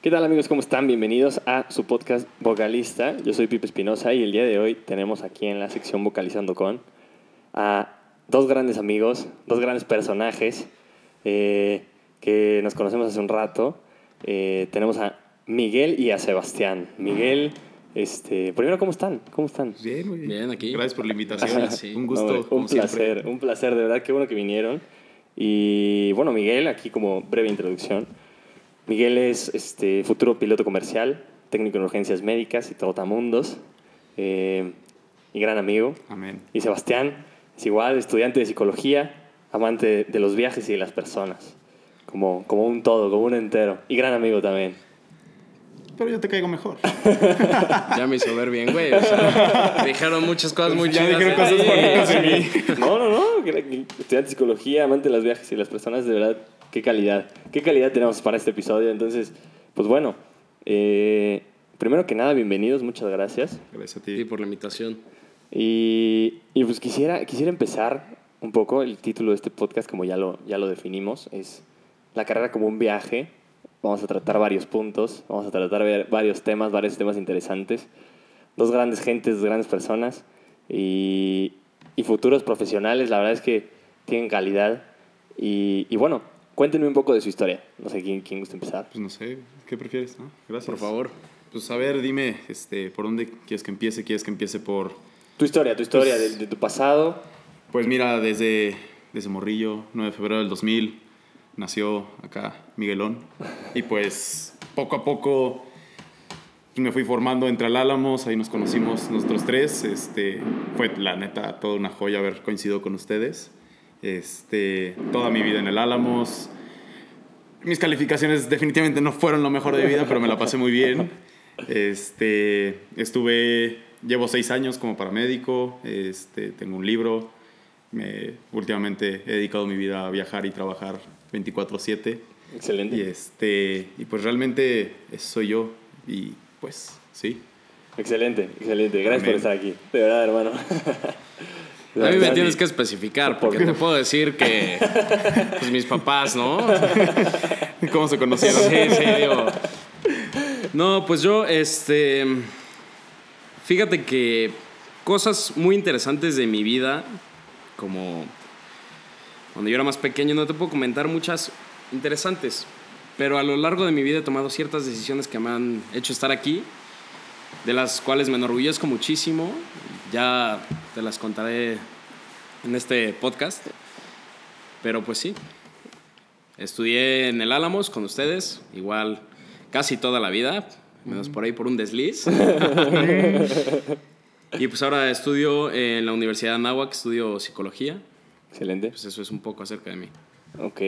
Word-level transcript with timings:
¿Qué 0.00 0.12
tal 0.12 0.24
amigos? 0.24 0.46
¿Cómo 0.46 0.60
están? 0.60 0.86
Bienvenidos 0.86 1.40
a 1.44 1.66
su 1.72 1.82
podcast 1.82 2.28
Vocalista. 2.38 3.16
Yo 3.16 3.34
soy 3.34 3.48
Pipe 3.48 3.66
Espinosa 3.66 4.14
y 4.14 4.22
el 4.22 4.30
día 4.30 4.44
de 4.44 4.56
hoy 4.60 4.76
tenemos 4.76 5.24
aquí 5.24 5.46
en 5.46 5.58
la 5.58 5.70
sección 5.70 6.04
Vocalizando 6.04 6.54
con 6.54 6.80
a 7.52 7.96
dos 8.28 8.46
grandes 8.46 8.78
amigos, 8.78 9.26
dos 9.48 9.58
grandes 9.58 9.82
personajes 9.82 10.68
eh, 11.24 11.82
que 12.20 12.60
nos 12.62 12.76
conocemos 12.76 13.08
hace 13.08 13.18
un 13.18 13.26
rato. 13.26 13.80
Eh, 14.22 14.68
tenemos 14.70 14.98
a 14.98 15.18
Miguel 15.46 15.98
y 15.98 16.12
a 16.12 16.18
Sebastián. 16.20 16.90
Miguel, 16.96 17.50
este, 17.96 18.52
primero, 18.52 18.78
¿cómo 18.78 18.92
están? 18.92 19.20
¿Cómo 19.32 19.48
están? 19.48 19.74
Bien, 19.82 20.06
muy 20.06 20.18
bien. 20.18 20.28
Bien, 20.28 20.50
aquí. 20.52 20.70
Gracias 20.70 20.94
por 20.94 21.06
la 21.06 21.12
invitación. 21.12 21.68
Sí. 21.72 21.92
Un 21.96 22.06
gusto. 22.06 22.34
No, 22.34 22.48
como 22.48 22.60
un 22.60 22.68
siempre. 22.68 23.14
placer, 23.14 23.26
un 23.26 23.40
placer, 23.40 23.74
de 23.74 23.82
verdad, 23.82 24.02
qué 24.04 24.12
bueno 24.12 24.28
que 24.28 24.36
vinieron. 24.36 24.80
Y 25.34 26.12
bueno, 26.12 26.30
Miguel, 26.30 26.68
aquí 26.68 26.88
como 26.88 27.20
breve 27.20 27.48
introducción. 27.48 28.06
Miguel 28.88 29.18
es 29.18 29.50
este, 29.54 30.02
futuro 30.04 30.38
piloto 30.38 30.64
comercial, 30.64 31.24
técnico 31.50 31.76
en 31.78 31.84
urgencias 31.84 32.22
médicas 32.22 32.70
y 32.70 32.74
trotamundos, 32.74 33.58
eh, 34.16 34.72
y 35.32 35.40
gran 35.40 35.58
amigo. 35.58 35.94
Amén. 36.08 36.40
Y 36.52 36.60
Sebastián 36.62 37.24
es 37.56 37.64
igual, 37.66 37.98
estudiante 37.98 38.40
de 38.40 38.46
psicología, 38.46 39.14
amante 39.52 39.86
de, 39.86 40.04
de 40.04 40.18
los 40.18 40.34
viajes 40.36 40.68
y 40.68 40.72
de 40.72 40.78
las 40.78 40.90
personas, 40.92 41.54
como, 42.06 42.44
como 42.46 42.66
un 42.66 42.82
todo, 42.82 43.10
como 43.10 43.22
un 43.24 43.34
entero, 43.34 43.78
y 43.88 43.96
gran 43.96 44.14
amigo 44.14 44.40
también. 44.42 44.74
Pero 45.96 46.10
yo 46.10 46.20
te 46.20 46.28
caigo 46.28 46.46
mejor. 46.48 46.76
Ya 47.96 48.06
me 48.06 48.16
hizo 48.16 48.34
ver 48.36 48.50
bien, 48.50 48.72
güey. 48.72 48.92
O 48.92 49.00
sea, 49.00 49.82
dijeron 49.84 50.24
muchas 50.24 50.52
cosas 50.52 50.74
muy 50.76 50.90
Ya 50.90 51.04
chidas. 51.04 51.18
dijeron 51.18 51.30
de 51.30 51.42
cosas 51.42 51.60
ti. 51.60 51.68
bonitas 51.68 52.08
de 52.08 52.20
mí. 52.20 52.78
No, 52.78 52.98
no, 52.98 53.08
no. 53.10 53.22
Estudiante 53.44 54.22
de 54.22 54.28
psicología, 54.28 54.84
amante 54.84 55.08
de 55.08 55.14
los 55.16 55.24
viajes 55.24 55.50
y 55.50 55.56
las 55.56 55.68
personas, 55.68 56.04
de 56.06 56.14
verdad, 56.14 56.36
qué 56.70 56.82
calidad. 56.82 57.30
Qué 57.52 57.62
calidad 57.62 57.92
tenemos 57.92 58.20
para 58.22 58.36
este 58.36 58.50
episodio. 58.50 58.90
Entonces, 58.90 59.32
pues 59.74 59.88
bueno, 59.88 60.14
eh, 60.64 61.42
primero 61.78 62.06
que 62.06 62.14
nada, 62.14 62.32
bienvenidos, 62.34 62.82
muchas 62.82 63.08
gracias. 63.10 63.60
Gracias 63.72 64.02
a 64.02 64.04
Sí, 64.04 64.16
ti. 64.16 64.24
por 64.24 64.40
la 64.40 64.46
invitación. 64.46 64.98
Y, 65.50 66.40
y 66.54 66.64
pues 66.64 66.80
quisiera, 66.80 67.24
quisiera 67.24 67.50
empezar 67.50 68.18
un 68.40 68.52
poco, 68.52 68.82
el 68.82 68.98
título 68.98 69.30
de 69.30 69.36
este 69.36 69.50
podcast, 69.50 69.88
como 69.90 70.04
ya 70.04 70.16
lo, 70.16 70.38
ya 70.46 70.58
lo 70.58 70.68
definimos, 70.68 71.28
es 71.32 71.64
la 72.14 72.24
carrera 72.24 72.50
como 72.52 72.66
un 72.66 72.78
viaje. 72.78 73.28
Vamos 73.82 74.02
a 74.02 74.06
tratar 74.06 74.38
varios 74.38 74.66
puntos, 74.66 75.24
vamos 75.28 75.46
a 75.46 75.50
tratar 75.50 75.82
ver- 75.84 76.08
varios 76.10 76.42
temas, 76.42 76.72
varios 76.72 76.96
temas 76.98 77.16
interesantes. 77.16 77.88
Dos 78.56 78.72
grandes 78.72 79.00
gentes, 79.00 79.36
dos 79.36 79.44
grandes 79.44 79.68
personas 79.68 80.24
y, 80.68 81.52
y 81.94 82.02
futuros 82.02 82.42
profesionales, 82.42 83.08
la 83.08 83.18
verdad 83.18 83.32
es 83.32 83.40
que 83.40 83.68
tienen 84.04 84.28
calidad. 84.28 84.82
Y, 85.36 85.86
y 85.88 85.96
bueno, 85.96 86.22
cuéntenme 86.58 86.88
un 86.88 86.92
poco 86.92 87.14
de 87.14 87.20
su 87.20 87.28
historia. 87.28 87.62
No 87.78 87.88
sé 87.88 88.02
quién, 88.02 88.20
quién 88.20 88.40
gusta 88.40 88.56
empezar. 88.56 88.88
Pues 88.90 88.98
no 89.00 89.08
sé, 89.10 89.38
¿qué 89.68 89.76
prefieres? 89.78 90.18
no? 90.18 90.28
Gracias. 90.48 90.66
Por 90.66 90.76
favor. 90.76 91.10
Pues 91.52 91.70
a 91.70 91.76
ver, 91.76 92.02
dime, 92.02 92.36
este, 92.48 92.90
¿por 92.90 93.04
dónde 93.04 93.28
quieres 93.46 93.62
que 93.62 93.70
empiece? 93.70 94.02
¿Quieres 94.02 94.24
que 94.24 94.32
empiece 94.32 94.58
por...? 94.58 94.92
Tu 95.36 95.44
historia, 95.44 95.76
tu 95.76 95.82
historia 95.84 96.14
Pues- 96.16 96.32
de, 96.32 96.38
de 96.38 96.46
tu 96.48 96.56
pasado. 96.56 97.22
Pues 97.70 97.86
mira, 97.86 98.18
desde, 98.18 98.76
desde 99.12 99.28
Morrillo, 99.28 99.84
9 99.94 100.10
de 100.10 100.16
febrero 100.16 100.38
del 100.40 100.48
2000, 100.48 100.98
nació 101.56 102.08
acá 102.24 102.56
Miguelón. 102.76 103.18
Y 103.76 103.82
pues 103.82 104.52
poco 104.74 104.96
a 104.96 105.04
poco 105.04 105.64
me 106.74 106.90
fui 106.90 107.04
formando 107.04 107.46
entre 107.46 107.68
el 107.68 107.76
Álamos, 107.76 108.26
ahí 108.26 108.34
nos 108.34 108.48
conocimos 108.48 109.10
nosotros 109.12 109.44
tres. 109.46 109.84
Este, 109.84 110.40
fue 110.76 110.88
la 110.96 111.14
neta 111.14 111.60
toda 111.60 111.76
una 111.76 111.88
joya 111.90 112.18
haber 112.18 112.42
coincidido 112.42 112.82
con 112.82 112.94
ustedes. 112.94 113.52
Este, 114.02 114.94
toda 115.12 115.30
mi 115.30 115.42
vida 115.42 115.58
en 115.58 115.66
el 115.66 115.78
Álamos. 115.78 116.48
Mis 117.64 117.78
calificaciones 117.78 118.48
definitivamente 118.48 119.00
no 119.00 119.12
fueron 119.12 119.42
lo 119.42 119.50
mejor 119.50 119.76
de 119.76 119.82
mi 119.82 119.88
vida, 119.88 120.04
pero 120.06 120.20
me 120.20 120.28
la 120.28 120.38
pasé 120.38 120.56
muy 120.56 120.70
bien. 120.70 121.10
Este, 121.66 122.78
estuve, 122.96 123.78
llevo 124.06 124.28
seis 124.28 124.50
años 124.52 124.78
como 124.78 124.96
paramédico, 124.96 125.80
este, 125.82 126.52
tengo 126.52 126.76
un 126.76 126.86
libro, 126.86 127.30
me, 127.90 128.34
últimamente 128.52 129.22
he 129.26 129.32
dedicado 129.32 129.66
mi 129.66 129.76
vida 129.76 130.06
a 130.06 130.10
viajar 130.10 130.46
y 130.46 130.50
trabajar 130.50 131.00
24/7 131.32 132.18
Excelente. 132.54 132.96
y, 132.96 133.00
este, 133.00 133.88
y 133.98 134.04
pues 134.04 134.22
realmente 134.22 134.92
eso 135.10 135.26
soy 135.32 135.48
yo 135.48 135.72
y 136.06 136.32
pues 136.60 136.96
sí. 137.12 137.40
Excelente, 137.96 138.44
excelente. 138.60 139.02
Gracias 139.02 139.24
por 139.24 139.34
estar 139.34 139.52
aquí. 139.52 139.74
De 139.92 140.00
verdad, 140.00 140.24
hermano. 140.24 140.52
A 142.02 142.10
mí 142.10 142.16
me 142.16 142.30
tienes 142.30 142.56
que 142.56 142.64
especificar, 142.64 143.40
porque 143.40 143.64
te 143.64 143.72
puedo 143.74 143.94
decir 143.94 144.36
que 144.36 144.78
pues 145.58 145.70
mis 145.70 145.84
papás, 145.84 146.36
¿no? 146.36 146.58
¿Cómo 147.92 148.08
se 148.08 148.18
conocieron? 148.18 148.60
Sí, 148.62 148.94
sí, 148.96 149.04
digo. 149.20 149.46
No, 150.72 151.04
pues 151.06 151.22
yo, 151.22 151.44
este. 151.44 152.26
Fíjate 153.64 154.04
que 154.04 154.50
cosas 155.04 155.52
muy 155.56 155.74
interesantes 155.74 156.36
de 156.36 156.46
mi 156.46 156.62
vida, 156.62 157.04
como 157.76 158.24
cuando 159.52 159.70
yo 159.70 159.74
era 159.74 159.84
más 159.84 159.96
pequeño, 159.96 160.34
no 160.34 160.46
te 160.46 160.54
puedo 160.54 160.70
comentar 160.70 161.08
muchas 161.08 161.50
interesantes, 161.92 162.66
pero 163.16 163.38
a 163.38 163.42
lo 163.42 163.56
largo 163.56 163.84
de 163.84 163.92
mi 163.92 164.02
vida 164.02 164.18
he 164.18 164.22
tomado 164.22 164.50
ciertas 164.50 164.86
decisiones 164.86 165.26
que 165.26 165.38
me 165.38 165.50
han 165.50 165.82
hecho 165.94 166.12
estar 166.12 166.30
aquí, 166.30 166.62
de 167.64 167.72
las 167.72 168.00
cuales 168.00 168.28
me 168.28 168.36
enorgullezco 168.36 168.86
muchísimo. 168.86 169.52
Ya 170.12 170.60
te 170.94 171.02
las 171.02 171.18
contaré 171.18 171.78
en 172.64 172.74
este 172.74 173.12
podcast. 173.12 173.66
Pero 174.82 175.04
pues 175.04 175.18
sí, 175.18 175.34
Estudié 176.58 177.28
en 177.28 177.40
el 177.40 177.52
Álamos 177.52 177.88
con 177.88 178.02
ustedes, 178.02 178.60
igual 178.74 179.20
casi 179.70 179.96
toda 179.96 180.18
la 180.18 180.28
vida, 180.28 180.68
menos 181.04 181.28
por 181.28 181.44
ahí 181.44 181.52
por 181.52 181.68
un 181.68 181.76
desliz. 181.76 182.26
y 184.58 184.66
pues 184.66 184.82
ahora 184.82 185.08
estudio 185.08 185.70
en 185.70 186.04
la 186.04 186.12
Universidad 186.12 186.50
de 186.50 186.56
Anáhuac, 186.56 186.90
estudio 186.90 187.38
psicología. 187.38 188.02
Excelente. 188.50 188.88
Pues 188.88 189.04
eso 189.04 189.22
es 189.22 189.30
un 189.30 189.38
poco 189.38 189.62
acerca 189.62 189.90
de 189.90 189.96
mí. 189.96 190.08
Ok. 190.58 190.80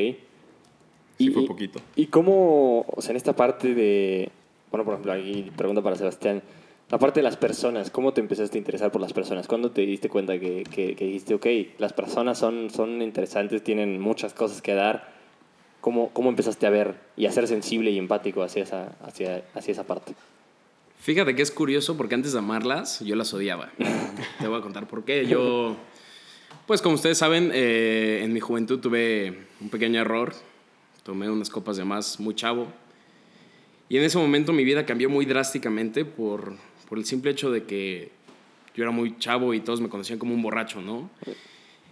Sí, 1.19 1.31
fue 1.31 1.47
poquito. 1.47 1.81
¿Y 1.95 2.07
cómo, 2.07 2.85
o 2.89 3.01
sea, 3.01 3.13
en 3.13 3.17
esta 3.17 3.37
parte 3.37 3.73
de, 3.73 4.29
bueno, 4.73 4.85
por 4.85 4.95
ejemplo, 4.95 5.13
aquí 5.13 5.53
pregunta 5.57 5.83
para 5.83 5.95
Sebastián, 5.95 6.43
la 6.91 6.99
parte 6.99 7.21
de 7.21 7.25
las 7.25 7.37
personas, 7.37 7.91
¿cómo 7.91 8.13
te 8.13 8.21
empezaste 8.21 8.59
a 8.59 8.61
interesar 8.61 8.91
por 8.91 9.01
las 9.01 9.13
personas? 9.13 9.47
¿Cuándo 9.47 9.71
te 9.71 9.83
diste 9.83 10.09
cuenta 10.09 10.39
que, 10.41 10.65
que, 10.65 10.97
que 10.97 11.05
dijiste, 11.05 11.35
ok, 11.35 11.47
las 11.79 11.93
personas 11.93 12.39
son, 12.39 12.69
son 12.71 13.01
interesantes, 13.01 13.63
tienen 13.63 14.01
muchas 14.01 14.35
cosas 14.35 14.61
que 14.61 14.75
dar? 14.75 15.15
¿Cómo, 15.81 16.11
¿Cómo 16.11 16.29
empezaste 16.29 16.67
a 16.67 16.71
ver 16.71 16.97
y 17.17 17.27
a 17.27 17.33
ser 17.33 17.47
sensible 17.47 17.91
y 17.91 17.99
empático 17.99 18.43
hacia 18.43 18.65
esa, 18.65 18.97
hacia, 19.05 19.45
hacia 19.55 19.73
esa 19.73 19.87
parte? 19.87 20.15
Fíjate 20.99 21.35
que 21.35 21.43
es 21.43 21.51
curioso 21.51 21.97
porque 21.97 22.17
antes 22.17 22.33
de 22.33 22.41
amarlas 22.41 23.01
yo 23.01 23.15
las 23.15 23.33
odiaba. 23.33 23.71
Te 24.41 24.49
voy 24.49 24.59
a 24.59 24.63
contar 24.63 24.87
por 24.89 25.05
qué. 25.05 25.27
Yo, 25.27 25.77
pues 26.67 26.83
como 26.83 26.97
ustedes 26.97 27.17
saben, 27.17 27.53
eh, 27.55 28.21
en 28.23 28.33
mi 28.33 28.41
juventud 28.41 28.81
tuve 28.81 29.47
un 29.61 29.71
pequeño 29.71 30.01
error. 30.01 30.35
Tomé 31.05 31.31
unas 31.31 31.49
copas 31.49 31.79
de 31.79 31.85
más 31.85 32.21
muy 32.21 32.35
chavo. 32.35 32.67
Y 33.89 33.97
en 33.97 34.05
ese 34.05 34.19
momento 34.19 34.53
mi 34.53 34.65
vida 34.65 34.85
cambió 34.85 35.09
muy 35.09 35.25
drásticamente 35.25 36.05
por, 36.05 36.55
por 36.91 36.99
el 36.99 37.07
simple 37.07 37.31
hecho 37.31 37.51
de 37.51 37.63
que 37.63 38.11
yo 38.75 38.83
era 38.83 38.91
muy 38.91 39.17
chavo 39.19 39.55
y 39.55 39.61
todos 39.61 39.81
me 39.81 39.89
conocían 39.89 40.19
como 40.19 40.35
un 40.35 40.43
borracho, 40.43 40.83
¿no? 40.83 41.09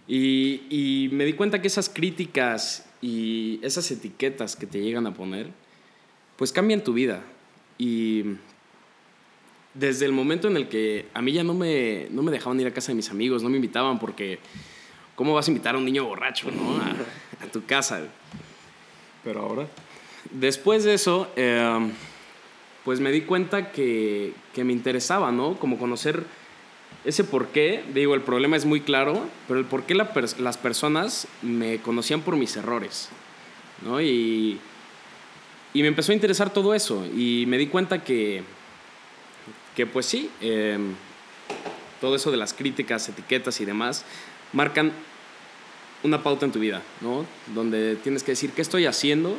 Y, 0.07 0.61
y 0.69 1.09
me 1.13 1.23
di 1.23 1.33
cuenta 1.33 1.61
que 1.61 1.67
esas 1.67 1.87
críticas 1.87 2.87
y 3.01 3.59
esas 3.63 3.89
etiquetas 3.91 4.57
que 4.57 4.67
te 4.67 4.81
llegan 4.81 5.07
a 5.07 5.13
poner, 5.13 5.47
pues 6.35 6.51
cambian 6.51 6.83
tu 6.83 6.91
vida. 6.91 7.23
Y 7.77 8.23
desde 9.73 10.05
el 10.05 10.11
momento 10.11 10.49
en 10.49 10.57
el 10.57 10.67
que 10.67 11.05
a 11.13 11.21
mí 11.21 11.31
ya 11.31 11.45
no 11.45 11.53
me, 11.53 12.07
no 12.11 12.21
me 12.21 12.31
dejaban 12.31 12.59
ir 12.59 12.67
a 12.67 12.73
casa 12.73 12.91
de 12.91 12.95
mis 12.95 13.09
amigos, 13.09 13.41
no 13.41 13.49
me 13.49 13.55
invitaban 13.55 13.99
porque 13.99 14.39
¿cómo 15.15 15.33
vas 15.33 15.47
a 15.47 15.51
invitar 15.51 15.75
a 15.75 15.77
un 15.77 15.85
niño 15.85 16.05
borracho, 16.05 16.51
no? 16.51 16.75
A, 16.77 17.45
a 17.45 17.47
tu 17.51 17.65
casa. 17.65 18.01
Pero 19.23 19.41
ahora... 19.41 19.67
Después 20.31 20.83
de 20.83 20.93
eso, 20.93 21.31
eh, 21.37 21.91
pues 22.89 23.01
me 23.01 23.11
di 23.11 23.21
cuenta 23.21 23.71
que, 23.71 24.33
que 24.55 24.63
me 24.63 24.73
interesaba, 24.73 25.31
¿no? 25.31 25.59
Como 25.59 25.77
conocer 25.77 26.23
ese 27.05 27.23
por 27.23 27.49
qué. 27.49 27.83
Digo, 27.93 28.15
el 28.15 28.21
problema 28.21 28.57
es 28.57 28.65
muy 28.65 28.81
claro, 28.81 29.27
pero 29.47 29.59
el 29.59 29.67
por 29.67 29.83
qué 29.83 29.93
las 29.93 30.57
personas 30.57 31.27
me 31.43 31.77
conocían 31.81 32.21
por 32.21 32.35
mis 32.35 32.57
errores, 32.57 33.09
¿no? 33.85 34.01
Y, 34.01 34.59
y 35.71 35.81
me 35.83 35.87
empezó 35.87 36.13
a 36.13 36.15
interesar 36.15 36.51
todo 36.51 36.73
eso. 36.73 37.05
Y 37.15 37.45
me 37.45 37.59
di 37.59 37.67
cuenta 37.67 38.03
que, 38.03 38.41
que 39.75 39.85
pues 39.85 40.07
sí, 40.07 40.31
eh, 40.41 40.79
todo 42.01 42.15
eso 42.15 42.31
de 42.31 42.37
las 42.37 42.55
críticas, 42.55 43.07
etiquetas 43.07 43.61
y 43.61 43.65
demás, 43.65 44.03
marcan 44.51 44.91
una 46.01 46.23
pauta 46.23 46.47
en 46.47 46.51
tu 46.51 46.57
vida, 46.57 46.81
¿no? 47.01 47.23
Donde 47.53 47.97
tienes 47.97 48.23
que 48.23 48.31
decir, 48.31 48.49
¿qué 48.53 48.63
estoy 48.63 48.87
haciendo? 48.87 49.35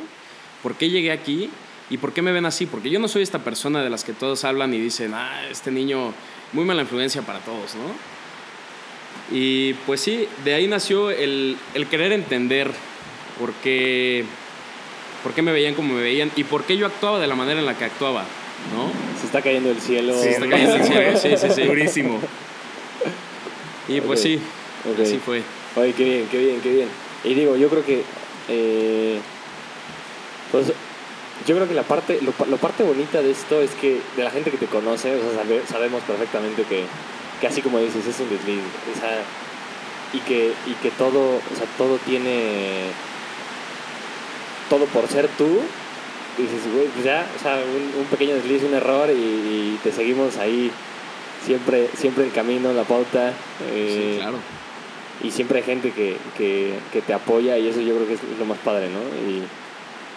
¿Por 0.63 0.75
qué 0.75 0.89
llegué 0.89 1.11
aquí? 1.11 1.49
¿Y 1.91 1.97
por 1.97 2.13
qué 2.13 2.21
me 2.23 2.31
ven 2.31 2.45
así? 2.45 2.65
Porque 2.65 2.89
yo 2.89 2.99
no 2.99 3.07
soy 3.07 3.21
esta 3.21 3.39
persona 3.39 3.83
de 3.83 3.89
las 3.91 4.03
que 4.03 4.13
todos 4.13 4.43
hablan 4.45 4.73
y 4.73 4.79
dicen, 4.79 5.13
ah, 5.13 5.43
este 5.51 5.69
niño, 5.71 6.13
muy 6.53 6.65
mala 6.65 6.81
influencia 6.81 7.21
para 7.21 7.39
todos, 7.39 7.75
¿no? 7.75 9.37
Y 9.37 9.73
pues 9.85 10.01
sí, 10.01 10.27
de 10.43 10.53
ahí 10.53 10.67
nació 10.67 11.11
el, 11.11 11.57
el 11.73 11.87
querer 11.87 12.11
entender 12.13 12.71
por 13.37 13.51
qué, 13.55 14.23
por 15.21 15.33
qué 15.33 15.41
me 15.41 15.51
veían 15.51 15.73
como 15.73 15.93
me 15.93 16.01
veían 16.01 16.31
y 16.35 16.43
por 16.45 16.63
qué 16.63 16.77
yo 16.77 16.85
actuaba 16.85 17.19
de 17.19 17.27
la 17.27 17.35
manera 17.35 17.59
en 17.59 17.65
la 17.65 17.77
que 17.77 17.85
actuaba, 17.85 18.23
¿no? 18.73 18.89
Se 19.19 19.25
está 19.25 19.41
cayendo 19.41 19.69
el 19.71 19.79
cielo. 19.81 20.13
Se 20.17 20.31
está 20.31 20.49
cayendo 20.49 20.75
el 20.75 20.83
cielo, 20.83 21.17
sí, 21.17 21.29
sí, 21.37 21.47
sí. 21.55 21.61
Durísimo. 21.63 22.19
Y 23.87 23.99
pues 24.01 24.19
Ok. 24.21 24.23
sí, 24.25 24.39
así 25.01 25.17
fue. 25.17 25.41
Oye, 25.75 25.93
qué 25.93 26.03
bien, 26.03 26.27
qué 26.31 26.37
bien, 26.37 26.61
qué 26.61 26.71
bien. 26.71 26.87
Y 27.25 27.33
digo, 27.33 27.55
yo 27.57 27.69
creo 27.69 27.85
que. 27.85 28.03
eh, 28.49 29.19
pues, 30.51 30.71
yo 31.47 31.55
creo 31.55 31.67
que 31.67 31.73
la 31.73 31.83
parte, 31.83 32.19
lo, 32.21 32.31
pa- 32.31 32.45
lo 32.45 32.57
parte 32.57 32.83
bonita 32.83 33.21
de 33.21 33.31
esto 33.31 33.61
es 33.61 33.71
que 33.71 33.99
de 34.17 34.23
la 34.23 34.31
gente 34.31 34.51
que 34.51 34.57
te 34.57 34.67
conoce, 34.67 35.15
o 35.15 35.19
sea, 35.19 35.43
sabe- 35.43 35.63
sabemos 35.69 36.01
perfectamente 36.03 36.63
que, 36.63 36.83
que 37.39 37.47
así 37.47 37.61
como 37.61 37.79
dices, 37.79 38.05
es 38.05 38.19
un 38.19 38.29
desliz. 38.29 38.59
O 38.95 38.99
sea, 38.99 39.21
y 40.13 40.19
que, 40.19 40.53
y 40.67 40.73
que 40.81 40.91
todo, 40.91 41.35
o 41.37 41.55
sea, 41.57 41.65
todo 41.77 41.97
tiene. 42.05 42.89
Todo 44.69 44.85
por 44.85 45.07
ser 45.07 45.27
tú. 45.37 45.59
Dices, 46.37 46.71
güey, 46.73 46.87
pues 46.87 47.03
ya, 47.05 47.27
o 47.37 47.41
sea, 47.41 47.55
un, 47.57 47.99
un 48.01 48.05
pequeño 48.07 48.35
desliz, 48.35 48.63
un 48.63 48.73
error 48.73 49.09
y, 49.09 49.13
y 49.13 49.79
te 49.83 49.91
seguimos 49.91 50.37
ahí. 50.37 50.71
Siempre, 51.45 51.89
siempre 51.97 52.23
el 52.23 52.31
camino, 52.31 52.71
la 52.71 52.83
pauta. 52.83 53.33
eh, 53.69 54.11
Sí, 54.15 54.19
claro. 54.21 54.37
y 55.23 55.31
siempre 55.31 55.57
hay 55.59 55.63
gente 55.65 55.91
que, 55.91 56.15
que, 56.37 56.73
que 56.93 57.01
te 57.01 57.13
apoya 57.13 57.57
y 57.57 57.67
eso 57.67 57.81
yo 57.81 57.95
creo 57.95 58.07
que 58.07 58.13
es 58.13 58.19
lo 58.39 58.45
más 58.45 58.59
padre, 58.59 58.87
¿no? 58.89 58.99
Y, 59.29 59.43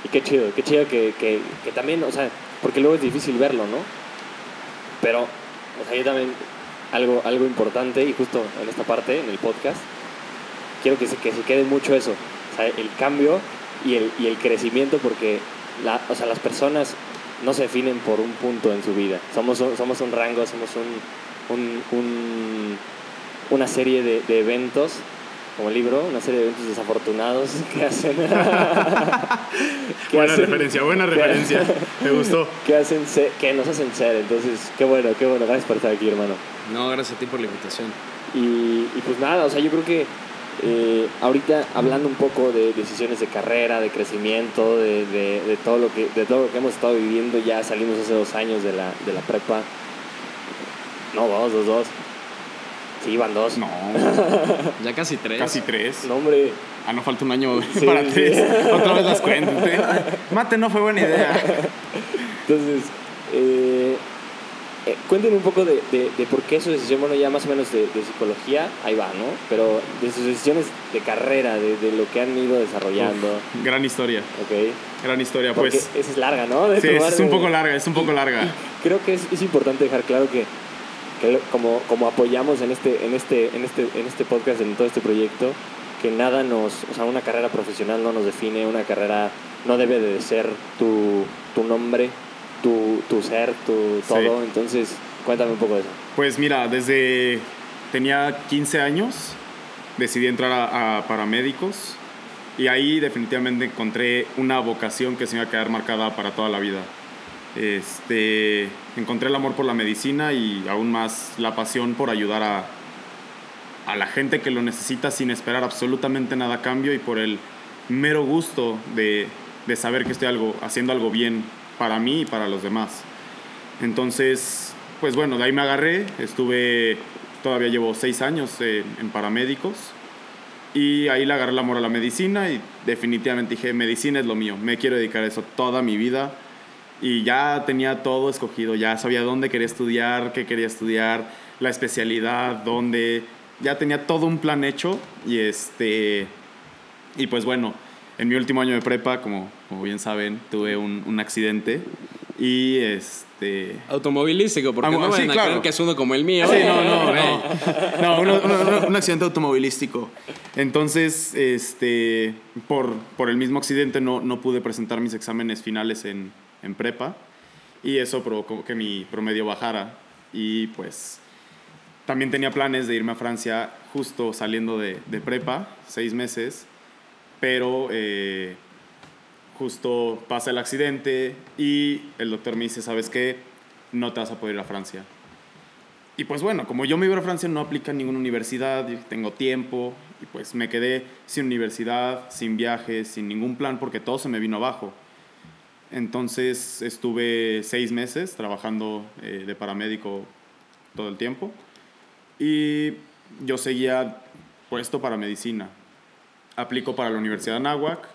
y 0.04 0.08
qué 0.08 0.22
chido, 0.22 0.46
qué 0.54 0.62
chido 0.62 0.86
que, 0.86 1.14
que, 1.18 1.40
que 1.64 1.72
también, 1.72 2.02
o 2.04 2.12
sea, 2.12 2.28
porque 2.62 2.80
luego 2.80 2.96
es 2.96 3.02
difícil 3.02 3.36
verlo, 3.38 3.64
¿no? 3.66 3.78
Pero, 5.00 5.22
o 5.22 5.88
sea, 5.88 5.96
yo 5.96 6.04
también, 6.04 6.32
algo, 6.92 7.22
algo 7.24 7.44
importante 7.44 8.04
y 8.04 8.12
justo 8.12 8.42
en 8.62 8.68
esta 8.68 8.84
parte, 8.84 9.18
en 9.20 9.28
el 9.30 9.38
podcast, 9.38 9.78
quiero 10.82 10.98
que 10.98 11.06
se, 11.06 11.16
que 11.16 11.32
se 11.32 11.40
quede 11.42 11.64
mucho 11.64 11.94
eso, 11.94 12.12
o 12.52 12.56
sea, 12.56 12.66
el 12.66 12.88
cambio 12.98 13.40
y 13.84 13.96
el, 13.96 14.10
y 14.18 14.26
el 14.26 14.36
crecimiento 14.36 14.98
porque, 14.98 15.38
la, 15.84 16.00
o 16.08 16.14
sea, 16.14 16.26
las 16.26 16.38
personas 16.38 16.94
no 17.44 17.52
se 17.52 17.62
definen 17.62 17.98
por 17.98 18.20
un 18.20 18.30
punto 18.32 18.72
en 18.72 18.82
su 18.84 18.94
vida, 18.94 19.18
somos, 19.34 19.58
somos 19.58 20.00
un 20.00 20.12
rango, 20.12 20.46
somos 20.46 20.70
un, 20.76 21.54
un, 21.56 21.82
un- 21.98 22.78
una 23.50 23.66
serie 23.68 24.02
de 24.02 24.38
eventos, 24.40 24.92
como 25.56 25.68
el 25.68 25.74
libro, 25.74 26.04
una 26.08 26.20
serie 26.20 26.40
de 26.40 26.46
eventos 26.46 26.66
desafortunados 26.68 27.50
que 27.74 27.84
hacen... 27.84 28.16
que 30.10 30.16
Buena 30.16 30.32
hacen- 30.34 30.46
referencia, 30.46 30.82
buena 30.82 31.06
referencia. 31.06 31.62
Me 32.02 32.10
gustó. 32.10 32.48
que, 32.66 32.76
hacen 32.76 33.06
ser- 33.06 33.30
que 33.40 33.52
nos 33.54 33.66
hacen 33.68 33.92
ser, 33.94 34.16
entonces, 34.16 34.72
qué 34.78 34.84
bueno, 34.84 35.10
qué 35.18 35.26
bueno, 35.26 35.46
gracias 35.46 35.66
por 35.66 35.76
estar 35.76 35.92
aquí, 35.92 36.08
hermano. 36.08 36.34
No, 36.72 36.88
gracias 36.88 37.16
a 37.16 37.20
ti 37.20 37.26
por 37.26 37.40
la 37.40 37.46
invitación. 37.46 37.86
Y, 38.34 38.38
y 38.96 39.02
pues 39.06 39.18
nada, 39.20 39.44
o 39.44 39.50
sea, 39.50 39.60
yo 39.60 39.70
creo 39.70 39.84
que 39.84 40.06
eh, 40.62 41.06
ahorita 41.20 41.66
hablando 41.74 42.08
un 42.08 42.14
poco 42.14 42.50
de 42.52 42.72
decisiones 42.72 43.20
de 43.20 43.26
carrera, 43.26 43.80
de 43.80 43.90
crecimiento, 43.90 44.76
de, 44.76 45.04
de- 45.06 45.40
de 45.46 45.56
todo 45.64 45.78
lo 45.78 45.92
que, 45.94 46.08
de 46.14 46.24
todo 46.26 46.46
lo 46.46 46.50
que 46.52 46.58
hemos 46.58 46.72
estado 46.74 46.94
viviendo, 46.94 47.38
ya 47.38 47.62
salimos 47.62 47.98
hace 48.00 48.14
dos 48.14 48.34
años 48.34 48.62
de 48.64 48.72
la, 48.72 48.92
de 49.06 49.12
la 49.12 49.20
prepa. 49.20 49.60
No, 51.14 51.28
dos, 51.28 51.52
dos, 51.52 51.66
dos. 51.66 51.86
Sí, 53.04 53.16
van 53.16 53.34
dos. 53.34 53.58
No, 53.58 53.68
Ya 54.84 54.92
casi 54.94 55.16
tres. 55.16 55.38
casi 55.38 55.60
tres. 55.60 56.04
No, 56.08 56.16
hombre. 56.16 56.50
Ah, 56.86 56.92
no 56.92 57.02
falta 57.02 57.24
un 57.24 57.32
año 57.32 57.60
Sí, 57.78 57.86
para 57.86 58.02
sí. 58.04 58.10
tres. 58.14 58.38
Otra 58.72 58.92
vez 58.94 59.04
las 59.04 59.20
cuentas. 59.20 59.54
¿eh? 59.66 59.80
Mate 60.30 60.56
no 60.58 60.70
fue 60.70 60.80
buena 60.80 61.00
idea. 61.02 61.32
Entonces, 62.46 62.82
eh, 63.32 63.96
eh, 64.86 64.96
cuéntenme 65.08 65.36
un 65.38 65.42
poco 65.42 65.64
de, 65.64 65.80
de, 65.92 66.10
de 66.16 66.26
por 66.26 66.42
qué 66.42 66.60
su 66.60 66.70
decisión, 66.70 67.00
bueno, 67.00 67.14
ya 67.14 67.30
más 67.30 67.46
o 67.46 67.48
menos 67.48 67.72
de, 67.72 67.80
de 67.86 68.02
psicología, 68.04 68.68
ahí 68.84 68.94
va, 68.94 69.06
¿no? 69.18 69.24
Pero 69.48 69.80
de 70.02 70.12
sus 70.12 70.26
decisiones 70.26 70.66
de 70.92 71.00
carrera, 71.00 71.54
de, 71.54 71.76
de 71.78 71.92
lo 71.92 72.04
que 72.12 72.20
han 72.20 72.36
ido 72.36 72.56
desarrollando, 72.58 73.28
Gran 73.62 73.82
historia, 73.84 74.20
¿ok? 74.42 74.72
gran 75.02 75.20
historia. 75.20 75.54
Porque 75.54 75.70
Pues 75.70 75.88
esa 75.94 76.10
es 76.10 76.16
larga, 76.18 76.44
¿no? 76.46 76.68
De 76.68 76.80
sí, 76.82 76.88
tomar 76.88 77.12
es 77.12 77.20
un 77.20 77.30
poco 77.30 77.48
larga, 77.48 77.74
es 77.74 77.86
un 77.86 77.94
poco 77.94 78.12
larga. 78.12 78.46
Creo 78.82 78.98
que 79.04 79.14
es, 79.14 79.22
es 79.32 79.40
importante 79.40 79.84
dejar 79.84 80.02
claro 80.02 80.28
que, 80.30 80.44
que 81.24 81.38
como, 81.50 81.80
como 81.88 82.08
apoyamos 82.08 82.60
en 82.60 82.70
este, 82.70 83.04
en, 83.06 83.14
este, 83.14 83.56
en, 83.56 83.64
este, 83.64 83.88
en 83.94 84.06
este 84.06 84.24
podcast, 84.24 84.60
en 84.60 84.74
todo 84.74 84.86
este 84.86 85.00
proyecto, 85.00 85.52
que 86.02 86.10
nada 86.10 86.42
nos, 86.42 86.84
o 86.90 86.94
sea, 86.94 87.04
una 87.04 87.20
carrera 87.20 87.48
profesional 87.48 88.02
no 88.02 88.12
nos 88.12 88.24
define, 88.24 88.66
una 88.66 88.82
carrera 88.82 89.30
no 89.66 89.76
debe 89.78 89.98
de 89.98 90.20
ser 90.20 90.48
tu, 90.78 91.24
tu 91.54 91.64
nombre, 91.64 92.10
tu, 92.62 93.02
tu 93.08 93.22
ser, 93.22 93.54
tu 93.66 93.72
Sí. 94.06 94.08
todo. 94.08 94.42
Entonces, 94.42 94.90
cuéntame 95.24 95.52
un 95.52 95.58
poco 95.58 95.74
de 95.74 95.80
eso. 95.80 95.88
Pues 96.16 96.38
mira, 96.38 96.68
desde 96.68 97.38
tenía 97.92 98.38
15 98.50 98.80
años 98.80 99.32
decidí 99.96 100.26
entrar 100.26 100.50
a, 100.52 100.98
a 100.98 101.06
paramédicos 101.06 101.94
y 102.58 102.66
ahí 102.66 103.00
definitivamente 103.00 103.64
encontré 103.64 104.26
una 104.36 104.58
vocación 104.60 105.16
que 105.16 105.26
se 105.26 105.36
me 105.36 105.42
iba 105.42 105.48
a 105.48 105.50
quedar 105.50 105.70
marcada 105.70 106.14
para 106.14 106.32
toda 106.32 106.48
la 106.48 106.58
vida. 106.58 106.80
Este, 107.56 108.68
encontré 108.96 109.28
el 109.28 109.34
amor 109.34 109.54
por 109.54 109.64
la 109.64 109.74
medicina 109.74 110.32
y 110.32 110.66
aún 110.68 110.90
más 110.92 111.34
la 111.38 111.54
pasión 111.56 111.94
por 111.94 112.10
ayudar 112.10 112.42
a, 112.42 112.66
a 113.86 113.96
la 113.96 114.06
gente 114.06 114.40
que 114.40 114.50
lo 114.50 114.62
necesita 114.62 115.10
sin 115.10 115.30
esperar 115.30 115.64
absolutamente 115.64 116.36
nada 116.36 116.56
a 116.56 116.62
cambio 116.62 116.94
y 116.94 116.98
por 116.98 117.18
el 117.18 117.38
mero 117.88 118.24
gusto 118.24 118.78
de, 118.94 119.26
de 119.66 119.76
saber 119.76 120.04
que 120.04 120.12
estoy 120.12 120.28
algo, 120.28 120.54
haciendo 120.62 120.92
algo 120.92 121.10
bien 121.10 121.44
para 121.78 121.98
mí 121.98 122.22
y 122.22 122.24
para 122.24 122.48
los 122.48 122.62
demás. 122.62 123.02
Entonces, 123.80 124.72
pues 125.00 125.16
bueno, 125.16 125.36
de 125.38 125.44
ahí 125.44 125.52
me 125.52 125.62
agarré, 125.62 126.06
estuve, 126.18 126.96
todavía 127.42 127.68
llevo 127.68 127.94
seis 127.94 128.22
años 128.22 128.56
eh, 128.60 128.84
en 129.00 129.10
paramédicos 129.10 129.74
y 130.72 131.08
ahí 131.08 131.26
le 131.26 131.34
agarré 131.34 131.52
el 131.52 131.58
amor 131.58 131.76
a 131.76 131.80
la 131.80 131.88
medicina 131.88 132.50
y 132.50 132.60
definitivamente 132.86 133.56
dije, 133.56 133.72
medicina 133.72 134.20
es 134.20 134.26
lo 134.26 134.34
mío, 134.34 134.56
me 134.56 134.76
quiero 134.76 134.96
dedicar 134.96 135.24
a 135.24 135.26
eso 135.26 135.42
toda 135.56 135.82
mi 135.82 135.96
vida 135.96 136.34
y 137.02 137.22
ya 137.24 137.64
tenía 137.66 138.02
todo 138.02 138.30
escogido, 138.30 138.74
ya 138.74 138.96
sabía 138.96 139.22
dónde 139.22 139.50
quería 139.50 139.66
estudiar, 139.66 140.32
qué 140.32 140.46
quería 140.46 140.66
estudiar, 140.66 141.30
la 141.60 141.70
especialidad, 141.70 142.64
dónde, 142.64 143.22
ya 143.60 143.78
tenía 143.78 144.06
todo 144.06 144.26
un 144.26 144.38
plan 144.38 144.64
hecho 144.64 144.98
y 145.26 145.38
este, 145.38 146.26
y 147.16 147.26
pues 147.26 147.44
bueno, 147.44 147.74
en 148.18 148.28
mi 148.28 148.36
último 148.36 148.60
año 148.60 148.74
de 148.74 148.80
prepa, 148.82 149.20
como, 149.20 149.50
como 149.68 149.82
bien 149.82 149.98
saben, 149.98 150.40
tuve 150.50 150.76
un, 150.76 151.02
un 151.06 151.20
accidente 151.20 151.80
y 152.38 152.78
este... 152.78 153.76
Automovilístico, 153.88 154.72
porque 154.72 154.88
Ah, 154.88 154.98
no 154.98 155.12
sí, 155.12 155.22
a 155.22 155.26
claro. 155.32 155.62
que 155.62 155.68
es 155.68 155.78
uno 155.80 155.94
como 155.94 156.14
el 156.14 156.24
mío. 156.24 156.46
Sí, 156.48 156.56
no, 156.64 156.82
no, 156.82 157.12
no. 157.12 157.42
No, 158.02 158.20
uno- 158.20 158.40
un 158.88 158.96
accidente 158.96 159.24
automovilístico. 159.24 160.10
Entonces, 160.56 161.34
este, 161.34 162.34
por, 162.66 162.92
por 163.16 163.30
el 163.30 163.36
mismo 163.36 163.58
accidente 163.58 164.00
no, 164.00 164.20
no 164.20 164.40
pude 164.40 164.60
presentar 164.60 165.00
mis 165.00 165.14
exámenes 165.14 165.62
finales 165.62 166.04
en, 166.04 166.32
en 166.64 166.74
prepa 166.74 167.16
y 167.82 167.98
eso 167.98 168.24
provocó 168.24 168.64
que 168.64 168.74
mi 168.74 169.06
promedio 169.10 169.44
bajara 169.46 169.94
y 170.32 170.68
pues 170.68 171.20
también 172.06 172.30
tenía 172.30 172.50
planes 172.50 172.86
de 172.86 172.94
irme 172.94 173.12
a 173.12 173.14
Francia 173.14 173.70
justo 173.92 174.32
saliendo 174.32 174.78
de, 174.78 174.96
prepa, 175.24 175.68
seis 175.86 176.12
meses, 176.12 176.66
pero 177.40 177.88
eh, 177.90 178.56
justo 179.58 180.22
pasa 180.28 180.50
el 180.50 180.58
accidente 180.58 181.36
y 181.56 182.02
el 182.18 182.30
doctor 182.30 182.56
me 182.56 182.64
dice, 182.64 182.82
¿sabes 182.82 183.08
qué? 183.08 183.36
No 183.92 184.12
te 184.12 184.20
vas 184.20 184.30
a 184.30 184.40
poder 184.40 184.56
ir 184.56 184.60
a 184.60 184.64
Francia. 184.64 185.04
Y 186.16 186.24
pues 186.24 186.42
bueno, 186.42 186.66
como 186.66 186.84
yo 186.84 186.96
me 186.96 187.06
iba 187.06 187.16
a 187.16 187.22
Francia 187.22 187.48
no 187.48 187.60
aplica 187.60 187.90
en 187.90 187.98
ninguna 187.98 188.18
universidad, 188.18 188.86
tengo 189.08 189.32
tiempo 189.32 189.94
y 190.22 190.26
pues 190.26 190.54
me 190.54 190.68
quedé 190.68 191.04
sin 191.26 191.46
universidad, 191.46 192.30
sin 192.30 192.56
viajes, 192.56 193.08
sin 193.08 193.28
ningún 193.28 193.56
plan 193.56 193.78
porque 193.78 194.00
todo 194.00 194.18
se 194.18 194.28
me 194.28 194.38
vino 194.38 194.56
abajo. 194.56 194.92
Entonces 195.94 196.82
estuve 196.82 197.62
seis 197.62 197.92
meses 197.92 198.34
trabajando 198.34 199.06
eh, 199.22 199.44
de 199.46 199.54
paramédico 199.54 200.26
todo 200.96 201.08
el 201.08 201.16
tiempo 201.16 201.52
y 202.36 202.94
yo 203.46 203.56
seguía 203.58 204.20
puesto 204.68 205.00
para 205.00 205.16
medicina. 205.16 205.70
Aplico 206.56 206.96
para 206.96 207.10
la 207.10 207.18
Universidad 207.18 207.54
de 207.54 207.56
Anáhuac, 207.58 208.08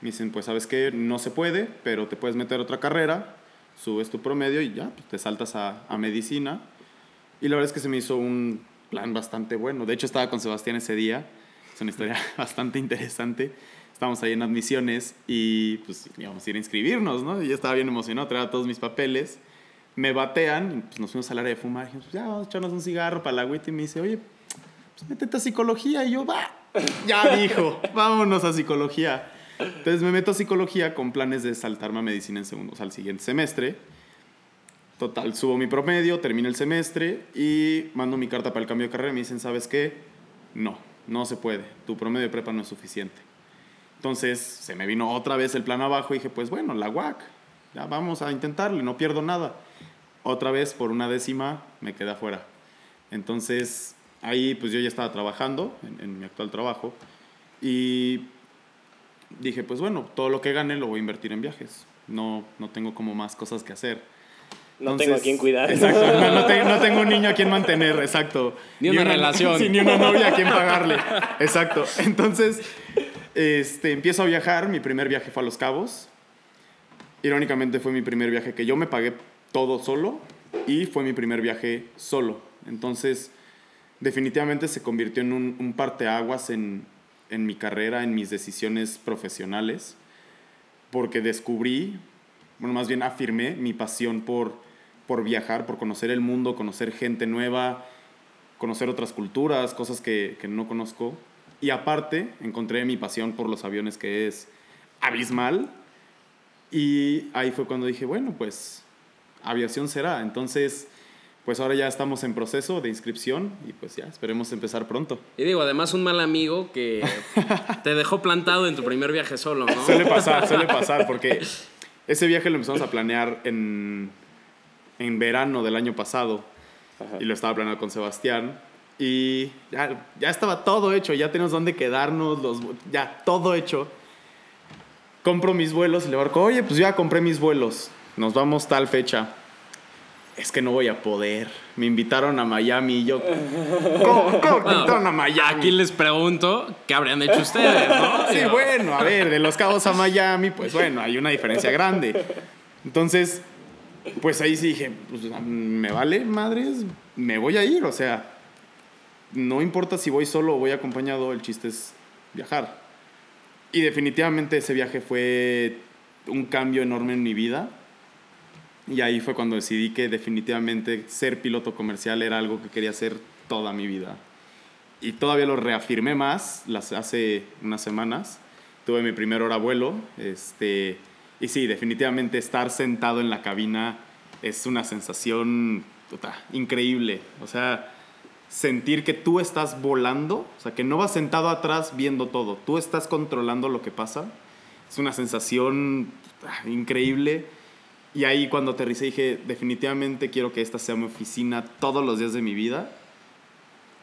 me 0.00 0.10
dicen 0.10 0.30
pues 0.30 0.44
sabes 0.44 0.68
qué, 0.68 0.92
no 0.94 1.18
se 1.18 1.32
puede, 1.32 1.68
pero 1.82 2.06
te 2.06 2.14
puedes 2.14 2.36
meter 2.36 2.60
otra 2.60 2.78
carrera, 2.78 3.34
subes 3.76 4.10
tu 4.10 4.22
promedio 4.22 4.62
y 4.62 4.72
ya, 4.72 4.90
pues, 4.90 5.08
te 5.08 5.18
saltas 5.18 5.56
a, 5.56 5.82
a 5.88 5.98
medicina. 5.98 6.60
Y 7.40 7.48
la 7.48 7.56
verdad 7.56 7.70
es 7.70 7.72
que 7.72 7.80
se 7.80 7.88
me 7.88 7.96
hizo 7.96 8.16
un 8.16 8.64
plan 8.90 9.12
bastante 9.12 9.56
bueno. 9.56 9.86
De 9.86 9.94
hecho, 9.94 10.06
estaba 10.06 10.30
con 10.30 10.38
Sebastián 10.38 10.76
ese 10.76 10.94
día. 10.94 11.26
Es 11.74 11.80
una 11.80 11.90
historia 11.90 12.16
bastante 12.38 12.78
interesante. 12.78 13.50
Estábamos 13.94 14.20
ahí 14.24 14.32
en 14.32 14.42
admisiones 14.42 15.14
y 15.28 15.78
pues 15.78 16.10
íbamos 16.18 16.44
a 16.44 16.50
ir 16.50 16.56
a 16.56 16.58
inscribirnos, 16.58 17.22
¿no? 17.22 17.40
Y 17.40 17.48
yo 17.48 17.54
estaba 17.54 17.74
bien 17.74 17.86
emocionado, 17.86 18.26
traía 18.26 18.50
todos 18.50 18.66
mis 18.66 18.80
papeles. 18.80 19.38
Me 19.94 20.12
batean, 20.12 20.78
y, 20.78 20.80
pues 20.80 20.98
nos 20.98 21.12
fuimos 21.12 21.30
al 21.30 21.38
área 21.38 21.50
de 21.50 21.56
fumar. 21.56 21.86
Dijimos, 21.86 22.10
ya, 22.12 22.22
vamos 22.26 22.46
a 22.46 22.50
echarnos 22.50 22.72
un 22.72 22.82
cigarro 22.82 23.22
para 23.22 23.36
la 23.36 23.42
agüita. 23.42 23.70
Y 23.70 23.72
me 23.72 23.82
dice, 23.82 24.00
oye, 24.00 24.18
pues 24.98 25.08
métete 25.08 25.36
a 25.36 25.40
psicología. 25.40 26.04
Y 26.04 26.10
yo, 26.10 26.26
va, 26.26 26.50
ya 27.06 27.36
dijo, 27.36 27.80
vámonos 27.94 28.42
a 28.42 28.52
psicología. 28.52 29.30
Entonces 29.60 30.02
me 30.02 30.10
meto 30.10 30.32
a 30.32 30.34
psicología 30.34 30.92
con 30.92 31.12
planes 31.12 31.44
de 31.44 31.54
saltarme 31.54 32.00
a 32.00 32.02
medicina 32.02 32.40
en 32.40 32.46
segundo, 32.46 32.72
o 32.72 32.76
sea, 32.76 32.86
al 32.86 32.92
siguiente 32.92 33.22
semestre. 33.22 33.76
Total, 34.98 35.34
subo 35.34 35.56
mi 35.56 35.68
promedio, 35.68 36.18
termino 36.18 36.48
el 36.48 36.56
semestre 36.56 37.26
y 37.34 37.90
mando 37.94 38.16
mi 38.16 38.26
carta 38.26 38.52
para 38.52 38.62
el 38.62 38.66
cambio 38.66 38.88
de 38.88 38.90
carrera 38.90 39.10
y 39.10 39.14
me 39.14 39.20
dicen, 39.20 39.38
¿sabes 39.38 39.68
qué? 39.68 39.92
No, 40.54 40.78
no 41.06 41.24
se 41.26 41.36
puede. 41.36 41.64
Tu 41.86 41.96
promedio 41.96 42.26
de 42.26 42.32
prepa 42.32 42.52
no 42.52 42.62
es 42.62 42.68
suficiente. 42.68 43.23
Entonces 44.04 44.38
se 44.38 44.74
me 44.74 44.84
vino 44.84 45.10
otra 45.14 45.34
vez 45.38 45.54
el 45.54 45.62
plan 45.62 45.80
abajo 45.80 46.12
y 46.14 46.18
dije, 46.18 46.28
pues 46.28 46.50
bueno, 46.50 46.74
la 46.74 46.90
UAC, 46.90 47.16
ya 47.74 47.86
vamos 47.86 48.20
a 48.20 48.30
intentarle, 48.30 48.82
no 48.82 48.98
pierdo 48.98 49.22
nada. 49.22 49.54
Otra 50.24 50.50
vez 50.50 50.74
por 50.74 50.90
una 50.90 51.08
décima 51.08 51.62
me 51.80 51.94
quedé 51.94 52.10
afuera. 52.10 52.42
Entonces 53.10 53.96
ahí 54.20 54.54
pues 54.56 54.72
yo 54.72 54.78
ya 54.80 54.88
estaba 54.88 55.10
trabajando 55.10 55.74
en, 55.82 56.04
en 56.04 56.18
mi 56.18 56.26
actual 56.26 56.50
trabajo 56.50 56.92
y 57.62 58.26
dije, 59.40 59.64
pues 59.64 59.80
bueno, 59.80 60.06
todo 60.14 60.28
lo 60.28 60.42
que 60.42 60.52
gane 60.52 60.76
lo 60.76 60.86
voy 60.86 60.98
a 60.98 61.00
invertir 61.00 61.32
en 61.32 61.40
viajes. 61.40 61.86
No, 62.06 62.44
no 62.58 62.68
tengo 62.68 62.94
como 62.94 63.14
más 63.14 63.34
cosas 63.34 63.62
que 63.64 63.72
hacer. 63.72 64.02
No 64.80 64.96
tengo 64.98 65.14
a 65.14 65.18
quien 65.18 65.38
cuidar. 65.38 65.70
Exacto, 65.72 66.04
no, 66.20 66.30
no 66.30 66.44
te- 66.44 66.62
no 66.62 66.78
tengo 66.78 67.00
un 67.00 67.08
niño 67.08 67.30
a 67.30 67.32
quien 67.32 67.48
mantener, 67.48 67.98
exacto. 68.00 68.54
Ni 68.80 68.90
una 68.90 69.04
relación. 69.04 69.58
sí, 69.58 69.68
ni 69.70 69.78
una 69.78 69.96
novia 69.96 70.26
a 70.28 70.32
quien 70.34 70.50
pagarle. 70.50 70.96
Exacto. 71.40 71.86
Entonces, 72.00 72.60
este, 73.34 73.92
empiezo 73.92 74.22
a 74.22 74.26
viajar. 74.26 74.68
Mi 74.68 74.80
primer 74.80 75.08
viaje 75.08 75.30
fue 75.30 75.42
a 75.42 75.44
Los 75.44 75.56
Cabos. 75.56 76.08
Irónicamente 77.22 77.80
fue 77.80 77.92
mi 77.92 78.02
primer 78.02 78.30
viaje 78.30 78.54
que 78.54 78.66
yo 78.66 78.76
me 78.76 78.86
pagué 78.86 79.14
todo 79.52 79.78
solo 79.78 80.20
y 80.66 80.86
fue 80.86 81.02
mi 81.04 81.12
primer 81.12 81.40
viaje 81.40 81.86
solo. 81.96 82.40
Entonces, 82.66 83.30
definitivamente 84.00 84.68
se 84.68 84.82
convirtió 84.82 85.22
en 85.22 85.32
un, 85.32 85.56
un 85.58 85.72
parteaguas 85.72 86.50
en, 86.50 86.84
en 87.30 87.46
mi 87.46 87.54
carrera, 87.54 88.04
en 88.04 88.14
mis 88.14 88.30
decisiones 88.30 88.98
profesionales, 88.98 89.96
porque 90.90 91.20
descubrí, 91.20 91.98
bueno, 92.58 92.74
más 92.74 92.88
bien 92.88 93.02
afirmé 93.02 93.52
mi 93.52 93.72
pasión 93.72 94.20
por, 94.20 94.54
por 95.06 95.24
viajar, 95.24 95.66
por 95.66 95.78
conocer 95.78 96.10
el 96.10 96.20
mundo, 96.20 96.56
conocer 96.56 96.92
gente 96.92 97.26
nueva, 97.26 97.86
conocer 98.58 98.88
otras 98.88 99.12
culturas, 99.12 99.74
cosas 99.74 100.00
que, 100.00 100.36
que 100.40 100.48
no 100.48 100.68
conozco. 100.68 101.14
Y 101.64 101.70
aparte, 101.70 102.28
encontré 102.42 102.84
mi 102.84 102.98
pasión 102.98 103.32
por 103.32 103.48
los 103.48 103.64
aviones, 103.64 103.96
que 103.96 104.26
es 104.26 104.48
abismal. 105.00 105.70
Y 106.70 107.30
ahí 107.32 107.52
fue 107.52 107.64
cuando 107.64 107.86
dije, 107.86 108.04
bueno, 108.04 108.34
pues 108.36 108.84
aviación 109.42 109.88
será. 109.88 110.20
Entonces, 110.20 110.88
pues 111.46 111.60
ahora 111.60 111.74
ya 111.74 111.88
estamos 111.88 112.22
en 112.22 112.34
proceso 112.34 112.82
de 112.82 112.90
inscripción 112.90 113.50
y 113.66 113.72
pues 113.72 113.96
ya, 113.96 114.04
esperemos 114.04 114.52
empezar 114.52 114.86
pronto. 114.86 115.18
Y 115.38 115.44
digo, 115.44 115.62
además 115.62 115.94
un 115.94 116.02
mal 116.02 116.20
amigo 116.20 116.70
que 116.70 117.02
te 117.82 117.94
dejó 117.94 118.20
plantado 118.20 118.68
en 118.68 118.76
tu 118.76 118.84
primer 118.84 119.10
viaje 119.10 119.38
solo, 119.38 119.64
¿no? 119.64 119.86
Suele 119.86 120.04
pasar, 120.04 120.46
suele 120.48 120.66
pasar, 120.66 121.06
porque 121.06 121.40
ese 122.06 122.26
viaje 122.26 122.50
lo 122.50 122.56
empezamos 122.56 122.82
a 122.82 122.90
planear 122.90 123.40
en, 123.44 124.10
en 124.98 125.18
verano 125.18 125.62
del 125.62 125.76
año 125.76 125.96
pasado 125.96 126.44
Ajá. 127.00 127.16
y 127.20 127.24
lo 127.24 127.32
estaba 127.32 127.54
planeando 127.54 127.80
con 127.80 127.90
Sebastián. 127.90 128.60
Y 128.98 129.50
ya, 129.72 130.06
ya 130.20 130.30
estaba 130.30 130.64
todo 130.64 130.92
hecho, 130.92 131.12
ya 131.14 131.32
tenemos 131.32 131.52
dónde 131.52 131.74
quedarnos, 131.74 132.40
los, 132.40 132.60
ya 132.92 133.22
todo 133.24 133.54
hecho. 133.54 133.88
Compro 135.22 135.54
mis 135.54 135.72
vuelos 135.72 136.06
y 136.06 136.10
le 136.10 136.16
marco, 136.16 136.42
oye, 136.42 136.62
pues 136.62 136.78
ya 136.78 136.94
compré 136.94 137.20
mis 137.20 137.40
vuelos, 137.40 137.90
nos 138.16 138.34
vamos 138.34 138.68
tal 138.68 138.86
fecha. 138.86 139.34
Es 140.36 140.50
que 140.50 140.60
no 140.60 140.72
voy 140.72 140.88
a 140.88 141.00
poder. 141.00 141.48
Me 141.76 141.86
invitaron 141.86 142.40
a 142.40 142.44
Miami 142.44 142.98
y 142.98 143.04
yo. 143.04 143.22
¿Cómo, 144.02 144.40
cómo 144.40 144.60
me 144.60 144.72
invitaron 144.72 145.06
a 145.06 145.12
Miami? 145.12 145.58
Aquí 145.58 145.70
les 145.70 145.92
pregunto 145.92 146.74
qué 146.88 146.94
habrían 146.94 147.22
hecho 147.22 147.40
ustedes, 147.40 147.88
¿no? 147.88 148.26
Sí, 148.32 148.40
bueno, 148.50 148.94
a 148.94 149.04
ver, 149.04 149.30
de 149.30 149.38
Los 149.38 149.56
Cabos 149.56 149.86
a 149.86 149.92
Miami, 149.92 150.50
pues 150.50 150.72
bueno, 150.72 151.00
hay 151.00 151.18
una 151.18 151.30
diferencia 151.30 151.70
grande. 151.70 152.24
Entonces, 152.84 153.42
pues 154.20 154.40
ahí 154.40 154.56
sí 154.56 154.68
dije, 154.68 154.90
pues 155.08 155.22
me 155.42 155.92
vale, 155.92 156.24
madres, 156.24 156.84
me 157.14 157.38
voy 157.38 157.56
a 157.56 157.64
ir, 157.64 157.84
o 157.84 157.92
sea, 157.92 158.33
no 159.34 159.62
importa 159.62 159.98
si 159.98 160.10
voy 160.10 160.26
solo 160.26 160.56
o 160.56 160.58
voy 160.58 160.70
acompañado, 160.70 161.32
el 161.32 161.42
chiste 161.42 161.68
es 161.68 161.92
viajar. 162.32 162.80
Y 163.72 163.80
definitivamente 163.80 164.58
ese 164.58 164.74
viaje 164.74 165.00
fue 165.00 165.78
un 166.26 166.46
cambio 166.46 166.82
enorme 166.82 167.14
en 167.14 167.22
mi 167.22 167.34
vida. 167.34 167.70
Y 168.86 169.00
ahí 169.00 169.20
fue 169.20 169.34
cuando 169.34 169.56
decidí 169.56 169.90
que 169.90 170.08
definitivamente 170.08 171.04
ser 171.08 171.40
piloto 171.40 171.74
comercial 171.74 172.22
era 172.22 172.38
algo 172.38 172.62
que 172.62 172.68
quería 172.68 172.90
hacer 172.90 173.16
toda 173.48 173.72
mi 173.72 173.86
vida. 173.86 174.16
Y 175.00 175.12
todavía 175.12 175.46
lo 175.46 175.56
reafirmé 175.56 176.14
más 176.14 176.64
las, 176.66 176.92
hace 176.92 177.44
unas 177.62 177.82
semanas. 177.82 178.38
Tuve 178.86 179.02
mi 179.02 179.12
primer 179.12 179.42
hora 179.42 179.56
vuelo. 179.56 179.94
Este, 180.18 180.98
y 181.40 181.48
sí, 181.48 181.66
definitivamente 181.66 182.38
estar 182.38 182.70
sentado 182.70 183.20
en 183.20 183.30
la 183.30 183.42
cabina 183.42 183.98
es 184.42 184.66
una 184.66 184.84
sensación 184.84 185.84
puta, 186.10 186.38
increíble. 186.52 187.20
O 187.42 187.46
sea, 187.46 187.93
sentir 188.54 189.02
que 189.02 189.14
tú 189.14 189.40
estás 189.40 189.82
volando, 189.82 190.46
o 190.56 190.60
sea, 190.60 190.72
que 190.76 190.84
no 190.84 190.96
vas 190.96 191.12
sentado 191.12 191.48
atrás 191.48 191.96
viendo 191.96 192.28
todo, 192.28 192.56
tú 192.64 192.78
estás 192.78 193.08
controlando 193.08 193.68
lo 193.68 193.82
que 193.82 193.90
pasa. 193.90 194.30
Es 194.88 194.96
una 194.98 195.12
sensación 195.12 196.12
puta, 196.40 196.70
increíble. 196.70 197.46
Y 198.14 198.24
ahí 198.24 198.48
cuando 198.48 198.70
aterricé 198.70 199.06
dije, 199.06 199.40
definitivamente 199.44 200.30
quiero 200.30 200.52
que 200.52 200.60
esta 200.60 200.78
sea 200.78 200.94
mi 200.94 201.06
oficina 201.06 201.64
todos 201.80 202.06
los 202.06 202.20
días 202.20 202.32
de 202.32 202.42
mi 202.42 202.54
vida. 202.54 202.92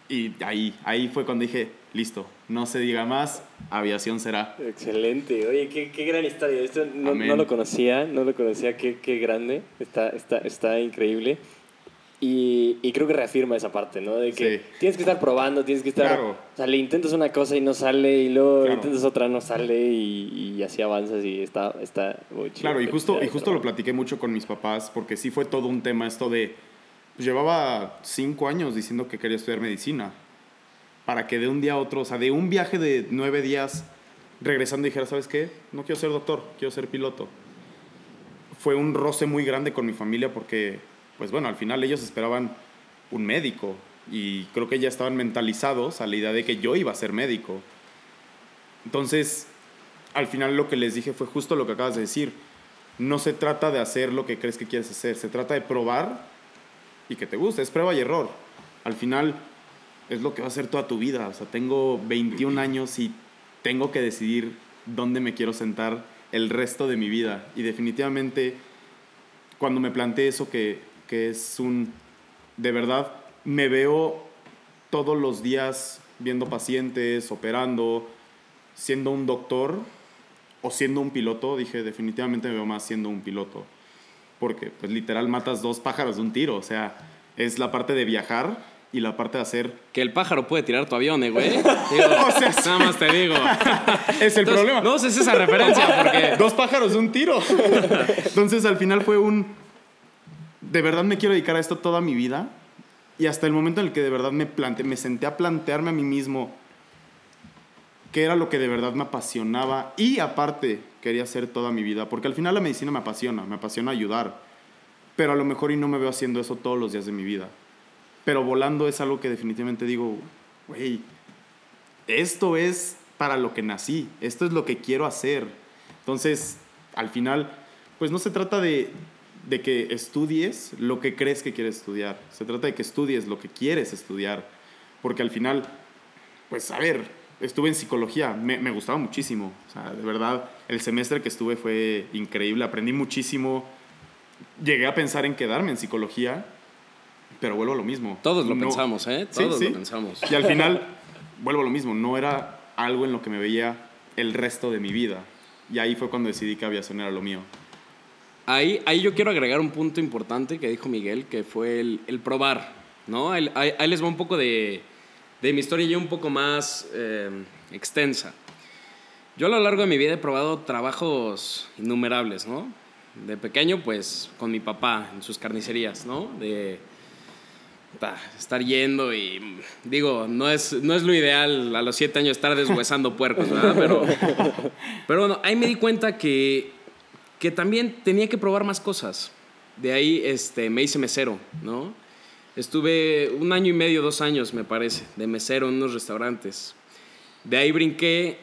Y 0.10 0.34
ahí, 0.44 0.76
ahí 0.84 1.08
fue 1.08 1.24
cuando 1.24 1.44
dije, 1.44 1.70
listo, 1.94 2.28
no 2.50 2.66
se 2.66 2.80
diga 2.80 3.06
más, 3.06 3.44
aviación 3.70 4.20
será. 4.20 4.58
Excelente, 4.60 5.48
oye, 5.48 5.70
qué, 5.70 5.92
qué 5.92 6.04
gran 6.04 6.26
historia. 6.26 6.60
Esto 6.62 6.86
no, 6.94 7.16
no 7.16 7.38
lo 7.38 7.48
conocía, 7.48 8.04
no 8.04 8.26
lo 8.26 8.36
conocía, 8.36 8.76
qué, 8.76 8.98
qué 9.02 9.18
grande, 9.20 9.62
está, 9.80 10.10
está, 10.10 10.40
está 10.40 10.78
increíble. 10.82 11.38
Y, 12.24 12.78
y 12.84 12.92
creo 12.92 13.08
que 13.08 13.14
reafirma 13.14 13.56
esa 13.58 13.72
parte, 13.72 14.00
¿no? 14.00 14.16
De 14.18 14.32
que 14.32 14.60
Sí. 14.60 14.64
tienes 14.80 14.96
que 14.96 15.02
estar 15.02 15.20
probando, 15.20 15.66
tienes 15.66 15.82
que 15.82 15.90
estar... 15.90 16.06
Claro. 16.06 16.30
O 16.54 16.56
sea, 16.56 16.68
le 16.68 16.78
intentas 16.78 17.14
una 17.14 17.32
cosa 17.32 17.56
y 17.58 17.62
no 17.62 17.74
sale, 17.74 18.16
y 18.20 18.30
luego 18.30 18.62
Claro. 18.62 18.76
intentas 18.76 19.04
otra, 19.04 19.28
no 19.28 19.42
sale, 19.42 19.76
y, 19.92 20.54
y 20.58 20.62
así 20.64 20.84
avanzas 20.84 21.26
y 21.26 21.42
está, 21.42 21.76
está 21.82 22.20
muy 22.30 22.52
chido. 22.52 22.62
Claro, 22.62 22.80
y 22.80 22.86
justo, 22.88 23.24
y 23.24 23.28
justo 23.28 23.52
lo 23.52 23.60
platiqué 23.60 23.92
mucho 23.92 24.20
con 24.20 24.32
mis 24.32 24.46
papás, 24.46 24.92
porque 24.94 25.18
sí 25.18 25.32
fue 25.32 25.46
todo 25.46 25.68
un 25.68 25.82
tema 25.82 26.06
esto 26.06 26.30
de... 26.30 26.54
pues, 27.16 27.26
llevaba 27.26 27.98
cinco 28.04 28.48
años 28.48 28.76
diciendo 28.76 29.08
que 29.08 29.18
quería 29.18 29.38
estudiar 29.38 29.60
medicina, 29.60 30.14
para 31.08 31.26
que 31.26 31.40
de 31.40 31.48
un 31.48 31.60
día 31.60 31.74
a 31.74 31.78
otro, 31.78 32.02
o 32.02 32.06
sea, 32.06 32.20
de 32.20 32.30
un 32.30 32.52
viaje 32.52 32.78
de 32.78 33.08
nueve 33.10 33.42
días, 33.42 33.84
regresando 34.42 34.86
dijera, 34.86 35.08
¿sabes 35.08 35.28
qué? 35.28 35.50
No 35.72 35.82
quiero 35.86 36.00
ser 36.00 36.12
doctor, 36.12 36.44
quiero 36.60 36.70
ser 36.72 36.88
piloto. 36.88 37.28
Fue 38.60 38.76
un 38.76 38.94
roce 38.94 39.26
muy 39.26 39.44
grande 39.44 39.74
con 39.74 39.88
mi 39.88 39.94
familia 39.94 40.32
porque, 40.32 40.80
pues 41.22 41.30
bueno, 41.30 41.50
al 41.50 41.56
final 41.56 41.84
ellos 41.84 42.02
esperaban 42.02 42.58
un 43.12 43.24
médico 43.24 43.76
y 44.12 44.46
creo 44.56 44.68
que 44.68 44.80
ya 44.80 44.88
estaban 44.88 45.16
mentalizados 45.16 46.02
a 46.02 46.08
la 46.08 46.16
idea 46.16 46.34
de 46.34 46.44
que 46.44 46.58
yo 46.58 46.76
iba 46.76 46.92
a 46.92 46.96
ser 46.96 47.14
médico. 47.14 47.62
Entonces, 48.86 49.46
al 50.16 50.26
final 50.26 50.58
lo 50.58 50.68
que 50.68 50.78
les 50.78 50.96
dije 50.96 51.14
fue 51.14 51.28
justo 51.28 51.56
lo 51.56 51.68
que 51.68 51.74
acabas 51.74 51.94
de 51.94 52.02
decir. 52.02 52.34
No 52.98 53.20
se 53.20 53.34
trata 53.34 53.70
de 53.70 53.78
hacer 53.78 54.12
lo 54.12 54.26
que 54.26 54.40
crees 54.40 54.58
que 54.58 54.66
quieres 54.66 54.90
hacer, 54.90 55.16
se 55.16 55.30
trata 55.30 55.54
de 55.54 55.62
probar 55.62 56.26
y 57.08 57.16
que 57.16 57.28
te 57.28 57.38
guste, 57.38 57.62
es 57.62 57.70
prueba 57.70 57.94
y 57.94 58.00
error. 58.00 58.32
Al 58.84 58.94
final 58.94 59.36
es 60.10 60.24
lo 60.24 60.34
que 60.34 60.42
va 60.42 60.48
a 60.48 60.50
ser 60.50 60.66
toda 60.66 60.88
tu 60.88 60.98
vida. 60.98 61.28
O 61.28 61.34
sea, 61.36 61.46
tengo 61.46 62.02
21 62.04 62.60
años 62.60 62.98
y 62.98 63.14
tengo 63.62 63.92
que 63.92 64.02
decidir 64.02 64.58
dónde 64.88 65.20
me 65.20 65.36
quiero 65.36 65.54
sentar 65.54 66.04
el 66.32 66.50
resto 66.50 66.88
de 66.88 66.98
mi 66.98 67.10
vida. 67.10 67.48
Y 67.56 67.62
definitivamente, 67.62 68.56
cuando 69.60 69.80
me 69.80 69.92
planteé 69.92 70.28
eso, 70.28 70.50
que, 70.50 70.90
que 71.12 71.30
es 71.30 71.60
un... 71.60 71.92
De 72.56 72.72
verdad, 72.72 73.12
me 73.44 73.68
veo 73.68 74.24
todos 74.90 75.18
los 75.18 75.44
días 75.44 76.00
viendo 76.20 76.48
pacientes, 76.48 77.34
operando, 77.34 78.10
siendo 78.76 79.12
un 79.12 79.26
doctor 79.26 79.80
o 80.62 80.72
siendo 80.72 81.02
un 81.02 81.10
piloto, 81.10 81.58
dije, 81.58 81.84
definitivamente 81.84 82.48
me 82.48 82.54
veo 82.54 82.66
más 82.66 82.86
siendo 82.86 83.10
un 83.10 83.20
piloto. 83.20 83.66
Porque, 84.40 84.72
pues, 84.72 84.90
literal, 84.90 85.28
matas 85.28 85.62
dos 85.62 85.82
pájaros 85.82 86.16
de 86.16 86.22
un 86.22 86.32
tiro. 86.32 86.56
O 86.56 86.64
sea, 86.64 86.96
es 87.36 87.60
la 87.60 87.72
parte 87.72 87.94
de 87.94 88.06
viajar 88.06 88.64
y 88.94 89.02
la 89.02 89.18
parte 89.18 89.38
de 89.38 89.42
hacer... 89.42 89.74
Que 89.92 90.02
el 90.02 90.14
pájaro 90.14 90.48
puede 90.48 90.64
tirar 90.64 90.88
tu 90.88 90.96
avión, 90.96 91.26
eh, 91.26 91.30
güey. 91.30 91.50
Digo, 91.50 91.66
O 92.26 92.32
sea, 92.32 92.54
nada 92.68 92.80
más 92.80 92.96
te 92.98 93.12
digo. 93.12 93.36
Es 94.22 94.38
el 94.38 94.40
Entonces, 94.40 94.54
problema. 94.54 94.80
No 94.80 94.96
uses 94.96 95.18
esa 95.18 95.36
referencia 95.36 96.04
porque... 96.04 96.36
Dos 96.40 96.54
pájaros 96.54 96.94
de 96.94 97.00
un 97.00 97.12
tiro. 97.12 97.38
Entonces, 98.24 98.64
al 98.64 98.78
final 98.78 99.02
fue 99.02 99.18
un... 99.18 99.60
De 100.72 100.82
verdad 100.82 101.04
me 101.04 101.18
quiero 101.18 101.34
dedicar 101.34 101.58
a 101.58 101.60
esto 101.60 101.78
toda 101.78 102.00
mi 102.00 102.16
vida. 102.16 102.50
Y 103.20 103.26
hasta 103.28 103.46
el 103.46 103.52
momento 103.52 103.82
en 103.82 103.88
el 103.88 103.94
que 103.94 104.02
de 104.02 104.10
verdad 104.10 104.32
me 104.32 104.46
planteé, 104.46 104.86
me 104.86 104.96
senté 104.96 105.26
a 105.26 105.36
plantearme 105.36 105.90
a 105.90 105.94
mí 105.94 106.02
mismo 106.02 106.50
qué 108.14 108.24
era 108.24 108.36
lo 108.36 108.50
que 108.50 108.58
de 108.58 108.68
verdad 108.68 108.94
me 108.94 109.04
apasionaba 109.04 109.94
y 109.98 110.20
aparte 110.20 110.82
quería 111.02 111.24
hacer 111.24 111.48
toda 111.48 111.72
mi 111.72 111.84
vida. 111.84 112.08
Porque 112.08 112.28
al 112.28 112.34
final 112.34 112.56
la 112.56 112.62
medicina 112.62 112.90
me 112.90 113.00
apasiona, 113.00 113.44
me 113.44 113.56
apasiona 113.56 113.92
ayudar. 113.92 114.40
Pero 115.18 115.34
a 115.34 115.36
lo 115.36 115.44
mejor 115.44 115.72
y 115.72 115.78
no 115.78 115.90
me 115.90 115.98
veo 115.98 116.10
haciendo 116.10 116.40
eso 116.40 116.56
todos 116.56 116.80
los 116.80 116.94
días 116.94 117.06
de 117.06 117.12
mi 117.12 117.24
vida. 117.24 117.50
Pero 118.24 118.44
volando 118.44 118.88
es 118.88 119.02
algo 119.02 119.20
que 119.20 119.30
definitivamente 119.30 119.86
digo, 119.86 120.18
güey, 120.70 121.02
esto 122.08 122.56
es 122.56 122.96
para 123.18 123.36
lo 123.36 123.54
que 123.54 123.62
nací, 123.62 124.08
esto 124.22 124.46
es 124.46 124.54
lo 124.54 124.64
que 124.64 124.78
quiero 124.78 125.06
hacer. 125.06 125.48
Entonces, 126.00 126.58
al 126.96 127.10
final, 127.10 127.52
pues 128.00 128.10
no 128.10 128.20
se 128.20 128.32
trata 128.32 128.62
de, 128.62 128.90
de 129.48 129.62
que 129.62 129.88
estudies 129.92 130.74
lo 130.80 131.00
que 131.00 131.16
crees 131.16 131.44
que 131.44 131.54
quieres 131.54 131.78
estudiar, 131.78 132.20
se 132.32 132.46
trata 132.46 132.68
de 132.68 132.76
que 132.76 132.82
estudies 132.82 133.28
lo 133.28 133.40
que 133.40 133.50
quieres 133.50 133.94
estudiar, 133.94 134.48
porque 135.02 135.22
al 135.22 135.32
final, 135.32 135.64
pues 136.50 136.70
a 136.72 136.78
ver, 136.78 137.06
estuve 137.42 137.70
en 137.70 137.76
psicología, 137.76 138.34
me, 138.34 138.60
me, 138.60 138.72
gustaba 138.72 138.98
muchísimo. 138.98 139.52
O 139.68 139.72
sea, 139.72 139.92
de 139.92 140.04
verdad, 140.04 140.50
el 140.68 140.80
semestre 140.80 141.22
que 141.22 141.30
estuve 141.30 141.56
fue 141.56 142.06
increíble, 142.14 142.64
aprendí 142.64 142.94
muchísimo. 142.94 143.66
Llegué 144.64 144.86
a 144.86 144.94
pensar 144.94 145.26
en 145.26 145.36
quedarme 145.36 145.72
en 145.72 145.78
psicología, 145.78 146.46
pero 147.40 147.56
vuelvo 147.56 147.74
a 147.74 147.78
lo 147.78 147.84
mismo. 147.84 148.20
Todos 148.22 148.46
lo 148.46 148.58
pensamos, 148.58 149.08
¿eh? 149.08 149.28
Todos 149.34 149.62
lo 149.62 149.74
pensamos. 149.74 150.22
Y 150.30 150.36
al 150.36 150.46
final, 150.46 150.88
vuelvo 151.42 151.62
a 151.62 151.64
lo 151.64 151.70
mismo, 151.70 151.94
no 151.94 152.18
era 152.18 152.60
algo 152.76 153.06
en 153.06 153.12
lo 153.12 153.22
que 153.22 153.30
me 153.30 153.40
veía 153.40 153.90
el 154.16 154.34
resto 154.34 154.72
de 154.72 154.80
mi 154.80 154.92
vida. 154.92 155.24
Y 155.72 155.80
ahí 155.80 155.96
fue 155.96 156.10
cuando 156.10 156.28
decidí 156.28 156.56
que 156.56 156.66
aviación 156.66 157.00
era 157.00 157.12
lo 157.12 157.22
mío. 157.22 157.40
Ahí, 158.52 158.82
ahí 158.86 159.00
yo 159.00 159.16
quiero 159.16 159.32
agregar 159.32 159.62
un 159.62 159.70
punto 159.70 160.02
importante 160.02 160.60
que 160.60 160.68
dijo 160.68 160.90
Miguel, 160.90 161.26
que 161.26 161.46
fue 161.46 161.80
el, 161.80 162.02
el 162.08 162.20
probar, 162.20 162.74
¿no? 163.08 163.32
Ahí, 163.32 163.50
ahí, 163.56 163.88
les 163.88 164.04
va 164.04 164.10
un 164.10 164.18
poco 164.18 164.36
de, 164.36 164.82
de 165.42 165.54
mi 165.54 165.62
historia 165.62 165.88
ya 165.88 165.98
un 165.98 166.08
poco 166.08 166.30
más 166.30 166.86
eh, 166.94 167.30
extensa. 167.72 168.34
Yo 169.38 169.48
a 169.48 169.50
lo 169.50 169.58
largo 169.62 169.84
de 169.84 169.88
mi 169.88 169.98
vida 169.98 170.16
he 170.16 170.18
probado 170.18 170.60
trabajos 170.60 171.70
innumerables, 171.78 172.46
¿no? 172.46 172.68
De 173.26 173.38
pequeño, 173.38 173.84
pues, 173.86 174.30
con 174.38 174.52
mi 174.52 174.60
papá 174.60 175.10
en 175.16 175.24
sus 175.24 175.38
carnicerías, 175.38 176.06
¿no? 176.06 176.30
De 176.38 176.78
estar 178.38 178.62
yendo 178.62 179.14
y, 179.14 179.62
digo, 179.86 180.26
no 180.28 180.50
es, 180.50 180.74
no 180.74 180.94
es 180.94 181.04
lo 181.04 181.14
ideal 181.14 181.74
a 181.74 181.82
los 181.82 181.96
siete 181.96 182.20
años 182.20 182.32
estar 182.32 182.54
deshuesando 182.58 183.16
puercos, 183.16 183.50
¿verdad? 183.50 183.76
Pero, 183.78 184.02
pero 185.08 185.20
bueno, 185.22 185.40
ahí 185.42 185.56
me 185.56 185.68
di 185.68 185.76
cuenta 185.76 186.18
que, 186.18 186.81
que 187.42 187.50
también 187.50 187.96
tenía 188.04 188.30
que 188.30 188.38
probar 188.38 188.64
más 188.64 188.80
cosas. 188.80 189.32
De 189.76 189.92
ahí 189.92 190.22
este, 190.24 190.70
me 190.70 190.84
hice 190.84 191.00
mesero, 191.00 191.40
¿no? 191.64 191.92
Estuve 192.56 193.32
un 193.32 193.52
año 193.52 193.70
y 193.70 193.74
medio, 193.74 194.04
dos 194.04 194.22
años, 194.22 194.54
me 194.54 194.64
parece, 194.64 195.06
de 195.16 195.26
mesero 195.26 195.68
en 195.68 195.74
unos 195.74 195.96
restaurantes. 195.96 196.76
De 197.44 197.58
ahí 197.58 197.72
brinqué 197.72 198.38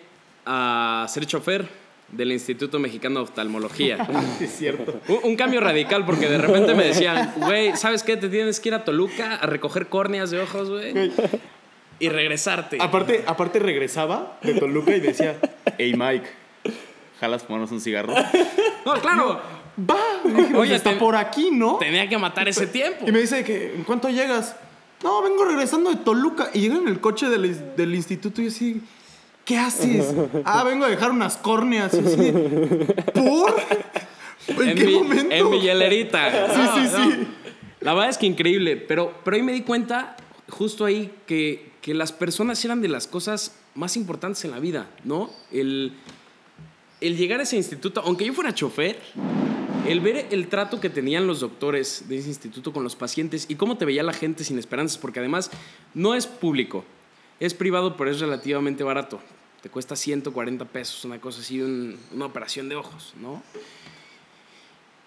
a 0.44 1.06
ser 1.08 1.26
chofer 1.26 1.68
del 2.10 2.32
Instituto 2.32 2.80
Mexicano 2.80 3.20
de 3.20 3.24
Oftalmología. 3.24 3.98
Es 4.40 4.56
cierto. 4.56 5.00
Un, 5.22 5.36
cambio 5.36 5.60
radical 5.60 6.04
porque 6.04 6.28
de 6.28 6.38
repente 6.38 6.74
me 6.74 6.86
decían, 6.86 7.34
güey, 7.36 7.76
¿sabes 7.76 8.02
qué? 8.02 8.16
Te 8.16 8.28
tienes 8.28 8.58
que 8.58 8.70
ir 8.70 8.74
a 8.74 8.84
Toluca 8.84 9.36
a 9.36 9.46
recoger 9.46 9.86
córneas 9.86 10.32
de 10.32 10.40
ojos, 10.40 10.70
güey. 10.70 11.12
Y 12.00 12.08
regresarte. 12.08 12.78
Aparte, 12.80 13.22
aparte 13.28 13.60
regresaba 13.60 14.40
de 14.42 14.54
Toluca 14.54 14.96
y 14.96 15.00
decía, 15.00 15.38
hey 15.78 15.94
Mike, 15.96 16.28
¿jalas 17.20 17.44
ponernos 17.44 17.70
un 17.72 17.80
cigarro? 17.80 18.14
No, 18.86 18.94
claro 18.94 19.42
va. 19.78 19.96
Oye, 20.56 20.74
está 20.74 20.98
por 20.98 21.16
aquí, 21.16 21.50
¿no? 21.52 21.76
Tenía 21.76 22.08
que 22.08 22.18
matar 22.18 22.48
ese 22.48 22.66
tiempo. 22.66 23.04
Y 23.06 23.12
me 23.12 23.20
dice 23.20 23.44
que, 23.44 23.74
¿en 23.74 23.84
cuánto 23.84 24.08
llegas? 24.08 24.56
No, 25.02 25.22
vengo 25.22 25.44
regresando 25.44 25.90
de 25.90 25.96
Toluca. 25.96 26.50
Y 26.52 26.60
llega 26.60 26.76
en 26.76 26.88
el 26.88 27.00
coche 27.00 27.28
del, 27.28 27.76
del 27.76 27.94
instituto 27.94 28.42
y 28.42 28.48
así, 28.48 28.82
¿qué 29.44 29.58
haces? 29.58 30.14
ah, 30.44 30.64
vengo 30.64 30.84
a 30.84 30.88
dejar 30.88 31.10
unas 31.10 31.36
córneas. 31.36 31.94
Y 31.94 31.98
así, 31.98 32.32
¿por? 33.14 33.54
¿En, 34.48 34.74
qué 34.76 34.88
momento? 34.88 35.34
En 35.34 35.50
mi 35.50 35.60
hielerita. 35.60 36.48
sí, 36.54 36.60
sí, 36.74 36.88
sí. 36.96 37.28
La 37.80 37.94
verdad 37.94 38.10
es 38.10 38.18
que 38.18 38.26
increíble. 38.26 38.76
Pero, 38.76 39.14
pero 39.24 39.36
ahí 39.36 39.42
me 39.42 39.52
di 39.52 39.62
cuenta, 39.62 40.16
justo 40.48 40.84
ahí, 40.84 41.12
que, 41.26 41.72
que 41.80 41.94
las 41.94 42.10
personas 42.12 42.64
eran 42.64 42.82
de 42.82 42.88
las 42.88 43.06
cosas 43.06 43.54
más 43.74 43.96
importantes 43.96 44.44
en 44.44 44.50
la 44.50 44.58
vida, 44.58 44.88
¿no? 45.04 45.30
El, 45.52 45.92
el 47.00 47.16
llegar 47.16 47.40
a 47.40 47.44
ese 47.44 47.56
instituto, 47.56 48.02
aunque 48.04 48.24
yo 48.24 48.32
fuera 48.32 48.54
chofer, 48.54 48.98
el 49.86 50.00
ver 50.00 50.26
el 50.30 50.48
trato 50.48 50.80
que 50.80 50.90
tenían 50.90 51.26
los 51.26 51.40
doctores 51.40 52.04
de 52.08 52.18
ese 52.18 52.28
instituto 52.28 52.72
con 52.72 52.84
los 52.84 52.96
pacientes 52.96 53.46
y 53.48 53.54
cómo 53.54 53.76
te 53.76 53.84
veía 53.84 54.02
la 54.02 54.12
gente 54.12 54.44
sin 54.44 54.58
esperanzas, 54.58 54.98
porque 54.98 55.20
además 55.20 55.50
no 55.94 56.14
es 56.14 56.26
público, 56.26 56.84
es 57.40 57.54
privado, 57.54 57.96
pero 57.96 58.10
es 58.10 58.20
relativamente 58.20 58.84
barato. 58.84 59.20
Te 59.62 59.70
cuesta 59.70 59.96
140 59.96 60.64
pesos, 60.66 61.04
una 61.04 61.20
cosa 61.20 61.40
así, 61.40 61.60
una 61.60 62.26
operación 62.26 62.68
de 62.68 62.76
ojos, 62.76 63.14
¿no? 63.20 63.42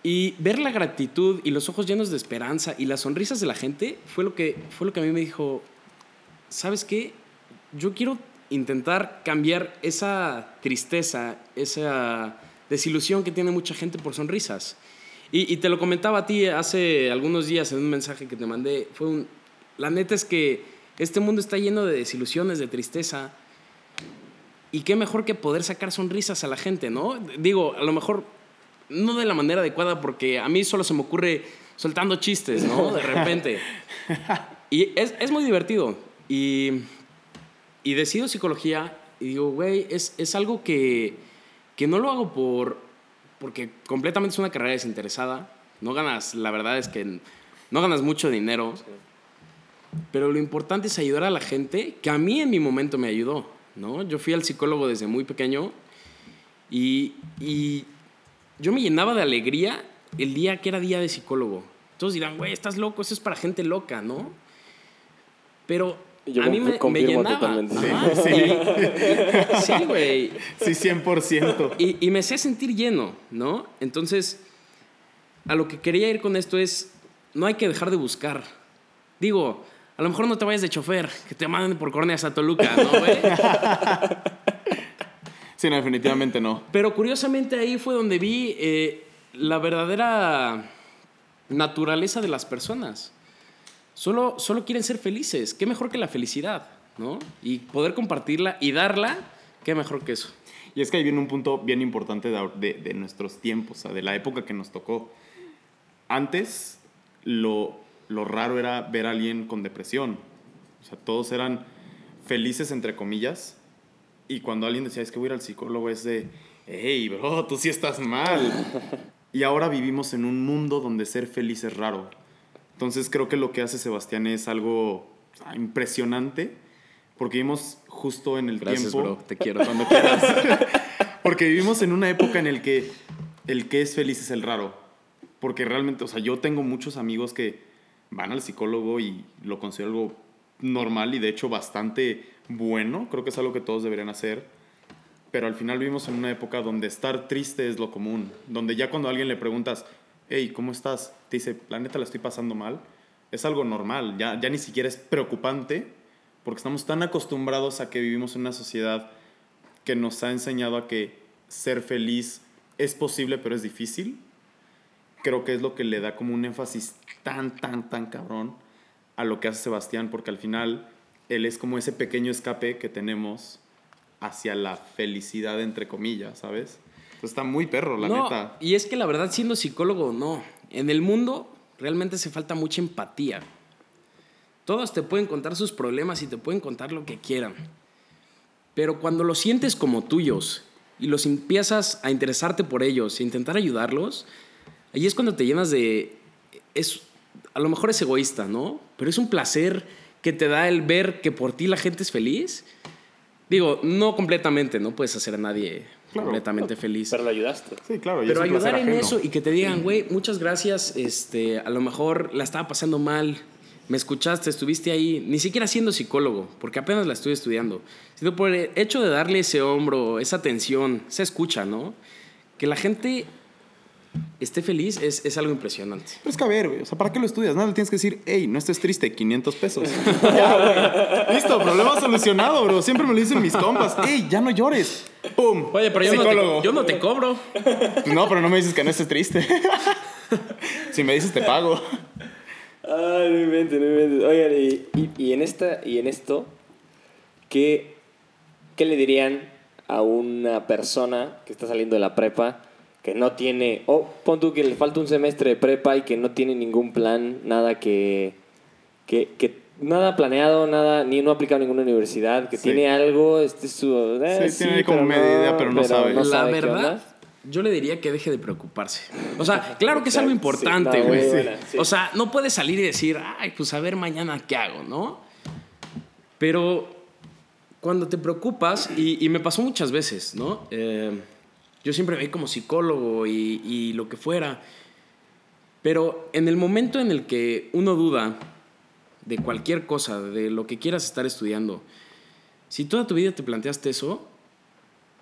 Y 0.03 0.33
ver 0.39 0.57
la 0.57 0.71
gratitud 0.71 1.41
y 1.43 1.51
los 1.51 1.69
ojos 1.69 1.85
llenos 1.85 2.09
de 2.09 2.17
esperanza 2.17 2.73
y 2.77 2.85
las 2.85 3.01
sonrisas 3.01 3.39
de 3.39 3.45
la 3.45 3.53
gente 3.53 3.99
fue 4.07 4.23
lo 4.23 4.33
que, 4.33 4.55
fue 4.71 4.87
lo 4.87 4.93
que 4.93 4.99
a 4.99 5.03
mí 5.03 5.11
me 5.11 5.19
dijo, 5.19 5.61
¿sabes 6.49 6.83
qué? 6.83 7.13
Yo 7.77 7.93
quiero 7.93 8.17
intentar 8.51 9.21
cambiar 9.25 9.73
esa 9.81 10.55
tristeza, 10.61 11.37
esa 11.55 12.37
desilusión 12.69 13.23
que 13.23 13.31
tiene 13.31 13.49
mucha 13.51 13.73
gente 13.73 13.97
por 13.97 14.13
sonrisas. 14.13 14.77
Y, 15.33 15.57
te 15.57 15.69
lo 15.69 15.79
comentaba 15.79 16.19
a 16.19 16.25
ti 16.25 16.45
hace 16.47 17.09
algunos 17.09 17.47
días 17.47 17.71
en 17.71 17.77
un 17.77 17.89
mensaje 17.89 18.27
que 18.27 18.35
te 18.35 18.45
mandé. 18.45 18.89
Fue 18.93 19.07
un, 19.07 19.27
la 19.77 19.89
neta 19.89 20.13
es 20.13 20.25
que 20.25 20.61
este 20.99 21.21
mundo 21.21 21.39
está 21.39 21.57
lleno 21.57 21.85
de 21.85 21.99
desilusiones, 21.99 22.59
de 22.59 22.67
tristeza. 22.67 23.31
Y 24.73 24.81
qué 24.81 24.97
mejor 24.97 25.23
que 25.23 25.33
poder 25.33 25.63
sacar 25.63 25.93
sonrisas 25.93 26.43
a 26.43 26.47
la 26.47 26.57
gente, 26.57 26.89
¿no? 26.89 27.17
Digo, 27.39 27.75
a 27.77 27.83
lo 27.83 27.93
mejor 27.93 28.25
no 28.89 29.17
de 29.17 29.25
la 29.25 29.33
manera 29.33 29.61
adecuada, 29.61 30.01
porque 30.01 30.37
a 30.37 30.49
mí 30.49 30.65
solo 30.65 30.83
se 30.83 30.93
me 30.93 30.99
ocurre 30.99 31.45
soltando 31.77 32.17
chistes, 32.17 32.63
¿no? 32.63 32.91
De 32.91 33.01
repente. 33.01 33.59
Y 34.73 34.97
es, 34.97 35.13
es 35.19 35.31
muy 35.31 35.43
divertido. 35.43 35.97
Y, 36.29 36.83
y 37.83 37.93
decido 37.93 38.27
psicología 38.27 38.97
y 39.19 39.29
digo, 39.29 39.51
güey, 39.51 39.87
es, 39.89 40.15
es 40.17 40.35
algo 40.35 40.63
que 40.63 41.15
que 41.81 41.87
no 41.87 41.97
lo 41.97 42.11
hago 42.11 42.31
por, 42.31 42.77
porque 43.39 43.71
completamente 43.87 44.33
es 44.33 44.37
una 44.39 44.51
carrera 44.51 44.73
desinteresada. 44.73 45.51
No 45.81 45.95
ganas, 45.95 46.35
la 46.35 46.51
verdad 46.51 46.77
es 46.77 46.87
que 46.87 47.19
no 47.71 47.81
ganas 47.81 48.03
mucho 48.03 48.29
dinero. 48.29 48.75
Pero 50.11 50.31
lo 50.31 50.37
importante 50.37 50.85
es 50.87 50.99
ayudar 50.99 51.23
a 51.23 51.31
la 51.31 51.39
gente 51.39 51.95
que 52.01 52.11
a 52.11 52.19
mí 52.19 52.39
en 52.39 52.51
mi 52.51 52.59
momento 52.59 52.99
me 52.99 53.07
ayudó. 53.07 53.47
¿no? 53.75 54.03
Yo 54.03 54.19
fui 54.19 54.33
al 54.33 54.43
psicólogo 54.43 54.87
desde 54.87 55.07
muy 55.07 55.23
pequeño 55.23 55.71
y, 56.69 57.13
y 57.39 57.85
yo 58.59 58.71
me 58.71 58.81
llenaba 58.81 59.15
de 59.15 59.23
alegría 59.23 59.83
el 60.19 60.35
día 60.35 60.61
que 60.61 60.69
era 60.69 60.79
día 60.79 60.99
de 60.99 61.09
psicólogo. 61.09 61.63
Todos 61.97 62.13
dirán, 62.13 62.37
güey, 62.37 62.53
estás 62.53 62.77
loco, 62.77 63.01
eso 63.01 63.15
es 63.15 63.19
para 63.19 63.35
gente 63.35 63.63
loca, 63.63 64.03
¿no? 64.03 64.29
Pero 65.65 65.97
a 66.25 66.49
mí 66.49 66.59
me, 66.59 66.79
me 66.79 67.01
llenaba. 67.01 67.39
Totalmente. 67.39 67.75
Sí, 68.15 69.65
sí. 69.65 69.85
güey. 69.85 70.31
Sí, 70.61 70.71
100%. 70.71 71.75
Y, 71.77 71.97
y 72.05 72.11
me 72.11 72.19
hacía 72.19 72.37
sentir 72.37 72.75
lleno, 72.75 73.13
¿no? 73.31 73.65
Entonces, 73.79 74.41
a 75.47 75.55
lo 75.55 75.67
que 75.67 75.79
quería 75.79 76.09
ir 76.09 76.21
con 76.21 76.35
esto 76.35 76.57
es, 76.57 76.93
no 77.33 77.45
hay 77.45 77.55
que 77.55 77.67
dejar 77.67 77.89
de 77.89 77.97
buscar. 77.97 78.43
Digo, 79.19 79.63
a 79.97 80.01
lo 80.01 80.09
mejor 80.09 80.27
no 80.27 80.37
te 80.37 80.45
vayas 80.45 80.61
de 80.61 80.69
chofer, 80.69 81.09
que 81.27 81.35
te 81.35 81.47
manden 81.47 81.77
por 81.77 81.91
córneas 81.91 82.23
a 82.23 82.33
Toluca, 82.33 82.71
¿no, 82.75 82.99
güey? 82.99 83.17
Sí, 85.61 85.69
no, 85.69 85.75
definitivamente 85.75 86.41
no. 86.41 86.63
Pero 86.71 86.95
curiosamente 86.95 87.59
ahí 87.59 87.77
fue 87.77 87.93
donde 87.93 88.17
vi 88.17 88.55
eh, 88.57 89.05
la 89.33 89.59
verdadera 89.59 90.71
naturaleza 91.49 92.19
de 92.19 92.27
las 92.27 92.45
personas. 92.45 93.11
Solo, 93.93 94.35
solo 94.39 94.65
quieren 94.65 94.83
ser 94.83 94.97
felices. 94.97 95.53
¿Qué 95.53 95.65
mejor 95.65 95.89
que 95.89 95.97
la 95.97 96.07
felicidad? 96.07 96.67
¿no? 96.97 97.19
Y 97.41 97.59
poder 97.59 97.93
compartirla 97.93 98.57
y 98.59 98.71
darla, 98.71 99.17
¿qué 99.63 99.75
mejor 99.75 100.03
que 100.03 100.13
eso? 100.13 100.33
Y 100.75 100.81
es 100.81 100.89
que 100.89 100.97
ahí 100.97 101.03
viene 101.03 101.19
un 101.19 101.27
punto 101.27 101.57
bien 101.57 101.81
importante 101.81 102.29
de, 102.29 102.73
de, 102.73 102.93
nuestros 102.93 103.39
tiempos, 103.39 103.83
de 103.83 104.01
la 104.01 104.15
época 104.15 104.45
que 104.45 104.53
nos 104.53 104.71
tocó. 104.71 105.11
Antes, 106.07 106.79
lo, 107.23 107.77
lo 108.07 108.23
raro 108.23 108.57
era 108.57 108.81
ver 108.81 109.05
a 109.05 109.11
alguien 109.11 109.47
con 109.47 109.63
depresión. 109.63 110.17
O 110.81 110.85
sea, 110.85 110.97
todos 110.97 111.31
eran 111.33 111.65
felices, 112.25 112.71
entre 112.71 112.95
comillas. 112.95 113.57
Y 114.29 114.39
cuando 114.39 114.65
alguien 114.65 114.85
decía, 114.85 115.03
es 115.03 115.11
que 115.11 115.19
voy 115.19 115.27
a 115.27 115.29
ir 115.29 115.33
al 115.33 115.41
psicólogo, 115.41 115.89
es 115.89 116.05
de, 116.05 116.29
hey, 116.67 117.09
bro, 117.09 117.45
tú 117.47 117.57
sí 117.57 117.67
estás 117.67 117.99
mal. 117.99 118.51
y 119.33 119.43
ahora 119.43 119.67
vivimos 119.67 120.13
en 120.13 120.23
un 120.23 120.45
mundo 120.45 120.79
donde 120.79 121.05
ser 121.05 121.27
feliz 121.27 121.65
es 121.65 121.75
raro. 121.75 122.09
Entonces 122.81 123.11
creo 123.11 123.29
que 123.29 123.37
lo 123.37 123.51
que 123.51 123.61
hace 123.61 123.77
Sebastián 123.77 124.25
es 124.25 124.47
algo 124.47 125.05
impresionante 125.53 126.55
porque 127.15 127.37
vivimos 127.37 127.77
justo 127.87 128.39
en 128.39 128.49
el 128.49 128.57
Gracias, 128.57 128.91
tiempo. 128.91 129.03
Bro, 129.03 129.23
te 129.27 129.37
quiero 129.37 129.63
cuando 129.63 129.87
quieras. 129.87 130.23
porque 131.23 131.47
vivimos 131.47 131.83
en 131.83 131.91
una 131.91 132.09
época 132.09 132.39
en 132.39 132.47
el 132.47 132.63
que 132.63 132.91
el 133.45 133.69
que 133.69 133.83
es 133.83 133.93
feliz 133.93 134.19
es 134.19 134.31
el 134.31 134.41
raro. 134.41 134.73
Porque 135.39 135.63
realmente, 135.63 136.05
o 136.05 136.07
sea, 136.07 136.17
yo 136.21 136.39
tengo 136.39 136.63
muchos 136.63 136.97
amigos 136.97 137.35
que 137.35 137.59
van 138.09 138.31
al 138.31 138.41
psicólogo 138.41 138.99
y 138.99 139.25
lo 139.43 139.59
considero 139.59 139.91
algo 139.91 140.15
normal 140.59 141.13
y 141.13 141.19
de 141.19 141.29
hecho 141.29 141.49
bastante 141.49 142.31
bueno. 142.49 143.09
Creo 143.11 143.23
que 143.23 143.29
es 143.29 143.37
algo 143.37 143.53
que 143.53 143.61
todos 143.61 143.83
deberían 143.83 144.09
hacer. 144.09 144.47
Pero 145.29 145.45
al 145.45 145.53
final 145.53 145.77
vivimos 145.77 146.07
en 146.07 146.15
una 146.15 146.31
época 146.31 146.63
donde 146.63 146.87
estar 146.87 147.27
triste 147.27 147.69
es 147.69 147.77
lo 147.77 147.91
común. 147.91 148.31
Donde 148.47 148.75
ya 148.75 148.89
cuando 148.89 149.07
a 149.07 149.11
alguien 149.11 149.27
le 149.27 149.35
preguntas, 149.35 149.85
hey, 150.31 150.53
¿cómo 150.55 150.71
estás? 150.71 151.13
Te 151.27 151.37
dice, 151.37 151.57
la 151.67 151.77
neta 151.79 151.99
la 151.99 152.05
estoy 152.05 152.21
pasando 152.21 152.55
mal. 152.55 152.79
Es 153.31 153.43
algo 153.43 153.65
normal, 153.65 154.17
ya, 154.17 154.39
ya 154.39 154.49
ni 154.49 154.57
siquiera 154.57 154.87
es 154.87 154.95
preocupante, 154.95 155.87
porque 156.43 156.59
estamos 156.59 156.85
tan 156.85 157.03
acostumbrados 157.03 157.81
a 157.81 157.89
que 157.89 157.99
vivimos 157.99 158.35
en 158.35 158.41
una 158.41 158.53
sociedad 158.53 159.11
que 159.83 159.95
nos 159.95 160.23
ha 160.23 160.31
enseñado 160.31 160.77
a 160.77 160.87
que 160.87 161.19
ser 161.49 161.81
feliz 161.81 162.41
es 162.77 162.95
posible, 162.95 163.37
pero 163.37 163.55
es 163.55 163.61
difícil. 163.61 164.19
Creo 165.21 165.43
que 165.43 165.53
es 165.53 165.61
lo 165.61 165.75
que 165.75 165.83
le 165.83 165.99
da 165.99 166.15
como 166.15 166.33
un 166.33 166.45
énfasis 166.45 166.95
tan, 167.23 167.55
tan, 167.55 167.89
tan 167.89 168.05
cabrón 168.05 168.55
a 169.17 169.25
lo 169.25 169.39
que 169.39 169.49
hace 169.49 169.63
Sebastián, 169.63 170.09
porque 170.09 170.31
al 170.31 170.37
final 170.37 170.87
él 171.27 171.45
es 171.45 171.57
como 171.57 171.77
ese 171.77 171.91
pequeño 171.91 172.31
escape 172.31 172.77
que 172.77 172.89
tenemos 172.89 173.59
hacia 174.21 174.55
la 174.55 174.77
felicidad, 174.77 175.61
entre 175.61 175.89
comillas, 175.89 176.39
¿sabes? 176.39 176.79
Entonces 177.21 177.37
está 177.37 177.43
muy 177.43 177.67
perro, 177.67 177.99
la 177.99 178.07
no, 178.07 178.23
neta. 178.23 178.57
Y 178.59 178.73
es 178.73 178.87
que 178.87 178.95
la 178.95 179.05
verdad, 179.05 179.31
siendo 179.31 179.55
psicólogo, 179.55 180.11
no. 180.11 180.43
En 180.71 180.89
el 180.89 181.03
mundo 181.03 181.53
realmente 181.77 182.15
hace 182.15 182.31
falta 182.31 182.55
mucha 182.55 182.81
empatía. 182.81 183.41
Todos 184.65 184.91
te 184.91 185.03
pueden 185.03 185.27
contar 185.27 185.55
sus 185.55 185.71
problemas 185.71 186.23
y 186.23 186.25
te 186.25 186.39
pueden 186.39 186.59
contar 186.59 186.91
lo 186.91 187.05
que 187.05 187.19
quieran. 187.19 187.53
Pero 188.73 188.99
cuando 188.99 189.23
los 189.23 189.37
sientes 189.37 189.75
como 189.75 190.03
tuyos 190.03 190.63
y 190.97 191.05
los 191.05 191.27
empiezas 191.27 191.99
a 192.01 192.09
interesarte 192.09 192.63
por 192.63 192.81
ellos 192.81 193.19
e 193.19 193.23
intentar 193.23 193.55
ayudarlos, 193.55 194.25
ahí 194.91 195.05
es 195.05 195.13
cuando 195.13 195.35
te 195.35 195.45
llenas 195.45 195.69
de... 195.69 196.17
Es, 196.73 197.01
a 197.53 197.59
lo 197.59 197.69
mejor 197.69 197.91
es 197.91 198.01
egoísta, 198.01 198.47
¿no? 198.47 198.81
Pero 198.97 199.11
es 199.11 199.19
un 199.19 199.29
placer 199.29 199.85
que 200.23 200.33
te 200.33 200.47
da 200.47 200.67
el 200.67 200.81
ver 200.81 201.21
que 201.21 201.31
por 201.31 201.53
ti 201.53 201.67
la 201.67 201.77
gente 201.77 202.01
es 202.01 202.09
feliz. 202.09 202.65
Digo, 203.47 203.79
no 203.83 204.15
completamente, 204.15 204.79
no 204.79 204.95
puedes 204.95 205.15
hacer 205.15 205.35
a 205.35 205.37
nadie 205.37 206.00
Claro. 206.11 206.27
completamente 206.27 206.75
feliz. 206.75 207.09
Pero 207.09 207.23
lo 207.23 207.29
ayudaste. 207.29 207.75
Sí, 207.87 207.99
claro. 207.99 208.21
Pero 208.25 208.41
ayudar 208.41 208.75
en 208.75 208.89
ajeno. 208.89 208.99
eso 208.99 209.19
y 209.21 209.29
que 209.29 209.41
te 209.41 209.51
digan, 209.51 209.81
güey, 209.81 210.05
muchas 210.09 210.39
gracias, 210.39 210.95
este, 210.97 211.59
a 211.59 211.69
lo 211.69 211.79
mejor 211.81 212.33
la 212.33 212.43
estaba 212.43 212.67
pasando 212.67 212.99
mal, 212.99 213.37
me 213.87 213.97
escuchaste, 213.97 214.49
estuviste 214.49 214.91
ahí, 214.91 215.23
ni 215.25 215.39
siquiera 215.39 215.67
siendo 215.67 215.91
psicólogo, 215.91 216.49
porque 216.59 216.79
apenas 216.79 217.07
la 217.07 217.13
estoy 217.13 217.33
estudiando, 217.33 217.81
sino 218.15 218.35
por 218.35 218.53
el 218.53 218.71
hecho 218.75 219.01
de 219.01 219.09
darle 219.09 219.39
ese 219.39 219.61
hombro, 219.61 220.19
esa 220.19 220.37
atención, 220.37 221.01
esa 221.07 221.23
escucha, 221.23 221.65
¿no? 221.65 221.93
Que 222.57 222.67
la 222.67 222.75
gente 222.75 223.25
esté 224.39 224.61
feliz 224.61 225.01
es, 225.01 225.23
es 225.25 225.37
algo 225.37 225.51
impresionante. 225.51 226.13
Pero 226.19 226.29
es 226.31 226.37
que 226.37 226.43
a 226.43 226.47
ver, 226.47 226.67
güey, 226.69 226.81
o 226.81 226.85
sea, 226.85 226.97
¿para 226.97 227.11
qué 227.13 227.19
lo 227.19 227.25
estudias? 227.25 227.55
Nada, 227.55 227.67
le 227.67 227.73
tienes 227.73 227.89
que 227.89 227.95
decir, 227.95 228.21
hey, 228.25 228.47
no 228.47 228.57
estés 228.59 228.79
triste, 228.79 229.13
500 229.13 229.55
pesos. 229.55 229.89
ya, 230.23 230.57
güey. 231.25 231.35
Listo, 231.35 231.59
problema 231.59 231.99
solucionado, 231.99 232.63
bro. 232.65 232.81
Siempre 232.81 233.05
me 233.05 233.13
lo 233.13 233.19
dicen 233.19 233.41
mis 233.41 233.55
compas, 233.55 233.95
hey, 234.05 234.27
ya 234.29 234.41
no 234.41 234.49
llores. 234.51 235.05
¡Pum! 235.35 235.67
Oye, 235.73 235.91
pero 235.91 236.05
yo 236.05 236.13
no, 236.15 236.23
te, 236.23 236.65
yo 236.65 236.71
no 236.73 236.85
te 236.85 236.99
cobro. 236.99 237.37
Pues 237.53 238.07
no, 238.13 238.27
pero 238.27 238.41
no 238.41 238.49
me 238.49 238.57
dices 238.57 238.73
que 238.73 238.83
no 238.83 238.89
estés 238.89 239.07
triste. 239.07 239.45
si 240.91 241.03
me 241.03 241.13
dices, 241.13 241.31
te 241.31 241.41
pago. 241.41 241.79
Ay, 242.83 243.29
no 243.29 243.39
inventes, 243.41 243.79
no 243.79 243.85
inventes. 243.85 244.23
Oigan, 244.23 244.51
y, 244.53 244.99
y- 244.99 245.09
y 245.17 245.33
en, 245.33 245.41
esta, 245.41 245.81
y 245.85 245.99
en 245.99 246.07
esto, 246.07 246.45
¿qué, 247.49 247.95
¿qué 248.75 248.85
le 248.85 248.95
dirían 248.95 249.49
a 249.87 250.01
una 250.01 250.67
persona 250.67 251.37
que 251.45 251.53
está 251.53 251.67
saliendo 251.67 251.95
de 251.95 251.99
la 251.99 252.15
prepa, 252.15 252.61
que 253.03 253.15
no 253.15 253.31
tiene, 253.33 253.81
o 253.87 254.07
pon 254.23 254.39
tú 254.39 254.53
que 254.53 254.63
le 254.63 254.75
falta 254.75 254.99
un 254.99 255.07
semestre 255.07 255.51
de 255.51 255.55
prepa 255.55 255.97
y 255.97 256.01
que 256.03 256.17
no 256.17 256.31
tiene 256.31 256.53
ningún 256.55 256.93
plan, 256.93 257.39
nada 257.45 257.79
que, 257.79 258.33
que, 259.07 259.29
que 259.37 259.59
nada 259.79 260.15
planeado, 260.15 260.67
nada, 260.67 261.03
ni 261.03 261.21
no 261.23 261.31
ha 261.31 261.33
aplicado 261.33 261.55
a 261.57 261.59
ninguna 261.59 261.81
universidad, 261.81 262.47
que 262.49 262.57
Sí. 262.57 262.63
tiene 262.63 262.89
algo, 262.89 263.39
este 263.39 263.65
es 263.65 263.71
su... 263.73 264.19
eh, 264.23 264.49
Sí, 264.51 264.65
tiene 264.65 264.83
como 264.83 265.01
media 265.01 265.23
idea, 265.39 265.57
pero 265.57 265.71
no 265.73 265.83
sabe. 265.83 266.13
la 266.13 266.23
sabe 266.25 266.51
verdad, 266.51 266.91
onda. 266.93 267.15
yo 267.49 267.63
le 267.63 267.71
diría 267.71 267.99
que 267.99 268.11
deje 268.11 268.29
de 268.29 268.37
preocuparse. 268.37 269.01
O 269.39 269.45
sea, 269.45 269.75
claro 269.79 270.03
que 270.03 270.09
es 270.09 270.17
algo 270.17 270.29
importante, 270.29 271.01
güey. 271.01 271.23
O 271.79 271.85
sea, 271.85 272.11
no 272.13 272.31
puedes 272.31 272.53
salir 272.53 272.77
y 272.77 272.83
decir, 272.83 273.17
ay, 273.39 273.53
pues 273.57 273.73
a 273.73 273.79
ver 273.79 273.95
mañana 273.95 274.39
qué 274.47 274.55
hago, 274.57 274.83
¿no? 274.83 275.19
Pero 276.37 276.87
cuando 277.79 278.07
te 278.07 278.17
preocupas, 278.19 278.89
y, 278.95 279.23
y 279.25 279.29
me 279.29 279.39
pasó 279.39 279.61
muchas 279.63 279.91
veces, 279.91 280.35
¿no? 280.35 280.67
Eh, 280.69 281.11
yo 281.83 281.93
siempre 281.93 282.15
me 282.15 282.23
vi 282.23 282.29
como 282.29 282.47
psicólogo 282.47 283.25
y, 283.25 283.61
y 283.63 283.93
lo 283.93 284.09
que 284.09 284.17
fuera. 284.17 284.61
Pero 285.81 286.29
en 286.33 286.47
el 286.47 286.57
momento 286.57 286.99
en 286.99 287.11
el 287.11 287.25
que 287.25 287.69
uno 287.73 287.95
duda 287.95 288.37
de 289.25 289.37
cualquier 289.37 289.85
cosa, 289.85 290.21
de 290.21 290.49
lo 290.49 290.67
que 290.67 290.77
quieras 290.77 291.05
estar 291.05 291.25
estudiando, 291.25 291.81
si 292.69 292.85
toda 292.85 293.07
tu 293.07 293.15
vida 293.15 293.31
te 293.31 293.43
planteaste 293.43 293.89
eso, 293.89 294.27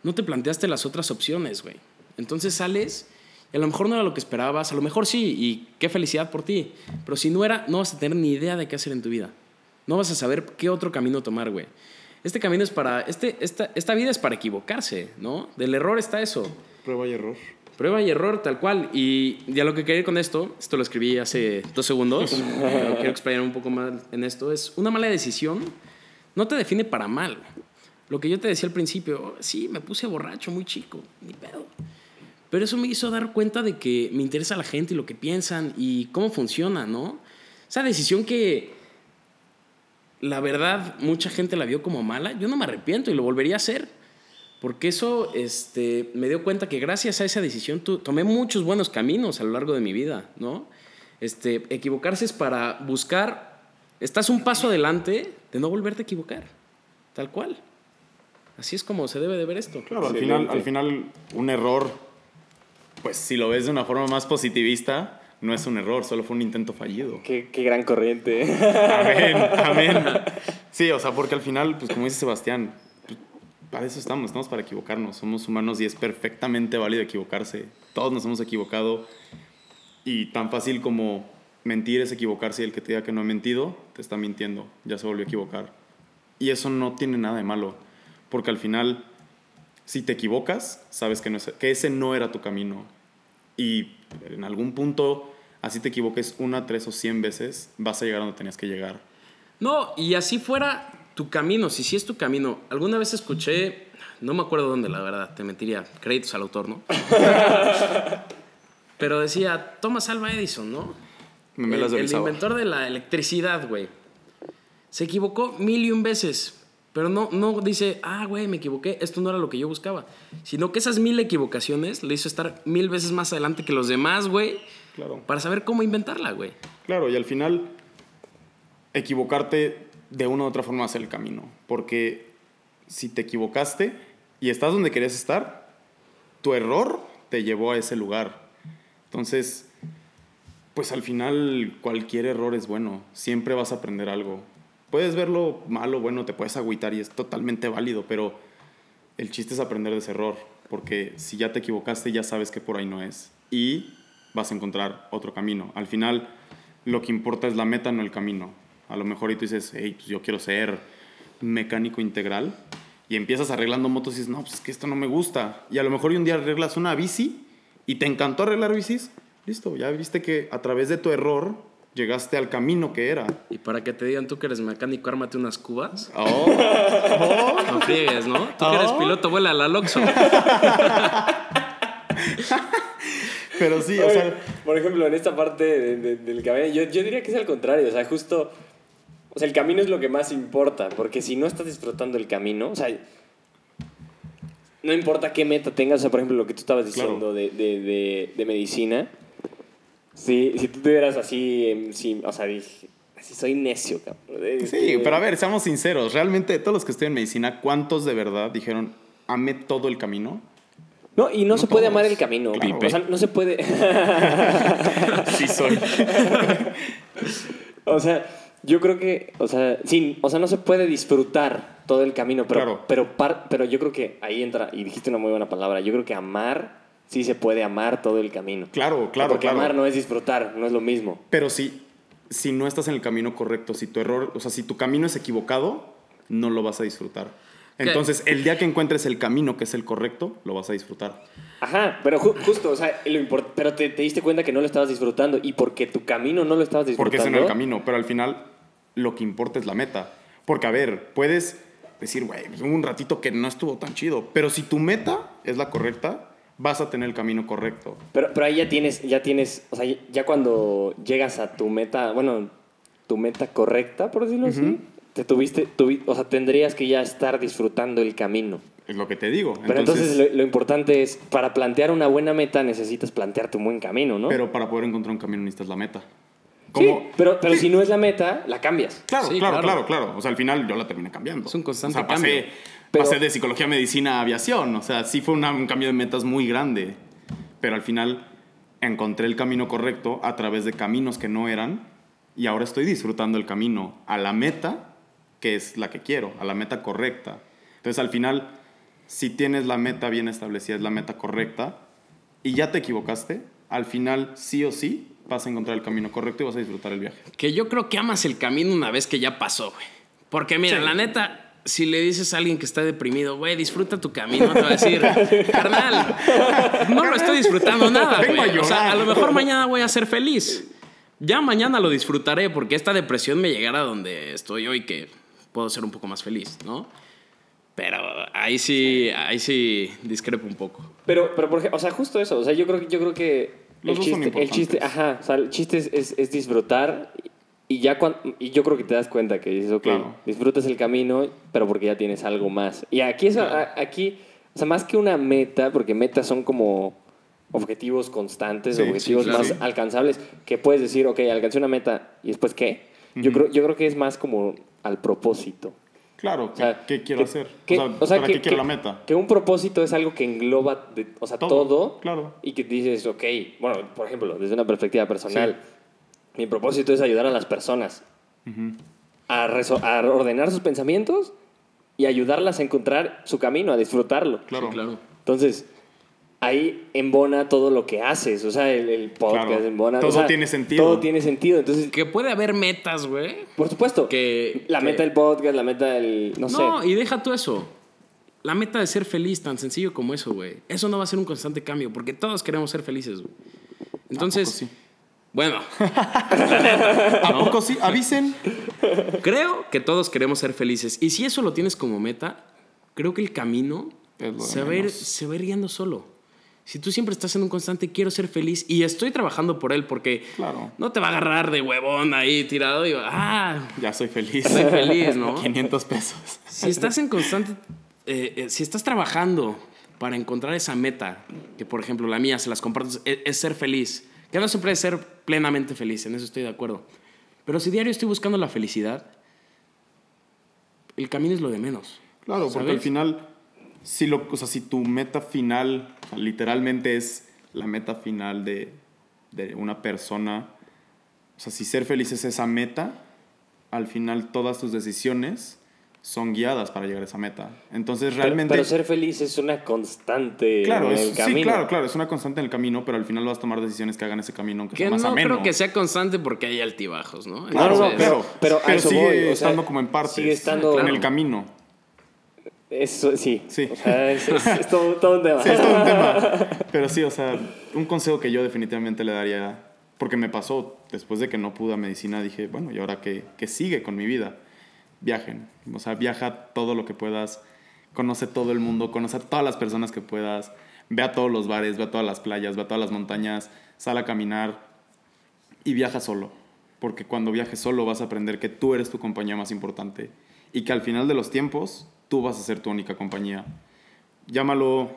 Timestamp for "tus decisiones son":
444.59-446.33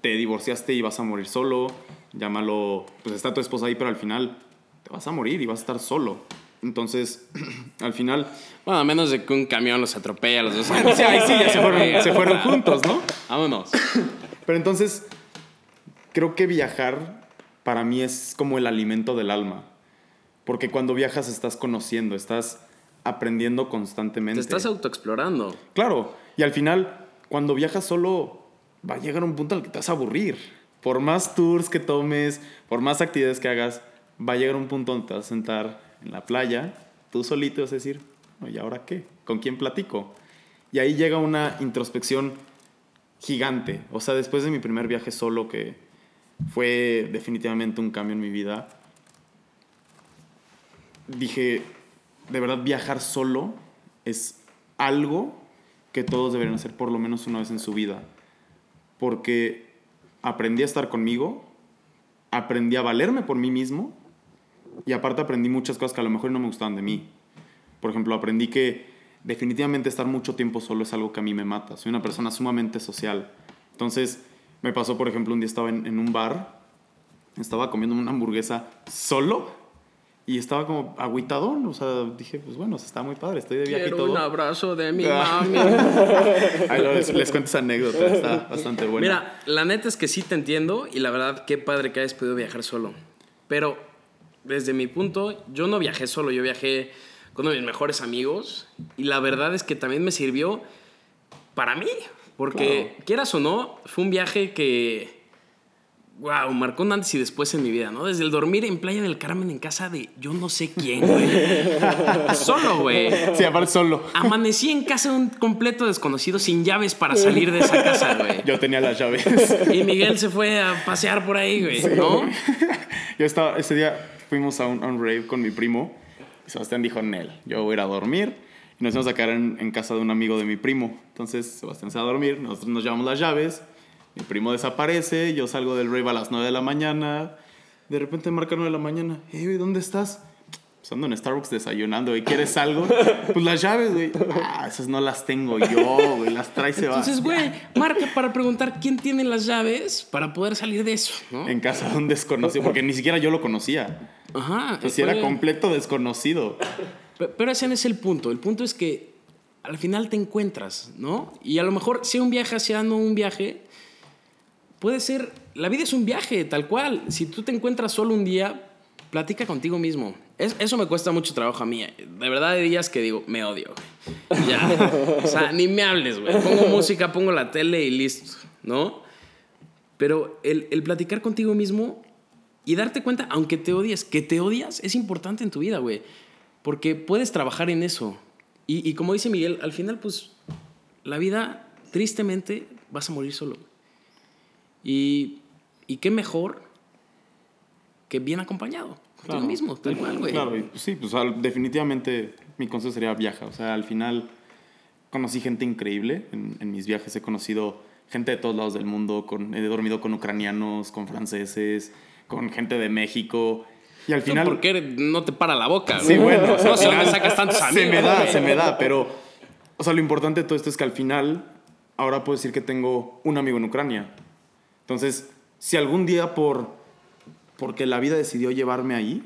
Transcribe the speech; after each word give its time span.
te 0.00 0.10
divorciaste 0.10 0.72
y 0.72 0.82
vas 0.82 0.98
a 0.98 1.02
morir 1.02 1.26
solo, 1.26 1.68
llámalo, 2.12 2.86
pues 3.02 3.14
está 3.14 3.34
tu 3.34 3.40
esposa 3.40 3.66
ahí, 3.66 3.74
pero 3.74 3.90
al 3.90 3.96
final 3.96 4.38
te 4.82 4.90
vas 4.90 5.06
a 5.06 5.12
morir 5.12 5.40
y 5.40 5.46
vas 5.46 5.60
a 5.60 5.62
estar 5.62 5.78
solo. 5.78 6.18
Entonces, 6.62 7.28
al 7.80 7.92
final... 7.92 8.26
Bueno, 8.64 8.80
a 8.80 8.84
menos 8.84 9.10
de 9.10 9.24
que 9.24 9.32
un 9.32 9.46
camión 9.46 9.80
los 9.80 9.96
atropelle 9.96 10.40
a 10.40 10.42
los 10.42 10.56
dos. 10.56 10.66
sí, 10.66 11.02
ahí 11.02 11.20
sí, 11.26 11.32
ya 11.38 11.48
se 11.48 11.60
fueron, 11.60 11.80
se 12.02 12.12
fueron 12.12 12.38
juntos, 12.40 12.82
¿no? 12.86 13.00
Vámonos. 13.28 13.70
Pero 14.46 14.56
entonces, 14.56 15.06
creo 16.12 16.34
que 16.34 16.46
viajar 16.46 17.28
para 17.62 17.84
mí 17.84 18.00
es 18.00 18.34
como 18.36 18.58
el 18.58 18.66
alimento 18.66 19.14
del 19.14 19.30
alma. 19.30 19.64
Porque 20.44 20.70
cuando 20.70 20.94
viajas 20.94 21.28
estás 21.28 21.56
conociendo, 21.56 22.16
estás 22.16 22.60
aprendiendo 23.04 23.68
constantemente. 23.68 24.40
Te 24.40 24.40
estás 24.40 24.66
autoexplorando. 24.66 25.54
Claro, 25.74 26.14
y 26.36 26.42
al 26.42 26.52
final, 26.52 27.06
cuando 27.28 27.54
viajas 27.54 27.84
solo, 27.84 28.46
va 28.88 28.94
a 28.94 28.98
llegar 28.98 29.24
un 29.24 29.36
punto 29.36 29.54
al 29.54 29.62
que 29.62 29.68
te 29.68 29.78
vas 29.78 29.88
a 29.88 29.92
aburrir. 29.92 30.38
Por 30.80 31.00
más 31.00 31.34
tours 31.34 31.68
que 31.68 31.80
tomes, 31.80 32.40
por 32.68 32.80
más 32.80 33.00
actividades 33.00 33.40
que 33.40 33.48
hagas, 33.48 33.82
va 34.18 34.34
a 34.34 34.36
llegar 34.36 34.56
un 34.56 34.68
punto 34.68 34.92
donde 34.92 35.08
te 35.08 35.14
vas 35.14 35.26
a 35.26 35.28
sentar 35.28 35.87
en 36.04 36.12
la 36.12 36.26
playa, 36.26 36.74
tú 37.10 37.24
solito 37.24 37.62
a 37.62 37.66
decir, 37.66 38.00
¿y 38.46 38.58
ahora 38.58 38.84
qué? 38.84 39.04
¿Con 39.24 39.38
quién 39.38 39.58
platico? 39.58 40.14
Y 40.72 40.78
ahí 40.78 40.94
llega 40.94 41.18
una 41.18 41.56
introspección 41.60 42.34
gigante. 43.20 43.80
O 43.90 44.00
sea, 44.00 44.14
después 44.14 44.44
de 44.44 44.50
mi 44.50 44.58
primer 44.58 44.86
viaje 44.86 45.10
solo, 45.10 45.48
que 45.48 45.76
fue 46.52 47.08
definitivamente 47.12 47.80
un 47.80 47.90
cambio 47.90 48.14
en 48.14 48.20
mi 48.20 48.30
vida, 48.30 48.68
dije, 51.08 51.62
de 52.28 52.40
verdad 52.40 52.62
viajar 52.62 53.00
solo 53.00 53.54
es 54.04 54.40
algo 54.76 55.34
que 55.92 56.04
todos 56.04 56.32
deberían 56.32 56.54
hacer 56.54 56.76
por 56.76 56.92
lo 56.92 56.98
menos 56.98 57.26
una 57.26 57.40
vez 57.40 57.50
en 57.50 57.58
su 57.58 57.72
vida. 57.72 58.02
Porque 58.98 59.66
aprendí 60.22 60.62
a 60.62 60.66
estar 60.66 60.88
conmigo, 60.88 61.44
aprendí 62.30 62.76
a 62.76 62.82
valerme 62.82 63.22
por 63.22 63.36
mí 63.36 63.50
mismo 63.50 63.96
y 64.86 64.92
aparte 64.92 65.22
aprendí 65.22 65.48
muchas 65.48 65.78
cosas 65.78 65.94
que 65.94 66.00
a 66.00 66.04
lo 66.04 66.10
mejor 66.10 66.30
no 66.30 66.38
me 66.38 66.46
gustaban 66.46 66.76
de 66.76 66.82
mí. 66.82 67.08
Por 67.80 67.90
ejemplo, 67.90 68.14
aprendí 68.14 68.48
que 68.48 68.86
definitivamente 69.24 69.88
estar 69.88 70.06
mucho 70.06 70.34
tiempo 70.34 70.60
solo 70.60 70.82
es 70.82 70.92
algo 70.92 71.12
que 71.12 71.20
a 71.20 71.22
mí 71.22 71.34
me 71.34 71.44
mata. 71.44 71.76
Soy 71.76 71.90
una 71.90 72.02
persona 72.02 72.30
sumamente 72.30 72.80
social. 72.80 73.30
Entonces, 73.72 74.24
me 74.62 74.72
pasó, 74.72 74.96
por 74.98 75.08
ejemplo, 75.08 75.34
un 75.34 75.40
día 75.40 75.46
estaba 75.46 75.68
en, 75.68 75.86
en 75.86 75.98
un 75.98 76.12
bar, 76.12 76.58
estaba 77.38 77.70
comiendo 77.70 77.94
una 77.94 78.10
hamburguesa 78.10 78.66
solo 78.90 79.50
y 80.26 80.36
estaba 80.38 80.66
como 80.66 80.94
agüitadón, 80.98 81.64
o 81.66 81.72
sea, 81.72 82.04
dije, 82.18 82.38
pues 82.38 82.56
bueno, 82.56 82.76
está 82.76 83.02
muy 83.02 83.14
padre, 83.14 83.38
estoy 83.38 83.58
de 83.58 83.64
viaje 83.64 83.84
Quiero 83.84 83.96
y 83.96 84.00
todo. 84.00 84.10
un 84.12 84.18
abrazo 84.18 84.76
de 84.76 84.92
mi 84.92 85.04
Ah. 85.06 85.40
mami. 85.42 85.56
Ahí 86.68 86.80
luego 86.80 86.94
les, 86.94 87.14
les 87.14 87.30
cuento 87.30 87.46
esa 87.48 87.58
anécdota, 87.60 88.06
está 88.08 88.36
bastante 88.50 88.86
buena. 88.86 89.00
Mira, 89.06 89.40
la 89.46 89.64
neta 89.64 89.88
es 89.88 89.96
que 89.96 90.06
sí 90.08 90.22
te 90.22 90.34
entiendo 90.34 90.86
y 90.92 90.98
la 90.98 91.10
verdad, 91.10 91.44
qué 91.46 91.56
padre 91.56 91.92
que 91.92 92.00
hayas 92.00 92.12
podido 92.14 92.34
viajar 92.34 92.62
solo. 92.62 92.92
Pero 93.46 93.78
desde 94.44 94.72
mi 94.72 94.86
punto, 94.86 95.44
yo 95.52 95.66
no 95.66 95.78
viajé 95.78 96.06
solo, 96.06 96.30
yo 96.30 96.42
viajé 96.42 96.90
con 97.32 97.46
uno 97.46 97.52
de 97.52 97.60
mis 97.60 97.66
mejores 97.66 98.00
amigos 98.00 98.66
y 98.96 99.04
la 99.04 99.20
verdad 99.20 99.54
es 99.54 99.62
que 99.62 99.76
también 99.76 100.02
me 100.02 100.10
sirvió 100.10 100.62
para 101.54 101.76
mí, 101.76 101.86
porque 102.36 102.96
quieras 103.04 103.34
o 103.34 103.40
no, 103.40 103.78
fue 103.84 104.04
un 104.04 104.10
viaje 104.10 104.52
que, 104.52 105.22
wow, 106.18 106.52
marcó 106.52 106.82
un 106.82 106.92
antes 106.92 107.14
y 107.14 107.18
después 107.18 107.52
en 107.54 107.62
mi 107.62 107.70
vida, 107.70 107.90
¿no? 107.90 108.06
Desde 108.06 108.24
el 108.24 108.30
dormir 108.30 108.64
en 108.64 108.78
Playa 108.78 109.02
del 109.02 109.18
Carmen 109.18 109.50
en 109.50 109.58
casa 109.58 109.88
de 109.88 110.08
yo 110.18 110.32
no 110.32 110.48
sé 110.48 110.72
quién, 110.72 111.00
güey. 111.06 111.28
solo, 112.34 112.78
güey. 112.78 113.10
Sí, 113.34 113.44
aparte 113.44 113.70
solo. 113.70 114.04
Amanecí 114.14 114.70
en 114.70 114.84
casa 114.84 115.10
de 115.10 115.16
un 115.16 115.30
completo 115.30 115.86
desconocido 115.86 116.38
sin 116.38 116.64
llaves 116.64 116.94
para 116.94 117.16
salir 117.16 117.52
de 117.52 117.60
esa 117.60 117.82
casa, 117.82 118.14
güey. 118.14 118.42
Yo 118.44 118.58
tenía 118.58 118.80
las 118.80 118.98
llaves. 118.98 119.24
Y 119.72 119.84
Miguel 119.84 120.18
se 120.18 120.28
fue 120.28 120.60
a 120.60 120.84
pasear 120.84 121.24
por 121.26 121.36
ahí, 121.36 121.60
güey, 121.60 121.96
¿no? 121.96 122.22
Yo 123.18 123.26
estaba, 123.26 123.58
ese 123.58 123.74
día 123.74 124.17
fuimos 124.28 124.60
a 124.60 124.66
un, 124.66 124.82
a 124.82 124.86
un 124.86 124.98
rave 124.98 125.26
con 125.26 125.40
mi 125.40 125.50
primo 125.50 125.92
y 126.46 126.50
Sebastián 126.50 126.82
dijo, 126.82 127.02
Nel, 127.02 127.32
yo 127.44 127.62
voy 127.62 127.72
a 127.72 127.74
ir 127.74 127.80
a 127.80 127.84
dormir. 127.84 128.36
Y 128.80 128.84
nos 128.84 128.94
íbamos 128.94 129.10
a 129.10 129.14
quedar 129.14 129.30
en, 129.30 129.56
en 129.60 129.70
casa 129.72 129.94
de 129.94 130.00
un 130.00 130.10
amigo 130.10 130.38
de 130.38 130.44
mi 130.44 130.56
primo. 130.56 130.98
Entonces 131.08 131.46
Sebastián 131.46 131.90
se 131.90 131.98
va 131.98 132.04
a 132.04 132.06
dormir, 132.06 132.40
nosotros 132.40 132.68
nos 132.68 132.84
llevamos 132.84 133.04
las 133.04 133.18
llaves, 133.18 133.62
mi 134.14 134.22
primo 134.22 134.52
desaparece, 134.52 135.34
yo 135.34 135.46
salgo 135.46 135.76
del 135.76 135.90
rave 135.90 136.10
a 136.10 136.12
las 136.12 136.30
9 136.30 136.46
de 136.46 136.52
la 136.52 136.60
mañana, 136.60 137.36
de 137.88 137.98
repente 137.98 138.30
marca 138.30 138.54
9 138.54 138.70
de 138.70 138.78
la 138.78 138.82
mañana, 138.82 139.20
hey, 139.32 139.44
¿dónde 139.58 139.80
estás? 139.80 140.22
Pues 140.80 140.92
ando 140.92 141.06
en 141.06 141.16
Starbucks 141.16 141.50
desayunando, 141.50 142.16
¿y 142.16 142.22
quieres 142.22 142.56
algo? 142.56 142.86
Pues 143.32 143.44
las 143.44 143.60
llaves, 143.60 143.92
güey. 143.92 144.10
Ah, 144.42 144.66
esas 144.68 144.88
no 144.88 145.00
las 145.00 145.26
tengo 145.26 145.58
yo, 145.58 146.16
güey, 146.16 146.30
las 146.30 146.54
trae 146.54 146.72
Sebastián. 146.72 147.00
Entonces, 147.00 147.22
güey, 147.22 147.52
marca 147.74 148.06
para 148.14 148.32
preguntar 148.32 148.80
quién 148.80 148.96
tiene 148.96 149.22
las 149.22 149.44
llaves 149.44 150.02
para 150.10 150.32
poder 150.32 150.56
salir 150.56 150.84
de 150.84 150.94
eso, 150.94 151.12
¿no? 151.30 151.48
En 151.48 151.60
casa 151.60 151.90
de 151.90 151.96
un 151.96 152.08
desconocido, 152.08 152.64
porque 152.64 152.82
ni 152.82 152.92
siquiera 152.94 153.18
yo 153.18 153.30
lo 153.30 153.40
conocía. 153.40 153.98
Ajá. 154.34 154.78
Pues 154.80 154.98
era 154.98 155.20
completo 155.20 155.72
desconocido. 155.72 156.58
Pe- 157.18 157.28
Pero 157.28 157.50
ese 157.50 157.66
no 157.68 157.74
es 157.74 157.84
el 157.84 157.96
punto. 157.98 158.30
El 158.30 158.38
punto 158.38 158.64
es 158.64 158.74
que 158.74 159.12
al 159.62 159.78
final 159.78 160.08
te 160.08 160.16
encuentras, 160.16 160.92
¿no? 160.96 161.32
Y 161.42 161.58
a 161.58 161.62
lo 161.62 161.72
mejor, 161.72 162.00
sea 162.04 162.22
un 162.22 162.30
viaje, 162.30 162.58
sea 162.60 162.82
no 162.82 162.96
un 162.96 163.14
viaje, 163.14 163.62
puede 164.78 165.00
ser. 165.00 165.32
La 165.54 165.68
vida 165.68 165.82
es 165.82 165.92
un 165.92 166.04
viaje, 166.04 166.44
tal 166.44 166.68
cual. 166.68 167.02
Si 167.08 167.26
tú 167.26 167.42
te 167.42 167.52
encuentras 167.52 167.92
solo 167.92 168.14
un 168.14 168.24
día, 168.24 168.68
platica 169.10 169.46
contigo 169.46 169.78
mismo. 169.78 170.14
Es- 170.38 170.54
eso 170.60 170.76
me 170.76 170.86
cuesta 170.86 171.10
mucho 171.10 171.34
trabajo 171.34 171.62
a 171.62 171.66
mí. 171.66 171.84
De 171.98 172.28
verdad, 172.28 172.50
hay 172.50 172.68
días 172.68 172.88
que 172.88 173.00
digo, 173.00 173.24
me 173.26 173.44
odio, 173.44 173.74
güey. 174.30 174.48
Ya. 174.48 175.18
o 175.24 175.26
sea, 175.26 175.52
ni 175.52 175.66
me 175.66 175.82
hables, 175.82 176.20
güey. 176.20 176.32
Pongo 176.42 176.68
música, 176.68 177.10
pongo 177.12 177.32
la 177.32 177.50
tele 177.50 177.82
y 177.84 177.90
listo, 177.90 178.36
¿no? 178.62 179.02
Pero 179.96 180.38
el, 180.44 180.68
el 180.70 180.84
platicar 180.84 181.20
contigo 181.22 181.54
mismo 181.54 182.02
y 182.70 182.74
darte 182.76 183.02
cuenta, 183.02 183.26
aunque 183.30 183.56
te 183.56 183.72
odies, 183.72 184.04
que 184.04 184.20
te 184.20 184.40
odias 184.40 184.80
es 184.84 184.94
importante 184.94 185.42
en 185.42 185.50
tu 185.50 185.60
vida, 185.60 185.78
güey. 185.78 186.02
Porque 186.62 186.94
puedes 186.94 187.32
trabajar 187.32 187.70
en 187.70 187.82
eso. 187.82 188.16
Y, 188.66 188.86
y 188.88 188.92
como 188.94 189.14
dice 189.14 189.30
Miguel, 189.30 189.58
al 189.62 189.72
final, 189.72 189.98
pues, 189.98 190.32
la 191.02 191.16
vida, 191.18 191.66
tristemente, 191.92 192.66
vas 192.90 193.08
a 193.08 193.12
morir 193.14 193.32
solo. 193.32 193.56
Y, 194.84 195.38
y 195.86 195.96
qué 195.96 196.10
mejor 196.10 196.62
que 198.08 198.18
bien 198.18 198.40
acompañado. 198.40 198.98
Claro. 199.24 199.40
mismo, 199.46 199.74
tal 199.76 199.96
cual, 199.96 200.18
güey. 200.18 200.32
Claro, 200.32 200.56
y 200.56 200.66
sí, 200.74 200.94
pues 200.94 201.12
al- 201.14 201.42
definitivamente 201.42 202.34
mi 202.56 202.68
consejo 202.68 202.92
sería 202.92 203.12
viaja. 203.14 203.46
O 203.46 203.52
sea, 203.52 203.74
al 203.74 203.82
final 203.84 204.30
conocí 205.10 205.40
gente 205.40 205.64
increíble 205.64 206.26
en, 206.32 206.56
en 206.60 206.70
mis 206.70 206.86
viajes. 206.86 207.14
He 207.16 207.20
conocido 207.20 207.82
gente 208.10 208.30
de 208.30 208.36
todos 208.36 208.54
lados 208.54 208.74
del 208.74 208.84
mundo. 208.84 209.26
Con, 209.26 209.54
he 209.54 209.62
dormido 209.62 210.00
con 210.00 210.14
ucranianos, 210.14 210.92
con 210.92 211.08
franceses, 211.08 211.92
con 212.28 212.50
gente 212.50 212.78
de 212.78 212.88
México. 212.88 213.66
Y 214.06 214.12
al 214.12 214.22
final... 214.22 214.44
¿Por 214.44 214.60
qué 214.60 214.80
no 214.80 215.24
te 215.24 215.32
para 215.32 215.56
la 215.56 215.66
boca? 215.66 215.98
Sí, 216.00 216.16
güey? 216.16 216.38
bueno, 216.38 216.54
o 216.54 216.58
sea, 216.58 216.70
no 216.70 216.76
final 216.76 217.06
sacas 217.06 217.34
tantos 217.34 217.60
amigos. 217.60 217.82
Se 217.82 217.90
me 217.90 218.02
da, 218.02 218.26
se 218.28 218.40
me 218.40 218.54
da, 218.54 218.78
pero... 218.78 219.08
O 219.76 219.84
sea, 219.84 219.92
lo 219.92 220.00
importante 220.00 220.42
de 220.42 220.46
todo 220.46 220.56
esto 220.56 220.70
es 220.70 220.76
que 220.76 220.84
al 220.84 220.92
final, 220.92 221.44
ahora 221.96 222.24
puedo 222.24 222.36
decir 222.36 222.52
que 222.52 222.60
tengo 222.60 223.20
un 223.24 223.38
amigo 223.38 223.58
en 223.58 223.64
Ucrania. 223.64 224.14
Entonces, 224.82 225.30
si 225.58 225.76
algún 225.76 226.06
día 226.06 226.34
por... 226.34 226.76
Porque 227.56 227.86
la 227.86 227.98
vida 227.98 228.16
decidió 228.16 228.52
llevarme 228.52 228.94
ahí, 228.94 229.24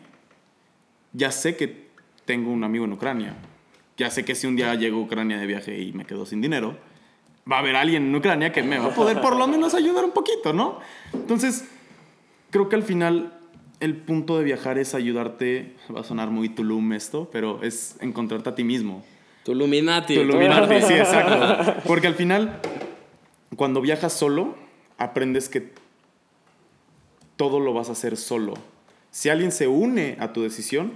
ya 1.12 1.30
sé 1.32 1.56
que 1.56 1.88
tengo 2.24 2.50
un 2.50 2.64
amigo 2.64 2.84
en 2.84 2.92
Ucrania. 2.92 3.34
Ya 3.98 4.10
sé 4.10 4.24
que 4.24 4.34
si 4.34 4.46
un 4.46 4.56
día 4.56 4.74
llego 4.74 4.98
a 4.98 5.02
Ucrania 5.02 5.38
de 5.38 5.46
viaje 5.46 5.78
y 5.78 5.92
me 5.92 6.06
quedo 6.06 6.24
sin 6.24 6.40
dinero, 6.40 6.76
va 7.50 7.56
a 7.56 7.58
haber 7.58 7.76
alguien 7.76 8.06
en 8.06 8.14
Ucrania 8.14 8.52
que 8.52 8.62
me 8.62 8.78
va 8.78 8.86
a 8.86 8.94
poder 8.94 9.20
por 9.20 9.36
lo 9.36 9.46
menos 9.46 9.74
ayudar 9.74 10.04
un 10.04 10.12
poquito, 10.12 10.52
¿no? 10.52 10.78
Entonces, 11.12 11.68
creo 12.52 12.68
que 12.68 12.76
al 12.76 12.84
final 12.84 13.32
el 13.80 13.96
punto 13.96 14.38
de 14.38 14.44
viajar 14.44 14.78
es 14.78 14.94
ayudarte, 14.94 15.74
va 15.94 16.02
a 16.02 16.04
sonar 16.04 16.30
muy 16.30 16.48
Tulum 16.48 16.92
esto, 16.92 17.28
pero 17.32 17.60
es 17.64 17.96
encontrarte 18.00 18.50
a 18.50 18.54
ti 18.54 18.62
mismo. 18.62 19.04
Tu 19.42 19.52
Illuminati. 19.52 20.14
Tu 20.14 20.20
iluminarte, 20.20 20.80
sí, 20.82 20.92
exacto. 20.92 21.82
Porque 21.84 22.06
al 22.06 22.14
final, 22.14 22.60
cuando 23.56 23.80
viajas 23.80 24.12
solo, 24.12 24.54
aprendes 24.98 25.48
que 25.48 25.72
todo 27.36 27.58
lo 27.58 27.72
vas 27.72 27.88
a 27.88 27.92
hacer 27.92 28.16
solo. 28.16 28.54
Si 29.10 29.30
alguien 29.30 29.50
se 29.50 29.66
une 29.66 30.16
a 30.20 30.32
tu 30.32 30.42
decisión, 30.42 30.92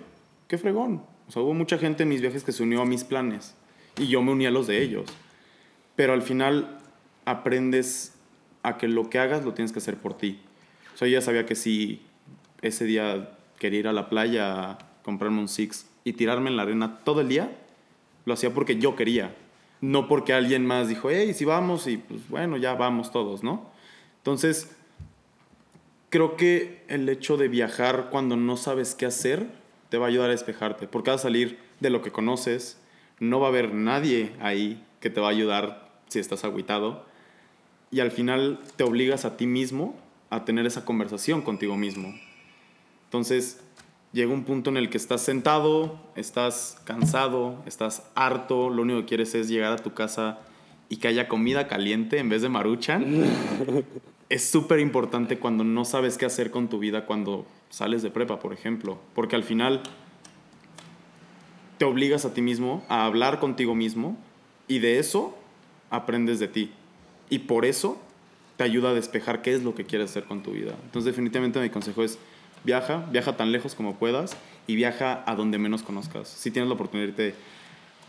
qué 0.47 0.59
fregón. 0.59 1.03
O 1.29 1.33
sea, 1.33 1.43
hubo 1.43 1.55
mucha 1.55 1.79
gente 1.79 2.05
en 2.05 2.11
mis 2.11 2.21
viajes 2.21 2.45
que 2.45 2.53
se 2.53 2.63
unió 2.63 2.83
a 2.83 2.87
mis 2.87 3.03
planes 3.03 3.57
y 3.99 4.07
yo 4.07 4.23
me 4.23 4.31
uní 4.31 4.47
a 4.47 4.53
los 4.53 4.69
de 4.69 4.81
ellos. 4.83 5.11
Pero 5.97 6.13
al 6.13 6.23
final 6.23 6.79
aprendes 7.25 8.15
a 8.63 8.79
que 8.79 8.87
lo 8.87 9.11
que 9.11 9.19
hagas 9.19 9.45
lo 9.45 9.55
tienes 9.55 9.73
que 9.73 9.81
hacer 9.81 9.97
por 9.97 10.17
ti. 10.17 10.39
O 10.97 10.99
sea, 10.99 11.09
ya 11.09 11.21
sabía 11.21 11.45
que 11.45 11.55
si 11.55 12.01
ese 12.63 12.87
día 12.87 13.37
quería 13.59 13.81
ir 13.81 13.89
a 13.89 13.93
la 13.93 14.09
playa 14.09 14.71
a 14.71 14.79
comprarme 15.03 15.41
un 15.41 15.49
Six 15.49 15.87
y 16.05 16.15
tirarme 16.15 16.49
en 16.49 16.57
la 16.57 16.63
arena 16.63 17.01
todo 17.05 17.21
el 17.21 17.29
día, 17.29 17.55
lo 18.25 18.33
hacía 18.33 18.55
porque 18.55 18.79
yo 18.79 18.97
quería. 18.97 19.37
No 19.83 20.09
porque 20.09 20.33
alguien 20.33 20.65
más 20.65 20.89
dijo, 20.89 21.11
hey, 21.11 21.35
si 21.35 21.45
vamos, 21.45 21.87
y 21.87 21.99
pues 21.99 22.27
bueno, 22.31 22.57
ya 22.57 22.73
vamos 22.77 23.13
todos, 23.13 23.43
¿no? 23.43 23.71
Entonces, 24.21 24.75
creo 26.09 26.35
que 26.35 26.83
el 26.89 27.07
hecho 27.11 27.37
de 27.37 27.49
viajar 27.49 28.09
cuando 28.11 28.39
no 28.39 28.57
sabes 28.57 28.95
qué 28.95 29.05
hacer 29.05 29.49
te 29.91 29.99
va 29.99 30.07
a 30.07 30.09
ayudar 30.09 30.31
a 30.31 30.33
despejarte, 30.33 30.89
porque 30.89 31.11
vas 31.11 31.21
a 31.21 31.25
salir 31.25 31.59
de 31.79 31.91
lo 31.91 32.01
que 32.01 32.11
conoces, 32.11 32.81
no 33.21 33.39
va 33.39 33.49
a 33.49 33.51
haber 33.51 33.75
nadie 33.75 34.33
ahí 34.41 34.83
que 35.01 35.11
te 35.11 35.21
va 35.21 35.27
a 35.27 35.33
ayudar 35.33 35.91
si 36.09 36.21
estás 36.21 36.43
agüitado, 36.45 37.05
y 37.91 38.01
al 38.01 38.13
final 38.13 38.61
te 38.77 38.85
obligas 38.85 39.27
a 39.27 39.37
ti 39.37 39.47
mismo 39.47 40.06
a 40.31 40.45
tener 40.45 40.67
esa 40.67 40.85
conversación 40.85 41.43
contigo 41.43 41.77
mismo. 41.77 42.15
Entonces, 43.05 43.61
llega 44.13 44.33
un 44.33 44.45
punto 44.45 44.71
en 44.71 44.77
el 44.77 44.91
que 44.91 44.97
estás 44.97 45.23
sentado, 45.23 45.99
estás 46.17 46.81
cansado, 46.85 47.63
estás 47.67 48.11
harto, 48.15 48.71
lo 48.71 48.83
único 48.83 49.01
que 49.01 49.07
quieres 49.07 49.35
es 49.35 49.49
llegar 49.49 49.73
a 49.73 49.77
tu 49.77 49.95
casa 49.95 50.41
y 50.89 50.97
que 50.97 51.09
haya 51.09 51.29
comida 51.29 51.69
caliente 51.69 52.19
en 52.19 52.29
vez 52.29 52.43
de 52.43 52.49
maruchan. 52.49 53.25
es 54.29 54.49
súper 54.49 54.81
importante 54.81 55.39
cuando 55.39 55.65
no 55.65 55.85
sabes 55.85 56.19
qué 56.19 56.27
hacer 56.27 56.51
con 56.51 56.69
tu 56.69 56.79
vida 56.79 57.07
cuando 57.07 57.47
sales 57.71 58.03
de 58.03 58.11
prepa, 58.11 58.41
por 58.41 58.53
ejemplo, 58.53 58.99
porque 59.15 59.37
al 59.37 59.45
final 59.45 59.83
te 61.79 61.85
obligas 61.85 62.25
a 62.25 62.35
ti 62.35 62.43
mismo 62.43 62.85
a 62.89 63.05
hablar 63.05 63.39
contigo 63.39 63.75
mismo 63.75 64.17
y 64.67 64.79
de 64.79 64.99
eso 64.99 65.37
aprendes 65.91 66.39
de 66.39 66.49
ti. 66.49 66.73
Y 67.29 67.41
por 67.41 67.65
eso 67.65 68.01
te 68.57 68.65
ayuda 68.65 68.91
a 68.91 68.95
despejar 68.95 69.43
qué 69.43 69.55
es 69.55 69.63
lo 69.63 69.75
que 69.75 69.85
quieres 69.85 70.11
hacer 70.11 70.25
con 70.25 70.43
tu 70.43 70.53
vida. 70.53 70.75
Entonces 70.85 71.05
definitivamente 71.05 71.61
mi 71.61 71.71
consejo 71.71 72.03
es 72.03 72.19
viaja, 72.65 73.07
viaja 73.11 73.37
tan 73.37 73.53
lejos 73.53 73.75
como 73.75 73.97
puedas 73.97 74.37
y 74.67 74.77
viaja 74.77 75.23
a 75.27 75.35
donde 75.35 75.59
menos 75.59 75.83
conozcas. 75.83 76.29
Si 76.29 76.51
tienes 76.51 76.69
la 76.69 76.75
oportunidad 76.75 77.13
de 77.13 77.27
irte 77.27 77.39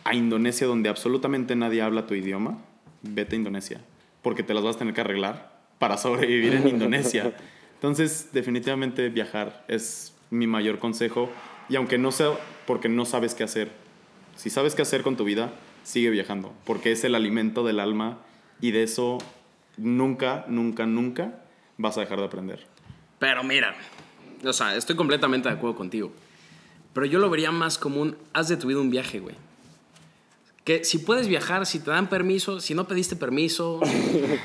a 0.04 0.16
Indonesia 0.16 0.68
donde 0.68 0.90
absolutamente 0.90 1.56
nadie 1.56 1.82
habla 1.82 2.08
tu 2.08 2.14
idioma, 2.14 2.58
vete 3.02 3.36
a 3.36 3.40
Indonesia, 3.40 3.82
porque 4.22 4.44
te 4.44 4.54
las 4.54 4.64
vas 4.64 4.78
a 4.78 4.80
tener 4.80 4.94
que 4.94 5.02
arreglar 5.02 5.58
para 5.80 5.98
sobrevivir 5.98 6.56
en 6.56 6.68
Indonesia. 6.68 7.34
Entonces, 7.76 8.30
definitivamente 8.34 9.10
viajar 9.10 9.64
es 9.68 10.14
mi 10.32 10.48
mayor 10.48 10.80
consejo. 10.80 11.30
Y 11.70 11.76
aunque 11.76 11.98
no 11.98 12.12
sea 12.12 12.32
porque 12.66 12.90
no 12.90 13.06
sabes 13.06 13.36
qué 13.36 13.44
hacer, 13.44 13.72
si 14.36 14.50
sabes 14.50 14.74
qué 14.74 14.82
hacer 14.82 15.04
con 15.04 15.18
tu 15.18 15.24
vida, 15.24 15.52
sigue 15.84 16.10
viajando, 16.10 16.54
porque 16.66 16.92
es 16.92 17.04
el 17.04 17.14
alimento 17.14 17.64
del 17.64 17.80
alma 17.80 18.20
y 18.62 18.72
de 18.72 18.84
eso 18.84 19.20
nunca, 19.78 20.46
nunca, 20.48 20.86
nunca 20.86 21.40
vas 21.78 21.98
a 21.98 22.02
dejar 22.02 22.20
de 22.20 22.26
aprender. 22.26 22.68
Pero 23.20 23.44
mira, 23.44 23.76
o 24.44 24.54
sea, 24.54 24.76
estoy 24.76 24.96
completamente 24.96 25.50
de 25.50 25.56
acuerdo 25.56 25.76
contigo. 25.76 26.12
Pero 26.94 27.06
yo 27.06 27.20
lo 27.20 27.30
vería 27.30 27.52
más 27.52 27.78
como 27.78 28.02
un 28.02 28.18
haz 28.34 28.48
de 28.48 28.58
tu 28.58 28.68
vida 28.68 28.80
un 28.80 28.90
viaje, 28.90 29.20
güey 29.20 29.36
que 30.68 30.84
si 30.84 30.98
puedes 30.98 31.30
viajar, 31.30 31.66
si 31.66 31.80
te 31.80 31.92
dan 31.92 32.10
permiso, 32.10 32.60
si 32.60 32.74
no 32.74 32.90
pediste 32.90 33.16
permiso, 33.16 33.80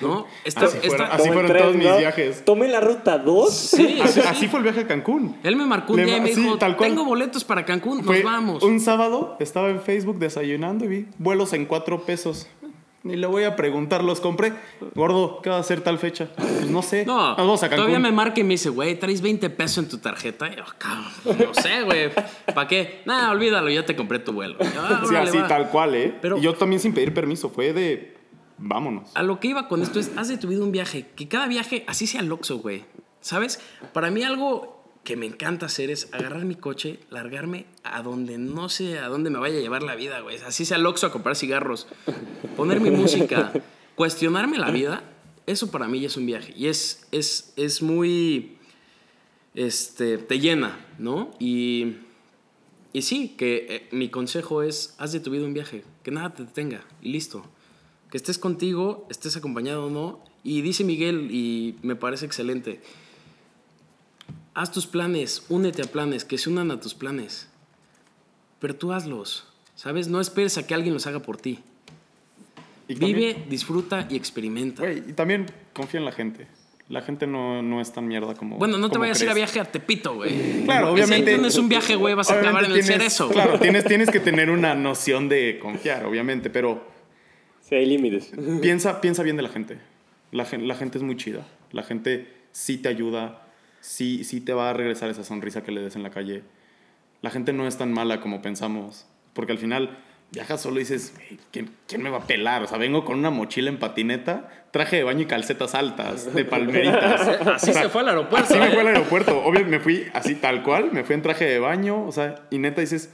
¿no? 0.00 0.24
Esta, 0.44 0.66
así, 0.66 0.78
así 1.10 1.28
fueron 1.30 1.52
todos 1.52 1.74
mis 1.74 1.98
viajes. 1.98 2.44
Tome 2.44 2.68
la 2.68 2.78
ruta 2.78 3.18
2. 3.18 3.52
Sí, 3.52 3.98
así, 4.00 4.46
fue 4.46 4.60
el 4.60 4.62
viaje 4.62 4.82
a 4.82 4.86
Cancún. 4.86 5.36
Él 5.42 5.56
me 5.56 5.66
marcó 5.66 5.94
un 5.94 6.04
día 6.04 6.18
y 6.18 6.20
me 6.20 6.32
dijo, 6.32 6.56
tengo 6.78 7.04
boletos 7.04 7.42
para 7.42 7.64
Cancún, 7.64 8.04
nos 8.04 8.22
vamos. 8.22 8.62
Un 8.62 8.78
sábado 8.78 9.36
estaba 9.40 9.68
en 9.70 9.80
Facebook 9.80 10.20
desayunando 10.20 10.84
y 10.84 10.88
vi 10.88 11.06
vuelos 11.18 11.54
en 11.54 11.66
cuatro 11.66 12.04
pesos. 12.04 12.46
Ni 13.04 13.16
le 13.16 13.26
voy 13.26 13.44
a 13.44 13.56
preguntar, 13.56 14.04
los 14.04 14.20
compré. 14.20 14.52
Gordo, 14.94 15.40
¿qué 15.42 15.50
va 15.50 15.56
a 15.56 15.60
hacer 15.60 15.80
tal 15.80 15.98
fecha? 15.98 16.28
Pues 16.36 16.70
no 16.70 16.82
sé. 16.82 17.04
No, 17.04 17.34
vamos 17.36 17.62
a 17.62 17.68
todavía 17.68 17.98
me 17.98 18.12
marca 18.12 18.40
y 18.40 18.44
me 18.44 18.50
dice, 18.50 18.68
güey, 18.68 18.98
¿traes 18.98 19.20
20 19.20 19.50
pesos 19.50 19.78
en 19.78 19.88
tu 19.88 19.98
tarjeta? 19.98 20.48
Y 20.48 20.56
yo, 20.56 20.64
cabrón, 20.78 21.48
no 21.48 21.54
sé, 21.54 21.82
güey. 21.82 22.10
¿Para 22.54 22.68
qué? 22.68 23.02
Nada, 23.04 23.30
olvídalo, 23.32 23.70
ya 23.70 23.84
te 23.84 23.96
compré 23.96 24.20
tu 24.20 24.32
vuelo. 24.32 24.56
Ah, 24.60 25.02
sí, 25.08 25.16
así, 25.16 25.38
tal 25.48 25.70
cual, 25.70 25.94
¿eh? 25.96 26.14
Pero 26.20 26.38
yo 26.38 26.54
también 26.54 26.80
sin 26.80 26.94
pedir 26.94 27.12
permiso, 27.12 27.50
fue 27.50 27.72
de, 27.72 28.16
vámonos. 28.58 29.10
A 29.14 29.22
lo 29.22 29.40
que 29.40 29.48
iba 29.48 29.66
con 29.66 29.82
esto 29.82 29.98
es, 29.98 30.12
haz 30.16 30.28
de 30.28 30.38
tu 30.38 30.48
vida 30.48 30.62
un 30.62 30.72
viaje. 30.72 31.06
Que 31.16 31.26
cada 31.26 31.48
viaje 31.48 31.84
así 31.88 32.06
sea 32.06 32.22
loxo, 32.22 32.58
güey. 32.58 32.84
¿Sabes? 33.20 33.60
Para 33.92 34.10
mí 34.10 34.22
algo 34.22 34.81
que 35.04 35.16
me 35.16 35.26
encanta 35.26 35.66
hacer 35.66 35.90
es 35.90 36.08
agarrar 36.12 36.44
mi 36.44 36.54
coche, 36.54 37.00
largarme 37.10 37.66
a 37.82 38.02
donde 38.02 38.38
no 38.38 38.68
sé 38.68 38.98
a 38.98 39.08
dónde 39.08 39.30
me 39.30 39.38
vaya 39.38 39.58
a 39.58 39.60
llevar 39.60 39.82
la 39.82 39.96
vida, 39.96 40.20
güey. 40.20 40.38
Así 40.38 40.64
sea 40.64 40.78
Oxxo 40.78 41.06
a 41.06 41.12
comprar 41.12 41.34
cigarros, 41.34 41.88
poner 42.56 42.80
mi 42.80 42.90
música, 42.90 43.52
cuestionarme 43.96 44.58
la 44.58 44.70
vida, 44.70 45.02
eso 45.46 45.70
para 45.70 45.88
mí 45.88 46.00
ya 46.00 46.06
es 46.06 46.16
un 46.16 46.26
viaje. 46.26 46.54
Y 46.56 46.68
es, 46.68 47.06
es, 47.10 47.52
es 47.56 47.82
muy... 47.82 48.58
Este, 49.54 50.16
te 50.16 50.40
llena, 50.40 50.86
¿no? 50.98 51.30
Y, 51.38 51.96
y 52.92 53.02
sí, 53.02 53.34
que 53.36 53.66
eh, 53.68 53.88
mi 53.90 54.08
consejo 54.08 54.62
es, 54.62 54.94
haz 54.98 55.12
de 55.12 55.20
tu 55.20 55.30
vida 55.30 55.44
un 55.44 55.52
viaje, 55.52 55.84
que 56.02 56.10
nada 56.10 56.32
te 56.32 56.44
detenga 56.44 56.86
y 57.02 57.10
listo. 57.10 57.44
Que 58.10 58.16
estés 58.16 58.38
contigo, 58.38 59.06
estés 59.10 59.36
acompañado 59.36 59.86
o 59.86 59.90
no. 59.90 60.24
Y 60.44 60.62
dice 60.62 60.84
Miguel, 60.84 61.28
y 61.30 61.76
me 61.82 61.96
parece 61.96 62.24
excelente, 62.24 62.80
haz 64.54 64.72
tus 64.72 64.86
planes, 64.86 65.44
únete 65.48 65.82
a 65.82 65.86
planes, 65.86 66.24
que 66.24 66.38
se 66.38 66.50
unan 66.50 66.70
a 66.70 66.80
tus 66.80 66.94
planes. 66.94 67.48
Pero 68.58 68.76
tú 68.76 68.92
hazlos, 68.92 69.48
¿sabes? 69.74 70.08
No 70.08 70.20
esperes 70.20 70.58
a 70.58 70.66
que 70.66 70.74
alguien 70.74 70.94
los 70.94 71.06
haga 71.06 71.20
por 71.20 71.36
ti. 71.36 71.60
Vive, 72.88 73.44
disfruta 73.48 74.06
y 74.10 74.16
experimenta. 74.16 74.90
y 74.92 75.12
también 75.12 75.46
confía 75.72 76.00
en 76.00 76.04
la 76.04 76.12
gente. 76.12 76.46
La 76.88 77.00
gente 77.00 77.26
no, 77.26 77.62
no, 77.62 77.80
es 77.80 77.92
tan 77.92 78.06
mierda 78.06 78.34
como. 78.34 78.58
Bueno, 78.58 78.76
no 78.76 78.90
te 78.90 78.98
vayas 78.98 79.18
a 79.20 79.24
ir 79.24 79.30
a 79.30 79.34
viaje 79.34 79.60
a 79.60 79.64
Tepito, 79.64 80.14
güey. 80.14 80.64
Claro, 80.64 80.92
obviamente. 80.92 81.36
Si 81.36 81.40
no 81.40 81.48
es 81.48 81.56
un 81.56 81.68
viaje, 81.68 81.94
güey, 81.94 82.14
vas 82.14 82.30
a 82.30 82.38
acabar 82.38 82.64
en 82.64 82.72
el 82.72 82.82
cerezo. 82.82 83.30
Claro, 83.30 83.58
tienes, 83.58 83.84
tienes 83.86 84.10
que 84.10 84.20
tener 84.20 84.50
una 84.50 84.74
noción 84.74 85.28
de 85.28 85.58
confiar, 85.58 86.04
obviamente, 86.04 86.50
pero. 86.50 86.84
Sí, 87.62 87.76
hay 87.76 87.86
límites. 87.86 88.32
Piensa, 88.60 89.00
piensa 89.00 89.22
bien 89.22 89.36
de 89.36 89.42
la 89.42 89.48
gente. 89.48 89.78
La, 90.32 90.46
la 90.58 90.74
gente 90.74 90.98
es 90.98 91.04
muy 91.04 91.16
chida. 91.16 91.46
La 91.70 91.82
gente 91.82 92.30
sí 92.50 92.76
te 92.76 92.88
ayuda 92.90 93.46
sí, 93.82 94.24
sí 94.24 94.40
te 94.40 94.54
va 94.54 94.70
a 94.70 94.72
regresar 94.72 95.10
esa 95.10 95.24
sonrisa 95.24 95.62
que 95.62 95.72
le 95.72 95.82
des 95.82 95.96
en 95.96 96.02
la 96.02 96.10
calle. 96.10 96.42
La 97.20 97.30
gente 97.30 97.52
no 97.52 97.66
es 97.66 97.76
tan 97.76 97.92
mala 97.92 98.20
como 98.20 98.40
pensamos, 98.40 99.06
porque 99.34 99.52
al 99.52 99.58
final 99.58 99.98
viajas 100.30 100.62
solo 100.62 100.76
y 100.76 100.80
dices, 100.80 101.14
¿quién, 101.50 101.70
¿quién, 101.86 102.02
me 102.02 102.08
va 102.08 102.18
a 102.18 102.26
pelar? 102.26 102.62
O 102.62 102.66
sea, 102.66 102.78
vengo 102.78 103.04
con 103.04 103.18
una 103.18 103.30
mochila 103.30 103.68
en 103.68 103.78
patineta, 103.78 104.48
traje 104.70 104.96
de 104.96 105.04
baño 105.04 105.22
y 105.22 105.26
calcetas 105.26 105.74
altas, 105.74 106.32
de 106.32 106.44
palmeritas. 106.44 107.28
así 107.46 107.72
se 107.72 107.88
fue 107.90 108.00
al 108.00 108.08
aeropuerto. 108.08 108.54
Así 108.54 108.58
me 108.58 108.70
fue 108.70 108.80
al 108.80 108.86
¿eh? 108.86 108.90
aeropuerto. 108.90 109.44
Obvio, 109.44 109.66
me 109.66 109.78
fui 109.78 110.06
así 110.14 110.36
tal 110.36 110.62
cual, 110.62 110.90
me 110.92 111.04
fui 111.04 111.14
en 111.14 111.22
traje 111.22 111.44
de 111.44 111.58
baño, 111.58 112.06
o 112.06 112.12
sea, 112.12 112.46
y 112.50 112.58
neta 112.58 112.80
dices, 112.80 113.12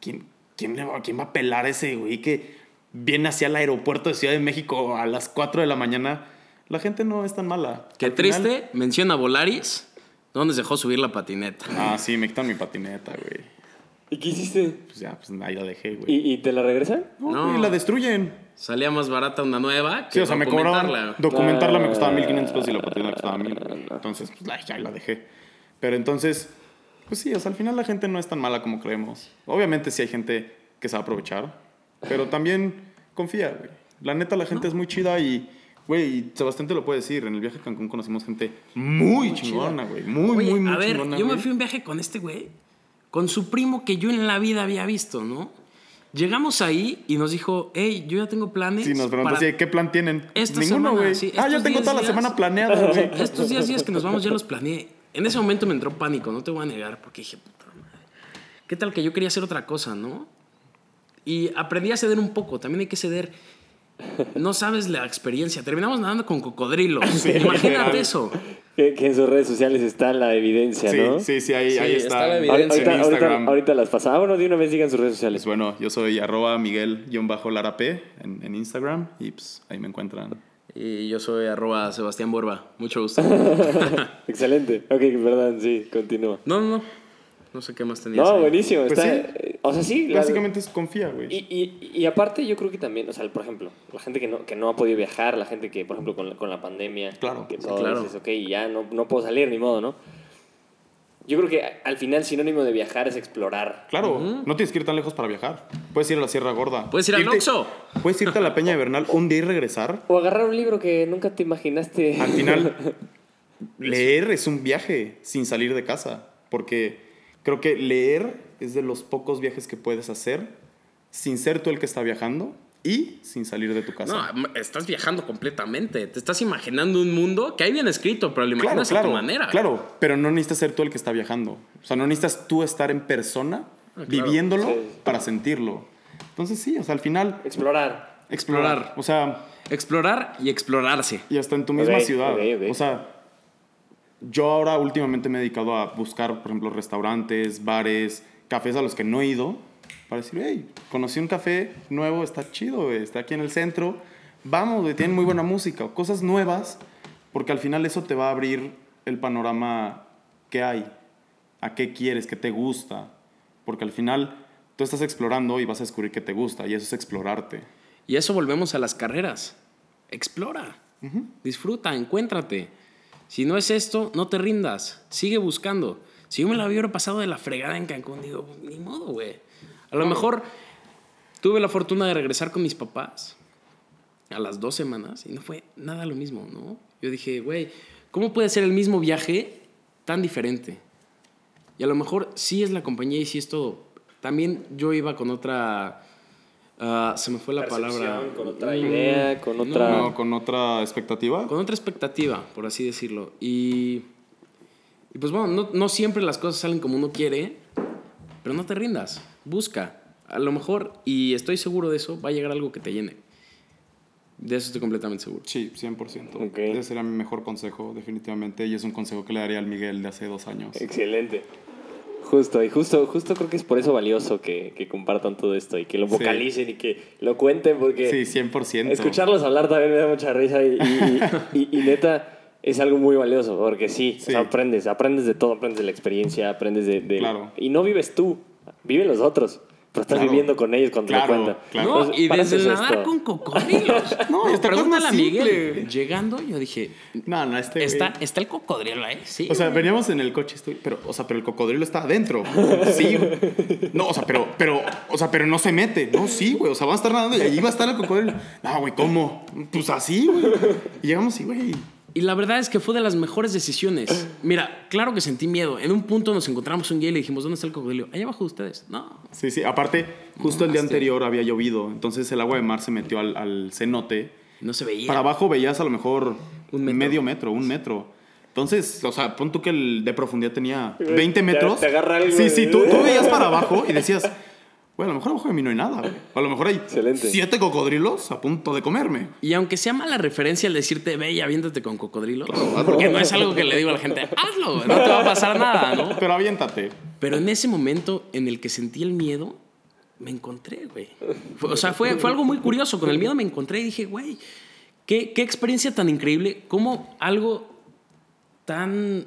¿quién, 0.00 0.26
quién, 0.56 0.76
le 0.76 0.84
va, 0.84 1.02
quién 1.02 1.18
va 1.18 1.24
a 1.24 1.32
pelar 1.32 1.66
a 1.66 1.68
ese 1.68 1.96
güey 1.96 2.22
que 2.22 2.56
viene 2.92 3.28
hacia 3.28 3.48
el 3.48 3.56
aeropuerto 3.56 4.08
de 4.08 4.14
Ciudad 4.14 4.32
de 4.32 4.40
México 4.40 4.96
a 4.96 5.06
las 5.06 5.28
4 5.28 5.60
de 5.60 5.66
la 5.66 5.76
mañana? 5.76 6.26
La 6.68 6.78
gente 6.78 7.04
no 7.04 7.24
es 7.24 7.34
tan 7.34 7.46
mala. 7.46 7.88
Qué 7.98 8.10
triste, 8.10 8.68
menciona 8.74 9.14
Volaris 9.14 9.87
¿Dónde 10.32 10.54
se 10.54 10.60
dejó 10.60 10.76
subir 10.76 10.98
la 10.98 11.10
patineta? 11.10 11.66
Ah, 11.70 11.98
sí, 11.98 12.16
me 12.16 12.28
quitan 12.28 12.46
mi 12.46 12.54
patineta, 12.54 13.12
güey. 13.12 13.44
¿Y 14.10 14.16
qué 14.18 14.28
hiciste? 14.28 14.70
Pues 14.86 15.00
ya, 15.00 15.18
pues 15.18 15.30
ahí 15.42 15.54
la 15.54 15.64
dejé, 15.64 15.96
güey. 15.96 16.10
¿Y, 16.10 16.32
¿Y, 16.32 16.38
te 16.38 16.52
la 16.52 16.62
regresan? 16.62 17.04
No, 17.18 17.56
y 17.56 17.60
la 17.60 17.68
destruyen. 17.68 18.32
Salía 18.54 18.90
más 18.90 19.10
barata 19.10 19.42
una 19.42 19.60
nueva 19.60 20.08
que 20.08 20.14
Sí, 20.14 20.20
o 20.20 20.26
sea, 20.26 20.36
me 20.36 20.46
cobraban... 20.46 21.14
Documentarla 21.18 21.78
me 21.78 21.88
costaba 21.88 22.12
1500 22.12 22.52
pesos 22.52 22.68
y 22.68 22.72
la 22.72 22.80
patineta 22.80 23.12
costaba 23.12 23.38
1000. 23.38 23.58
Entonces, 23.90 24.32
pues 24.38 24.66
ya 24.66 24.78
la 24.78 24.90
dejé. 24.90 25.26
Pero 25.80 25.96
entonces, 25.96 26.48
pues 27.06 27.20
sí, 27.20 27.34
o 27.34 27.40
sea, 27.40 27.50
al 27.50 27.56
final 27.56 27.76
la 27.76 27.84
gente 27.84 28.08
no 28.08 28.18
es 28.18 28.26
tan 28.26 28.38
mala 28.38 28.62
como 28.62 28.80
creemos. 28.80 29.30
Obviamente 29.46 29.90
sí 29.90 30.02
hay 30.02 30.08
gente 30.08 30.54
que 30.80 30.88
se 30.88 30.96
va 30.96 31.00
a 31.00 31.02
aprovechar, 31.02 31.54
pero 32.08 32.28
también 32.28 32.74
confía, 33.14 33.50
güey. 33.50 33.70
La 34.00 34.14
neta, 34.14 34.36
la 34.36 34.46
gente 34.46 34.68
es 34.68 34.74
muy 34.74 34.86
chida 34.86 35.18
y 35.18 35.50
Güey, 35.88 36.32
Sebastián 36.34 36.68
te 36.68 36.74
lo 36.74 36.84
puede 36.84 37.00
decir, 37.00 37.24
en 37.24 37.34
el 37.34 37.40
viaje 37.40 37.56
a 37.56 37.62
Cancún 37.62 37.88
conocimos 37.88 38.22
gente 38.22 38.52
muy, 38.74 39.32
chingona, 39.32 39.86
güey. 39.86 40.02
Muy, 40.02 40.44
muy, 40.44 40.60
muy 40.60 40.70
a 40.70 40.76
ver, 40.76 40.96
chingona. 40.96 41.18
Yo 41.18 41.26
me 41.26 41.38
fui 41.38 41.48
a 41.48 41.52
un 41.52 41.58
viaje 41.58 41.82
con 41.82 41.98
este 41.98 42.18
güey, 42.18 42.50
con 43.10 43.26
su 43.30 43.48
primo 43.48 43.86
que 43.86 43.96
yo 43.96 44.10
en 44.10 44.26
la 44.26 44.38
vida 44.38 44.62
había 44.62 44.84
visto, 44.84 45.24
¿no? 45.24 45.50
Llegamos 46.12 46.60
ahí 46.60 47.04
y 47.08 47.16
nos 47.16 47.30
dijo, 47.30 47.72
hey, 47.74 48.04
yo 48.06 48.18
ya 48.18 48.28
tengo 48.28 48.52
planes. 48.52 48.84
Sí, 48.84 48.92
nos 48.92 49.08
preguntó, 49.08 49.38
¿qué 49.38 49.66
plan 49.66 49.90
tienen? 49.90 50.26
Ninguno, 50.58 50.92
güey. 50.92 51.14
ah, 51.38 51.48
yo 51.48 51.62
tengo 51.62 51.80
toda 51.80 51.94
la 51.94 52.02
semana 52.02 52.36
planeada, 52.36 52.88
güey. 52.92 53.10
Estos 53.18 53.48
días, 53.48 53.66
días 53.66 53.82
que 53.82 53.90
nos 53.90 54.02
vamos 54.02 54.22
ya 54.22 54.30
los 54.30 54.44
planeé. 54.44 54.90
En 55.14 55.24
ese 55.24 55.38
momento 55.38 55.66
me 55.66 55.72
entró 55.72 55.90
pánico, 55.96 56.30
no 56.30 56.44
te 56.44 56.50
voy 56.50 56.64
a 56.64 56.66
negar, 56.66 57.00
porque 57.00 57.22
dije, 57.22 57.38
puta 57.38 57.64
madre. 57.74 57.98
¿Qué 58.66 58.76
tal 58.76 58.92
que 58.92 59.02
yo 59.02 59.14
quería 59.14 59.28
hacer 59.28 59.42
otra 59.42 59.64
cosa, 59.64 59.94
no? 59.94 60.26
Y 61.24 61.50
aprendí 61.56 61.92
a 61.92 61.96
ceder 61.96 62.18
un 62.18 62.34
poco, 62.34 62.60
también 62.60 62.80
hay 62.80 62.86
que 62.88 62.96
ceder 62.96 63.32
no 64.34 64.54
sabes 64.54 64.88
la 64.88 65.04
experiencia. 65.06 65.62
Terminamos 65.62 66.00
nadando 66.00 66.26
con 66.26 66.40
cocodrilos. 66.40 67.26
Imagínate 67.26 68.00
eso. 68.00 68.30
Que, 68.76 68.94
en 68.96 69.14
sus 69.14 69.28
redes 69.28 69.48
sociales 69.48 69.82
está 69.82 70.12
la 70.12 70.34
evidencia, 70.36 70.92
¿no? 70.92 71.18
Sí, 71.18 71.40
sí, 71.40 71.52
ahí, 71.52 71.76
ahí 71.78 71.96
está. 71.96 72.28
la 72.28 72.38
evidencia. 72.38 72.76
Ahorita, 72.76 72.94
en 72.94 73.00
Instagram. 73.00 73.48
Ahorita, 73.48 73.74
las 73.74 73.88
pasamos. 73.88 74.38
de 74.38 74.46
una 74.46 74.54
vez 74.56 74.70
digan 74.70 74.88
sus 74.88 75.00
redes 75.00 75.14
sociales. 75.14 75.42
Pues 75.42 75.56
bueno, 75.56 75.76
yo 75.80 75.90
soy 75.90 76.20
arroba 76.20 76.56
miguel-larap 76.58 77.80
en, 77.80 78.40
en 78.42 78.54
Instagram 78.54 79.08
y 79.18 79.32
pues 79.32 79.62
ahí 79.68 79.78
me 79.80 79.88
encuentran. 79.88 80.36
Y 80.74 81.08
yo 81.08 81.18
soy 81.18 81.46
arroba 81.46 81.90
Sebastián 81.90 82.30
Borba. 82.30 82.66
Mucho 82.78 83.02
gusto. 83.02 83.20
Excelente. 84.28 84.84
Ok, 84.90 85.00
perdón, 85.00 85.60
sí, 85.60 85.88
continúa. 85.92 86.38
No, 86.44 86.60
no, 86.60 86.78
no. 86.78 86.82
No 87.52 87.62
sé 87.62 87.74
qué 87.74 87.84
más 87.84 88.00
tenías. 88.00 88.24
No, 88.24 88.34
ahí. 88.34 88.40
buenísimo. 88.42 88.84
Pues 88.86 88.98
está- 88.98 89.32
sí. 89.42 89.47
O 89.62 89.72
sea, 89.72 89.82
sí. 89.82 90.06
la- 90.08 90.20
Básicamente 90.20 90.58
es 90.60 90.68
confía, 90.68 91.08
güey. 91.08 91.26
Y, 91.34 91.46
y, 91.50 91.90
y 92.00 92.06
aparte 92.06 92.46
yo 92.46 92.56
creo 92.56 92.70
que 92.70 92.78
también, 92.78 93.08
o 93.08 93.12
sea, 93.12 93.28
por 93.32 93.42
ejemplo, 93.42 93.70
la 93.92 93.98
gente 94.00 94.20
que 94.20 94.28
no, 94.28 94.46
que 94.46 94.54
no 94.56 94.68
ha 94.68 94.76
podido 94.76 94.96
viajar, 94.96 95.36
la 95.36 95.46
gente 95.46 95.70
que, 95.70 95.84
por 95.84 95.96
ejemplo, 95.96 96.14
con 96.14 96.28
la, 96.30 96.36
con 96.36 96.48
la 96.50 96.60
pandemia, 96.62 97.10
Claro, 97.18 97.46
que 97.48 97.56
sí, 97.56 97.66
todo 97.66 97.78
claro. 97.80 98.00
dices, 98.02 98.14
ok, 98.16 98.28
ya 98.48 98.68
no, 98.68 98.84
no 98.90 99.08
puedo 99.08 99.24
salir, 99.26 99.48
ni 99.48 99.58
modo, 99.58 99.80
¿no? 99.80 99.94
Yo 101.26 101.36
creo 101.36 101.50
que 101.50 101.62
al 101.84 101.98
final 101.98 102.24
sinónimo 102.24 102.64
de 102.64 102.72
viajar 102.72 103.06
es 103.06 103.14
explorar. 103.16 103.86
Claro, 103.90 104.18
no 104.46 104.56
tienes 104.56 104.72
que 104.72 104.78
ir 104.78 104.86
tan 104.86 104.96
lejos 104.96 105.12
para 105.12 105.28
viajar. 105.28 105.68
Puedes 105.92 106.10
ir 106.10 106.16
a 106.16 106.22
la 106.22 106.28
Sierra 106.28 106.52
Gorda. 106.52 106.88
Puedes 106.88 107.06
ir 107.10 107.16
al 107.16 107.28
Oxxo. 107.28 107.66
Puedes 108.02 108.22
irte 108.22 108.38
a 108.38 108.40
la 108.40 108.54
Peña 108.54 108.70
de 108.72 108.78
Bernal 108.78 109.04
un 109.10 109.28
día 109.28 109.38
y 109.38 109.42
regresar. 109.42 110.04
O 110.08 110.16
agarrar 110.16 110.46
un 110.48 110.56
libro 110.56 110.78
que 110.78 111.06
nunca 111.06 111.34
te 111.34 111.42
imaginaste. 111.42 112.18
Al 112.18 112.30
final, 112.30 112.74
leer 113.78 114.30
es 114.30 114.46
un 114.46 114.62
viaje 114.62 115.18
sin 115.20 115.44
salir 115.44 115.74
de 115.74 115.84
casa. 115.84 116.28
Porque 116.48 116.98
creo 117.42 117.60
que 117.60 117.76
leer 117.76 118.47
es 118.60 118.74
de 118.74 118.82
los 118.82 119.02
pocos 119.02 119.40
viajes 119.40 119.66
que 119.66 119.76
puedes 119.76 120.08
hacer 120.10 120.48
sin 121.10 121.38
ser 121.38 121.60
tú 121.62 121.70
el 121.70 121.78
que 121.78 121.86
está 121.86 122.02
viajando 122.02 122.54
y 122.82 123.18
sin 123.22 123.44
salir 123.44 123.74
de 123.74 123.82
tu 123.82 123.94
casa. 123.94 124.32
No, 124.32 124.48
estás 124.54 124.86
viajando 124.86 125.26
completamente. 125.26 126.06
Te 126.06 126.18
estás 126.18 126.40
imaginando 126.42 127.00
un 127.00 127.12
mundo 127.14 127.56
que 127.56 127.64
hay 127.64 127.72
bien 127.72 127.88
escrito, 127.88 128.34
pero 128.34 128.46
lo 128.46 128.52
claro, 128.54 128.64
imaginas 128.66 128.88
claro, 128.88 129.08
a 129.08 129.10
tu 129.10 129.14
manera. 129.14 129.48
claro, 129.48 129.96
pero 129.98 130.16
no 130.16 130.30
necesitas 130.30 130.58
ser 130.58 130.72
tú 130.72 130.82
el 130.82 130.90
que 130.90 130.96
está 130.96 131.12
viajando. 131.12 131.52
O 131.82 131.86
sea, 131.86 131.96
no 131.96 132.06
necesitas 132.06 132.46
tú 132.46 132.62
estar 132.62 132.90
en 132.90 133.00
persona 133.00 133.64
Ah, 133.96 134.04
claro. 134.08 134.24
viviéndolo 134.26 134.64
Sí. 134.66 134.74
para 135.02 135.18
sentirlo. 135.18 135.84
Entonces 136.30 136.60
sí, 136.60 136.78
o 136.78 136.84
sea, 136.84 136.92
al 136.92 137.00
final 137.00 137.40
Explorar. 137.44 138.22
explorar. 138.30 138.76
Explorar. 138.78 138.94
O 138.96 139.02
sea, 139.02 139.44
Explorar 139.70 140.36
y 140.40 140.50
explorarse. 140.50 141.20
y 141.28 141.36
hasta 141.38 141.56
en 141.56 141.66
tu 141.66 141.72
misma 141.72 141.96
Ok, 141.96 142.00
ciudad. 142.02 142.32
ok, 142.34 142.40
ok. 142.62 142.70
O 142.70 142.74
sea, 142.74 143.08
yo 144.20 144.48
ahora 144.50 144.78
últimamente 144.78 145.28
me 145.28 145.38
he 145.38 145.40
dedicado 145.40 145.76
a 145.76 145.86
buscar, 145.94 146.42
por 146.42 146.50
ejemplo, 146.52 146.70
restaurantes, 146.70 147.64
bares, 147.64 148.24
cafés 148.48 148.76
a 148.76 148.82
los 148.82 148.94
que 148.94 149.04
no 149.04 149.20
he 149.20 149.26
ido, 149.26 149.56
para 150.08 150.22
decir, 150.22 150.40
hey, 150.42 150.68
conocí 150.90 151.20
un 151.20 151.28
café 151.28 151.74
nuevo, 151.90 152.24
está 152.24 152.50
chido, 152.50 152.92
está 152.92 153.20
aquí 153.20 153.34
en 153.34 153.40
el 153.40 153.50
centro, 153.50 154.00
vamos, 154.44 154.82
güey, 154.82 154.94
tienen 154.94 155.14
muy 155.14 155.24
buena 155.24 155.42
música, 155.42 155.84
o 155.84 155.94
cosas 155.94 156.22
nuevas, 156.22 156.78
porque 157.32 157.52
al 157.52 157.58
final 157.58 157.84
eso 157.84 158.02
te 158.02 158.14
va 158.14 158.28
a 158.28 158.30
abrir 158.30 158.72
el 159.04 159.18
panorama 159.18 160.06
que 160.50 160.62
hay, 160.62 160.90
a 161.60 161.74
qué 161.74 161.92
quieres, 161.92 162.26
qué 162.26 162.36
te 162.36 162.50
gusta, 162.50 163.10
porque 163.64 163.84
al 163.84 163.92
final 163.92 164.46
tú 164.76 164.84
estás 164.84 165.02
explorando 165.02 165.60
y 165.60 165.66
vas 165.66 165.80
a 165.80 165.84
descubrir 165.84 166.10
qué 166.10 166.20
te 166.20 166.32
gusta, 166.32 166.66
y 166.66 166.74
eso 166.74 166.84
es 166.84 166.92
explorarte. 166.92 167.62
Y 168.06 168.16
eso 168.16 168.32
volvemos 168.32 168.74
a 168.74 168.78
las 168.78 168.94
carreras. 168.94 169.56
Explora. 170.10 170.78
Disfruta, 171.44 171.94
encuéntrate. 171.94 172.68
Si 173.28 173.44
no 173.44 173.58
es 173.58 173.70
esto, 173.70 174.10
no 174.14 174.28
te 174.28 174.38
rindas. 174.38 175.04
Sigue 175.10 175.36
buscando. 175.36 176.00
Si 176.28 176.42
yo 176.42 176.48
me 176.48 176.56
la 176.56 176.66
hubiera 176.66 176.90
pasado 176.92 177.18
de 177.20 177.26
la 177.26 177.38
fregada 177.38 177.76
en 177.76 177.86
Cancún, 177.86 178.20
digo, 178.22 178.46
ni 178.62 178.76
modo, 178.78 179.06
güey. 179.12 179.36
A 179.90 179.96
lo 179.96 180.06
mejor 180.06 180.42
tuve 181.40 181.60
la 181.60 181.68
fortuna 181.68 182.06
de 182.06 182.14
regresar 182.14 182.50
con 182.52 182.62
mis 182.62 182.74
papás 182.74 183.36
a 184.30 184.38
las 184.38 184.60
dos 184.60 184.74
semanas 184.74 185.24
y 185.26 185.32
no 185.32 185.40
fue 185.40 185.62
nada 185.76 186.04
lo 186.04 186.14
mismo, 186.14 186.46
¿no? 186.52 186.76
Yo 187.00 187.10
dije, 187.10 187.40
güey, 187.40 187.70
¿cómo 188.10 188.32
puede 188.32 188.48
ser 188.50 188.64
el 188.64 188.72
mismo 188.72 189.00
viaje 189.00 189.60
tan 190.04 190.20
diferente? 190.20 190.78
Y 191.78 191.84
a 191.84 191.86
lo 191.86 191.94
mejor 191.94 192.30
sí 192.34 192.62
es 192.62 192.70
la 192.70 192.82
compañía 192.82 193.20
y 193.20 193.24
sí 193.26 193.38
es 193.38 193.48
todo. 193.48 193.78
También 194.20 194.66
yo 194.76 194.92
iba 194.92 195.14
con 195.16 195.30
otra... 195.30 196.02
ah, 196.80 197.14
se 197.16 197.30
me 197.30 197.38
fue 197.38 197.54
la 197.54 197.62
Percepción, 197.64 197.92
palabra. 198.02 198.34
Con 198.36 198.48
otra 198.48 198.72
Mm, 198.72 198.76
idea, 198.84 199.40
con 199.40 199.56
no, 199.56 199.62
otra... 199.62 199.90
No, 199.96 200.14
con 200.14 200.32
otra 200.34 200.82
expectativa. 200.82 201.46
con 201.46 201.58
otra 201.60 201.74
expectativa, 201.74 202.44
por 202.54 202.66
así 202.66 202.84
decirlo. 202.84 203.32
Y, 203.40 204.02
y 205.18 205.20
pues 205.20 205.32
bueno, 205.32 205.48
no, 205.48 205.70
no 205.72 205.88
siempre 205.88 206.22
las 206.22 206.38
cosas 206.38 206.60
salen 206.60 206.78
como 206.78 206.96
uno 206.96 207.10
quiere, 207.10 207.56
pero 208.44 208.54
no 208.54 208.64
te 208.64 208.76
rindas, 208.76 209.20
busca. 209.44 210.00
A 210.28 210.38
lo 210.38 210.52
mejor, 210.52 210.92
y 211.04 211.34
estoy 211.34 211.56
seguro 211.56 211.90
de 211.90 211.96
eso, 211.96 212.20
va 212.20 212.28
a 212.28 212.32
llegar 212.32 212.52
algo 212.52 212.70
que 212.70 212.78
te 212.78 212.92
llene. 212.92 213.16
De 214.36 214.54
eso 214.54 214.66
estoy 214.66 214.80
completamente 214.80 215.24
seguro. 215.24 215.42
Sí, 215.44 215.72
100%. 215.74 216.36
Ok. 216.48 216.58
Ese 216.58 216.82
sería 216.84 217.02
mi 217.02 217.16
mejor 217.16 217.42
consejo, 217.42 217.92
definitivamente. 217.96 218.64
Y 218.66 218.74
es 218.74 218.84
un 218.84 218.92
consejo 218.92 219.24
que 219.24 219.32
le 219.32 219.40
daría 219.40 219.58
al 219.58 219.66
Miguel 219.66 220.00
de 220.02 220.08
hace 220.08 220.26
dos 220.26 220.46
años. 220.46 220.80
Excelente. 220.80 221.42
Justo, 222.22 222.62
y 222.62 222.68
justo, 222.68 223.04
justo 223.06 223.34
creo 223.34 223.50
que 223.50 223.56
es 223.56 223.64
por 223.64 223.78
eso 223.80 223.92
valioso 223.94 224.40
que, 224.40 224.74
que 224.76 224.86
compartan 224.86 225.36
todo 225.36 225.56
esto 225.56 225.78
y 225.78 225.86
que 225.86 225.98
lo 225.98 226.06
Sí. 226.06 226.12
vocalicen 226.12 226.68
y 226.68 226.74
que 226.74 227.02
lo 227.20 227.36
cuenten 227.36 227.78
porque... 227.78 228.10
Sí, 228.24 228.38
100%. 228.40 228.90
Escucharlos 228.92 229.42
hablar 229.42 229.68
también 229.68 229.90
me 229.90 229.96
da 229.96 230.06
mucha 230.06 230.32
risa 230.34 230.62
y, 230.62 230.76
y- 230.76 231.58
y- 231.58 231.68
y 231.72 231.82
neta 231.82 232.37
es 232.62 232.80
algo 232.80 232.98
muy 232.98 233.16
valioso 233.16 233.56
porque 233.58 233.88
sí, 233.88 234.16
o 234.18 234.24
Sí. 234.24 234.32
sea, 234.32 234.40
aprendes, 234.40 234.86
aprendes 234.86 235.24
de 235.26 235.34
todo, 235.34 235.52
aprendes 235.52 235.78
de 235.78 235.84
la 235.84 235.90
experiencia, 235.90 236.50
aprendes 236.50 236.86
de... 236.86 237.00
de- 237.00 237.18
Claro. 237.18 237.52
Y 237.56 237.68
no 237.70 237.82
vives 237.82 238.14
tú, 238.14 238.38
viven 238.84 239.06
los 239.08 239.20
otros, 239.20 239.60
pero 239.92 240.02
estás 240.02 240.18
Claro. 240.18 240.30
viviendo 240.30 240.54
con 240.56 240.74
ellos 240.74 240.90
cuando 240.90 241.08
Claro, 241.08 241.26
te 241.26 241.32
lo 241.38 241.44
cuentan. 241.44 241.64
claro. 241.70 241.88
No, 241.88 241.98
Entonces, 242.00 242.20
y 242.24 242.28
desde 242.28 242.68
nadar 242.68 242.92
esto. 242.92 243.02
con 243.04 243.20
cocodrilos. 243.20 244.16
No, 244.30 244.40
cosa 244.42 244.60
Pregúntale 244.60 244.88
más 244.88 245.04
a 245.06 245.12
Miguel. 245.12 245.88
Llegando, 245.88 246.42
yo 246.42 246.58
dije, 246.58 246.90
No, 247.24 247.46
no, 247.46 247.56
este. 247.56 247.80
güey- 247.80 247.84
¿está, 247.86 248.12
¿está 248.20 248.40
el 248.40 248.48
cocodrilo 248.48 249.04
ahí? 249.04 249.18
Sí. 249.24 249.48
O 249.50 249.54
sea, 249.54 249.70
veníamos 249.70 250.10
en 250.10 250.20
el 250.20 250.32
coche, 250.34 250.56
estoy, 250.56 250.74
pero, 250.82 250.98
o 251.06 251.12
sea, 251.14 251.26
pero 251.26 251.38
el 251.38 251.44
cocodrilo 251.44 251.82
está 251.84 252.02
adentro. 252.02 252.42
Sí, 252.92 253.16
güey. 253.16 253.90
No, 253.94 254.08
o 254.08 254.12
sea, 254.14 254.24
pero, 254.24 254.46
pero, 254.58 254.82
o 255.08 255.16
sea, 255.16 255.30
pero 255.30 255.46
no 255.46 255.58
se 255.58 255.72
mete. 255.72 256.10
No, 256.12 256.28
sí, 256.28 256.52
güey. 256.54 256.70
O 256.72 256.74
sea, 256.74 256.86
va 256.86 256.92
a 256.92 256.96
estar 256.96 257.12
nadando 257.12 257.38
y 257.38 257.40
allí 257.40 257.60
va 257.60 257.68
a 257.68 257.70
estar 257.72 257.88
el 257.88 257.96
cocodrilo. 257.96 258.34
No, 258.62 258.80
güey, 258.80 258.92
¿cómo? 258.94 259.46
Pues 259.72 259.88
así, 259.90 260.26
güey. 260.26 260.44
Y 261.02 261.06
llegamos 261.06 261.40
y, 261.40 261.44
güey. 261.44 261.72
Y 262.18 262.22
la 262.22 262.34
verdad 262.34 262.58
es 262.58 262.68
que 262.68 262.80
fue 262.80 262.94
de 262.94 263.00
las 263.00 263.14
mejores 263.14 263.52
decisiones. 263.52 264.28
Mira, 264.42 264.86
claro 264.90 265.14
que 265.14 265.20
sentí 265.20 265.46
miedo. 265.46 265.78
En 265.78 265.92
un 265.92 266.02
punto 266.02 266.34
nos 266.34 266.48
encontramos 266.48 266.90
un 266.90 266.98
guía 267.00 267.10
y 267.10 267.12
le 267.12 267.18
dijimos, 267.18 267.44
¿dónde 267.44 267.54
está 267.54 267.66
el 267.66 267.72
cocodrilo? 267.72 268.08
Allá 268.12 268.24
abajo 268.24 268.40
de 268.40 268.46
ustedes. 268.46 268.86
No. 268.88 269.20
Sí, 269.30 269.50
sí. 269.50 269.62
Aparte, 269.62 270.06
justo 270.38 270.64
el 270.64 270.72
día 270.72 270.80
anterior 270.80 271.22
había 271.22 271.42
llovido. 271.42 271.88
Entonces 271.88 272.30
el 272.32 272.40
agua 272.40 272.56
de 272.56 272.62
mar 272.62 272.80
se 272.80 272.90
metió 272.90 273.18
al, 273.20 273.36
al 273.36 273.70
cenote. 273.72 274.32
No 274.60 274.72
se 274.72 274.84
veía. 274.84 275.06
Para 275.06 275.20
abajo 275.20 275.48
veías 275.48 275.78
a 275.80 275.84
lo 275.84 275.90
mejor 275.90 276.34
Un 276.72 276.84
metro. 276.84 276.98
medio 276.98 277.22
metro, 277.22 277.52
un 277.52 277.66
metro. 277.68 278.06
Entonces, 278.48 279.04
o 279.04 279.12
sea, 279.12 279.36
pon 279.36 279.52
tú 279.52 279.62
que 279.62 279.70
el 279.70 280.02
de 280.04 280.12
profundidad 280.14 280.50
tenía 280.52 280.96
Güey, 280.98 281.14
20 281.14 281.34
te- 281.40 281.42
metros. 281.46 281.78
te 281.78 281.86
agarra 281.86 282.16
algo 282.16 282.36
Sí, 282.36 282.50
sí, 282.50 282.66
tú, 282.66 282.82
tú 282.90 283.02
veías 283.04 283.28
para 283.28 283.46
abajo 283.46 283.84
y 283.88 283.92
decías, 283.92 284.28
güey, 284.98 285.08
a 285.08 285.12
lo 285.12 285.14
mejor 285.14 285.30
abajo 285.32 285.46
de 285.48 285.54
mí 285.54 285.62
no 285.62 285.70
hay 285.70 285.76
nada, 285.76 286.00
güey. 286.00 286.12
A 286.34 286.40
lo 286.40 286.50
mejor 286.50 286.66
hay 286.66 286.74
Excelente. 286.74 287.30
siete 287.30 287.58
cocodrilos 287.60 288.32
a 288.32 288.40
punto 288.40 288.74
de 288.74 288.82
comerme. 288.82 289.28
Y 289.40 289.52
aunque 289.52 289.76
sea 289.76 289.92
mala 289.92 290.18
referencia 290.18 290.66
el 290.66 290.72
decirte, 290.74 291.16
ve 291.16 291.30
y 291.30 291.40
aviéntate 291.40 291.80
con 291.82 291.96
cocodrilos, 291.96 292.48
porque 292.84 293.08
no 293.08 293.20
es 293.20 293.32
algo 293.32 293.54
que 293.54 293.62
le 293.62 293.76
digo 293.76 293.90
a 293.90 293.92
la 293.92 293.98
gente, 294.00 294.22
hazlo, 294.22 294.74
güey, 294.78 294.88
no 294.88 294.96
te 294.96 295.08
va 295.08 295.20
a 295.20 295.24
pasar 295.24 295.56
nada, 295.56 295.94
¿no? 295.94 296.16
Pero 296.18 296.34
aviéntate. 296.34 296.90
Pero 297.20 297.36
en 297.36 297.48
ese 297.48 297.68
momento 297.68 298.28
en 298.32 298.48
el 298.48 298.58
que 298.58 298.68
sentí 298.68 299.04
el 299.04 299.12
miedo, 299.12 299.56
me 300.18 300.32
encontré, 300.32 300.86
güey. 300.92 301.10
O 301.62 301.76
sea, 301.76 301.92
fue, 301.92 302.16
fue 302.16 302.30
algo 302.30 302.42
muy 302.42 302.58
curioso. 302.58 302.98
Con 302.98 303.08
el 303.08 303.18
miedo 303.20 303.36
me 303.36 303.44
encontré 303.44 303.78
y 303.78 303.84
dije, 303.84 304.04
güey, 304.04 304.36
qué, 305.06 305.32
qué 305.32 305.42
experiencia 305.42 305.94
tan 305.94 306.08
increíble. 306.08 306.64
Cómo 306.66 307.16
algo 307.20 307.70
tan 308.64 309.26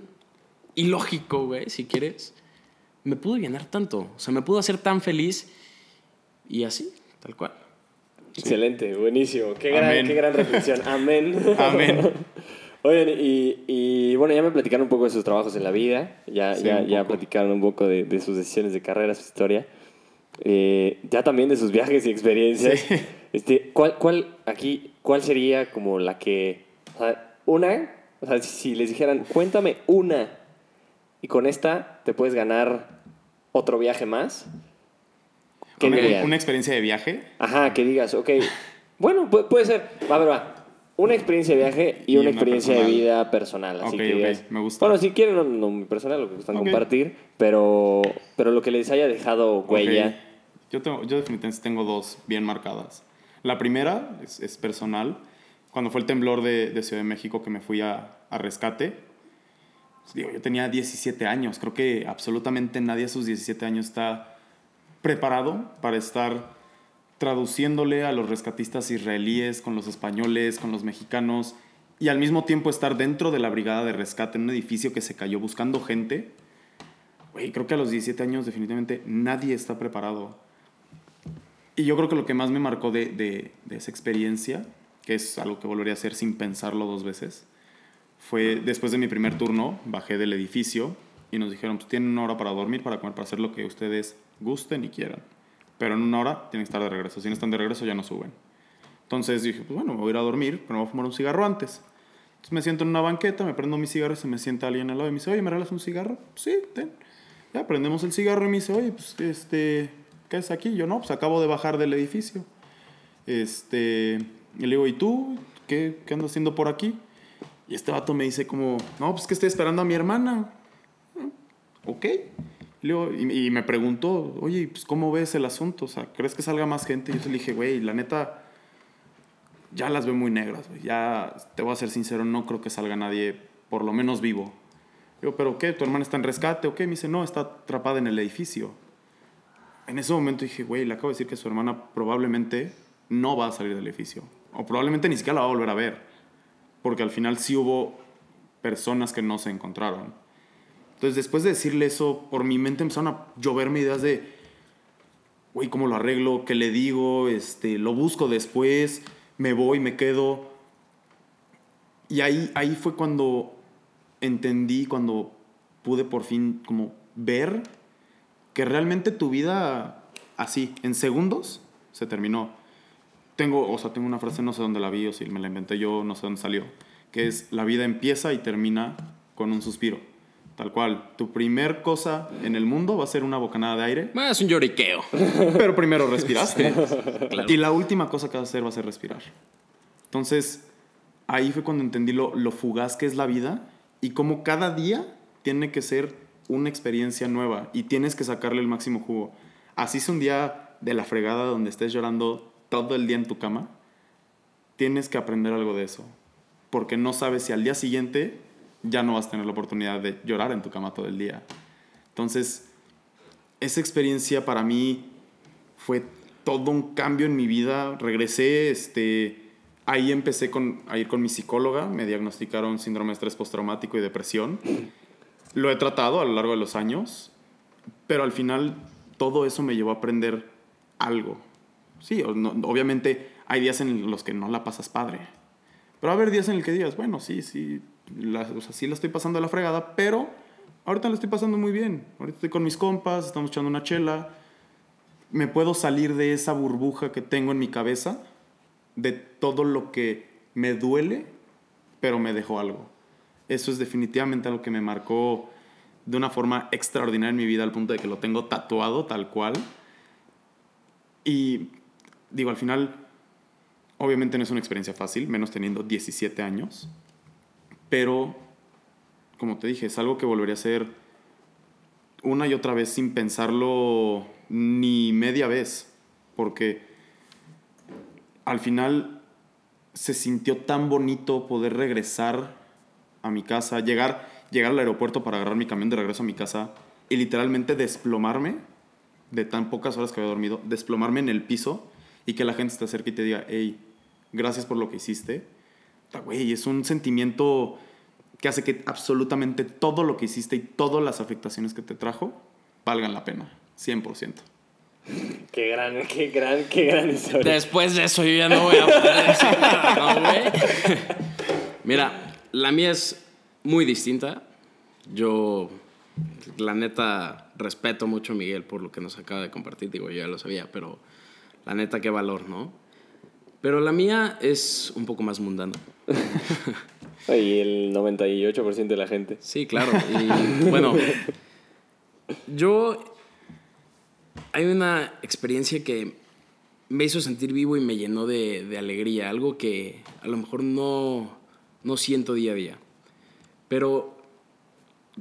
ilógico, 0.76 1.46
güey, 1.46 1.70
si 1.70 1.86
quieres, 1.86 2.34
me 3.06 3.16
pudo 3.16 3.38
llenar 3.38 3.64
tanto. 3.66 4.10
O 4.16 4.20
sea, 4.20 4.34
me 4.34 4.42
pudo 4.42 4.60
hacer 4.60 4.78
tan 4.78 5.00
feliz 5.00 5.50
y 6.52 6.64
así, 6.66 6.94
tal 7.20 7.36
cual. 7.36 7.54
Excelente, 8.38 8.96
buenísimo. 8.96 9.54
Qué 9.56 9.70
gran, 9.72 10.06
qué 10.06 10.14
gran 10.14 10.34
reflexión. 10.34 10.82
Amén. 10.86 11.38
Amén. 11.58 12.12
Oigan, 12.84 13.10
y, 13.10 13.64
y, 13.68 14.16
bueno, 14.16 14.34
ya 14.34 14.42
me 14.42 14.50
platicaron 14.50 14.84
un 14.84 14.90
poco 14.90 15.04
de 15.04 15.12
sus 15.12 15.24
trabajos 15.24 15.56
en 15.56 15.64
la 15.64 15.70
vida, 15.72 16.24
ya, 16.26 16.56
Sí, 16.56 16.64
ya, 16.64 16.78
un 16.78 16.88
ya 16.88 17.08
platicaron 17.08 17.52
un 17.52 17.62
poco 17.62 17.88
de, 17.88 18.06
de 18.06 18.20
sus 18.20 18.36
decisiones 18.36 18.74
de 18.74 18.82
carrera, 18.82 19.14
su 19.14 19.22
historia, 19.22 19.68
Eh, 20.44 21.00
ya 21.10 21.22
también 21.24 21.50
de 21.50 21.58
sus 21.58 21.72
viajes 21.72 22.06
y 22.06 22.10
experiencias. 22.12 22.80
Sí. 22.80 22.96
Este, 23.34 23.72
¿cuál, 23.72 23.96
¿Cuál 23.98 24.36
aquí, 24.46 24.92
cuál 25.04 25.22
sería 25.22 25.72
como 25.72 26.00
la 26.00 26.20
que, 26.20 26.66
o 26.96 27.00
sea, 27.00 27.38
una, 27.46 27.90
o 28.20 28.26
sea, 28.26 28.42
si 28.42 28.76
les 28.76 28.90
dijeran, 28.90 29.24
cuéntame 29.24 29.78
una, 29.88 30.38
y 31.22 31.30
con 31.30 31.46
esta 31.46 32.02
te 32.04 32.14
puedes 32.14 32.36
ganar 32.36 33.00
otro 33.54 33.80
viaje 33.80 34.06
más? 34.06 34.48
¿Qué 35.82 35.88
Una, 35.88 36.24
una 36.24 36.36
experiencia 36.36 36.74
de 36.74 36.82
viaje. 36.82 37.24
Ajá, 37.40 37.74
que 37.74 37.84
digas, 37.84 38.14
ok, 38.14 38.30
bueno, 38.98 39.30
puede, 39.30 39.46
puede 39.46 39.66
ser, 39.66 39.90
va, 40.10 40.16
a 40.16 40.20
ver, 40.20 40.30
va. 40.30 40.56
Una 40.98 41.16
experiencia 41.16 41.56
de 41.56 41.62
viaje 41.64 42.04
y, 42.06 42.14
Y 42.14 42.18
una, 42.18 42.30
experiencia 42.30 42.74
personal. 42.76 42.92
de 42.92 42.98
vida 43.02 43.32
personal. 43.32 43.82
Así 43.82 43.96
Ok, 43.96 43.98
que 43.98 44.14
digas, 44.16 44.44
me 44.50 44.60
gusta. 44.60 44.86
Bueno, 44.86 45.02
si 45.02 45.12
quieren, 45.12 45.36
no, 45.36 45.44
no 45.44 45.70
muy 45.70 45.86
personal, 45.86 46.22
lo 46.22 46.30
que 46.30 46.36
gustan 46.36 46.58
Ok. 46.58 46.64
compartir, 46.64 47.16
pero, 47.38 48.02
pero 48.36 48.52
lo 48.52 48.62
que 48.62 48.70
les 48.70 48.92
haya 48.92 49.08
dejado 49.08 49.62
huella. 49.62 50.20
Yo, 50.72 50.82
tengo, 50.82 51.02
yo 51.04 51.18
definitivamente 51.18 51.62
tengo 51.64 51.84
dos 51.86 52.20
bien 52.28 52.44
marcadas. 52.44 53.04
La 53.42 53.58
primera 53.58 54.20
es, 54.24 54.40
es 54.42 54.58
personal. 54.58 55.18
Cuando 55.72 55.90
fue 55.90 56.02
el 56.02 56.06
temblor 56.06 56.44
de, 56.44 56.70
de 56.70 56.84
Ciudad 56.84 57.00
de 57.02 57.08
México 57.08 57.42
que 57.42 57.50
me 57.50 57.62
fui 57.62 57.82
a, 57.82 58.18
a 58.30 58.38
rescate, 58.38 58.94
digo, 60.14 60.30
yo 60.32 60.42
tenía 60.42 60.70
17 60.70 61.26
años. 61.26 61.58
Creo 61.58 61.74
que 61.74 62.06
absolutamente 62.08 62.80
nadie 62.82 63.06
a 63.06 63.08
sus 63.08 63.26
17 63.26 63.66
años 63.66 63.88
está 63.88 64.31
preparado 65.02 65.72
para 65.82 65.98
estar 65.98 66.54
traduciéndole 67.18 68.04
a 68.04 68.12
los 68.12 68.30
rescatistas 68.30 68.90
israelíes 68.92 69.62
con 69.62 69.76
los 69.76 69.88
españoles, 69.88 70.60
con 70.60 70.72
los 70.72 70.84
mexicanos, 70.84 71.56
y 72.00 72.10
al 72.10 72.18
mismo 72.18 72.46
tiempo 72.46 72.70
estar 72.70 72.98
dentro 72.98 73.30
de 73.30 73.40
la 73.40 73.50
brigada 73.50 73.86
de 73.86 73.94
rescate 73.94 74.38
en 74.38 74.46
un 74.46 74.50
edificio 74.50 74.92
que 74.92 75.02
se 75.02 75.16
cayó 75.16 75.40
buscando 75.40 75.82
gente 75.82 76.32
güey, 77.34 77.52
creo 77.52 77.68
que 77.68 77.74
a 77.74 77.78
los 77.78 77.92
17 77.92 78.22
años 78.24 78.46
definitivamente 78.46 79.02
nadie 79.06 79.54
está 79.54 79.80
preparado. 79.80 80.38
Y 81.76 81.86
yo 81.86 81.96
creo 81.96 82.10
que 82.10 82.16
lo 82.16 82.26
que 82.26 82.34
más 82.34 82.52
me 82.52 82.60
marcó 82.60 82.92
de, 82.92 83.06
de, 83.08 83.52
de 83.66 83.76
esa 83.78 83.92
experiencia, 83.92 84.66
que 85.04 85.16
es 85.16 85.40
algo 85.40 85.60
que 85.60 85.68
volvería 85.68 85.94
a 85.94 85.96
hacer 85.96 86.14
sin 86.14 86.36
pensarlo 86.36 86.86
dos 86.86 87.04
veces, 87.04 87.46
fue 88.20 88.58
después 88.58 88.92
de 88.92 88.98
mi 88.98 89.08
primer 89.08 89.38
turno, 89.38 89.80
bajé 89.86 90.18
del 90.18 90.34
edificio 90.34 90.96
y 91.32 91.40
nos 91.40 91.50
dijeron, 91.50 91.78
pues 91.78 91.88
tienen 91.88 92.10
una 92.10 92.24
hora 92.24 92.38
para 92.38 92.52
dormir, 92.52 92.84
para 92.84 93.00
comer, 93.00 93.14
para 93.14 93.24
hacer 93.24 93.40
lo 93.40 93.54
que 93.54 93.66
ustedes 93.66 94.18
gusten 94.40 94.84
y 94.84 94.90
quieran. 94.90 95.22
Pero 95.78 95.96
en 95.96 96.02
una 96.02 96.20
hora 96.20 96.50
tienen 96.52 96.66
que 96.66 96.70
estar 96.70 96.84
de 96.84 96.90
regreso. 96.90 97.22
Si 97.22 97.28
no 97.28 97.34
están 97.34 97.50
de 97.50 97.58
regreso 97.58 97.86
ya 97.86 97.96
no 97.96 98.04
suben. 98.04 98.32
Entonces 99.04 99.44
dije, 99.44 99.62
pues 99.62 99.76
bueno, 99.76 99.94
me 99.94 100.00
voy 100.00 100.10
a 100.10 100.12
ir 100.12 100.18
a 100.18 100.22
dormir, 100.22 100.64
pero 100.68 100.74
me 100.74 100.80
voy 100.80 100.88
a 100.88 100.92
fumar 100.92 101.06
un 101.06 101.14
cigarro 101.14 101.46
antes. 101.46 101.82
Entonces 102.32 102.52
me 102.52 102.62
siento 102.62 102.84
en 102.84 102.90
una 102.90 103.02
banqueta, 103.02 103.44
me 103.44 103.54
prendo 103.54 103.78
mi 103.78 103.88
cigarro 103.88 104.14
y 104.14 104.18
se 104.18 104.28
me 104.28 104.38
sienta 104.38 104.68
alguien 104.68 104.90
al 104.90 104.98
lado 104.98 105.10
y 105.10 105.14
me 105.14 105.20
dice, 105.20 105.32
oye, 105.32 105.42
¿me 105.42 105.50
regalas 105.50 105.72
un 105.72 105.80
cigarro? 105.80 106.18
Sí, 106.36 106.56
ten. 106.74 106.92
Ya 107.54 107.68
prendemos 107.68 108.04
el 108.04 108.14
cigarro 108.14 108.46
y 108.46 108.50
me 108.50 108.58
dice, 108.58 108.74
oye, 108.74 108.92
pues 108.92 109.20
este, 109.20 109.90
¿qué 110.30 110.38
es 110.38 110.52
aquí? 110.52 110.76
Yo 110.76 110.88
no, 110.88 111.00
pues 111.00 111.12
acabo 111.12 111.42
de 111.42 111.48
bajar 111.48 111.78
del 111.78 111.94
edificio. 111.94 112.46
Este, 113.28 114.20
y 114.58 114.62
le 114.62 114.68
digo, 114.68 114.88
¿y 114.88 114.94
tú? 114.94 115.38
¿Qué, 115.68 116.00
qué 116.06 116.14
andas 116.14 116.32
haciendo 116.32 116.56
por 116.56 116.68
aquí? 116.68 116.98
Y 117.68 117.76
este 117.76 117.92
vato 117.92 118.14
me 118.14 118.24
dice 118.24 118.48
como, 118.48 118.78
no, 119.00 119.12
pues 119.14 119.28
que 119.28 119.34
estoy 119.34 119.48
esperando 119.48 119.82
a 119.82 119.86
mi 119.86 119.94
hermana. 119.94 120.52
Ok. 121.86 122.06
Y, 122.84 123.52
me 123.52 123.62
preguntó, 123.62 124.36
oye, 124.42 124.68
pues 124.68 124.86
¿cómo 124.86 125.12
ves 125.12 125.36
el 125.36 125.46
asunto? 125.46 125.86
O 125.86 125.88
sea, 125.88 126.08
¿crees 126.14 126.34
que 126.34 126.42
salga 126.42 126.66
más 126.66 126.86
gente? 126.86 127.12
Y 127.12 127.20
yo 127.20 127.26
le 127.26 127.34
dije, 127.34 127.54
güey, 127.54 127.80
la 127.80 127.94
neta, 127.94 128.44
ya 129.72 129.90
las 129.90 130.06
veo 130.06 130.16
muy 130.16 130.32
negras, 130.32 130.68
güey. 130.68 130.82
Ya, 130.82 131.36
te 131.56 131.62
voy 131.62 131.74
a 131.74 131.76
ser 131.76 131.90
sincero, 131.90 132.26
no 132.26 132.46
creo 132.48 132.62
que 132.62 132.72
salga 132.72 132.96
nadie, 132.96 133.40
por 133.70 133.84
lo 133.84 133.94
menos 133.94 134.20
vivo. 134.20 134.52
Yo, 135.22 135.36
¿pero 135.36 135.60
qué? 135.60 135.74
¿Tu 135.74 135.84
hermana 135.84 136.02
está 136.02 136.18
en 136.18 136.24
rescate 136.24 136.68
o 136.68 136.74
qué? 136.74 136.88
Me 136.88 136.92
dice, 136.92 137.08
no, 137.08 137.24
está 137.24 137.42
atrapada 137.42 138.00
en 138.00 138.08
el 138.08 138.18
edificio. 138.18 138.72
En 139.86 140.00
ese 140.00 140.14
momento 140.14 140.46
dije, 140.46 140.64
güey, 140.64 140.84
le 140.86 140.96
acabo 140.96 141.10
de 141.10 141.14
decir 141.14 141.28
que 141.28 141.36
su 141.36 141.48
hermana 141.48 141.86
probablemente 141.94 142.74
no 143.10 143.38
va 143.38 143.48
a 143.48 143.52
salir 143.52 143.76
del 143.76 143.86
edificio. 143.86 144.24
O 144.54 144.66
probablemente 144.66 145.08
ni 145.08 145.18
siquiera 145.18 145.36
la 145.36 145.42
va 145.42 145.48
a 145.48 145.50
volver 145.50 145.70
a 145.70 145.76
ver. 145.76 146.02
Porque 146.82 147.04
al 147.04 147.12
final 147.12 147.38
sí 147.38 147.56
hubo 147.56 148.00
personas 148.64 149.14
que 149.14 149.22
no 149.22 149.38
se 149.38 149.52
encontraron. 149.52 150.14
Entonces, 151.02 151.16
después 151.16 151.42
de 151.42 151.50
decirle 151.50 151.88
eso, 151.88 152.28
por 152.30 152.44
mi 152.44 152.60
mente 152.60 152.84
empezaron 152.84 153.08
a 153.08 153.26
lloverme 153.36 153.80
ideas 153.80 154.04
de, 154.04 154.22
güey, 155.56 155.68
¿cómo 155.68 155.88
lo 155.88 155.96
arreglo? 155.96 156.46
¿Qué 156.46 156.54
le 156.54 156.70
digo? 156.70 157.28
Este, 157.28 157.80
lo 157.80 157.96
busco 157.96 158.28
después, 158.28 159.02
me 159.40 159.54
voy, 159.54 159.80
me 159.80 159.96
quedo. 159.96 160.52
Y 162.08 162.22
ahí, 162.22 162.52
ahí 162.54 162.78
fue 162.80 162.96
cuando 162.96 163.56
entendí, 164.22 164.86
cuando 164.86 165.32
pude 165.82 166.04
por 166.04 166.24
fin 166.24 166.62
como 166.68 166.94
ver 167.16 167.64
que 168.54 168.64
realmente 168.64 169.10
tu 169.10 169.32
vida 169.32 170.04
así, 170.38 170.76
en 170.84 170.94
segundos, 170.94 171.64
se 171.94 172.06
terminó. 172.06 172.52
Tengo, 173.38 173.72
o 173.72 173.78
sea, 173.80 173.92
tengo 173.92 174.06
una 174.06 174.20
frase, 174.20 174.44
no 174.44 174.54
sé 174.54 174.62
dónde 174.62 174.80
la 174.80 174.92
vi 174.92 175.08
o 175.08 175.14
si 175.14 175.26
me 175.26 175.40
la 175.40 175.48
inventé 175.48 175.80
yo, 175.80 176.04
no 176.04 176.14
sé 176.14 176.28
dónde 176.28 176.40
salió, 176.40 176.66
que 177.12 177.26
es 177.26 177.52
la 177.52 177.66
vida 177.66 177.86
empieza 177.86 178.34
y 178.34 178.38
termina 178.38 178.98
con 179.34 179.52
un 179.52 179.64
suspiro. 179.64 180.11
Tal 180.62 180.72
cual, 180.72 181.10
tu 181.18 181.32
primer 181.32 181.82
cosa 181.82 182.30
en 182.44 182.56
el 182.56 182.68
mundo 182.68 182.96
va 182.96 183.06
a 183.06 183.08
ser 183.08 183.24
una 183.24 183.38
bocanada 183.40 183.78
de 183.78 183.84
aire, 183.84 184.12
Es 184.30 184.42
un 184.42 184.48
lloriqueo. 184.48 185.02
pero 185.58 185.74
primero 185.74 186.06
respiraste. 186.06 186.72
Claro. 187.32 187.52
Y 187.52 187.58
la 187.58 187.72
última 187.72 188.10
cosa 188.10 188.30
que 188.30 188.38
vas 188.38 188.48
a 188.48 188.52
hacer 188.52 188.64
va 188.64 188.70
a 188.70 188.72
ser 188.72 188.86
respirar. 188.86 189.24
Entonces, 190.06 190.68
ahí 191.26 191.52
fue 191.52 191.64
cuando 191.64 191.84
entendí 191.84 192.14
lo, 192.14 192.36
lo 192.36 192.52
fugaz 192.52 192.96
que 192.96 193.08
es 193.08 193.16
la 193.16 193.26
vida 193.26 193.70
y 194.02 194.12
cómo 194.12 194.44
cada 194.44 194.76
día 194.76 195.16
tiene 195.42 195.72
que 195.72 195.82
ser 195.82 196.14
una 196.48 196.70
experiencia 196.70 197.28
nueva 197.28 197.72
y 197.74 197.84
tienes 197.84 198.16
que 198.16 198.24
sacarle 198.24 198.62
el 198.62 198.68
máximo 198.68 199.00
jugo. 199.00 199.32
Así 199.76 199.98
es 199.98 200.10
un 200.10 200.20
día 200.20 200.76
de 200.80 200.94
la 200.94 201.06
fregada 201.06 201.46
donde 201.46 201.72
estés 201.72 201.92
llorando 201.92 202.54
todo 202.70 202.94
el 202.94 203.08
día 203.08 203.16
en 203.16 203.26
tu 203.26 203.40
cama, 203.40 203.72
tienes 204.76 205.10
que 205.10 205.18
aprender 205.18 205.54
algo 205.54 205.76
de 205.76 205.86
eso. 205.86 206.06
Porque 206.70 206.98
no 206.98 207.14
sabes 207.14 207.42
si 207.42 207.52
al 207.52 207.64
día 207.64 207.74
siguiente 207.74 208.51
ya 208.84 209.04
no 209.04 209.14
vas 209.14 209.28
a 209.28 209.32
tener 209.32 209.46
la 209.46 209.52
oportunidad 209.52 210.00
de 210.00 210.20
llorar 210.24 210.52
en 210.52 210.62
tu 210.62 210.70
cama 210.70 210.94
todo 210.94 211.08
el 211.08 211.18
día. 211.18 211.44
Entonces, 212.10 212.70
esa 213.60 213.80
experiencia 213.80 214.46
para 214.46 214.64
mí 214.64 215.06
fue 215.78 216.04
todo 216.44 216.72
un 216.72 216.94
cambio 216.94 217.26
en 217.26 217.36
mi 217.36 217.48
vida. 217.48 217.96
Regresé, 217.98 218.72
este, 218.72 219.52
ahí 219.86 220.12
empecé 220.12 220.50
con, 220.50 220.82
a 220.88 220.98
ir 220.98 221.08
con 221.08 221.22
mi 221.22 221.30
psicóloga, 221.30 221.88
me 221.88 222.06
diagnosticaron 222.06 222.80
síndrome 222.80 223.10
de 223.10 223.14
estrés 223.14 223.36
postraumático 223.36 223.98
y 223.98 224.02
depresión. 224.02 224.60
Lo 225.54 225.70
he 225.70 225.76
tratado 225.76 226.22
a 226.22 226.26
lo 226.26 226.34
largo 226.34 226.52
de 226.52 226.58
los 226.58 226.76
años, 226.76 227.32
pero 228.08 228.24
al 228.24 228.32
final 228.32 228.76
todo 229.18 229.46
eso 229.46 229.64
me 229.64 229.76
llevó 229.76 229.92
a 229.92 229.96
aprender 229.96 230.50
algo. 230.98 231.38
Sí, 232.00 232.24
obviamente 232.24 233.32
hay 233.46 233.62
días 233.62 233.82
en 233.82 234.10
los 234.10 234.24
que 234.24 234.34
no 234.34 234.48
la 234.50 234.64
pasas 234.64 234.90
padre. 234.90 235.20
Pero 236.00 236.08
va 236.10 236.14
a 236.14 236.16
haber 236.16 236.32
días 236.32 236.50
en 236.50 236.56
el 236.56 236.64
que 236.64 236.72
digas, 236.72 236.98
bueno, 236.98 237.20
sí, 237.20 237.42
sí, 237.42 237.82
la, 238.18 238.42
o 238.42 238.62
sea, 238.62 238.74
sí 238.74 238.88
la 238.88 238.94
estoy 238.94 239.10
pasando 239.10 239.38
de 239.38 239.42
la 239.42 239.50
fregada, 239.50 239.96
pero 239.96 240.30
ahorita 240.86 241.10
la 241.10 241.16
estoy 241.16 241.30
pasando 241.30 241.58
muy 241.58 241.72
bien. 241.72 242.06
Ahorita 242.20 242.38
estoy 242.38 242.50
con 242.50 242.64
mis 242.64 242.78
compas, 242.78 243.26
estamos 243.26 243.52
echando 243.52 243.70
una 243.70 243.84
chela. 243.84 244.30
Me 245.32 245.48
puedo 245.48 245.74
salir 245.74 246.16
de 246.16 246.34
esa 246.34 246.54
burbuja 246.54 247.12
que 247.12 247.22
tengo 247.22 247.52
en 247.52 247.60
mi 247.60 247.70
cabeza, 247.70 248.22
de 248.96 249.12
todo 249.14 249.64
lo 249.64 249.92
que 249.92 250.30
me 250.54 250.74
duele, 250.74 251.26
pero 252.00 252.20
me 252.20 252.34
dejó 252.34 252.60
algo. 252.60 252.90
Eso 253.48 253.72
es 253.72 253.78
definitivamente 253.78 254.48
algo 254.48 254.62
que 254.62 254.72
me 254.72 254.82
marcó 254.82 255.50
de 256.06 256.18
una 256.18 256.30
forma 256.30 256.68
extraordinaria 256.72 257.30
en 257.30 257.36
mi 257.36 257.46
vida, 257.46 257.64
al 257.64 257.72
punto 257.72 257.94
de 257.94 258.00
que 258.00 258.08
lo 258.08 258.18
tengo 258.18 258.46
tatuado 258.46 259.06
tal 259.06 259.30
cual. 259.30 259.54
Y 261.24 261.70
digo, 262.32 262.50
al 262.50 262.58
final, 262.58 262.96
obviamente 263.98 264.38
no 264.38 264.44
es 264.44 264.52
una 264.52 264.60
experiencia 264.60 264.94
fácil, 264.94 265.28
menos 265.28 265.52
teniendo 265.52 265.84
17 265.84 266.42
años, 266.42 266.90
pero 267.92 268.34
como 269.38 269.58
te 269.58 269.68
dije, 269.68 269.88
es 269.88 270.00
algo 270.00 270.18
que 270.18 270.26
volvería 270.26 270.54
a 270.54 270.58
hacer 270.58 270.88
una 272.24 272.48
y 272.48 272.54
otra 272.54 272.74
vez 272.74 272.88
sin 272.88 273.14
pensarlo 273.14 274.26
ni 274.48 275.12
media 275.12 275.48
vez, 275.48 275.92
porque 276.38 276.84
al 278.46 278.62
final 278.62 279.22
se 279.94 280.14
sintió 280.14 280.58
tan 280.58 280.88
bonito 280.88 281.48
poder 281.48 281.76
regresar 281.76 282.56
a 283.24 283.30
mi 283.30 283.44
casa, 283.44 283.82
llegar, 283.82 284.26
llegar 284.52 284.72
al 284.72 284.80
aeropuerto 284.80 285.22
para 285.22 285.38
agarrar 285.38 285.58
mi 285.58 285.66
camión 285.66 285.90
de 285.90 285.98
regreso 285.98 286.24
a 286.24 286.26
mi 286.26 286.34
casa 286.34 286.72
y 287.10 287.18
literalmente 287.18 287.76
desplomarme 287.76 288.56
de 289.32 289.44
tan 289.44 289.70
pocas 289.70 289.98
horas 289.98 290.14
que 290.14 290.22
había 290.22 290.30
dormido, 290.30 290.62
desplomarme 290.64 291.20
en 291.20 291.28
el 291.28 291.44
piso 291.44 291.92
y 292.26 292.36
que 292.36 292.46
la 292.46 292.54
gente 292.54 292.74
te 292.78 292.86
acerque 292.86 293.10
y 293.10 293.14
te 293.14 293.24
diga, 293.24 293.44
hey, 293.50 293.78
gracias 294.32 294.66
por 294.66 294.78
lo 294.78 294.90
que 294.90 294.96
hiciste. 294.96 295.44
Puta, 296.12 296.20
Güey, 296.26 296.52
es 296.52 296.68
un 296.68 296.84
sentimiento 296.84 297.80
que 298.42 298.50
hace 298.50 298.64
que 298.64 298.84
absolutamente 298.86 299.64
todo 299.64 300.04
lo 300.04 300.18
que 300.18 300.26
hiciste 300.26 300.58
y 300.58 300.60
todas 300.60 301.02
las 301.02 301.22
afectaciones 301.22 301.74
que 301.74 301.82
te 301.82 301.96
trajo 301.96 302.34
valgan 302.84 303.14
la 303.14 303.24
pena, 303.24 303.50
100%. 303.80 304.34
Qué 305.52 305.70
gran, 305.70 306.06
qué 306.08 306.28
gran, 306.28 306.66
qué 306.66 306.86
gran 306.86 307.10
historia. 307.10 307.54
Después 307.54 307.96
de 307.96 308.04
eso 308.04 308.26
yo 308.26 308.32
ya 308.32 308.50
no 308.50 308.64
voy 308.64 308.76
a 308.76 308.86
poder 308.88 309.28
decir 309.28 309.60
nada, 309.60 309.96
¿no, 309.96 310.20
güey? 310.20 310.42
Mira, 311.86 312.36
la 312.52 312.74
mía 312.74 312.92
es 312.92 313.24
muy 313.64 313.86
distinta. 313.86 314.44
Yo, 315.14 315.70
la 316.58 316.76
neta, 316.76 317.52
respeto 317.56 318.06
mucho 318.06 318.34
a 318.34 318.36
Miguel 318.36 318.64
por 318.66 318.82
lo 318.82 318.92
que 318.92 319.00
nos 319.00 319.18
acaba 319.18 319.42
de 319.42 319.50
compartir. 319.50 319.90
Digo, 319.90 320.10
yo 320.10 320.18
ya 320.18 320.28
lo 320.28 320.38
sabía, 320.38 320.70
pero 320.72 321.00
la 321.66 321.74
neta, 321.74 322.02
qué 322.02 322.10
valor, 322.10 322.50
¿no? 322.50 322.74
Pero 323.62 323.80
la 323.80 323.92
mía 323.92 324.38
es 324.42 324.92
un 324.96 325.06
poco 325.06 325.24
más 325.24 325.40
mundana. 325.40 325.74
Y 327.28 327.60
el 327.60 327.94
98% 327.94 328.88
de 328.88 328.98
la 328.98 329.08
gente. 329.08 329.38
Sí, 329.42 329.66
claro. 329.68 329.92
Y 330.64 330.70
bueno, 330.70 330.96
yo. 332.56 333.04
Hay 334.54 334.66
una 334.66 335.14
experiencia 335.22 335.84
que 335.84 336.14
me 336.90 337.04
hizo 337.06 337.22
sentir 337.22 337.54
vivo 337.54 337.78
y 337.78 337.80
me 337.80 337.96
llenó 337.96 338.26
de, 338.28 338.66
de 338.66 338.78
alegría. 338.78 339.30
Algo 339.30 339.58
que 339.58 340.02
a 340.22 340.28
lo 340.28 340.36
mejor 340.36 340.64
no, 340.64 341.38
no 341.84 341.96
siento 341.96 342.34
día 342.34 342.52
a 342.52 342.56
día. 342.56 342.78
Pero 343.70 344.18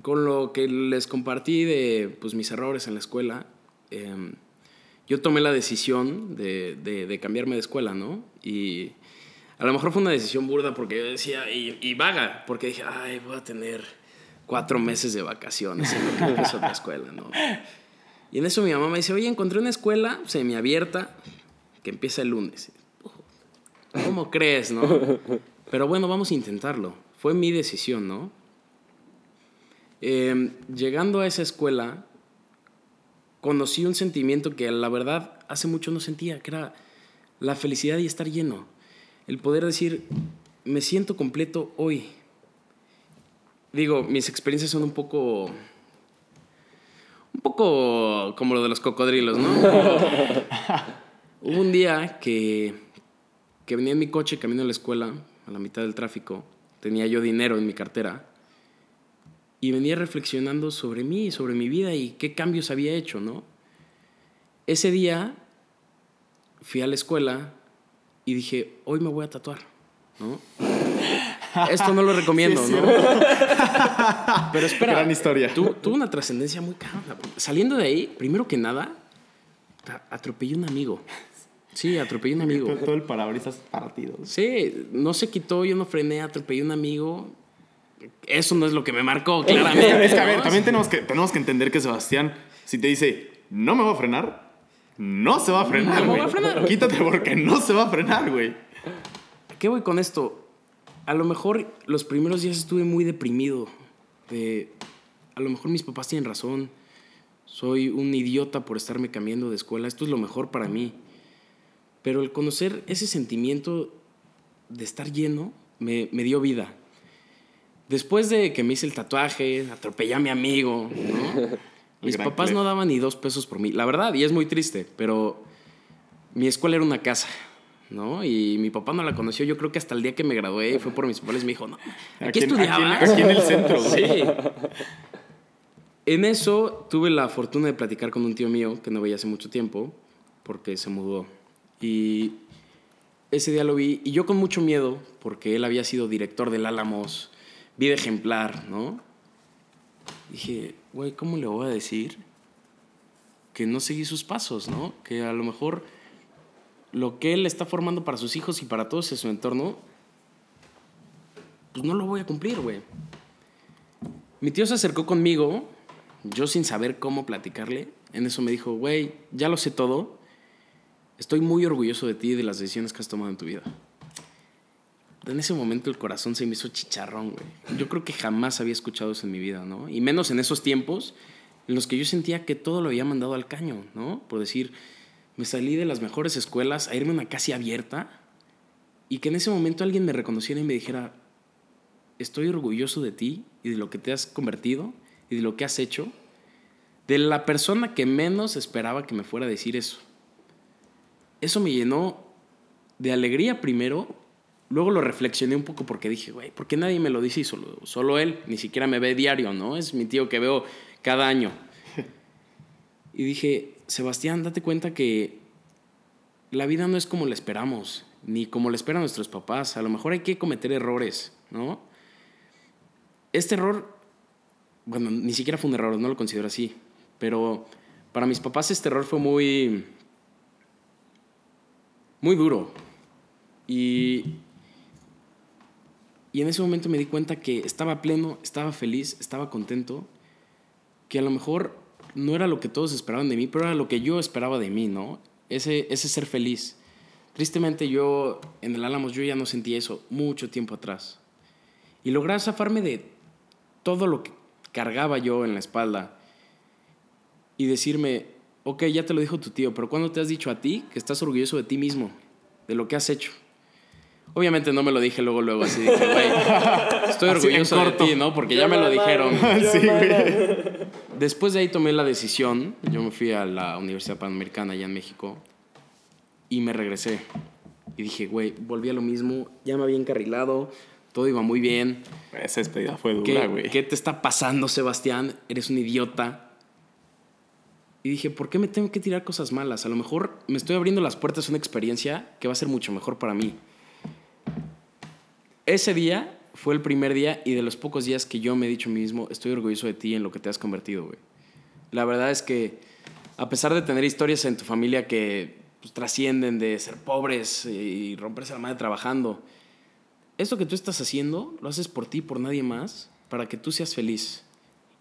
con 0.03 0.25
lo 0.25 0.53
que 0.53 0.67
les 0.69 1.07
compartí 1.07 1.65
de 1.65 2.17
pues, 2.21 2.35
mis 2.35 2.51
errores 2.51 2.89
en 2.89 2.95
la 2.95 3.01
escuela, 3.01 3.47
em, 3.91 4.33
yo 5.07 5.21
tomé 5.21 5.41
la 5.41 5.53
decisión 5.53 6.35
de, 6.35 6.77
de- 6.83 7.07
de 7.07 7.21
cambiarme 7.21 7.55
de 7.57 7.61
escuela, 7.61 7.95
¿no? 7.95 8.25
Y 8.43 8.93
a 9.61 9.67
lo 9.67 9.75
mejor 9.75 9.93
fue 9.93 10.01
una 10.01 10.11
decisión 10.11 10.47
burda 10.47 10.73
porque 10.73 10.97
yo 10.97 11.05
decía, 11.05 11.51
y, 11.51 11.95
vaga, 11.95 12.45
porque 12.47 12.69
dije, 12.69 12.83
ay, 12.83 13.21
voy 13.21 13.37
a 13.37 13.45
tener 13.45 13.85
cuatro 14.47 14.79
meses 14.79 15.13
de 15.13 15.21
vacaciones 15.21 15.93
en 15.93 16.07
lo 16.07 16.17
que 16.17 16.25
empiezo 16.25 16.57
otra 16.57 16.73
escuela, 16.73 17.13
¿no? 17.13 17.31
Y 18.33 18.39
en 18.39 18.47
eso 18.47 18.63
mi 18.63 18.73
mamá 18.73 18.89
me 18.89 18.97
dice, 18.97 19.13
oye, 19.13 19.29
encontré 19.29 19.59
una 19.59 19.69
escuela 19.69 20.19
semiabierta 20.25 21.15
que 21.83 21.91
empieza 21.91 22.23
el 22.23 22.29
lunes. 22.29 22.73
¿Cómo 24.07 24.31
crees, 24.31 24.73
no? 24.73 25.19
Pero 25.71 25.87
bueno, 25.87 26.09
vamos 26.09 26.31
a 26.31 26.35
intentarlo. 26.35 26.95
Fue 27.19 27.35
mi 27.35 27.51
decisión, 27.53 28.09
¿no? 28.09 28.33
Eh, 30.01 30.53
llegando 30.75 31.21
a 31.21 31.27
esa 31.27 31.43
escuela, 31.43 32.07
conocí 33.43 33.85
un 33.85 33.95
sentimiento 33.95 34.57
que 34.57 34.71
la 34.71 34.89
verdad 34.89 35.39
hace 35.49 35.69
mucho 35.69 35.91
no 35.91 36.01
sentía, 36.01 36.41
que 36.41 36.51
era 36.51 36.75
la 37.41 37.57
felicidad 37.57 37.99
y 37.99 38.07
estar 38.07 38.27
lleno. 38.27 38.67
El 39.31 39.39
poder 39.39 39.65
decir, 39.65 40.03
me 40.65 40.81
siento 40.81 41.17
completo 41.17 41.73
hoy. 41.77 42.07
Digo, 43.73 44.03
mis 44.03 44.29
experiencias 44.29 44.73
son 44.73 44.83
un 44.83 44.91
poco... 44.91 45.45
Un 45.45 47.41
poco 47.41 48.35
como 48.35 48.57
lo 48.57 48.63
de 48.65 48.69
los 48.69 48.81
cocodrilos, 48.81 49.39
¿no? 49.39 49.49
Hubo 51.43 51.61
un 51.61 51.71
día 51.71 52.19
que, 52.19 52.75
que 53.67 53.77
venía 53.77 53.93
en 53.93 54.01
mi 54.01 54.09
coche 54.09 54.41
camino 54.41 54.63
a 54.63 54.65
la 54.65 54.73
escuela, 54.73 55.15
a 55.47 55.51
la 55.53 55.61
mitad 55.61 55.83
del 55.83 55.95
tráfico. 55.95 56.43
Tenía 56.81 57.07
yo 57.07 57.21
dinero 57.21 57.57
en 57.57 57.69
mi 57.69 57.73
cartera. 57.73 58.29
Y 59.61 59.71
venía 59.71 59.95
reflexionando 59.95 60.73
sobre 60.73 61.05
mí, 61.05 61.31
sobre 61.31 61.55
mi 61.55 61.69
vida 61.69 61.95
y 61.95 62.17
qué 62.19 62.35
cambios 62.35 62.73
había 62.73 62.95
hecho, 62.95 63.21
¿no? 63.21 63.45
Ese 64.67 64.91
día 64.91 65.37
fui 66.63 66.81
a 66.81 66.89
la 66.89 66.97
escuela 66.97 67.55
y 68.31 68.35
dije, 68.35 68.75
hoy 68.85 69.01
me 69.01 69.09
voy 69.09 69.25
a 69.25 69.31
tatuar, 69.31 69.59
¿no? 70.19 70.39
Esto 71.71 71.93
no 71.93 72.03
lo 72.03 72.13
recomiendo, 72.13 72.65
Sí, 72.65 72.73
¿no? 72.73 72.83
Pero 74.53 74.67
espera, 74.67 74.93
Gran 74.93 75.11
historia. 75.11 75.53
tu- 75.53 75.75
tuvo 75.75 75.95
una 75.97 76.09
trascendencia 76.09 76.61
muy 76.61 76.75
cabrona. 76.75 77.17
Saliendo 77.37 77.77
de 77.77 77.85
ahí, 77.85 78.15
primero 78.19 78.47
que 78.47 78.57
nada, 78.57 78.93
atropellé 80.11 80.55
un 80.57 80.65
amigo. 80.65 81.01
Sí, 81.73 81.99
atropellé 81.99 82.35
un 82.37 82.43
amigo. 82.43 82.67
Todo, 82.69 82.77
todo 82.79 82.95
el 82.95 83.03
parabrisas 83.03 83.57
partido. 83.71 84.17
Sí, 84.25 84.87
no 84.93 85.13
se 85.15 85.29
quitó, 85.29 85.65
yo 85.65 85.75
no 85.77 85.87
frené, 85.87 86.21
atropellé 86.23 86.63
un 86.63 86.71
amigo. 86.71 87.29
Eso 88.27 88.55
no 88.55 88.67
es 88.67 88.73
lo 88.73 88.85
que 88.85 88.93
me 88.93 89.03
marcó, 89.03 89.45
claramente. 89.45 90.05
Es 90.05 90.15
que, 90.15 90.21
a 90.21 90.25
ver, 90.25 90.37
¿no? 90.39 90.43
también 90.43 90.65
tenemos 90.65 90.89
que, 90.89 90.99
tenemos 90.99 91.33
que 91.33 91.39
entender 91.39 91.71
que 91.71 91.81
Sebastián, 91.81 92.35
si 92.65 92.79
te 92.79 92.87
dice, 92.87 93.31
no 93.51 93.75
me 93.75 93.83
voy 93.83 93.93
a 93.95 93.97
frenar, 93.97 94.50
no 94.99 95.41
se 95.41 95.53
va 95.53 95.63
a 95.63 95.65
frenar, 95.65 96.03
No 96.05 96.13
güey. 96.13 96.21
a 96.21 96.29
frenar. 96.29 96.65
Quítate 96.67 96.97
porque 96.99 97.35
no 97.37 97.61
se 97.61 97.73
va 97.73 97.85
a 97.85 97.91
frenar, 97.91 98.31
güey. 98.31 98.55
¿Qué 99.59 99.69
voy 99.69 99.83
con 99.83 99.99
esto? 99.99 100.49
A 101.07 101.15
lo 101.15 101.25
mejor 101.25 101.73
los 101.87 102.05
primeros 102.05 102.43
días 102.43 102.57
estuve 102.59 102.85
muy 102.85 103.05
deprimido. 103.05 103.69
De, 104.31 104.73
a 105.35 105.41
lo 105.41 105.51
mejor 105.51 105.71
mis 105.71 105.83
papás 105.83 106.09
tienen 106.09 106.25
razón. 106.29 106.71
Soy 107.47 107.89
un 107.89 108.15
idiota 108.15 108.65
por 108.65 108.77
estarme 108.77 109.11
cambiando 109.11 109.51
de 109.51 109.57
escuela. 109.57 109.89
Esto 109.89 110.05
es 110.05 110.11
lo 110.11 110.19
mejor 110.19 110.51
para 110.51 110.69
mí. 110.69 110.93
Pero 112.03 112.23
el 112.23 112.33
conocer 112.33 112.83
ese 112.87 113.07
sentimiento 113.07 113.93
de 114.69 114.85
estar 114.85 115.13
lleno 115.13 115.53
me, 115.79 116.09
me 116.13 116.23
dio 116.23 116.41
vida. 116.41 116.75
Después 117.89 118.29
de 118.29 118.53
que 118.53 118.63
me 118.63 118.75
hice 118.75 118.87
el 118.87 118.95
tatuaje, 118.95 119.67
atropellé 119.73 120.15
a 120.15 120.21
mi 120.21 120.29
amigo, 120.29 120.89
¿no? 120.95 121.49
Mis 122.03 122.17
papás 122.17 122.47
Clef. 122.47 122.57
no 122.57 122.65
daban 122.65 122.89
ni 122.89 122.99
dos 122.99 123.17
pesos 123.17 123.47
por 123.47 123.59
mí. 123.59 123.73
La 123.73 123.85
verdad, 123.85 124.15
y 124.15 124.25
es 124.25 124.33
muy 124.33 124.47
triste, 124.47 124.87
pero 124.97 125.43
mi 126.35 126.47
escuela 126.47 126.77
era 126.77 126.85
una 126.85 127.03
casa, 127.03 127.29
¿no? 127.91 128.25
Y 128.25 128.57
mi 128.59 128.71
papá 128.71 128.93
no 128.93 129.03
la 129.03 129.15
conoció. 129.15 129.45
Yo 129.45 129.57
creo 129.59 129.71
que 129.71 129.79
hasta 129.79 129.95
el 129.95 130.03
día 130.03 130.15
que 130.15 130.25
me 130.25 130.35
gradué 130.35 130.79
fue 130.79 130.93
por 130.93 131.07
mis 131.07 131.21
papás. 131.21 131.45
Me 131.45 131.49
dijo, 131.53 131.67
no, 131.69 131.77
aquí, 132.21 132.39
en- 132.39 132.45
estudiabas. 132.51 133.03
Aquí 133.03 133.13
aquí 133.13 133.23
en 133.23 133.31
el 133.31 133.43
centro. 133.43 133.81
Sí. 133.83 134.23
En 136.07 136.25
eso 136.25 136.87
tuve 136.91 137.11
la 137.11 137.29
fortuna 137.29 137.67
de 137.67 137.75
platicar 137.75 138.11
con 138.11 138.25
un 138.25 138.35
tío 138.35 138.49
mío 138.49 138.81
que 138.83 138.91
no 138.91 139.01
veía 139.01 139.17
hace 139.17 139.27
mucho 139.27 139.51
tiempo, 139.51 139.93
porque 140.43 140.77
se 140.77 140.91
mudó. 140.91 141.27
Y 141.81 142.33
ese 143.31 143.53
día 143.53 143.63
lo 143.65 143.75
vi, 143.75 144.01
y 144.05 144.11
yo 144.13 144.27
con 144.27 144.37
mucho 144.39 144.61
miedo, 144.61 144.99
porque 145.21 145.55
él 145.55 145.65
había 145.65 145.85
sido 145.85 146.09
director 146.09 146.51
del 146.51 146.67
Álamos, 146.67 147.31
vida 147.77 147.95
ejemplar, 147.95 148.65
¿no? 148.69 149.01
Dije, 150.31 150.75
güey, 150.93 151.13
¿cómo 151.13 151.37
le 151.37 151.47
voy 151.47 151.67
a 151.67 151.71
decir 151.71 152.19
que 153.55 153.67
no 153.67 153.81
seguí 153.81 154.05
sus 154.05 154.25
pasos, 154.25 154.69
¿no? 154.69 154.95
Que 155.05 155.23
a 155.23 155.33
lo 155.33 155.45
mejor 155.45 155.85
lo 156.93 157.19
que 157.19 157.33
él 157.33 157.47
está 157.47 157.67
formando 157.67 158.05
para 158.05 158.17
sus 158.17 158.37
hijos 158.37 158.63
y 158.63 158.65
para 158.65 158.89
todos 158.89 159.11
en 159.13 159.19
su 159.19 159.29
entorno, 159.29 159.79
pues 161.73 161.85
no 161.85 161.95
lo 161.95 162.07
voy 162.07 162.21
a 162.21 162.27
cumplir, 162.27 162.61
güey. 162.61 162.83
Mi 164.41 164.51
tío 164.51 164.67
se 164.67 164.75
acercó 164.75 165.07
conmigo, 165.07 165.69
yo 166.25 166.47
sin 166.47 166.65
saber 166.65 166.99
cómo 166.99 167.27
platicarle. 167.27 167.93
En 168.13 168.27
eso 168.27 168.43
me 168.43 168.51
dijo, 168.51 168.73
güey, 168.73 169.15
ya 169.31 169.49
lo 169.49 169.57
sé 169.57 169.71
todo. 169.71 170.19
Estoy 171.19 171.41
muy 171.41 171.67
orgulloso 171.67 172.07
de 172.07 172.15
ti 172.15 172.33
y 172.33 172.35
de 172.35 172.43
las 172.43 172.59
decisiones 172.59 172.93
que 172.93 173.01
has 173.03 173.09
tomado 173.09 173.31
en 173.31 173.37
tu 173.37 173.45
vida. 173.45 173.63
En 175.27 175.39
ese 175.39 175.53
momento 175.53 175.91
el 175.91 175.99
corazón 175.99 176.35
se 176.35 176.47
me 176.47 176.53
hizo 176.53 176.69
chicharrón, 176.69 177.31
güey. 177.33 177.79
Yo 177.79 177.89
creo 177.89 178.05
que 178.05 178.13
jamás 178.13 178.61
había 178.61 178.73
escuchado 178.73 179.13
eso 179.13 179.27
en 179.27 179.33
mi 179.33 179.39
vida, 179.39 179.65
¿no? 179.65 179.89
Y 179.89 180.01
menos 180.01 180.31
en 180.31 180.39
esos 180.39 180.63
tiempos 180.63 181.15
en 181.69 181.75
los 181.75 181.87
que 181.87 181.99
yo 181.99 182.05
sentía 182.05 182.45
que 182.45 182.55
todo 182.55 182.81
lo 182.81 182.89
había 182.89 183.05
mandado 183.05 183.35
al 183.35 183.47
caño, 183.47 183.85
¿no? 183.95 184.23
Por 184.29 184.41
decir, 184.41 184.73
me 185.37 185.45
salí 185.45 185.77
de 185.77 185.85
las 185.85 186.01
mejores 186.01 186.37
escuelas 186.37 186.89
a 186.89 186.97
irme 186.97 187.11
a 187.11 187.15
una 187.15 187.29
casa 187.29 187.55
abierta 187.55 188.21
y 189.09 189.19
que 189.19 189.29
en 189.29 189.37
ese 189.37 189.51
momento 189.51 189.85
alguien 189.85 190.05
me 190.05 190.13
reconociera 190.13 190.61
y 190.61 190.65
me 190.65 190.75
dijera, 190.75 191.15
estoy 192.19 192.49
orgulloso 192.49 193.03
de 193.03 193.13
ti 193.13 193.45
y 193.63 193.71
de 193.71 193.77
lo 193.77 193.91
que 193.91 193.99
te 193.99 194.13
has 194.13 194.27
convertido 194.27 194.93
y 195.29 195.37
de 195.37 195.43
lo 195.43 195.57
que 195.57 195.65
has 195.65 195.79
hecho, 195.79 196.13
de 197.07 197.19
la 197.19 197.45
persona 197.45 197.95
que 197.95 198.07
menos 198.07 198.57
esperaba 198.57 199.07
que 199.07 199.15
me 199.15 199.25
fuera 199.25 199.47
a 199.47 199.49
decir 199.49 199.77
eso. 199.77 199.99
Eso 201.41 201.61
me 201.61 201.73
llenó 201.73 202.25
de 202.99 203.13
alegría 203.13 203.61
primero, 203.61 204.15
luego 204.71 204.91
lo 204.91 205.01
reflexioné 205.01 205.57
un 205.57 205.65
poco 205.65 205.85
porque 205.85 206.09
dije, 206.09 206.33
güey, 206.33 206.51
¿por 206.51 206.67
qué 206.67 206.77
nadie 206.77 206.99
me 206.99 207.11
lo 207.11 207.21
dice 207.21 207.41
y 207.41 207.45
solo, 207.45 207.79
solo 207.83 208.19
él? 208.19 208.41
Ni 208.47 208.57
siquiera 208.57 208.87
me 208.87 208.99
ve 208.99 209.15
diario, 209.15 209.53
¿no? 209.53 209.77
Es 209.77 209.93
mi 209.93 210.07
tío 210.07 210.29
que 210.29 210.39
veo 210.39 210.65
cada 211.03 211.29
año. 211.29 211.53
Y 213.13 213.25
dije, 213.25 213.75
Sebastián, 213.89 214.45
date 214.45 214.63
cuenta 214.63 214.95
que 214.95 215.41
la 216.53 216.67
vida 216.67 216.87
no 216.87 216.97
es 216.97 217.07
como 217.07 217.27
la 217.27 217.35
esperamos, 217.35 218.07
ni 218.25 218.47
como 218.47 218.71
la 218.71 218.77
esperan 218.77 219.03
nuestros 219.03 219.27
papás. 219.29 219.77
A 219.77 219.83
lo 219.83 219.89
mejor 219.89 220.13
hay 220.13 220.21
que 220.21 220.39
cometer 220.39 220.71
errores, 220.71 221.33
¿no? 221.51 221.81
Este 223.33 223.57
error, 223.57 223.93
bueno, 224.87 225.11
ni 225.11 225.33
siquiera 225.33 225.59
fue 225.59 225.69
un 225.69 225.75
error, 225.75 225.99
no 225.99 226.09
lo 226.09 226.17
considero 226.17 226.47
así, 226.47 226.77
pero 227.19 227.67
para 228.13 228.27
mis 228.27 228.39
papás 228.39 228.71
este 228.71 228.89
error 228.89 229.05
fue 229.05 229.19
muy, 229.19 229.85
muy 232.21 232.37
duro. 232.37 232.73
Y, 233.67 234.37
y 236.33 236.43
en 236.43 236.49
ese 236.49 236.63
momento 236.63 236.89
me 236.89 236.99
di 236.99 237.07
cuenta 237.07 237.37
que 237.37 237.59
estaba 237.59 238.03
pleno, 238.03 238.39
estaba 238.43 238.73
feliz, 238.73 239.17
estaba 239.21 239.51
contento, 239.51 240.07
que 241.09 241.19
a 241.19 241.23
lo 241.23 241.31
mejor 241.31 241.77
no 242.15 242.35
era 242.35 242.47
lo 242.47 242.61
que 242.61 242.69
todos 242.69 242.93
esperaban 242.93 243.29
de 243.29 243.37
mí, 243.37 243.47
pero 243.47 243.65
era 243.65 243.75
lo 243.75 243.89
que 243.89 244.01
yo 244.01 244.19
esperaba 244.19 244.59
de 244.59 244.71
mí, 244.71 244.87
¿no? 244.87 245.19
Ese, 245.49 245.89
ese 245.91 246.09
ser 246.09 246.27
feliz. 246.27 246.77
Tristemente 247.35 247.89
yo 247.89 248.41
en 248.63 248.75
el 248.75 248.85
Álamos 248.85 249.13
yo 249.13 249.23
ya 249.23 249.35
no 249.35 249.47
sentí 249.47 249.75
eso 249.75 250.05
mucho 250.11 250.51
tiempo 250.51 250.75
atrás. 250.75 251.19
Y 252.05 252.13
lograr 252.13 252.41
zafarme 252.41 252.81
de 252.81 253.05
todo 253.83 254.07
lo 254.07 254.23
que 254.23 254.33
cargaba 254.73 255.19
yo 255.19 255.45
en 255.45 255.55
la 255.55 255.59
espalda 255.59 256.17
y 257.57 257.67
decirme, 257.67 258.27
ok, 258.65 258.85
ya 258.85 259.05
te 259.05 259.15
lo 259.15 259.21
dijo 259.21 259.39
tu 259.39 259.51
tío, 259.51 259.75
pero 259.75 259.89
¿cuándo 259.89 260.13
te 260.13 260.21
has 260.21 260.29
dicho 260.29 260.51
a 260.51 260.61
ti 260.61 260.85
que 260.93 260.99
estás 260.99 261.23
orgulloso 261.23 261.57
de 261.57 261.65
ti 261.65 261.77
mismo, 261.77 262.11
de 262.69 262.75
lo 262.75 262.89
que 262.89 262.97
has 262.97 263.11
hecho? 263.11 263.33
Obviamente 264.35 264.73
no 264.73 264.83
me 264.83 264.93
lo 264.93 265.01
dije 265.01 265.23
luego, 265.23 265.43
luego, 265.43 265.65
así 265.65 265.81
dije, 265.81 265.97
güey, 265.97 266.29
estoy 267.09 267.31
Así 267.31 267.47
orgulloso 267.47 267.85
de 267.85 267.93
ti, 267.93 268.15
¿no? 268.17 268.33
Porque 268.33 268.55
ya 268.57 268.69
me 268.69 268.77
lo 268.77 268.89
dijeron. 268.89 269.35
Sí, 269.73 269.79
güey. 269.79 270.89
Después 271.19 271.53
de 271.53 271.61
ahí 271.61 271.69
tomé 271.69 271.93
la 271.93 272.05
decisión, 272.05 272.77
yo 272.91 273.03
me 273.03 273.11
fui 273.11 273.33
a 273.33 273.45
la 273.45 273.77
Universidad 273.77 274.19
Panamericana 274.19 274.73
allá 274.73 274.85
en 274.85 274.95
México 274.95 275.37
y 276.49 276.61
me 276.61 276.73
regresé. 276.73 277.21
Y 277.97 278.05
dije, 278.05 278.27
güey, 278.27 278.55
volví 278.59 278.89
a 278.89 278.93
lo 278.93 279.03
mismo, 279.03 279.51
ya 279.65 279.77
me 279.77 279.83
había 279.83 279.97
encarrilado, 279.97 280.71
todo 281.13 281.29
iba 281.29 281.43
muy 281.43 281.61
bien. 281.61 282.03
Esa 282.33 282.61
despedida 282.61 282.97
fue 282.97 283.15
dura, 283.15 283.25
¿Qué, 283.25 283.47
güey. 283.49 283.71
¿Qué 283.71 283.83
te 283.83 283.95
está 283.95 284.23
pasando, 284.23 284.69
Sebastián? 284.69 285.35
Eres 285.49 285.71
un 285.71 285.79
idiota. 285.79 286.53
Y 288.03 288.11
dije, 288.11 288.31
¿por 288.31 288.49
qué 288.49 288.59
me 288.59 288.69
tengo 288.69 288.91
que 288.91 289.01
tirar 289.01 289.25
cosas 289.25 289.53
malas? 289.53 289.85
A 289.85 289.89
lo 289.89 289.97
mejor 289.97 290.39
me 290.47 290.57
estoy 290.57 290.77
abriendo 290.77 291.01
las 291.01 291.17
puertas 291.17 291.49
a 291.49 291.51
una 291.51 291.59
experiencia 291.59 292.37
que 292.41 292.49
va 292.49 292.53
a 292.53 292.55
ser 292.55 292.69
mucho 292.69 292.93
mejor 292.93 293.19
para 293.19 293.35
mí. 293.35 293.57
Ese 295.71 295.95
día 295.95 296.37
fue 296.53 296.75
el 296.75 296.83
primer 296.83 297.15
día 297.15 297.43
y 297.45 297.55
de 297.55 297.63
los 297.63 297.77
pocos 297.77 298.05
días 298.05 298.27
que 298.27 298.41
yo 298.41 298.57
me 298.57 298.67
he 298.67 298.69
dicho 298.69 298.91
a 298.91 298.93
mí 298.93 298.99
mismo, 298.99 299.29
estoy 299.31 299.53
orgulloso 299.53 299.87
de 299.87 299.95
ti 299.95 300.17
en 300.17 300.25
lo 300.25 300.33
que 300.33 300.41
te 300.41 300.49
has 300.49 300.59
convertido, 300.59 301.05
güey. 301.05 301.19
La 301.93 302.05
verdad 302.05 302.33
es 302.33 302.43
que 302.43 302.81
a 303.37 303.49
pesar 303.49 303.73
de 303.73 303.81
tener 303.83 304.03
historias 304.03 304.45
en 304.47 304.57
tu 304.57 304.65
familia 304.65 305.07
que 305.07 305.59
pues, 305.81 305.95
trascienden 305.95 306.59
de 306.59 306.77
ser 306.81 306.97
pobres 306.97 307.67
y 307.67 308.17
romperse 308.17 308.53
la 308.53 308.59
madre 308.59 308.79
trabajando, 308.79 309.45
esto 310.39 310.59
que 310.59 310.67
tú 310.67 310.75
estás 310.75 311.01
haciendo 311.01 311.57
lo 311.63 311.69
haces 311.69 311.87
por 311.87 312.05
ti, 312.05 312.21
por 312.21 312.41
nadie 312.41 312.65
más, 312.65 313.09
para 313.29 313.49
que 313.49 313.57
tú 313.57 313.71
seas 313.71 313.95
feliz. 313.95 314.43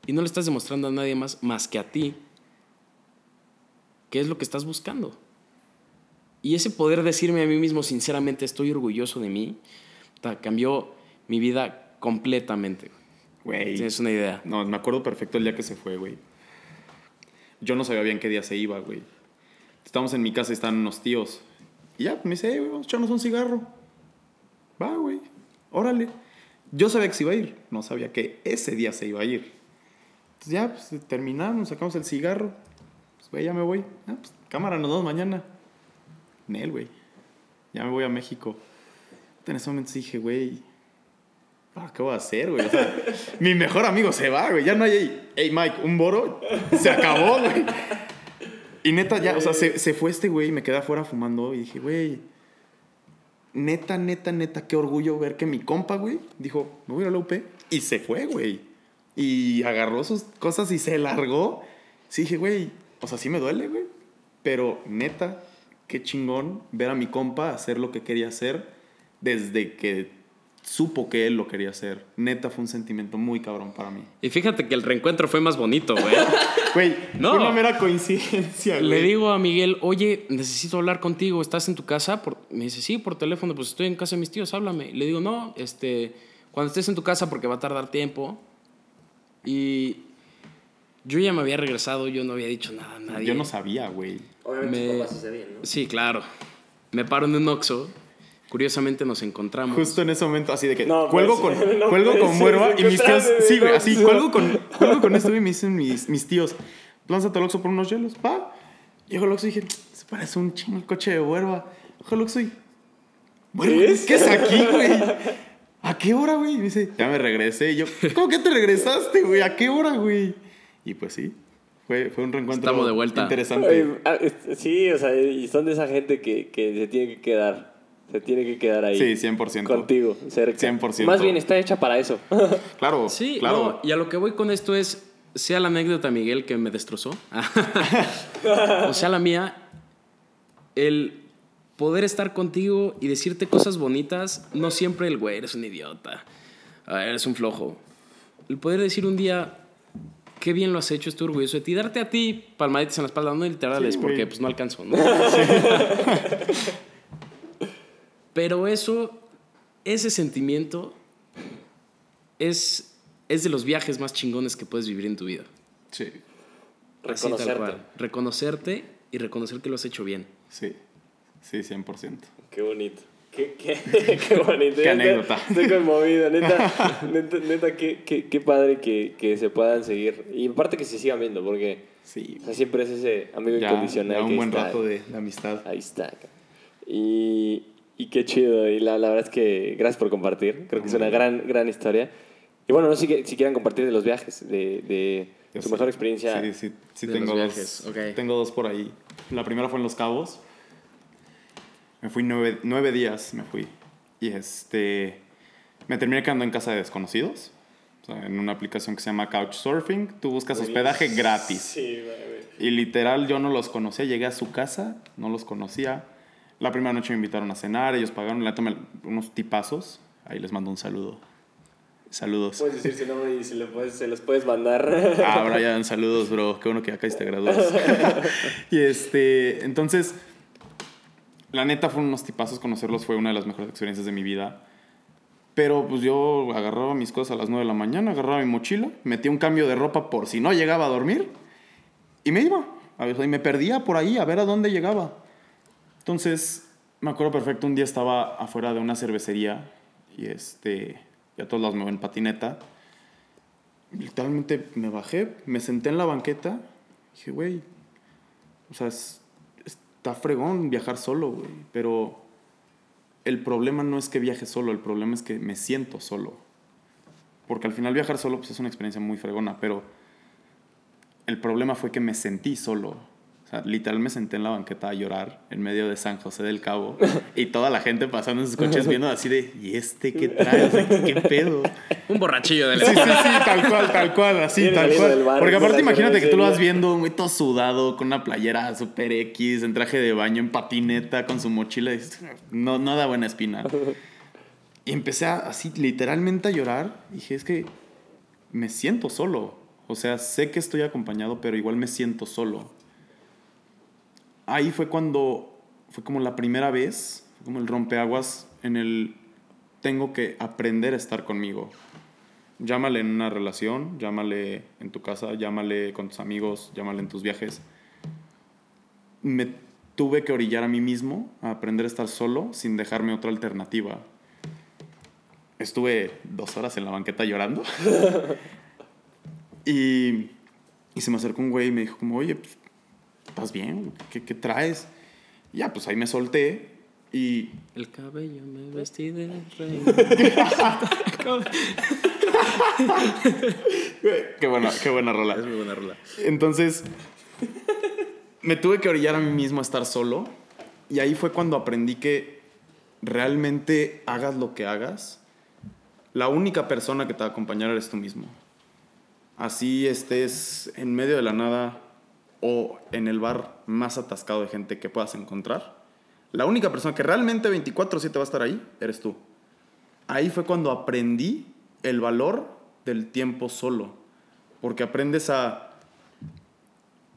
Y 0.06 0.14
no 0.14 0.22
le 0.22 0.28
estás 0.28 0.46
demostrando 0.46 0.90
a 0.90 0.92
nadie 0.92 1.16
más 1.16 1.42
más 1.42 1.68
que 1.68 1.80
a 1.80 1.92
ti 1.92 2.14
qué 4.12 4.20
es 4.20 4.28
lo 4.28 4.38
que 4.38 4.44
estás 4.44 4.66
buscando. 4.66 5.18
Y 6.44 6.54
ese 6.54 6.70
poder 6.70 7.02
decirme 7.02 7.42
a 7.42 7.48
mí 7.48 7.58
mismo 7.58 7.82
sinceramente 7.82 8.46
estoy 8.46 8.70
orgulloso 8.70 9.20
de 9.20 9.30
mí, 9.30 9.58
cambió 10.42 10.94
mi 11.28 11.40
vida 11.40 11.96
completamente. 12.00 12.92
Güey. 13.44 13.76
Tienes 13.76 14.00
una 14.00 14.12
idea. 14.12 14.42
No, 14.46 14.66
me 14.66 14.78
acuerdo 14.78 15.02
perfecto 15.04 15.38
el 15.38 15.44
día 15.44 15.56
que 15.56 15.64
se 15.64 15.76
fue, 15.76 15.98
güey. 15.98 16.18
Yo 17.62 17.76
no 17.76 17.84
sabía 17.84 18.02
bien 18.02 18.20
qué 18.20 18.30
día 18.30 18.44
se 18.44 18.56
iba, 18.56 18.80
güey. 18.80 19.02
Estábamos 19.86 20.14
en 20.14 20.22
mi 20.22 20.32
casa 20.32 20.52
y 20.52 20.54
estaban 20.54 20.78
unos 20.78 21.02
tíos. 21.02 21.42
Y 21.98 22.06
ya, 22.06 22.22
me 22.24 22.32
dice, 22.32 22.52
"Ey, 22.52 22.60
güey, 22.60 22.70
vamos 22.70 22.86
a 22.86 22.88
echarnos 22.88 23.10
un 23.10 23.20
cigarro. 23.20 23.62
Va, 24.82 24.96
güey. 24.96 25.20
Órale. 25.72 26.10
Yo 26.72 26.90
sabía 26.90 27.08
que 27.08 27.14
se 27.14 27.24
iba 27.24 27.32
a 27.34 27.36
ir. 27.36 27.56
No 27.72 27.82
sabía 27.82 28.14
que 28.14 28.40
ese 28.44 28.76
día 28.76 28.94
se 28.94 29.08
iba 29.08 29.22
a 29.22 29.26
ir. 29.26 29.52
Entonces 30.34 30.54
ya, 30.54 30.74
pues 30.74 31.08
terminamos, 31.08 31.70
sacamos 31.70 31.96
el 31.96 32.06
cigarro. 32.06 32.54
Pues, 33.18 33.30
güey, 33.32 33.44
ya 33.44 33.54
me 33.54 33.62
voy. 33.62 33.84
Ah, 34.08 34.16
pues, 34.20 34.34
cámara, 34.48 34.78
nos 34.78 34.90
vemos 34.90 35.04
mañana. 35.04 35.44
Nel, 36.48 36.72
güey. 36.72 36.88
Ya 37.74 37.84
me 37.84 37.92
voy 37.92 38.04
a 38.04 38.10
México. 38.10 38.56
En 39.50 39.56
ese 39.56 39.70
momento 39.70 39.92
dije, 39.94 40.20
güey, 40.20 40.60
¿ahora 41.74 41.92
¿qué 41.94 42.04
voy 42.04 42.14
a 42.14 42.18
hacer, 42.18 42.52
güey? 42.52 42.66
O 42.66 42.70
sea, 42.70 42.96
mi 43.40 43.56
mejor 43.56 43.86
amigo 43.86 44.12
se 44.12 44.30
va, 44.30 44.52
güey. 44.52 44.64
Ya 44.64 44.76
no 44.76 44.84
hay, 44.84 45.30
hey, 45.36 45.50
Mike, 45.52 45.78
un 45.84 45.98
boro. 45.98 46.40
Se 46.78 46.90
acabó, 46.90 47.40
güey. 47.40 47.66
Y 48.84 48.92
neta, 48.92 49.18
ya, 49.18 49.36
o 49.36 49.42
sea, 49.42 49.54
se, 49.54 49.80
se 49.80 49.94
fue 49.94 50.12
este 50.12 50.30
güey 50.30 50.50
y 50.50 50.52
me 50.52 50.64
quedé 50.64 50.78
afuera 50.78 51.04
fumando. 51.04 51.54
Y 51.54 51.60
dije, 51.60 51.80
güey, 51.80 52.20
neta, 53.54 53.98
neta, 53.98 54.32
neta, 54.32 54.68
qué 54.68 54.76
orgullo 54.76 55.18
ver 55.18 55.36
que 55.36 55.46
mi 55.46 55.60
compa, 55.60 55.96
güey, 55.98 56.20
dijo, 56.38 56.82
me 56.88 56.94
voy 56.94 57.04
a 57.04 57.06
ir 57.06 57.08
a 57.10 57.12
la 57.12 57.18
UP. 57.18 57.34
Y 57.72 57.82
se 57.82 58.00
fue, 58.00 58.26
güey. 58.26 58.62
Y 59.16 59.64
agarró 59.64 60.04
sus 60.04 60.24
cosas 60.40 60.72
y 60.72 60.78
se 60.80 60.98
largó. 60.98 61.64
Sí, 62.08 62.22
dije, 62.22 62.38
güey, 62.38 62.72
o 63.02 63.08
sea, 63.08 63.18
sí 63.18 63.30
me 63.30 63.40
duele, 63.40 63.68
güey. 63.68 63.84
Pero 64.44 64.82
neta, 64.86 65.44
qué 65.88 66.02
chingón 66.04 66.62
ver 66.72 66.90
a 66.90 66.96
mi 66.96 67.08
compa 67.08 67.50
hacer 67.50 67.80
lo 67.80 67.92
que 67.92 68.02
quería 68.02 68.28
hacer 68.28 68.79
desde 69.22 69.74
que 69.76 70.12
supo 70.62 71.10
que 71.10 71.26
él 71.26 71.36
lo 71.36 71.48
quería 71.48 71.70
hacer. 71.72 72.06
Neta, 72.16 72.50
fue 72.50 72.62
un 72.64 72.68
sentimiento 72.68 73.18
muy 73.18 73.40
cabrón 73.42 73.74
para 73.74 73.90
mí. 73.90 74.04
Y 74.22 74.30
fíjate 74.30 74.68
que 74.68 74.76
el 74.76 74.84
reencuentro 74.84 75.28
fue 75.28 75.40
más 75.42 75.58
bonito, 75.58 75.96
güey. 75.96 76.16
Güey, 76.76 76.96
No. 77.18 77.32
fue 77.32 77.40
una 77.40 77.52
mera 77.52 77.80
coincidencia, 77.80 78.78
güey. 78.78 78.88
Le 78.90 79.02
digo 79.02 79.32
a 79.32 79.40
Miguel, 79.40 79.78
oye, 79.82 80.28
necesito 80.30 80.78
hablar 80.78 81.00
contigo, 81.00 81.42
¿estás 81.42 81.68
en 81.68 81.74
tu 81.74 81.84
casa? 81.86 82.22
Por- 82.22 82.38
me 82.52 82.66
dice, 82.66 82.84
sí, 82.84 83.00
por 83.00 83.18
teléfono, 83.18 83.56
pues 83.56 83.70
estoy 83.70 83.88
en 83.88 83.96
casa 83.96 84.16
de 84.16 84.20
mis 84.20 84.30
tíos, 84.30 84.54
háblame. 84.54 84.94
Le 84.94 85.06
digo, 85.08 85.20
no, 85.20 85.56
este, 85.58 86.14
cuando 86.52 86.68
estés 86.68 86.88
en 86.88 86.94
tu 86.94 87.02
casa 87.02 87.28
porque 87.28 87.48
va 87.48 87.56
a 87.56 87.60
tardar 87.60 87.90
tiempo. 87.90 88.40
Y 89.44 89.98
yo 91.06 91.18
ya 91.18 91.34
me 91.34 91.42
había 91.42 91.58
regresado, 91.58 92.08
yo 92.08 92.24
no 92.24 92.34
había 92.34 92.48
dicho 92.48 92.72
nada 92.74 92.98
a 92.98 93.00
nadie. 93.00 93.26
Yo 93.26 93.34
no 93.34 93.46
sabía, 93.46 93.90
güey. 93.90 94.20
Obviamente 94.44 94.78
Me- 94.80 94.88
tus 94.94 94.98
papás 95.02 95.16
sí 95.16 95.22
sabían, 95.26 95.48
¿no? 95.56 95.60
Sí, 95.66 95.88
claro. 95.88 96.22
Me 96.92 97.04
paro 97.06 97.26
en 97.26 97.36
un 97.36 97.48
Oxxo, 97.48 97.90
curiosamente 98.50 99.06
nos 99.06 99.22
encontramos. 99.22 99.76
Justo 99.76 100.02
en 100.02 100.10
ese 100.10 100.26
momento, 100.26 100.52
así 100.52 100.68
de 100.68 100.76
que 100.76 100.86
No, 100.86 101.08
cuelgo 101.12 101.40
pues, 101.40 101.58
con, 101.58 101.80
no 101.80 101.90
cuelgo 101.90 102.12
puede 102.12 102.24
con 102.26 102.38
muerva 102.38 102.76
se 102.76 102.82
y 102.82 102.86
mis 102.86 103.04
tíos. 103.04 103.30
Sí, 103.48 103.60
güey, 103.60 103.76
así, 103.76 103.96
cuelgo 103.96 104.32
con, 104.32 104.60
cuelgo 104.78 105.02
con 105.02 105.16
esto 105.16 105.34
y 105.36 105.40
me 105.40 105.50
dicen 105.50 105.76
mis, 105.76 106.10
mis 106.10 106.28
tíos, 106.28 106.56
lánzate 107.08 107.38
al 107.40 107.46
Oxxo 107.46 107.62
por 107.62 107.72
unos 107.72 107.90
hielos, 107.90 108.16
pa. 108.16 108.54
Llego 109.08 109.26
al 109.26 109.32
Oxxo 109.32 109.48
y 109.48 109.52
dije, 109.52 109.68
se 109.94 110.06
parece 110.06 110.40
un 110.40 110.54
chingo 110.54 110.78
el 110.78 110.86
coche 110.86 111.12
de 111.12 111.22
huerva. 111.22 111.66
Ojo 112.02 112.16
al 112.16 112.22
Oxxo 112.22 112.42
y. 112.42 112.52
¿Qué 113.62 113.86
es? 113.86 114.06
¿qué 114.06 114.16
es 114.16 114.28
aquí, 114.28 114.66
güey? 114.72 114.90
¿A 115.82 115.98
qué 115.98 116.14
hora, 116.14 116.36
güey? 116.36 116.54
Y 116.56 116.58
me 116.58 116.64
dice, 116.66 116.92
ya 116.98 117.08
me 117.08 117.18
regresé. 117.18 117.72
Y 117.72 117.78
yo, 117.78 117.86
¿cómo 118.14 118.28
que 118.28 118.38
te 118.40 118.50
regresaste, 118.50 119.22
güey? 119.22 119.42
¿A 119.42 119.56
qué 119.56 119.70
hora, 119.70 119.96
güey? 119.96 120.36
Y 120.86 120.94
pues 120.94 121.14
sí, 121.14 121.34
fue, 121.88 122.10
fue 122.10 122.24
un 122.26 122.34
reencuentro 122.34 122.70
Estamos 122.70 122.86
de 122.86 122.92
vuelta. 122.94 123.24
interesante. 123.24 124.00
Ah, 124.06 124.18
Sí, 124.56 124.92
o 124.92 124.98
sea, 124.98 125.16
y 125.16 125.48
son 125.48 125.66
de 125.66 125.72
esa 125.74 125.88
gente 125.88 126.22
que, 126.22 126.50
que 126.50 126.76
se 126.76 126.88
tiene 126.88 127.16
que 127.16 127.22
quedar. 127.22 127.79
Se 128.12 128.20
tiene 128.22 128.44
que 128.44 128.58
quedar 128.58 128.86
ahí. 128.86 128.98
Sí, 129.16 129.28
100%. 129.28 129.64
Contigo, 129.66 130.18
cerca. 130.30 130.58
100%. 130.58 131.06
Más 131.06 131.22
bien 131.22 131.38
está 131.38 131.58
hecha 131.58 131.80
para 131.80 132.00
eso. 132.00 132.20
Claro, 132.80 133.08
Sí, 133.10 133.38
claro. 133.40 133.58
no, 133.58 133.80
y 133.88 133.92
a 133.92 133.96
lo 133.96 134.10
que 134.10 134.18
voy 134.18 134.32
con 134.32 134.50
esto 134.52 134.74
es, 134.76 135.06
sea 135.36 135.60
la 135.60 135.68
anécdota, 135.68 136.10
Miguel, 136.10 136.46
que 136.46 136.58
me 136.58 136.72
destrozó, 136.72 137.12
o 138.88 138.94
sea 138.94 139.10
la 139.10 139.20
mía, 139.20 139.56
el 140.76 141.22
poder 141.76 142.04
estar 142.04 142.34
contigo 142.34 142.96
y 143.00 143.08
decirte 143.08 143.48
cosas 143.48 143.78
bonitas, 143.78 144.48
no 144.54 144.72
siempre 144.72 145.08
el 145.08 145.18
güey, 145.18 145.38
eres 145.38 145.54
un 145.56 145.64
idiota, 145.64 146.24
eres 146.88 147.26
un 147.28 147.36
flojo. 147.36 147.78
El 148.50 148.58
poder 148.58 148.80
decir 148.82 149.06
un 149.06 149.16
día, 149.16 149.60
qué 150.40 150.52
bien 150.54 150.74
lo 150.74 150.80
has 150.80 150.90
hecho, 150.92 151.10
estoy 151.10 151.26
orgulloso 151.28 151.58
de 151.58 151.62
ti, 151.62 151.76
darte 151.76 152.00
a 152.00 152.10
ti 152.10 152.44
palmaditas 152.58 152.98
en 152.98 153.04
la 153.04 153.08
espalda, 153.08 153.34
no 153.34 153.46
literales, 153.46 153.94
Sí, 153.96 154.00
porque 154.02 154.26
pues 154.26 154.42
no 154.42 154.48
alcanzo, 154.48 154.84
¿no? 154.84 154.98
Pero 158.34 158.68
eso, 158.68 159.20
ese 159.86 160.10
sentimiento 160.10 160.94
es, 162.40 162.96
es 163.28 163.44
de 163.44 163.50
los 163.50 163.66
viajes 163.66 164.00
más 164.00 164.14
chingones 164.14 164.56
que 164.56 164.66
puedes 164.66 164.88
vivir 164.88 165.06
en 165.06 165.16
tu 165.16 165.26
vida. 165.26 165.44
Sí, 165.92 166.06
Reconocerte. 167.04 167.58
cual. 167.58 167.86
Reconocerte 167.98 168.84
y 169.12 169.18
reconocer 169.18 169.60
que 169.62 169.70
lo 169.70 169.76
has 169.76 169.86
hecho 169.86 170.04
bien. 170.04 170.26
sí, 170.50 170.74
sí, 171.42 171.58
100%. 171.58 172.18
Qué 172.52 172.62
bonito. 172.62 173.02
Qué, 173.32 173.54
qué, 173.58 173.78
qué 174.28 174.36
bonito. 174.38 174.82
Qué 174.82 174.90
anécdota. 174.90 175.40
Estoy 175.50 175.70
conmovido, 175.70 176.30
neta. 176.30 177.02
neta, 177.14 177.38
neta 177.38 177.78
qué, 177.78 178.04
qué, 178.06 178.28
qué 178.28 178.42
padre 178.42 178.80
que, 178.80 179.16
que 179.18 179.38
se 179.38 179.50
puedan 179.50 179.84
seguir. 179.84 180.26
Y 180.34 180.48
aparte 180.48 180.78
que 180.78 180.86
se 180.86 180.98
sigan 181.00 181.20
viendo, 181.20 181.44
porque 181.44 181.88
Sí, 182.04 182.38
o 182.42 182.46
sea, 182.46 182.54
siempre 182.56 182.84
es 182.84 182.90
ese 182.90 183.30
amigo 183.36 183.58
ya, 183.60 183.70
incondicional. 183.70 184.18
ya 184.18 184.26
que 184.26 184.30
un 184.32 184.36
buen 184.38 184.50
está- 184.50 184.64
rato 184.66 184.82
de, 184.84 185.00
de 185.02 185.18
amistad. 185.18 185.62
Ahí 185.68 185.78
está. 185.78 186.12
Y, 186.88 187.64
y 188.00 188.08
qué 188.08 188.26
chido. 188.26 188.68
Y 188.68 188.80
la, 188.80 188.98
la 188.98 189.10
verdad 189.10 189.26
es 189.26 189.30
que 189.30 189.76
gracias 189.78 189.98
por 189.98 190.10
compartir. 190.10 190.66
Creo 190.68 190.82
que 190.82 190.88
es 190.88 190.94
una 190.96 191.10
gran, 191.10 191.48
gran 191.48 191.68
historia. 191.68 192.10
Y 192.68 192.74
bueno, 192.74 192.88
no 192.88 192.96
sé 192.96 193.06
si, 193.06 193.24
si 193.26 193.36
quieran 193.36 193.54
compartir 193.54 193.86
de 193.86 193.92
los 193.92 194.04
viajes, 194.04 194.48
de, 194.50 194.82
de 194.88 195.30
tu 195.54 195.64
sí. 195.64 195.72
mejor 195.72 195.88
experiencia. 195.88 196.42
Sí, 196.42 196.54
sí, 196.54 196.74
sí 196.94 197.08
de 197.08 197.14
tengo 197.14 197.36
los 197.36 197.36
dos. 197.36 197.56
viajes, 197.56 197.86
ok. 197.88 198.16
Tengo 198.16 198.36
dos 198.36 198.52
por 198.52 198.68
ahí. 198.68 198.92
La 199.32 199.44
primera 199.44 199.68
fue 199.68 199.78
en 199.78 199.84
Los 199.84 199.96
Cabos. 199.96 200.40
Me 202.02 202.10
fui 202.10 202.24
nueve, 202.24 202.60
nueve 202.64 202.92
días, 202.94 203.34
me 203.34 203.44
fui. 203.44 203.68
Y 204.22 204.30
este... 204.30 205.20
Me 205.90 205.98
terminé 205.98 206.24
quedando 206.24 206.46
en 206.46 206.52
casa 206.52 206.72
de 206.72 206.78
desconocidos. 206.78 207.52
O 208.04 208.06
sea, 208.06 208.26
en 208.26 208.40
una 208.40 208.54
aplicación 208.54 208.96
que 208.96 209.02
se 209.02 209.10
llama 209.10 209.30
Couchsurfing. 209.30 210.20
Tú 210.22 210.32
buscas 210.32 210.60
hospedaje 210.60 211.10
gratis. 211.10 211.60
Sí, 211.60 212.02
güey. 212.02 212.40
Y 212.60 212.72
literal 212.72 213.28
yo 213.28 213.40
no 213.40 213.50
los 213.50 213.70
conocía, 213.70 214.06
llegué 214.06 214.26
a 214.26 214.32
su 214.32 214.52
casa, 214.52 214.98
no 215.18 215.30
los 215.30 215.44
conocía. 215.44 216.06
La 216.60 216.72
primera 216.72 216.94
noche 216.94 217.12
me 217.12 217.18
invitaron 217.18 217.50
a 217.52 217.56
cenar, 217.56 217.96
ellos 217.96 218.12
pagaron, 218.12 218.44
la 218.44 218.54
tomé 218.54 218.76
unos 219.04 219.34
tipazos. 219.34 220.02
Ahí 220.26 220.40
les 220.40 220.52
mando 220.52 220.70
un 220.70 220.78
saludo. 220.78 221.20
Saludos. 222.10 222.58
Puedes 222.60 222.84
decir 222.84 222.98
su 222.98 223.06
nombre 223.06 223.36
y 223.36 223.44
se, 223.44 223.56
lo 223.56 223.72
puedes, 223.72 223.94
se 223.94 224.08
los 224.08 224.20
puedes 224.20 224.46
mandar. 224.46 225.16
Ah, 225.26 225.48
Brian, 225.48 225.86
saludos, 225.86 226.30
bro. 226.30 226.60
Qué 226.60 226.70
bueno 226.70 226.82
que 226.82 226.92
acá 226.92 227.08
te 227.08 227.24
gradúas. 227.24 227.56
y 228.72 228.80
este, 228.80 229.64
entonces, 229.64 230.16
la 231.52 231.66
neta 231.66 231.90
fueron 231.90 232.08
unos 232.08 232.24
tipazos, 232.24 232.60
conocerlos 232.60 233.06
fue 233.06 233.16
una 233.16 233.30
de 233.30 233.36
las 233.36 233.46
mejores 233.46 233.70
experiencias 233.70 234.06
de 234.06 234.12
mi 234.12 234.24
vida. 234.24 234.64
Pero 235.54 235.88
pues 235.88 236.02
yo 236.02 236.52
agarraba 236.56 236.96
mis 236.96 237.12
cosas 237.12 237.36
a 237.36 237.36
las 237.36 237.50
9 237.50 237.64
de 237.64 237.68
la 237.68 237.74
mañana, 237.74 238.12
agarraba 238.12 238.40
mi 238.40 238.46
mochila, 238.46 238.90
metía 239.04 239.30
un 239.30 239.38
cambio 239.38 239.68
de 239.68 239.76
ropa 239.76 240.10
por 240.10 240.28
si 240.28 240.40
no 240.40 240.52
llegaba 240.52 240.86
a 240.86 240.90
dormir 240.90 241.30
y 242.24 242.32
me 242.32 242.42
iba. 242.42 242.66
A 242.98 243.06
ver, 243.06 243.18
y 243.24 243.28
me 243.28 243.40
perdía 243.40 243.84
por 243.84 243.98
ahí 243.98 244.18
a 244.18 244.26
ver 244.26 244.40
a 244.40 244.46
dónde 244.46 244.72
llegaba. 244.72 245.14
Entonces, 246.10 246.68
me 247.02 247.12
acuerdo 247.12 247.32
perfecto, 247.32 247.68
un 247.68 247.76
día 247.76 247.84
estaba 247.84 248.36
afuera 248.38 248.74
de 248.74 248.80
una 248.80 248.96
cervecería 248.96 249.72
y 250.18 250.26
este, 250.26 251.00
ya 251.38 251.48
todos 251.48 251.62
los 251.62 251.76
me 251.76 251.88
en 251.88 252.00
patineta. 252.00 252.58
Literalmente 253.92 254.72
me 254.74 254.90
bajé, 254.90 255.38
me 255.46 255.60
senté 255.60 255.90
en 255.90 256.00
la 256.00 256.06
banqueta. 256.06 256.62
Dije, 257.14 257.30
güey, 257.30 257.62
o 258.72 258.74
sea, 258.74 258.88
es- 258.88 259.22
está 259.66 260.16
fregón 260.16 260.72
viajar 260.72 260.98
solo, 260.98 261.30
güey. 261.30 261.52
Pero 261.72 262.20
el 263.24 263.44
problema 263.44 263.84
no 263.84 264.00
es 264.00 264.10
que 264.10 264.18
viaje 264.18 264.48
solo, 264.48 264.72
el 264.72 264.80
problema 264.80 265.14
es 265.14 265.22
que 265.22 265.38
me 265.38 265.56
siento 265.56 266.00
solo. 266.00 266.34
Porque 267.48 267.68
al 267.68 267.74
final 267.74 267.94
viajar 267.94 268.18
solo 268.18 268.38
pues, 268.38 268.50
es 268.50 268.58
una 268.60 268.68
experiencia 268.68 269.00
muy 269.00 269.18
fregona, 269.18 269.60
pero 269.60 269.84
el 271.28 271.40
problema 271.40 271.76
fue 271.76 271.92
que 271.92 272.00
me 272.00 272.16
sentí 272.16 272.56
solo. 272.56 272.96
O 273.50 273.52
sea, 273.52 273.64
literal 273.66 273.98
me 273.98 274.12
senté 274.12 274.36
en 274.36 274.44
la 274.44 274.52
banqueta 274.52 274.90
a 274.90 274.94
llorar 274.94 275.42
en 275.50 275.64
medio 275.64 275.90
de 275.90 275.98
San 275.98 276.18
José 276.18 276.44
del 276.44 276.62
Cabo 276.62 277.00
y 277.36 277.48
toda 277.48 277.72
la 277.72 277.80
gente 277.80 278.08
pasando 278.08 278.44
en 278.44 278.48
sus 278.48 278.56
coches 278.56 278.88
viendo 278.88 279.10
así 279.10 279.28
de, 279.28 279.52
¿y 279.60 279.76
este 279.76 280.14
qué 280.14 280.30
trae? 280.30 280.66
O 280.66 280.70
sea, 280.70 280.88
¿qué, 280.88 281.02
qué 281.02 281.22
pedo? 281.22 281.64
Un 282.10 282.20
borrachillo 282.20 282.70
de 282.70 282.78
la 282.78 282.86
Sí, 282.86 282.92
sí, 282.94 283.02
sí, 283.02 283.30
tal 283.44 283.68
cual, 283.68 283.92
tal 283.92 284.14
cual, 284.14 284.44
así, 284.44 284.70
tal 284.72 284.94
cual. 284.94 285.24
bar, 285.24 285.40
Porque 285.40 285.56
aparte 285.56 285.82
imagínate 285.82 286.22
que 286.22 286.28
tú 286.28 286.38
lo 286.38 286.44
vas 286.44 286.60
viendo, 286.60 286.94
un 286.94 287.00
güey, 287.00 287.12
todo 287.12 287.28
sudado, 287.28 287.98
con 287.98 288.06
una 288.06 288.24
playera 288.24 288.76
super 288.76 289.12
X, 289.12 289.64
en 289.64 289.74
traje 289.74 289.98
de 289.98 290.14
baño, 290.14 290.44
en 290.44 290.52
patineta, 290.52 291.26
con 291.26 291.42
su 291.42 291.50
mochila. 291.50 291.92
y 291.92 291.98
dices, 291.98 292.20
no, 292.52 292.78
no 292.78 292.96
da 292.96 293.08
buena 293.08 293.26
espina. 293.26 293.64
Y 294.86 294.92
empecé 294.92 295.28
a, 295.28 295.38
así 295.38 295.72
literalmente 295.76 296.48
a 296.48 296.52
llorar. 296.52 296.96
Dije, 297.12 297.36
es 297.36 297.44
que 297.44 297.66
me 298.52 298.70
siento 298.70 299.10
solo. 299.12 299.60
O 299.86 299.96
sea, 299.96 300.18
sé 300.18 300.50
que 300.50 300.58
estoy 300.58 300.82
acompañado, 300.82 301.42
pero 301.42 301.58
igual 301.58 301.76
me 301.76 301.86
siento 301.86 302.26
solo. 302.26 302.72
Ahí 304.50 304.72
fue 304.72 304.90
cuando, 304.90 305.62
fue 305.90 306.04
como 306.04 306.20
la 306.20 306.36
primera 306.36 306.72
vez, 306.72 307.30
como 307.46 307.60
el 307.60 307.68
rompeaguas 307.68 308.50
en 308.64 308.78
el 308.78 309.16
tengo 309.82 310.12
que 310.12 310.36
aprender 310.40 310.94
a 310.94 310.98
estar 310.98 311.24
conmigo. 311.24 311.70
Llámale 312.58 313.00
en 313.00 313.08
una 313.08 313.30
relación, 313.30 314.00
llámale 314.00 314.64
en 314.80 314.90
tu 314.92 315.02
casa, 315.02 315.34
llámale 315.36 315.94
con 315.94 316.10
tus 316.10 316.20
amigos, 316.20 316.72
llámale 316.76 317.00
en 317.00 317.08
tus 317.08 317.24
viajes. 317.24 317.62
Me 319.22 319.54
tuve 319.96 320.24
que 320.24 320.34
orillar 320.34 320.64
a 320.64 320.68
mí 320.68 320.82
mismo 320.82 321.32
a 321.42 321.52
aprender 321.52 321.86
a 321.86 321.88
estar 321.88 322.08
solo 322.08 322.50
sin 322.52 322.76
dejarme 322.76 323.14
otra 323.14 323.30
alternativa. 323.30 324.00
Estuve 325.60 326.20
dos 326.24 326.58
horas 326.58 326.76
en 326.78 326.86
la 326.86 326.92
banqueta 326.92 327.24
llorando. 327.24 327.64
y, 329.66 330.32
y 330.96 331.02
se 331.02 331.12
me 331.12 331.18
acercó 331.18 331.42
un 331.42 331.52
güey 331.52 331.68
y 331.68 331.72
me 331.72 331.82
dijo 331.82 331.98
como, 331.98 332.18
oye, 332.18 332.36
pues, 332.36 332.58
¿estás 333.30 333.52
bien? 333.52 333.94
¿Qué, 334.12 334.24
qué 334.24 334.34
traes? 334.34 334.88
Y 335.54 335.60
ya, 335.60 335.74
pues 335.74 335.88
ahí 335.88 335.96
me 335.96 336.08
solté 336.08 336.80
y 337.12 337.50
El 337.76 337.90
cabello 337.90 338.42
me 338.44 338.70
vestí 338.70 339.10
de 339.10 339.28
rey. 339.58 339.82
qué 344.40 344.48
buena, 344.48 344.70
qué 344.84 344.90
buena 344.90 345.12
rola. 345.12 345.36
es 345.36 345.46
muy 345.46 345.56
buena 345.56 345.74
rola. 345.74 345.98
Entonces, 346.20 346.84
me 348.42 348.56
tuve 348.56 348.80
que 348.80 348.90
orillar 348.90 349.16
a 349.16 349.20
mí 349.20 349.32
mismo 349.32 349.60
a 349.60 349.64
estar 349.64 349.86
solo. 349.86 350.26
Y 350.90 351.00
ahí 351.00 351.16
fue 351.16 351.32
cuando 351.32 351.58
aprendí 351.58 351.96
que 351.96 352.40
realmente 353.02 354.04
hagas 354.06 354.36
lo 354.36 354.54
que 354.54 354.66
hagas, 354.66 355.20
la 356.14 356.28
única 356.28 356.68
persona 356.68 357.08
que 357.08 357.14
te 357.14 357.20
va 357.20 357.28
a 357.28 357.30
acompañar 357.30 357.72
eres 357.72 357.90
tú 357.90 357.98
mismo. 357.98 358.26
Así 359.38 359.88
estés 359.88 360.72
en 360.76 360.94
medio 360.94 361.16
de 361.16 361.22
la 361.22 361.34
nada 361.34 361.82
o 362.42 362.80
en 362.92 363.08
el 363.08 363.20
bar 363.20 363.62
más 363.66 363.98
atascado 363.98 364.42
de 364.42 364.48
gente 364.48 364.80
que 364.80 364.90
puedas 364.90 365.16
encontrar. 365.16 365.78
La 366.32 366.46
única 366.46 366.72
persona 366.72 366.96
que 366.96 367.04
realmente 367.04 367.50
24/7 367.50 368.16
va 368.16 368.22
a 368.22 368.24
estar 368.24 368.42
ahí 368.42 368.62
eres 368.80 369.00
tú. 369.00 369.16
Ahí 370.08 370.30
fue 370.30 370.44
cuando 370.46 370.72
aprendí 370.72 371.46
el 371.84 372.00
valor 372.00 372.48
del 372.86 373.08
tiempo 373.08 373.50
solo. 373.50 373.98
Porque 374.62 374.84
aprendes 374.84 375.30
a, 375.30 375.72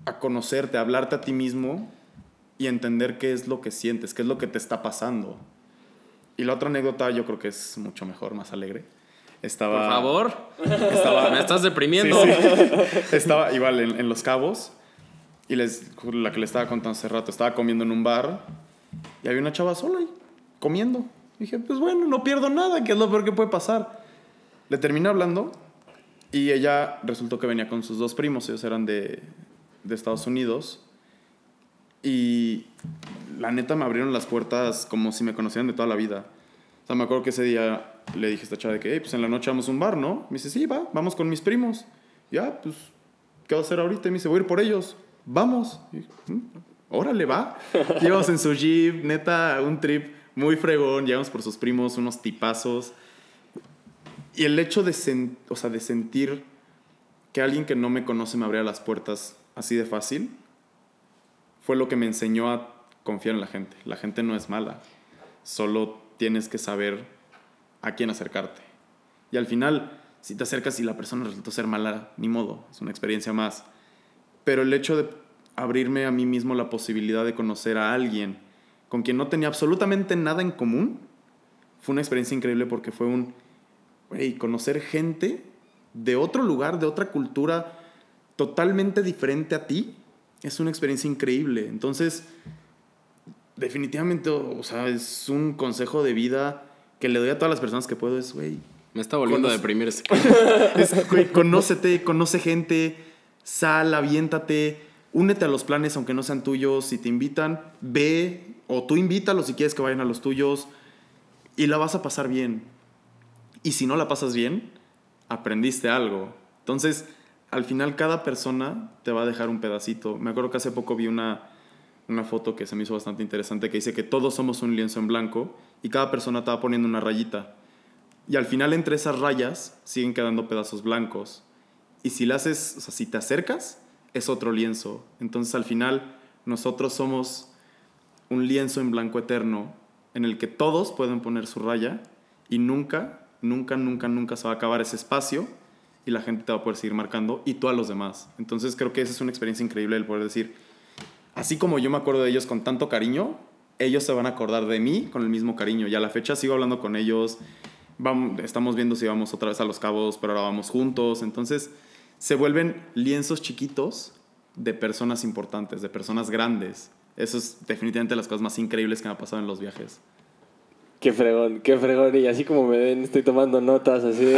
a 0.04 0.18
conocerte, 0.18 0.78
a 0.78 0.82
hablarte 0.82 1.16
a 1.16 1.20
ti 1.20 1.32
mismo 1.32 1.90
y 2.58 2.66
entender 2.66 3.18
qué 3.18 3.32
es 3.32 3.48
lo 3.48 3.60
que 3.60 3.70
sientes, 3.70 4.14
qué 4.14 4.22
es 4.22 4.28
lo 4.28 4.38
que 4.38 4.46
te 4.46 4.58
está 4.58 4.82
pasando. 4.82 5.36
Y 6.36 6.44
la 6.44 6.54
otra 6.54 6.68
anécdota 6.68 7.10
yo 7.10 7.24
creo 7.24 7.38
que 7.38 7.48
es 7.48 7.76
mucho 7.78 8.06
mejor, 8.06 8.34
más 8.34 8.52
alegre. 8.52 8.84
Estaba, 9.42 9.80
Por 9.80 9.90
favor. 9.90 10.32
Estaba, 10.92 11.30
Me 11.30 11.40
estás 11.40 11.62
deprimiendo. 11.62 12.22
Sí, 12.22 12.30
sí. 12.30 13.16
Estaba 13.16 13.52
igual 13.52 13.80
en, 13.80 13.98
en 13.98 14.08
Los 14.08 14.22
Cabos 14.22 14.72
y 15.52 15.56
les, 15.56 15.90
la 16.12 16.32
que 16.32 16.38
le 16.38 16.46
estaba 16.46 16.66
contando 16.66 16.92
hace 16.92 17.08
rato, 17.08 17.30
estaba 17.30 17.54
comiendo 17.54 17.84
en 17.84 17.90
un 17.90 18.02
bar 18.02 18.40
y 19.22 19.28
había 19.28 19.38
una 19.38 19.52
chava 19.52 19.74
sola 19.74 19.98
ahí, 19.98 20.08
comiendo. 20.58 21.04
dije, 21.38 21.58
pues 21.58 21.78
bueno, 21.78 22.06
no 22.06 22.24
pierdo 22.24 22.48
nada, 22.48 22.82
que 22.84 22.92
es 22.92 22.98
lo 22.98 23.10
peor 23.10 23.22
que 23.22 23.32
puede 23.32 23.50
pasar. 23.50 24.02
Le 24.70 24.78
terminé 24.78 25.10
hablando 25.10 25.52
y 26.30 26.52
ella 26.52 27.00
resultó 27.02 27.38
que 27.38 27.46
venía 27.46 27.68
con 27.68 27.82
sus 27.82 27.98
dos 27.98 28.14
primos, 28.14 28.48
ellos 28.48 28.64
eran 28.64 28.86
de, 28.86 29.22
de 29.84 29.94
Estados 29.94 30.26
Unidos. 30.26 30.80
Y 32.02 32.64
la 33.38 33.52
neta 33.52 33.76
me 33.76 33.84
abrieron 33.84 34.10
las 34.14 34.24
puertas 34.24 34.86
como 34.86 35.12
si 35.12 35.22
me 35.22 35.34
conocieran 35.34 35.66
de 35.66 35.74
toda 35.74 35.86
la 35.86 35.96
vida. 35.96 36.24
O 36.84 36.86
sea, 36.86 36.96
me 36.96 37.04
acuerdo 37.04 37.24
que 37.24 37.30
ese 37.30 37.42
día 37.42 37.92
le 38.16 38.28
dije 38.28 38.40
a 38.40 38.44
esta 38.44 38.56
chava 38.56 38.72
de 38.72 38.80
que, 38.80 38.90
hey, 38.90 39.00
pues 39.00 39.12
en 39.12 39.20
la 39.20 39.28
noche 39.28 39.50
vamos 39.50 39.68
a 39.68 39.70
un 39.70 39.78
bar, 39.78 39.98
¿no? 39.98 40.26
Me 40.30 40.38
dice, 40.38 40.48
sí, 40.48 40.64
va, 40.64 40.88
vamos 40.94 41.14
con 41.14 41.28
mis 41.28 41.42
primos. 41.42 41.84
Ya, 42.30 42.58
pues, 42.62 42.74
¿qué 43.46 43.54
vas 43.54 43.64
a 43.64 43.66
hacer 43.66 43.80
ahorita? 43.80 44.08
Y 44.08 44.12
me 44.12 44.16
dice, 44.16 44.28
voy 44.28 44.38
a 44.38 44.40
ir 44.40 44.46
por 44.46 44.58
ellos. 44.58 44.96
Vamos. 45.26 45.80
Y 45.92 45.98
"Mm, 46.32 46.40
órale, 46.90 47.24
va. 47.24 47.58
Llevamos 48.00 48.28
en 48.28 48.38
su 48.38 48.52
jeep, 48.54 49.04
neta, 49.04 49.60
un 49.64 49.80
trip 49.80 50.14
muy 50.34 50.56
fregón. 50.56 51.06
Llegamos 51.06 51.30
por 51.30 51.42
sus 51.42 51.56
primos, 51.56 51.96
unos 51.96 52.22
tipazos. 52.22 52.92
Y 54.34 54.44
el 54.44 54.58
hecho 54.58 54.82
de, 54.82 54.92
sen- 54.92 55.36
o 55.48 55.56
sea, 55.56 55.70
de 55.70 55.80
sentir 55.80 56.44
que 57.32 57.42
alguien 57.42 57.64
que 57.64 57.76
no 57.76 57.90
me 57.90 58.04
conoce 58.04 58.36
me 58.36 58.44
abría 58.44 58.62
las 58.62 58.80
puertas 58.80 59.36
así 59.54 59.74
de 59.76 59.84
fácil 59.84 60.30
fue 61.64 61.76
lo 61.76 61.88
que 61.88 61.96
me 61.96 62.06
enseñó 62.06 62.50
a 62.52 62.74
confiar 63.04 63.34
en 63.34 63.40
la 63.40 63.46
gente. 63.46 63.76
La 63.84 63.96
gente 63.96 64.22
no 64.22 64.34
es 64.34 64.48
mala, 64.48 64.80
solo 65.44 66.00
tienes 66.16 66.48
que 66.48 66.58
saber 66.58 67.04
a 67.82 67.94
quién 67.94 68.10
acercarte. 68.10 68.62
Y 69.30 69.36
al 69.38 69.46
final, 69.46 70.00
si 70.20 70.34
te 70.34 70.42
acercas 70.44 70.78
y 70.80 70.82
la 70.82 70.96
persona 70.96 71.24
resultó 71.24 71.50
ser 71.50 71.66
mala, 71.66 72.10
ni 72.16 72.28
modo, 72.28 72.64
es 72.70 72.80
una 72.80 72.90
experiencia 72.90 73.32
más. 73.32 73.64
Pero 74.44 74.62
el 74.62 74.72
hecho 74.72 74.96
de 74.96 75.08
abrirme 75.56 76.06
a 76.06 76.10
mí 76.10 76.26
mismo 76.26 76.54
la 76.54 76.70
posibilidad 76.70 77.24
de 77.24 77.34
conocer 77.34 77.76
a 77.78 77.92
alguien 77.94 78.38
con 78.88 79.02
quien 79.02 79.16
no 79.16 79.28
tenía 79.28 79.48
absolutamente 79.48 80.16
nada 80.16 80.42
en 80.42 80.50
común, 80.50 80.98
fue 81.80 81.92
una 81.94 82.00
experiencia 82.02 82.36
increíble 82.36 82.66
porque 82.66 82.92
fue 82.92 83.06
un, 83.06 83.34
güey, 84.10 84.34
conocer 84.34 84.80
gente 84.80 85.42
de 85.94 86.16
otro 86.16 86.42
lugar, 86.42 86.78
de 86.78 86.86
otra 86.86 87.06
cultura 87.10 87.78
totalmente 88.36 89.02
diferente 89.02 89.54
a 89.54 89.66
ti, 89.66 89.94
es 90.42 90.58
una 90.60 90.70
experiencia 90.70 91.08
increíble. 91.08 91.66
Entonces, 91.68 92.24
definitivamente, 93.56 94.30
o 94.30 94.62
sea, 94.62 94.88
es 94.88 95.28
un 95.28 95.52
consejo 95.54 96.02
de 96.02 96.12
vida 96.12 96.64
que 96.98 97.08
le 97.08 97.18
doy 97.18 97.30
a 97.30 97.38
todas 97.38 97.50
las 97.50 97.60
personas 97.60 97.86
que 97.86 97.96
puedo, 97.96 98.18
es, 98.18 98.32
güey, 98.32 98.58
Me 98.94 99.00
está 99.00 99.16
volviendo 99.16 99.48
a 99.48 99.52
Conoce- 99.52 99.56
deprimir 99.56 99.88
este 99.88 100.02
es, 100.76 101.08
güey, 101.08 101.32
conócete, 101.32 102.02
conoce 102.02 102.38
gente, 102.38 102.96
sal, 103.42 103.94
aviéntate, 103.94 104.80
únete 105.12 105.44
a 105.44 105.48
los 105.48 105.64
planes 105.64 105.96
aunque 105.96 106.14
no 106.14 106.22
sean 106.22 106.42
tuyos, 106.42 106.86
si 106.86 106.98
te 106.98 107.08
invitan, 107.08 107.60
ve, 107.80 108.54
o 108.66 108.84
tú 108.84 108.96
invítalos 108.96 109.46
si 109.46 109.54
quieres 109.54 109.74
que 109.74 109.82
vayan 109.82 110.00
a 110.00 110.04
los 110.04 110.20
tuyos, 110.20 110.68
y 111.56 111.66
la 111.66 111.76
vas 111.76 111.94
a 111.94 112.02
pasar 112.02 112.28
bien. 112.28 112.62
Y 113.62 113.72
si 113.72 113.86
no 113.86 113.96
la 113.96 114.08
pasas 114.08 114.34
bien, 114.34 114.70
aprendiste 115.28 115.88
algo. 115.88 116.34
Entonces, 116.60 117.06
al 117.50 117.64
final 117.64 117.96
cada 117.96 118.24
persona 118.24 118.90
te 119.02 119.12
va 119.12 119.22
a 119.22 119.26
dejar 119.26 119.48
un 119.48 119.60
pedacito. 119.60 120.16
Me 120.16 120.30
acuerdo 120.30 120.50
que 120.50 120.56
hace 120.56 120.72
poco 120.72 120.96
vi 120.96 121.06
una, 121.06 121.50
una 122.08 122.24
foto 122.24 122.56
que 122.56 122.66
se 122.66 122.76
me 122.76 122.84
hizo 122.84 122.94
bastante 122.94 123.22
interesante 123.22 123.70
que 123.70 123.76
dice 123.76 123.92
que 123.92 124.02
todos 124.02 124.34
somos 124.34 124.62
un 124.62 124.74
lienzo 124.74 125.00
en 125.00 125.06
blanco 125.06 125.56
y 125.82 125.90
cada 125.90 126.10
persona 126.10 126.40
va 126.40 126.60
poniendo 126.60 126.88
una 126.88 127.00
rayita. 127.00 127.54
Y 128.28 128.36
al 128.36 128.46
final 128.46 128.72
entre 128.72 128.96
esas 128.96 129.18
rayas 129.18 129.78
siguen 129.84 130.14
quedando 130.14 130.48
pedazos 130.48 130.82
blancos. 130.82 131.42
Y 132.02 132.10
si 132.10 132.26
le 132.26 132.34
haces, 132.34 132.74
o 132.78 132.80
sea, 132.80 132.92
si 132.92 133.06
te 133.06 133.16
acercas, 133.16 133.78
es 134.14 134.28
otro 134.28 134.52
lienzo. 134.52 135.04
Entonces 135.20 135.54
al 135.54 135.64
final 135.64 136.16
nosotros 136.44 136.92
somos 136.92 137.48
un 138.28 138.46
lienzo 138.48 138.80
en 138.80 138.90
blanco 138.90 139.18
eterno 139.18 139.74
en 140.14 140.24
el 140.24 140.38
que 140.38 140.46
todos 140.46 140.92
pueden 140.92 141.20
poner 141.20 141.46
su 141.46 141.60
raya 141.60 142.02
y 142.48 142.58
nunca, 142.58 143.26
nunca, 143.40 143.76
nunca, 143.76 144.08
nunca 144.08 144.36
se 144.36 144.44
va 144.44 144.54
a 144.54 144.56
acabar 144.56 144.80
ese 144.80 144.96
espacio 144.96 145.46
y 146.04 146.10
la 146.10 146.20
gente 146.20 146.44
te 146.44 146.52
va 146.52 146.58
a 146.58 146.64
poder 146.64 146.76
seguir 146.76 146.94
marcando 146.94 147.42
y 147.44 147.54
tú 147.54 147.68
a 147.68 147.72
los 147.72 147.88
demás. 147.88 148.28
Entonces 148.38 148.76
creo 148.76 148.92
que 148.92 149.02
esa 149.02 149.12
es 149.12 149.20
una 149.20 149.30
experiencia 149.30 149.64
increíble 149.64 149.96
el 149.96 150.04
poder 150.04 150.24
decir, 150.24 150.54
así 151.34 151.56
como 151.56 151.78
yo 151.78 151.90
me 151.90 151.96
acuerdo 151.96 152.22
de 152.22 152.30
ellos 152.30 152.46
con 152.46 152.64
tanto 152.64 152.88
cariño, 152.88 153.38
ellos 153.78 154.04
se 154.04 154.12
van 154.12 154.26
a 154.26 154.30
acordar 154.30 154.66
de 154.66 154.80
mí 154.80 155.08
con 155.12 155.22
el 155.22 155.28
mismo 155.28 155.56
cariño. 155.56 155.88
Y 155.88 155.94
a 155.94 156.00
la 156.00 156.10
fecha 156.10 156.36
sigo 156.36 156.54
hablando 156.54 156.80
con 156.80 156.96
ellos, 156.96 157.38
vamos, 157.98 158.40
estamos 158.42 158.76
viendo 158.76 158.96
si 158.96 159.06
vamos 159.06 159.32
otra 159.34 159.48
vez 159.48 159.60
a 159.60 159.64
Los 159.64 159.78
Cabos, 159.78 160.18
pero 160.18 160.32
ahora 160.32 160.44
vamos 160.44 160.70
juntos. 160.70 161.22
Entonces 161.22 161.70
se 162.18 162.34
vuelven 162.34 162.82
lienzos 162.94 163.42
chiquitos 163.42 164.12
de 164.56 164.74
personas 164.74 165.24
importantes, 165.24 165.82
de 165.82 165.88
personas 165.88 166.30
grandes. 166.30 166.90
Eso 167.16 167.38
es 167.38 167.58
definitivamente 167.66 168.16
las 168.16 168.28
cosas 168.28 168.42
más 168.42 168.58
increíbles 168.58 169.02
que 169.02 169.08
me 169.08 169.14
ha 169.14 169.18
pasado 169.18 169.40
en 169.40 169.46
los 169.46 169.60
viajes. 169.60 170.00
Qué 171.00 171.12
fregón, 171.12 171.60
qué 171.60 171.76
fregón. 171.78 172.16
Y 172.16 172.26
así 172.26 172.44
como 172.44 172.66
me 172.66 172.78
ven, 172.78 173.02
estoy 173.02 173.22
tomando 173.22 173.60
notas 173.60 174.04
así. 174.04 174.24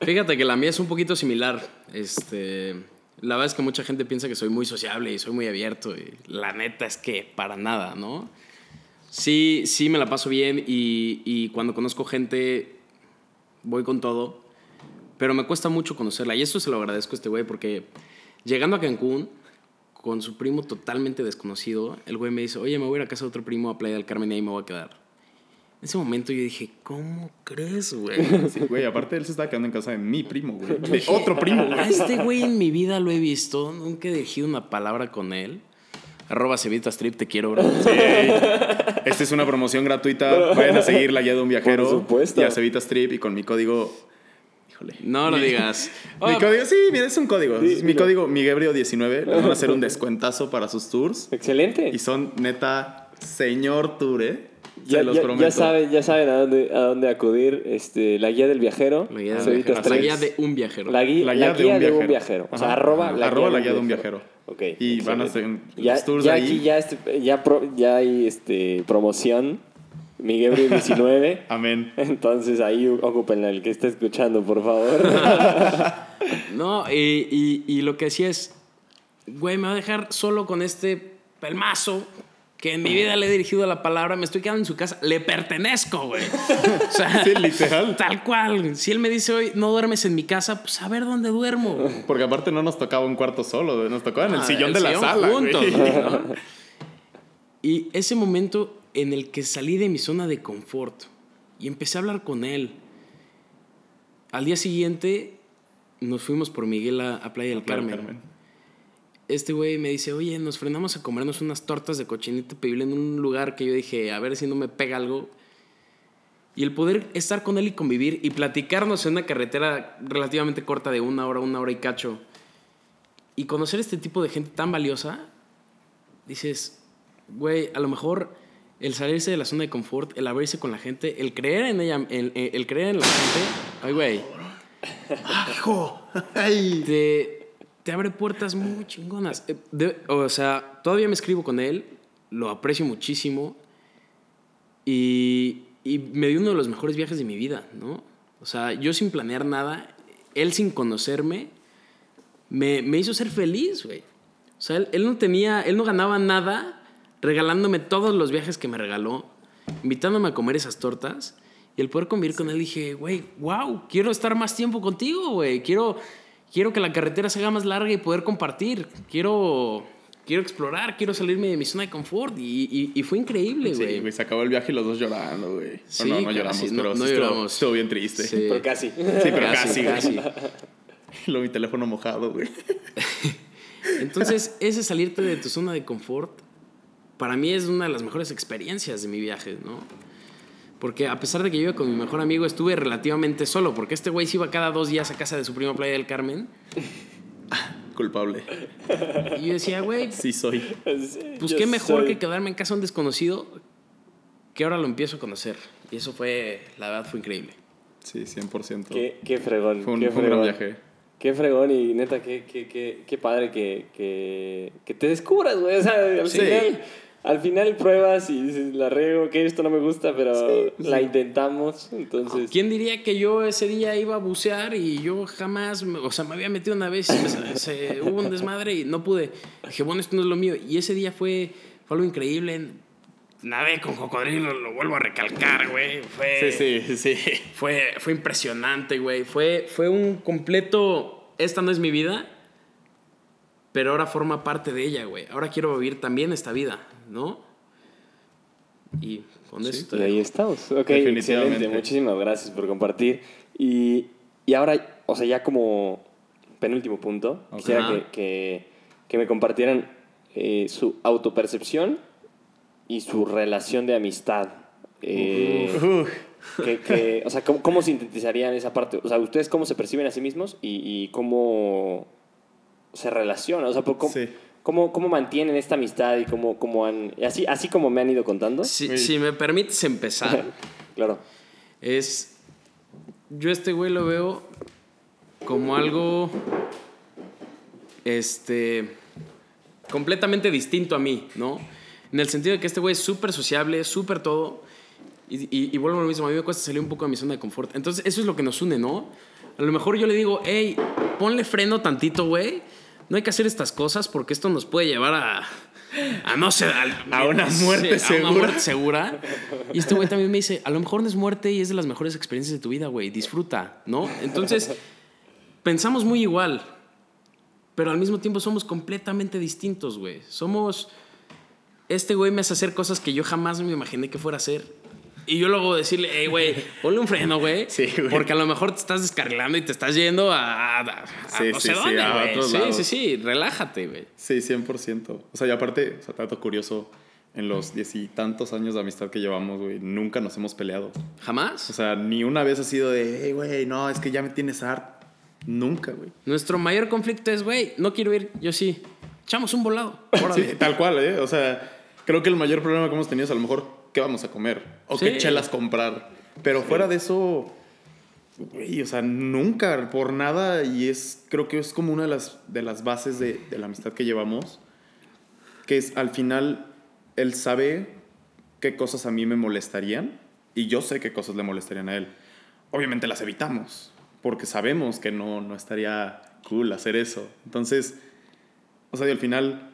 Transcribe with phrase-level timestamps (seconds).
[0.00, 1.60] Fíjate que la mía es un poquito similar.
[1.92, 2.74] Este,
[3.20, 5.96] la verdad es que mucha gente piensa que soy muy sociable y soy muy abierto.
[5.96, 8.28] Y la neta es que para nada, ¿no?
[9.10, 12.76] Sí, sí me la paso bien y, y cuando conozco gente
[13.62, 14.40] voy con todo.
[15.18, 16.34] Pero me cuesta mucho conocerla.
[16.34, 17.84] Y eso se lo agradezco a este güey porque
[18.44, 19.28] llegando a Cancún
[19.92, 23.08] con su primo totalmente desconocido, el güey me dice, oye, me voy a ir a
[23.08, 24.90] casa de otro primo a Playa del Carmen y ahí me voy a quedar.
[25.82, 28.18] En ese momento yo dije, ¿cómo crees, güey?
[28.50, 30.78] Sí, güey, aparte él se estaba quedando en casa de mi primo, güey.
[30.78, 33.72] De otro primo, A este güey en mi vida lo he visto.
[33.72, 35.60] Nunca he dirigido una palabra con él.
[36.30, 37.62] Arroba Cevita Strip, te quiero, bro.
[39.04, 40.54] Esta es una promoción gratuita.
[40.54, 41.82] Vayan a seguir la guía de un viajero.
[41.84, 42.40] Por supuesto.
[42.40, 43.92] Y a Cevita Strip y con mi código.
[44.70, 44.94] Híjole.
[45.02, 45.90] No lo digas.
[46.20, 47.58] Mi Oh, código, sí, mira, es un código.
[47.60, 48.04] Sí, Es mi mira.
[48.04, 49.24] código Miguebrio19.
[49.26, 51.28] Le van a hacer un descuentazo para sus tours.
[51.32, 51.90] Excelente.
[51.92, 54.49] Y son neta, señor tour, ¿eh?
[54.86, 55.42] Ya, Se los ya- prometo.
[55.44, 57.62] ya saben, ya saben a dónde, a dónde acudir.
[57.66, 59.08] Este, la guía del viajero.
[59.10, 59.94] La guía, de un Solitas viajero.
[59.94, 60.90] La guía de un viajero.
[60.90, 62.48] La gui- La la guía de un viajero.
[62.50, 62.76] O sea, Ajá.
[62.76, 64.22] arroba, la, Arroba guía, la guía de un viajero.
[64.46, 64.62] Ok.
[64.78, 66.42] Y van a hacer ya, los tours ya ahí.
[66.44, 69.60] aquí ya, este- ya, pro- ya hay este, promoción.
[70.18, 71.44] Miguel 19.
[71.48, 71.92] Amén.
[71.96, 75.00] Entonces ahí ocupen el que esté escuchando, por favor.
[76.54, 78.54] No, y, y- y lo que decía es,
[79.26, 82.06] güey, me va a dejar solo con este pelmazo
[82.60, 84.98] que en mi vida le he dirigido la palabra, me estoy quedando en su casa,
[85.02, 86.22] le pertenezco, güey.
[86.24, 87.96] O sea, Sí, literal.
[87.96, 88.76] Tal cual.
[88.76, 91.78] Si él me dice hoy, no duermes en mi casa, pues a ver dónde duermo.
[92.06, 94.74] Porque aparte no nos tocaba un cuarto solo, nos tocaba en el Ah, sillón el
[94.74, 95.28] de la sala.
[95.28, 95.92] juntos, güey.
[97.62, 101.02] Y ese momento en el que salí de mi zona de confort
[101.58, 102.72] y empecé a hablar con él.
[104.32, 105.34] Al día siguiente
[106.00, 107.96] nos fuimos por Miguel a, a Playa del Carmen.
[107.96, 108.20] Carmen.
[109.30, 112.92] Este güey me dice, oye, nos frenamos a comernos unas tortas de cochinita pibil en
[112.92, 115.28] un lugar que yo dije, a ver si no me pega algo.
[116.56, 120.90] Y el poder estar con él y convivir y platicarnos en una carretera relativamente corta
[120.90, 122.18] de una hora, una hora y cacho.
[123.36, 125.28] Y conocer este tipo de gente tan valiosa,
[126.26, 126.82] dices,
[127.28, 128.34] güey, a lo mejor
[128.80, 131.80] el salirse de la zona de confort, el abrirse con la gente, el creer en
[131.80, 133.48] ella, el, el creer en la gente,
[133.82, 134.20] ay, güey,
[135.50, 136.00] ¡Hijo!
[136.34, 136.82] ¡Ay!
[136.86, 137.39] te,
[137.82, 139.44] te abre puertas muy chingonas.
[139.48, 141.84] Eh, de- o sea, todavía me escribo con él,
[142.30, 143.56] lo aprecio muchísimo
[144.84, 148.02] y, y me dio uno de los mejores viajes de mi vida, ¿no?
[148.40, 149.94] O sea, yo sin planear nada,
[150.34, 151.48] él sin conocerme,
[152.48, 154.00] me, me hizo ser feliz, güey.
[154.58, 156.82] O sea, él, él no tenía, él no ganaba nada
[157.22, 159.26] regalándome todos los viajes que me regaló,
[159.82, 161.36] invitándome a comer esas tortas.
[161.76, 165.62] Y el poder convivir con él, dije, güey, wow, quiero estar más tiempo contigo, güey.
[165.62, 165.96] Quiero,
[166.52, 168.86] quiero que la carretera se haga más larga y poder compartir.
[169.10, 169.84] Quiero,
[170.26, 172.38] quiero explorar, quiero salirme de mi zona de confort.
[172.38, 174.00] Y, y- y fue increíble, Sí, güey.
[174.00, 175.80] güey, se acabó el viaje y los dos llorando, güey.
[175.86, 177.52] Sí, no, no casi, lloramos, no- pero no sí estuvo- lloramos.
[177.54, 178.22] Estuvo bien triste.
[178.24, 178.36] Sí.
[178.48, 178.88] Pero casi.
[178.90, 180.24] Sí, pero casi, Casi, güey.
[181.26, 182.48] Luego mi teléfono mojado, güey.
[184.00, 186.30] Entonces, ese salirte de tu zona de confort,
[187.16, 189.78] para mí es una de las mejores experiencias de mi viaje, ¿no?
[190.80, 193.94] Porque a pesar de que yo iba con mi mejor amigo, estuve relativamente solo, porque
[193.94, 196.48] este güey se iba cada dos días a casa de su prima Playa del Carmen.
[197.94, 198.42] Culpable.
[199.40, 200.60] Y yo decía, güey, Sí soy.
[200.84, 203.46] pues Yo qué mejor soy- que quedarme en casa de un desconocido
[204.54, 205.56] que ahora lo empiezo a conocer.
[205.90, 207.52] Y eso fue, la verdad, fue increíble.
[208.02, 208.86] Sí, 100%.
[208.88, 209.82] Qué, qué fregón.
[209.82, 210.76] Fue un, qué fue un gran viaje.
[211.18, 215.76] Qué fregón y neta, qué, qué, qué, qué padre que, que, que te descubras, güey.
[215.76, 216.38] O sea, al, Sí.
[216.40, 216.80] final,
[217.22, 220.98] al final pruebas y dices, la riego, que esto no me gusta, pero Sí, la
[220.98, 221.04] sí.
[221.04, 221.90] intentamos.
[221.92, 226.24] Entonces, ¿Quién diría que yo ese día iba a bucear y yo jamás, o sea,
[226.24, 229.30] me había metido una vez y me- se- hubo un desmadre y no pude?
[229.66, 230.54] Dije, bueno, esto no es lo mío.
[230.56, 231.50] Y ese día fue,
[231.86, 232.68] fue algo increíble.
[233.42, 236.02] Nadé con cocodrilo, lo vuelvo a recalcar, güey.
[236.02, 237.16] Fue, Sí, sí, sí.
[237.54, 239.24] Fue, fue impresionante, güey.
[239.24, 242.28] Fue, fue un completo, esta no es mi vida,
[243.72, 245.26] pero ahora forma parte de ella, güey.
[245.30, 247.38] Ahora quiero vivir también esta vida, ¿no?
[249.00, 250.70] Y con eso te y ahí estamos.
[250.72, 251.68] Ok, excelente.
[251.68, 253.20] Muchísimas gracias por compartir.
[253.56, 254.06] Y,
[254.46, 256.02] y ahora, o sea, ya como
[256.58, 258.66] penúltimo punto, quisiera que, que,
[259.08, 259.88] que me compartieran
[260.34, 261.98] eh, su autopercepción
[262.88, 264.48] y su relación de amistad.
[265.02, 266.04] Eh,
[266.64, 268.98] que, que- o sea, ¿cómo, cómo sintetizarían esa parte?
[269.04, 272.08] O sea, ¿ustedes cómo se perciben a sí mismos y, y cómo
[272.92, 273.66] se relacionan?
[273.68, 274.28] O sea, ¿cómo, Sí.
[274.62, 277.14] Cómo, cómo mantienen esta amistad y cómo, cómo han...
[277.24, 278.64] Así, así como me han ido contando.
[278.64, 280.44] Si, si me permites empezar,
[280.94, 281.18] Claro.
[281.80, 282.36] es.
[283.30, 284.42] Yo a este güey lo veo
[285.44, 286.30] como algo.
[288.04, 288.96] Este.
[289.90, 291.60] completamente distinto a mí, ¿no?
[292.12, 294.62] En el sentido de que este güey es súper sociable, súper todo.
[295.28, 297.10] Y, y, y vuelvo a lo mismo, a mí me cuesta salir un poco de
[297.10, 297.74] mi zona de confort.
[297.76, 299.06] Entonces, eso es lo que nos une, ¿no?
[299.58, 300.76] A lo mejor yo le digo, hey,
[301.18, 302.62] ponle freno tantito, güey.
[303.10, 305.42] No hay que hacer estas cosas porque esto nos puede llevar a.
[306.24, 306.66] A no sé,
[307.10, 309.20] A una muerte sí, A una muerte segura.
[309.74, 311.74] Y este güey también me dice, a lo mejor no es muerte y es de
[311.74, 313.10] las mejores experiencias de tu vida, güey.
[313.10, 314.08] Disfruta, ¿no?
[314.22, 314.70] Entonces,
[315.64, 316.64] pensamos muy igual,
[317.74, 320.22] pero al mismo tiempo somos completamente distintos, güey.
[320.28, 320.88] Somos...
[321.88, 324.79] Este güey me hace hacer cosas que yo jamás me imaginé que fuera a hacer.
[325.30, 327.66] Y yo luego decirle, hey, güey, ponle un freno, güey.
[327.68, 328.08] Sí, güey.
[328.10, 331.44] Porque a lo mejor te estás descarrilando y te estás yendo a, a- a Sí,
[331.52, 332.42] no sí, sé dónde, a güey.
[332.42, 332.76] Sí, lados.
[332.76, 334.04] sí, sí, relájate, güey.
[334.16, 335.08] Sí, 100%.
[335.10, 336.90] O sea, y aparte, o sea, dato curioso,
[337.34, 340.90] en los diez y tantos años de amistad que llevamos, güey, nunca nos hemos peleado.
[341.22, 341.70] ¿Jamás?
[341.70, 344.30] O sea, ni una vez ha sido de, hey, güey, no, es que ya me
[344.30, 345.06] tienes harto.
[345.46, 346.10] Nunca, güey.
[346.26, 348.82] Nuestro mayor conflicto es, güey, no quiero ir, yo sí.
[349.24, 349.96] Echamos un volado.
[350.34, 351.18] Sí, tal cual, ¿eh?
[351.20, 351.70] O sea,
[352.04, 354.30] creo que el mayor problema que hemos tenido es a lo mejor qué vamos a
[354.30, 355.06] comer o Sí.
[355.06, 356.10] qué chelas comprar.
[356.42, 357.52] Pero fuera de eso,
[358.38, 362.38] güey, o sea, nunca, por nada, y es, creo que es como una de las,
[362.48, 364.60] de las bases de, de la amistad que llevamos,
[365.66, 366.66] que es al final,
[367.16, 367.94] él sabe
[368.60, 370.18] qué cosas a mí me molestarían
[370.54, 372.08] y yo sé qué cosas le molestarían a él.
[372.70, 373.92] Obviamente las evitamos,
[374.22, 377.28] porque sabemos que no, no estaría cool hacer eso.
[377.44, 377.98] Entonces,
[378.92, 379.70] o sea, y al final,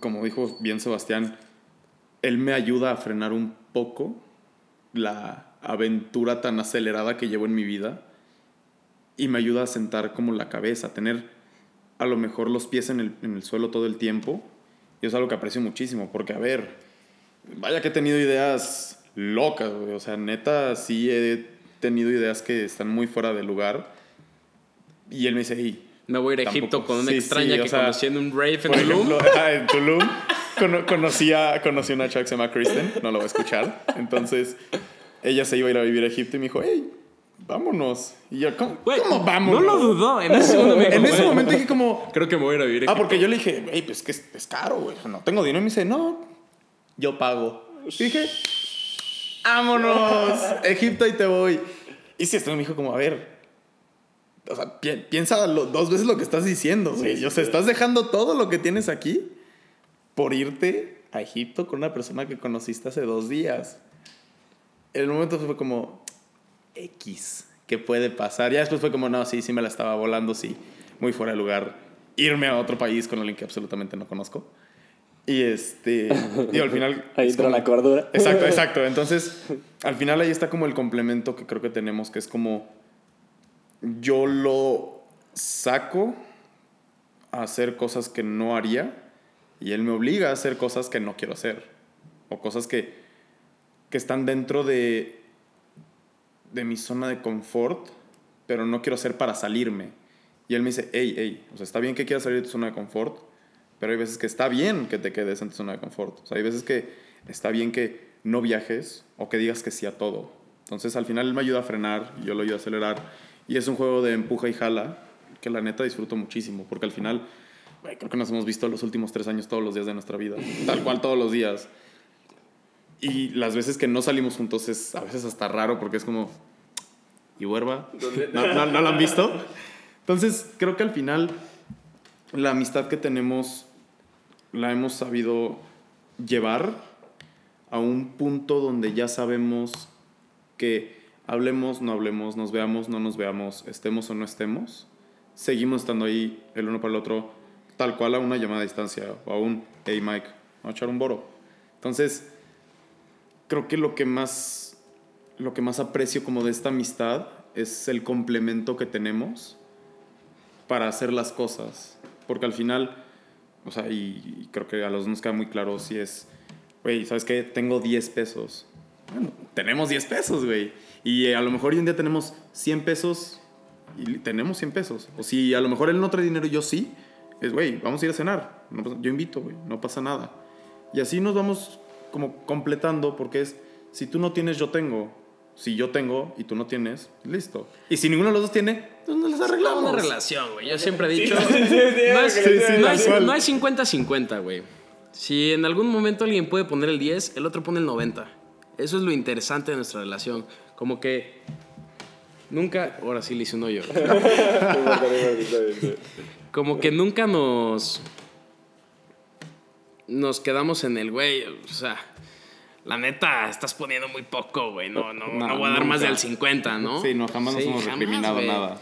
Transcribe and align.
como 0.00 0.24
dijo 0.24 0.56
bien 0.60 0.80
Sebastián, 0.80 1.36
él 2.22 2.38
me 2.38 2.52
ayuda 2.52 2.92
a 2.92 2.96
frenar 2.96 3.32
un 3.32 3.54
poco 3.72 4.16
la 4.92 5.46
aventura 5.60 6.40
tan 6.40 6.58
acelerada 6.60 7.16
que 7.16 7.28
llevo 7.28 7.46
en 7.46 7.54
mi 7.54 7.64
vida 7.64 8.02
y 9.16 9.28
me 9.28 9.38
ayuda 9.38 9.64
a 9.64 9.66
sentar 9.66 10.12
como 10.12 10.32
la 10.32 10.48
cabeza, 10.48 10.88
a 10.88 10.94
tener 10.94 11.24
a 11.98 12.06
lo 12.06 12.16
mejor 12.16 12.50
los 12.50 12.66
pies 12.66 12.90
en 12.90 13.00
el, 13.00 13.12
en 13.22 13.36
el 13.36 13.42
suelo 13.42 13.70
todo 13.70 13.86
el 13.86 13.96
tiempo. 13.96 14.42
Y 15.00 15.06
es 15.06 15.14
algo 15.14 15.28
que 15.28 15.34
aprecio 15.34 15.60
muchísimo, 15.60 16.10
porque 16.12 16.32
a 16.32 16.38
ver, 16.38 16.76
vaya 17.56 17.80
que 17.80 17.88
he 17.88 17.92
tenido 17.92 18.18
ideas 18.18 19.02
locas, 19.14 19.72
güey. 19.72 19.92
O 19.92 20.00
sea, 20.00 20.16
neta, 20.16 20.76
sí 20.76 21.10
he 21.10 21.46
tenido 21.80 22.10
ideas 22.10 22.42
que 22.42 22.64
están 22.64 22.88
muy 22.88 23.06
fuera 23.06 23.32
de 23.32 23.42
lugar. 23.42 23.92
Y 25.10 25.26
él 25.26 25.34
me 25.34 25.40
dice, 25.40 25.76
Me 26.06 26.18
voy 26.18 26.32
a 26.32 26.42
ir 26.42 26.48
a. 26.48 26.50
Egipto 26.50 26.84
con 26.84 26.98
una 27.00 27.10
Sí, 27.10 27.18
extraña 27.18 27.56
sí, 27.56 27.62
que 27.62 27.68
sea, 27.68 27.80
conocí 27.80 28.06
en 28.06 28.16
un 28.16 28.30
rave 28.30 28.54
en 28.54 28.72
Tulum. 28.72 29.12
ejemplo, 29.12 29.18
en 29.48 29.66
Tulum 29.66 30.08
cono- 30.58 30.86
conocí, 30.86 31.32
a, 31.32 31.60
conocí 31.62 31.92
a 31.92 31.94
una 31.96 32.08
chava 32.08 32.22
que 32.24 32.28
se 32.28 32.36
llama 32.36 32.50
Kristen, 32.50 32.92
no 33.02 33.10
la 33.10 33.18
voy 33.18 33.24
a 33.24 33.26
escuchar. 33.26 33.84
Entonces, 33.96 34.56
ella 35.22 35.44
se 35.44 35.56
iba 35.56 35.68
a 35.68 35.70
ir 35.70 35.78
a 35.78 35.82
vivir 35.82 36.02
a 36.04 36.06
Egipto 36.06 36.36
y 36.36 36.40
me 36.40 36.44
dijo, 36.44 36.60
hey, 36.62 36.90
vámonos. 37.46 38.14
Y 38.30 38.38
yo, 38.40 38.56
¿cómo, 38.56 38.78
Güey, 38.84 39.00
¿cómo 39.00 39.24
vámonos? 39.24 39.60
No 39.62 39.66
lo 39.66 39.78
dudó. 39.78 40.20
En 40.20 40.32
ese 40.32 40.52
segundo 40.52 40.76
me 40.76 40.84
dijo, 40.86 40.96
En 40.96 41.04
ese 41.04 41.16
"Güey, 41.16 41.28
momento 41.28 41.52
dije 41.52 41.66
como, 41.66 42.10
Creo 42.12 42.28
que 42.28 42.36
me 42.36 42.44
voy 42.44 42.54
a 42.54 42.56
ir 42.58 42.62
a 42.62 42.66
vivir 42.66 42.82
a 42.82 42.84
Ah, 42.84 42.92
Egipto". 42.92 43.02
porque 43.02 43.18
yo 43.18 43.28
le 43.28 43.36
dije, 43.36 43.64
hey, 43.72 43.82
pues 43.86 44.02
que 44.02 44.12
es, 44.12 44.24
es 44.34 44.46
caro, 44.46 44.76
güey. 44.80 44.96
No 45.06 45.18
tengo 45.20 45.42
dinero. 45.42 45.58
Y 45.58 45.64
me 45.64 45.70
dice, 45.70 45.84
no, 45.84 46.26
yo 46.96 47.18
pago. 47.18 47.68
Y 47.86 48.04
dije, 48.04 48.26
vámonos, 49.44 50.38
Egipto, 50.64 51.04
ahí 51.04 51.12
te 51.12 51.26
voy. 51.26 51.60
Y 52.18 52.26
si 52.26 52.36
esto 52.36 52.50
me 52.52 52.58
dijo 52.58 52.74
como, 52.76 52.94
a 52.94 52.96
ver, 52.96 53.28
o 54.48 54.54
sea, 54.56 54.80
pi- 54.80 55.04
piensa 55.08 55.46
lo- 55.46 55.66
dos 55.66 55.90
veces 55.90 56.06
lo 56.06 56.16
que 56.16 56.22
estás 56.22 56.44
diciendo, 56.44 56.94
güey. 56.94 57.24
o 57.24 57.30
sea, 57.30 57.42
estás 57.42 57.66
dejando 57.66 58.06
todo 58.06 58.34
lo 58.34 58.48
que 58.48 58.58
tienes 58.58 58.88
aquí 58.88 59.30
por 60.14 60.34
irte 60.34 61.02
a 61.12 61.20
Egipto 61.20 61.66
con 61.66 61.78
una 61.78 61.92
persona 61.94 62.26
que 62.26 62.38
conociste 62.38 62.88
hace 62.88 63.02
dos 63.02 63.28
días. 63.28 63.78
En 64.94 65.02
el 65.02 65.08
momento 65.08 65.38
fue 65.38 65.56
como, 65.56 66.02
X, 66.74 67.46
¿qué 67.66 67.78
puede 67.78 68.10
pasar? 68.10 68.52
Ya 68.52 68.60
después 68.60 68.80
fue 68.80 68.92
como, 68.92 69.08
no, 69.08 69.24
sí, 69.24 69.42
sí 69.42 69.52
me 69.52 69.62
la 69.62 69.68
estaba 69.68 69.94
volando, 69.94 70.34
sí, 70.34 70.56
muy 71.00 71.12
fuera 71.12 71.32
de 71.32 71.38
lugar. 71.38 71.76
Irme 72.16 72.46
a 72.46 72.58
otro 72.58 72.76
país 72.76 73.08
con 73.08 73.18
alguien 73.18 73.36
que 73.36 73.44
absolutamente 73.44 73.96
no 73.96 74.06
conozco. 74.06 74.46
Y 75.24 75.42
este, 75.42 76.08
y 76.52 76.58
al 76.58 76.70
final... 76.70 77.10
Ahí 77.16 77.28
entra 77.28 77.44
como- 77.44 77.56
la 77.56 77.64
cordura. 77.64 78.10
Exacto, 78.12 78.44
exacto. 78.46 78.84
Entonces, 78.84 79.44
al 79.82 79.94
final 79.94 80.20
ahí 80.20 80.30
está 80.30 80.50
como 80.50 80.66
el 80.66 80.74
complemento 80.74 81.36
que 81.36 81.46
creo 81.46 81.62
que 81.62 81.70
tenemos, 81.70 82.10
que 82.10 82.18
es 82.18 82.26
como 82.26 82.68
yo 84.00 84.26
lo 84.26 85.00
saco 85.32 86.14
a 87.30 87.42
hacer 87.42 87.76
cosas 87.76 88.08
que 88.08 88.22
no 88.22 88.56
haría 88.56 88.94
y 89.62 89.72
él 89.72 89.82
me 89.82 89.92
obliga 89.92 90.30
a 90.30 90.32
hacer 90.32 90.56
cosas 90.56 90.88
que 90.88 91.00
no 91.00 91.16
quiero 91.16 91.34
hacer 91.34 91.64
o 92.28 92.40
cosas 92.40 92.66
que, 92.66 92.94
que 93.90 93.96
están 93.96 94.26
dentro 94.26 94.64
de, 94.64 95.20
de 96.52 96.64
mi 96.64 96.76
zona 96.76 97.08
de 97.08 97.20
confort, 97.20 97.88
pero 98.46 98.66
no 98.66 98.82
quiero 98.82 98.94
hacer 98.94 99.16
para 99.16 99.34
salirme. 99.34 99.90
Y 100.48 100.54
él 100.54 100.62
me 100.62 100.70
dice, 100.70 100.90
hey, 100.92 101.14
hey, 101.16 101.46
o 101.54 101.56
sea, 101.56 101.64
está 101.64 101.80
bien 101.80 101.94
que 101.94 102.04
quieras 102.04 102.24
salir 102.24 102.40
de 102.40 102.44
tu 102.44 102.50
zona 102.50 102.66
de 102.66 102.72
confort, 102.72 103.18
pero 103.78 103.92
hay 103.92 103.98
veces 103.98 104.18
que 104.18 104.26
está 104.26 104.48
bien 104.48 104.86
que 104.88 104.98
te 104.98 105.12
quedes 105.12 105.42
en 105.42 105.50
tu 105.50 105.56
zona 105.56 105.72
de 105.72 105.78
confort. 105.78 106.20
O 106.20 106.26
sea, 106.26 106.36
hay 106.36 106.42
veces 106.42 106.62
que 106.62 106.92
está 107.28 107.50
bien 107.50 107.72
que 107.72 108.12
no 108.24 108.40
viajes 108.40 109.04
o 109.16 109.28
que 109.28 109.38
digas 109.38 109.62
que 109.62 109.70
sí 109.70 109.86
a 109.86 109.98
todo. 109.98 110.32
Entonces, 110.64 110.96
al 110.96 111.06
final 111.06 111.26
él 111.26 111.34
me 111.34 111.40
ayuda 111.40 111.60
a 111.60 111.62
frenar 111.62 112.14
yo 112.24 112.34
lo 112.34 112.42
ayudo 112.42 112.56
a 112.56 112.58
acelerar. 112.58 113.12
Y 113.48 113.56
es 113.56 113.68
un 113.68 113.76
juego 113.76 114.02
de 114.02 114.12
empuja 114.14 114.48
y 114.48 114.52
jala 114.52 114.98
que 115.40 115.50
la 115.50 115.60
neta 115.60 115.84
disfruto 115.84 116.16
muchísimo, 116.16 116.66
porque 116.68 116.86
al 116.86 116.92
final, 116.92 117.26
creo 117.82 118.10
que 118.10 118.16
nos 118.16 118.30
hemos 118.30 118.44
visto 118.44 118.68
los 118.68 118.82
últimos 118.82 119.12
tres 119.12 119.28
años 119.28 119.48
todos 119.48 119.62
los 119.62 119.74
días 119.74 119.86
de 119.86 119.94
nuestra 119.94 120.16
vida, 120.16 120.36
tal 120.66 120.82
cual 120.82 121.00
todos 121.00 121.18
los 121.18 121.32
días. 121.32 121.68
Y 123.00 123.30
las 123.30 123.56
veces 123.56 123.78
que 123.78 123.88
no 123.88 124.00
salimos 124.00 124.36
juntos 124.36 124.68
es 124.68 124.94
a 124.94 125.00
veces 125.00 125.24
hasta 125.24 125.48
raro 125.48 125.80
porque 125.80 125.96
es 125.96 126.04
como, 126.04 126.30
¿y 127.38 127.46
huerva? 127.46 127.90
¿No, 128.32 128.46
no, 128.46 128.66
no 128.66 128.80
lo 128.80 128.88
han 128.88 128.98
visto? 128.98 129.32
Entonces, 130.00 130.50
creo 130.58 130.76
que 130.76 130.84
al 130.84 130.90
final 130.90 131.30
la 132.32 132.50
amistad 132.50 132.88
que 132.88 132.96
tenemos 132.96 133.66
la 134.52 134.70
hemos 134.70 134.92
sabido 134.92 135.58
llevar 136.24 136.74
a 137.70 137.78
un 137.78 138.10
punto 138.10 138.60
donde 138.60 138.92
ya 138.92 139.08
sabemos 139.08 139.88
que 140.56 141.00
hablemos, 141.26 141.80
no 141.80 141.92
hablemos, 141.92 142.36
nos 142.36 142.52
veamos, 142.52 142.88
no 142.88 143.00
nos 143.00 143.16
veamos, 143.16 143.64
estemos 143.66 144.10
o 144.10 144.14
no 144.14 144.24
estemos, 144.24 144.86
seguimos 145.34 145.82
estando 145.82 146.04
ahí 146.04 146.42
el 146.54 146.68
uno 146.68 146.80
para 146.80 146.92
el 146.92 147.00
otro, 147.00 147.32
tal 147.76 147.96
cual 147.96 148.14
a 148.14 148.18
una 148.18 148.36
llamada 148.36 148.60
a 148.60 148.64
distancia 148.64 149.14
o 149.24 149.32
a 149.32 149.38
un, 149.38 149.64
hey 149.84 150.00
Mike, 150.00 150.26
vamos 150.62 150.64
a 150.64 150.70
echar 150.70 150.88
un 150.88 150.98
boro. 150.98 151.28
Entonces, 151.76 152.32
creo 153.48 153.68
que 153.68 153.76
lo 153.76 153.94
que 153.94 154.04
más, 154.04 154.76
lo 155.38 155.54
que 155.54 155.62
más 155.62 155.80
aprecio 155.80 156.24
como 156.24 156.44
de 156.44 156.50
esta 156.50 156.70
amistad 156.70 157.28
es 157.54 157.88
el 157.88 158.02
complemento 158.02 158.76
que 158.76 158.86
tenemos 158.86 159.58
para 160.68 160.88
hacer 160.88 161.12
las 161.12 161.32
cosas. 161.32 161.98
Porque 162.26 162.46
al 162.46 162.52
final, 162.52 163.04
o 163.64 163.70
sea, 163.70 163.90
y, 163.90 164.40
y 164.42 164.48
creo 164.52 164.68
que 164.68 164.84
a 164.84 164.90
los 164.90 165.06
nos 165.06 165.20
queda 165.20 165.32
muy 165.32 165.46
claro 165.46 165.78
si 165.78 165.98
es, 165.98 166.28
güey, 166.82 167.04
¿sabes 167.04 167.24
qué? 167.24 167.42
Tengo 167.42 167.80
10 167.80 168.10
pesos. 168.10 168.66
Bueno, 169.12 169.30
tenemos 169.54 169.88
10 169.88 170.06
pesos, 170.06 170.44
güey. 170.44 170.72
Y 171.04 171.32
a 171.32 171.40
lo 171.40 171.50
mejor 171.50 171.72
hoy 171.72 171.78
un 171.78 171.84
día 171.84 171.96
tenemos 171.96 172.34
100 172.52 172.84
pesos 172.84 173.40
y 173.98 174.18
tenemos 174.18 174.58
100 174.58 174.72
pesos. 174.72 175.08
O 175.18 175.22
si 175.22 175.54
a 175.54 175.60
lo 175.60 175.68
mejor 175.68 175.90
él 175.90 176.00
no 176.00 176.10
trae 176.10 176.24
dinero 176.24 176.46
yo 176.46 176.62
sí, 176.62 176.92
es, 177.42 177.52
güey, 177.52 177.76
vamos 177.76 178.00
a 178.02 178.04
ir 178.06 178.10
a 178.10 178.14
cenar. 178.14 178.62
No 178.70 178.82
pasa- 178.82 178.96
yo 179.00 179.10
invito, 179.10 179.40
güey, 179.40 179.54
no 179.66 179.80
pasa 179.80 180.00
nada. 180.00 180.30
Y 180.94 181.00
así 181.00 181.20
nos 181.20 181.34
vamos 181.34 181.78
como 182.10 182.44
completando 182.46 183.16
porque 183.16 183.40
es, 183.42 183.56
si 183.92 184.06
tú 184.06 184.18
no 184.18 184.32
tienes, 184.32 184.56
yo 184.58 184.70
tengo. 184.70 185.20
Si 185.54 185.76
yo 185.76 185.90
tengo 185.90 186.34
y 186.38 186.44
tú 186.44 186.54
no 186.56 186.64
tienes, 186.66 187.10
listo. 187.24 187.68
Y 187.90 187.98
si 187.98 188.08
ninguno 188.08 188.28
de 188.30 188.32
los 188.32 188.42
dos 188.42 188.52
tiene, 188.52 188.88
pues 189.04 189.18
nos 189.18 189.30
las 189.32 189.42
arreglamos. 189.42 189.82
Una 189.92 190.00
relación, 190.00 190.50
güey. 190.54 190.68
Yo 190.70 190.78
siempre 190.78 191.08
he 191.08 191.10
dicho. 191.10 191.34
no 191.34 191.40
es- 191.40 192.36
es- 192.38 192.46
es 193.06 193.44
50-50, 193.44 194.38
güey. 194.42 194.62
Si 195.12 195.52
en 195.52 195.66
algún 195.66 195.88
momento 195.88 196.24
alguien 196.24 196.48
puede 196.48 196.64
poner 196.64 196.88
el 196.88 196.98
10, 196.98 197.36
el 197.36 197.44
otro 197.44 197.62
pone 197.62 197.80
el 197.80 197.84
90. 197.86 198.28
Eso 198.78 198.96
es 198.96 199.02
lo 199.02 199.12
interesante 199.12 199.72
de 199.72 199.76
nuestra 199.76 200.00
relación. 200.00 200.46
Como 200.74 201.00
que 201.00 201.42
nunca. 202.48 202.98
Ahora 203.02 203.20
sí 203.20 203.34
le 203.34 203.42
hice 203.42 203.56
un 203.56 203.64
hoyo. 203.64 203.82
Como 206.52 206.78
que 206.78 206.90
nunca 206.90 207.26
nos. 207.26 208.00
Nos 210.06 210.40
quedamos 210.40 210.84
en 210.84 210.98
el 210.98 211.10
güey. 211.10 211.44
O 211.44 211.68
sea, 211.68 211.96
la 212.84 212.98
neta, 212.98 213.48
estás 213.48 213.74
poniendo 213.74 214.08
muy 214.08 214.22
poco, 214.22 214.72
güey. 214.72 214.90
No, 214.90 215.12
no, 215.12 215.28
no, 215.28 215.48
No, 215.48 215.58
voy 215.58 215.70
a 215.70 215.72
dar 215.72 215.84
más 215.84 216.00
del 216.00 216.18
50, 216.18 216.78
¿no? 216.78 217.00
Sí, 217.00 217.14
no, 217.14 217.26
jamás 217.28 217.54
nos 217.54 217.62
hemos 217.62 217.82
jamás, 217.84 217.98
recriminado 217.98 218.40
nada. 218.42 218.80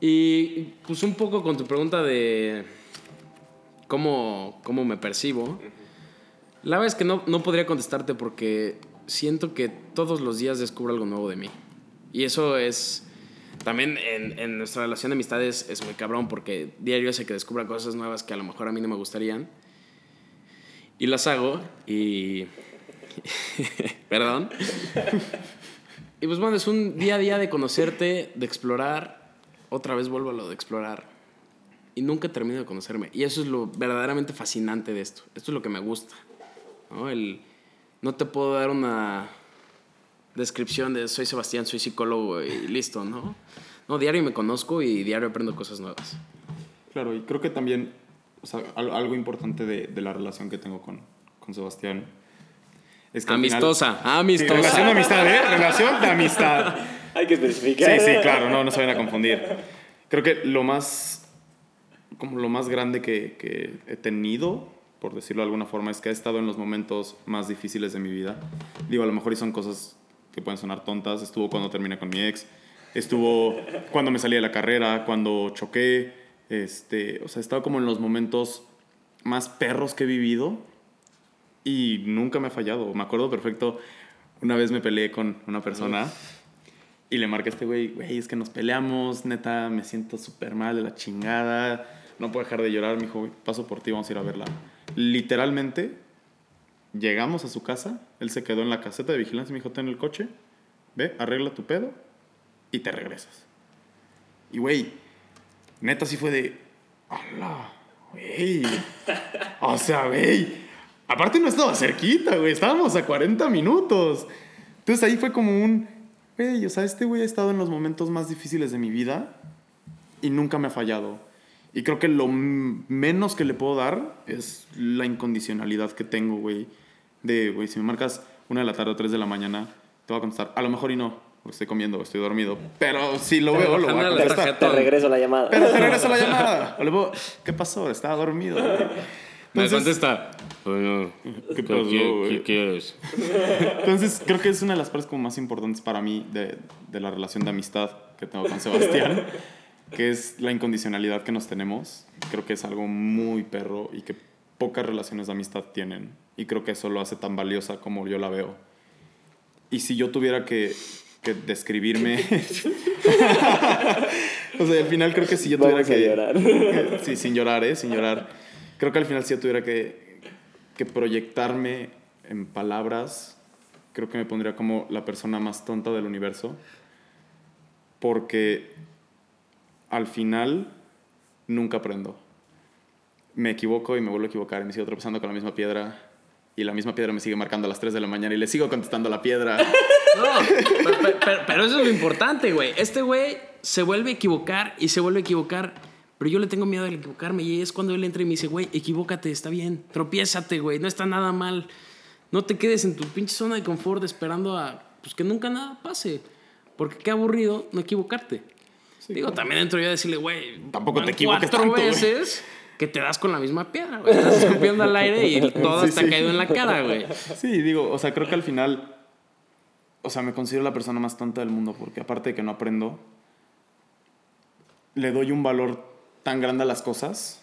Y 0.00 0.74
pues 0.86 1.02
un 1.02 1.14
poco 1.14 1.42
con 1.42 1.56
tu 1.56 1.66
pregunta 1.66 2.02
de 2.02 2.64
cómo, 3.88 4.60
cómo 4.62 4.84
me 4.84 4.96
percibo. 4.96 5.58
La 6.62 6.76
verdad 6.76 6.86
es 6.86 6.94
que 6.94 7.04
no, 7.04 7.22
no 7.26 7.42
podría 7.42 7.66
contestarte 7.66 8.14
porque 8.14 8.78
siento 9.06 9.54
que 9.54 9.68
todos 9.68 10.20
los 10.20 10.38
días 10.38 10.60
descubro 10.60 10.92
algo 10.92 11.06
nuevo 11.06 11.28
de 11.28 11.36
mí. 11.36 11.50
Y 12.12 12.24
eso 12.24 12.56
es... 12.56 13.07
También 13.64 13.98
en, 13.98 14.38
en 14.38 14.58
nuestra 14.58 14.82
relación 14.82 15.10
de 15.10 15.14
amistades 15.14 15.68
es 15.68 15.84
muy 15.84 15.94
cabrón 15.94 16.28
porque 16.28 16.74
diario 16.78 17.10
hace 17.10 17.26
que 17.26 17.32
descubra 17.32 17.66
cosas 17.66 17.94
nuevas 17.94 18.22
que 18.22 18.34
a 18.34 18.36
lo 18.36 18.44
mejor 18.44 18.68
a 18.68 18.72
mí 18.72 18.80
no 18.80 18.88
me 18.88 18.96
gustarían. 18.96 19.48
Y 20.98 21.06
las 21.06 21.26
hago 21.26 21.60
y... 21.86 22.46
Perdón. 24.08 24.50
Y 26.20 26.26
pues 26.26 26.38
bueno, 26.40 26.56
es 26.56 26.66
un 26.66 26.98
día 26.98 27.14
a 27.14 27.18
día 27.18 27.38
de 27.38 27.48
conocerte, 27.48 28.32
de 28.34 28.46
explorar. 28.46 29.34
Otra 29.70 29.94
vez 29.94 30.08
vuelvo 30.08 30.30
a 30.30 30.32
lo 30.32 30.48
de 30.48 30.54
explorar. 30.54 31.04
Y 31.94 32.02
nunca 32.02 32.28
termino 32.28 32.58
de 32.58 32.64
conocerme. 32.64 33.10
Y 33.12 33.22
eso 33.22 33.42
es 33.42 33.46
lo 33.46 33.66
verdaderamente 33.66 34.32
fascinante 34.32 34.92
de 34.92 35.00
esto. 35.00 35.22
Esto 35.34 35.52
es 35.52 35.54
lo 35.54 35.62
que 35.62 35.68
me 35.68 35.78
gusta. 35.78 36.14
¿no? 36.90 37.08
El, 37.08 37.40
no 38.02 38.14
te 38.14 38.24
puedo 38.24 38.54
dar 38.54 38.70
una 38.70 39.30
descripción 40.38 40.94
de 40.94 41.08
soy 41.08 41.26
Sebastián, 41.26 41.66
soy 41.66 41.78
psicólogo 41.78 42.40
y 42.42 42.68
listo, 42.68 43.04
¿no? 43.04 43.34
No, 43.88 43.98
diario 43.98 44.22
me 44.22 44.32
conozco 44.32 44.80
y 44.82 45.02
diario 45.02 45.28
aprendo 45.28 45.54
cosas 45.56 45.80
nuevas. 45.80 46.16
Claro, 46.92 47.14
y 47.14 47.20
creo 47.22 47.40
que 47.40 47.50
también, 47.50 47.92
o 48.42 48.46
sea, 48.46 48.62
al- 48.74 48.90
algo 48.90 49.14
importante 49.14 49.66
de, 49.66 49.86
de 49.86 50.00
la 50.00 50.12
relación 50.12 50.48
que 50.50 50.58
tengo 50.58 50.80
con, 50.80 51.00
con 51.40 51.54
Sebastián 51.54 52.04
es 53.12 53.24
que 53.24 53.32
al 53.32 53.40
final- 53.40 53.52
Amistosa, 53.62 53.94
Sí, 53.94 54.00
amistosa. 54.04 54.54
relación 54.54 54.84
de 54.86 54.90
amistad, 54.92 55.26
¿eh? 55.26 55.40
Relación 55.50 56.00
de 56.00 56.06
amistad. 56.06 56.74
Hay 57.14 57.26
que 57.26 57.34
especificar. 57.34 57.98
Sí, 57.98 58.06
sí, 58.06 58.12
claro, 58.22 58.50
no, 58.50 58.62
no 58.64 58.70
se 58.70 58.80
vayan 58.80 58.94
a 58.94 58.98
confundir. 58.98 59.42
Creo 60.08 60.22
que 60.22 60.36
lo 60.44 60.62
más, 60.62 61.26
como 62.18 62.38
lo 62.38 62.48
más 62.48 62.68
grande 62.68 63.00
que, 63.00 63.36
que 63.38 63.78
he 63.86 63.96
tenido, 63.96 64.68
por 65.00 65.14
decirlo 65.14 65.42
de 65.42 65.46
alguna 65.46 65.64
forma, 65.64 65.90
es 65.90 66.00
que 66.02 66.10
he 66.10 66.12
estado 66.12 66.38
en 66.38 66.46
los 66.46 66.58
momentos 66.58 67.16
más 67.24 67.48
difíciles 67.48 67.92
de 67.94 68.00
mi 68.00 68.10
vida. 68.10 68.38
Digo, 68.90 69.02
a 69.02 69.06
lo 69.06 69.12
mejor 69.12 69.32
y 69.32 69.36
son 69.36 69.52
cosas 69.52 69.96
que 70.32 70.42
pueden 70.42 70.58
sonar 70.58 70.84
tontas. 70.84 71.22
Estuvo 71.22 71.50
cuando 71.50 71.70
terminé 71.70 71.98
con 71.98 72.08
mi 72.08 72.20
ex, 72.20 72.46
estuvo 72.94 73.56
cuando 73.90 74.10
me 74.10 74.18
salí 74.18 74.36
de 74.36 74.42
la 74.42 74.52
carrera, 74.52 75.04
cuando 75.04 75.50
choqué. 75.50 76.12
Este, 76.48 77.20
o 77.24 77.28
sea, 77.28 77.40
he 77.40 77.42
estado 77.42 77.62
como 77.62 77.78
en 77.78 77.86
los 77.86 78.00
momentos 78.00 78.62
más 79.24 79.48
perros 79.48 79.94
que 79.94 80.04
he 80.04 80.06
vivido 80.06 80.58
y 81.64 82.02
nunca 82.06 82.40
me 82.40 82.48
ha 82.48 82.50
fallado. 82.50 82.94
Me 82.94 83.02
acuerdo 83.02 83.30
perfecto, 83.30 83.78
una 84.40 84.56
vez 84.56 84.70
me 84.70 84.80
peleé 84.80 85.10
con 85.10 85.36
una 85.46 85.60
persona 85.60 86.10
y 87.10 87.18
le 87.18 87.26
marqué 87.26 87.50
a 87.50 87.52
este 87.52 87.66
güey, 87.66 87.88
güey, 87.88 88.18
es 88.18 88.28
que 88.28 88.36
nos 88.36 88.50
peleamos, 88.50 89.24
neta, 89.24 89.68
me 89.70 89.84
siento 89.84 90.18
súper 90.18 90.54
mal 90.54 90.76
de 90.76 90.82
la 90.82 90.94
chingada, 90.94 91.86
no 92.18 92.30
puedo 92.32 92.44
dejar 92.44 92.62
de 92.62 92.70
llorar, 92.70 92.96
me 92.96 93.02
dijo, 93.02 93.20
"Güey, 93.20 93.32
paso 93.44 93.66
por 93.66 93.80
ti, 93.80 93.90
vamos 93.90 94.08
a 94.08 94.12
ir 94.12 94.18
a 94.18 94.22
verla. 94.22 94.44
Literalmente, 94.94 95.96
llegamos 96.92 97.44
a 97.44 97.48
su 97.48 97.62
casa, 97.62 98.00
él 98.20 98.30
se 98.30 98.42
quedó 98.42 98.62
en 98.62 98.70
la 98.70 98.80
caseta 98.80 99.12
de 99.12 99.18
vigilancia 99.18 99.52
y 99.52 99.54
me 99.54 99.58
dijo, 99.58 99.72
ten 99.72 99.88
el 99.88 99.98
coche, 99.98 100.28
ve, 100.94 101.14
arregla 101.18 101.54
tu 101.54 101.64
pedo 101.64 101.92
y 102.70 102.80
te 102.80 102.92
regresas. 102.92 103.44
Y 104.52 104.58
güey, 104.58 104.92
neta 105.80 106.06
sí 106.06 106.16
fue 106.16 106.30
de, 106.30 106.58
hola, 107.08 107.72
güey, 108.12 108.62
o 109.60 109.78
sea, 109.78 110.06
güey, 110.06 110.68
aparte 111.06 111.38
no 111.40 111.48
estaba 111.48 111.74
cerquita, 111.74 112.36
güey, 112.36 112.52
estábamos 112.52 112.96
a 112.96 113.04
40 113.04 113.48
minutos. 113.50 114.26
Entonces 114.78 115.04
ahí 115.04 115.16
fue 115.16 115.32
como 115.32 115.64
un, 115.64 115.88
güey, 116.36 116.64
o 116.64 116.70
sea, 116.70 116.84
este 116.84 117.04
güey 117.04 117.22
ha 117.22 117.26
estado 117.26 117.50
en 117.50 117.58
los 117.58 117.68
momentos 117.68 118.10
más 118.10 118.28
difíciles 118.28 118.72
de 118.72 118.78
mi 118.78 118.90
vida 118.90 119.36
y 120.22 120.30
nunca 120.30 120.58
me 120.58 120.68
ha 120.68 120.70
fallado. 120.70 121.27
Y 121.74 121.82
creo 121.82 121.98
que 121.98 122.08
lo 122.08 122.26
menos 122.28 123.34
que 123.34 123.44
le 123.44 123.54
puedo 123.54 123.76
dar 123.76 124.14
es 124.26 124.66
la 124.76 125.04
incondicionalidad 125.04 125.92
que 125.92 126.04
tengo, 126.04 126.36
güey. 126.36 126.66
De, 127.22 127.50
güey, 127.50 127.68
si 127.68 127.78
me 127.78 127.84
marcas 127.84 128.24
una 128.48 128.60
de 128.60 128.66
la 128.66 128.72
tarde 128.72 128.92
o 128.92 128.96
tres 128.96 129.10
de 129.12 129.18
la 129.18 129.26
mañana, 129.26 129.68
te 130.06 130.12
voy 130.14 130.18
a 130.18 130.20
contestar. 130.20 130.52
A 130.56 130.62
lo 130.62 130.70
mejor 130.70 130.90
y 130.92 130.96
no, 130.96 131.18
porque 131.42 131.52
estoy 131.54 131.66
comiendo 131.66 131.98
o 131.98 132.02
estoy 132.02 132.20
dormido. 132.20 132.56
Pero 132.78 133.18
si 133.18 133.40
lo 133.40 133.52
veo, 133.52 133.76
lo 133.78 133.94
voy 133.94 134.04
a 134.04 134.08
contestar. 134.10 134.58
te 134.58 134.68
regreso 134.70 135.08
la 135.08 135.18
llamada. 135.18 135.50
Pero 135.50 135.66
te 135.66 135.78
regreso 135.78 136.08
la 136.08 136.16
llamada. 136.18 136.76
O 136.78 136.84
le 136.84 136.90
puedo, 136.90 137.12
¿qué 137.44 137.52
pasó? 137.52 137.90
Estaba 137.90 138.14
dormido. 138.16 138.56
güey. 138.62 138.78
Me 139.54 139.64
Entonces- 139.64 139.98
contesta. 139.98 140.30
Bueno, 140.64 141.10
¿Qué 141.56 141.62
pasó, 141.62 141.82
güey? 141.84 142.28
¿Qué 142.28 142.42
quieres? 142.42 142.96
Entonces, 143.80 144.22
creo 144.24 144.40
que 144.40 144.48
es 144.50 144.62
una 144.62 144.74
de 144.74 144.78
las 144.78 144.90
partes 144.90 145.06
como 145.08 145.22
más 145.22 145.38
importantes 145.38 145.80
para 145.80 146.00
mí 146.02 146.26
de, 146.32 146.58
de 146.90 147.00
la 147.00 147.10
relación 147.10 147.44
de 147.44 147.50
amistad 147.50 147.90
que 148.18 148.26
tengo 148.26 148.46
con 148.46 148.60
Sebastián, 148.60 149.24
que 149.90 150.10
es 150.10 150.40
la 150.40 150.52
incondicionalidad 150.52 151.22
que 151.22 151.32
nos 151.32 151.46
tenemos. 151.46 152.06
Creo 152.30 152.44
que 152.44 152.52
es 152.52 152.64
algo 152.64 152.86
muy 152.86 153.42
perro 153.42 153.90
y 153.92 154.02
que 154.02 154.14
pocas 154.58 154.84
relaciones 154.84 155.26
de 155.26 155.32
amistad 155.32 155.64
tienen. 155.72 156.12
Y 156.36 156.46
creo 156.46 156.64
que 156.64 156.72
eso 156.72 156.88
lo 156.88 157.00
hace 157.00 157.16
tan 157.16 157.36
valiosa 157.36 157.80
como 157.80 158.06
yo 158.06 158.18
la 158.18 158.28
veo. 158.28 158.56
Y 159.70 159.80
si 159.80 159.96
yo 159.96 160.10
tuviera 160.10 160.44
que, 160.44 160.72
que 161.22 161.34
describirme... 161.34 162.16
o 164.58 164.66
sea, 164.66 164.80
al 164.80 164.86
final 164.86 165.14
creo 165.14 165.26
que 165.26 165.36
si 165.36 165.48
yo 165.48 165.58
tuviera 165.58 165.82
Vamos 165.82 165.90
a 165.90 165.94
que... 165.94 166.04
llorar. 166.06 166.36
Sí, 167.02 167.16
sin 167.16 167.34
llorar, 167.34 167.64
¿eh? 167.64 167.76
Sin 167.76 167.92
llorar. 167.92 168.28
Creo 168.78 168.92
que 168.92 168.98
al 168.98 169.06
final 169.06 169.24
si 169.24 169.34
yo 169.34 169.40
tuviera 169.40 169.62
que, 169.62 170.20
que 170.76 170.86
proyectarme 170.86 171.90
en 172.28 172.46
palabras, 172.46 173.40
creo 173.92 174.08
que 174.08 174.18
me 174.18 174.24
pondría 174.24 174.54
como 174.54 174.86
la 174.90 175.04
persona 175.04 175.40
más 175.40 175.64
tonta 175.64 175.90
del 175.92 176.06
universo. 176.06 176.56
Porque 177.98 178.70
al 179.90 180.06
final 180.06 180.68
nunca 181.46 181.78
aprendo. 181.78 182.18
Me 183.34 183.50
equivoco 183.50 183.96
y 183.96 184.00
me 184.00 184.10
vuelvo 184.10 184.26
a 184.26 184.28
equivocar 184.28 184.62
y 184.62 184.64
me 184.64 184.72
sigo 184.72 184.86
tropezando 184.86 185.20
con 185.20 185.28
la 185.28 185.34
misma 185.34 185.54
piedra. 185.54 186.04
Y 186.56 186.64
la 186.64 186.74
misma 186.74 186.94
piedra 186.94 187.12
me 187.12 187.20
sigue 187.20 187.36
marcando 187.36 187.66
a 187.66 187.68
las 187.68 187.78
3 187.78 187.94
de 187.94 188.00
la 188.00 188.08
mañana 188.08 188.34
y 188.34 188.38
le 188.38 188.48
sigo 188.48 188.68
contestando 188.68 189.08
la 189.08 189.22
piedra. 189.22 189.58
Pero, 191.46 191.64
eso 191.64 191.80
es 191.80 191.86
lo 191.86 191.88
importante, 191.88 192.52
güey. 192.52 192.72
Este 192.76 193.00
güey 193.00 193.38
se 193.60 193.82
vuelve 193.82 194.10
a 194.10 194.14
equivocar 194.14 194.74
y 194.78 194.88
se 194.88 194.98
vuelve 195.00 195.18
a 195.18 195.20
equivocar. 195.20 195.74
Pero 196.18 196.28
yo 196.28 196.40
le 196.40 196.48
tengo 196.48 196.66
miedo 196.66 196.82
de 196.82 196.94
equivocarme 196.94 197.44
y 197.44 197.62
es 197.62 197.72
cuando 197.72 197.94
él 197.94 198.02
entra 198.02 198.22
y 198.22 198.24
me 198.24 198.32
dice, 198.32 198.48
güey, 198.48 198.68
equivócate, 198.72 199.30
está 199.30 199.50
bien. 199.50 199.84
Tropiézate, 199.92 200.58
güey, 200.58 200.80
no 200.80 200.88
está 200.88 201.06
nada 201.06 201.30
mal. 201.30 201.68
No 202.32 202.44
te 202.44 202.58
quedes 202.58 202.84
en 202.84 202.96
tu 202.96 203.04
pinche 203.04 203.34
zona 203.34 203.54
de 203.54 203.62
confort 203.62 204.02
esperando 204.02 204.58
a 204.58 204.82
pues, 205.00 205.14
que 205.14 205.22
nunca 205.22 205.48
nada 205.50 205.78
pase. 205.80 206.20
Porque 206.76 206.98
qué 206.98 207.12
aburrido 207.12 207.68
no 207.70 207.80
equivocarte. 207.80 208.42
Digo, 209.08 209.32
también 209.32 209.60
entro 209.62 209.80
yo 209.80 209.86
a 209.86 209.90
decirle, 209.90 210.16
güey, 210.18 210.58
Tampoco 210.70 211.02
te 211.02 211.12
equivoques 211.12 211.50
cuatro 211.50 211.60
tanto, 211.60 211.74
güey. 211.74 211.86
veces 211.86 212.44
que 212.78 212.86
te 212.86 213.00
das 213.00 213.18
con 213.18 213.32
la 213.32 213.38
misma 213.40 213.72
piedra, 213.72 213.98
güey. 213.98 214.14
Estás 214.16 214.44
escupiendo 214.44 214.84
al 214.84 214.94
aire 214.94 215.26
y 215.26 215.50
todo 215.50 215.82
Sí, 215.82 215.88
está 215.88 216.02
sí. 216.02 216.10
caído 216.10 216.30
en 216.30 216.36
la 216.38 216.46
cara, 216.46 216.82
güey. 216.82 217.06
Sí, 217.36 217.62
digo, 217.62 217.90
o 217.90 217.98
sea, 217.98 218.12
creo 218.14 218.28
que 218.28 218.34
al 218.34 218.42
final, 218.42 218.96
o 220.02 220.10
sea, 220.10 220.22
me 220.22 220.32
considero 220.32 220.62
la 220.62 220.72
persona 220.72 221.00
más 221.00 221.16
tonta 221.16 221.40
del 221.40 221.50
mundo 221.50 221.74
porque 221.78 222.00
aparte 222.02 222.30
de 222.30 222.34
que 222.36 222.42
no 222.42 222.52
aprendo, 222.52 223.00
le 224.94 225.12
doy 225.12 225.32
un 225.32 225.42
valor 225.42 225.84
tan 226.22 226.40
grande 226.40 226.64
a 226.64 226.66
las 226.66 226.82
cosas 226.82 227.42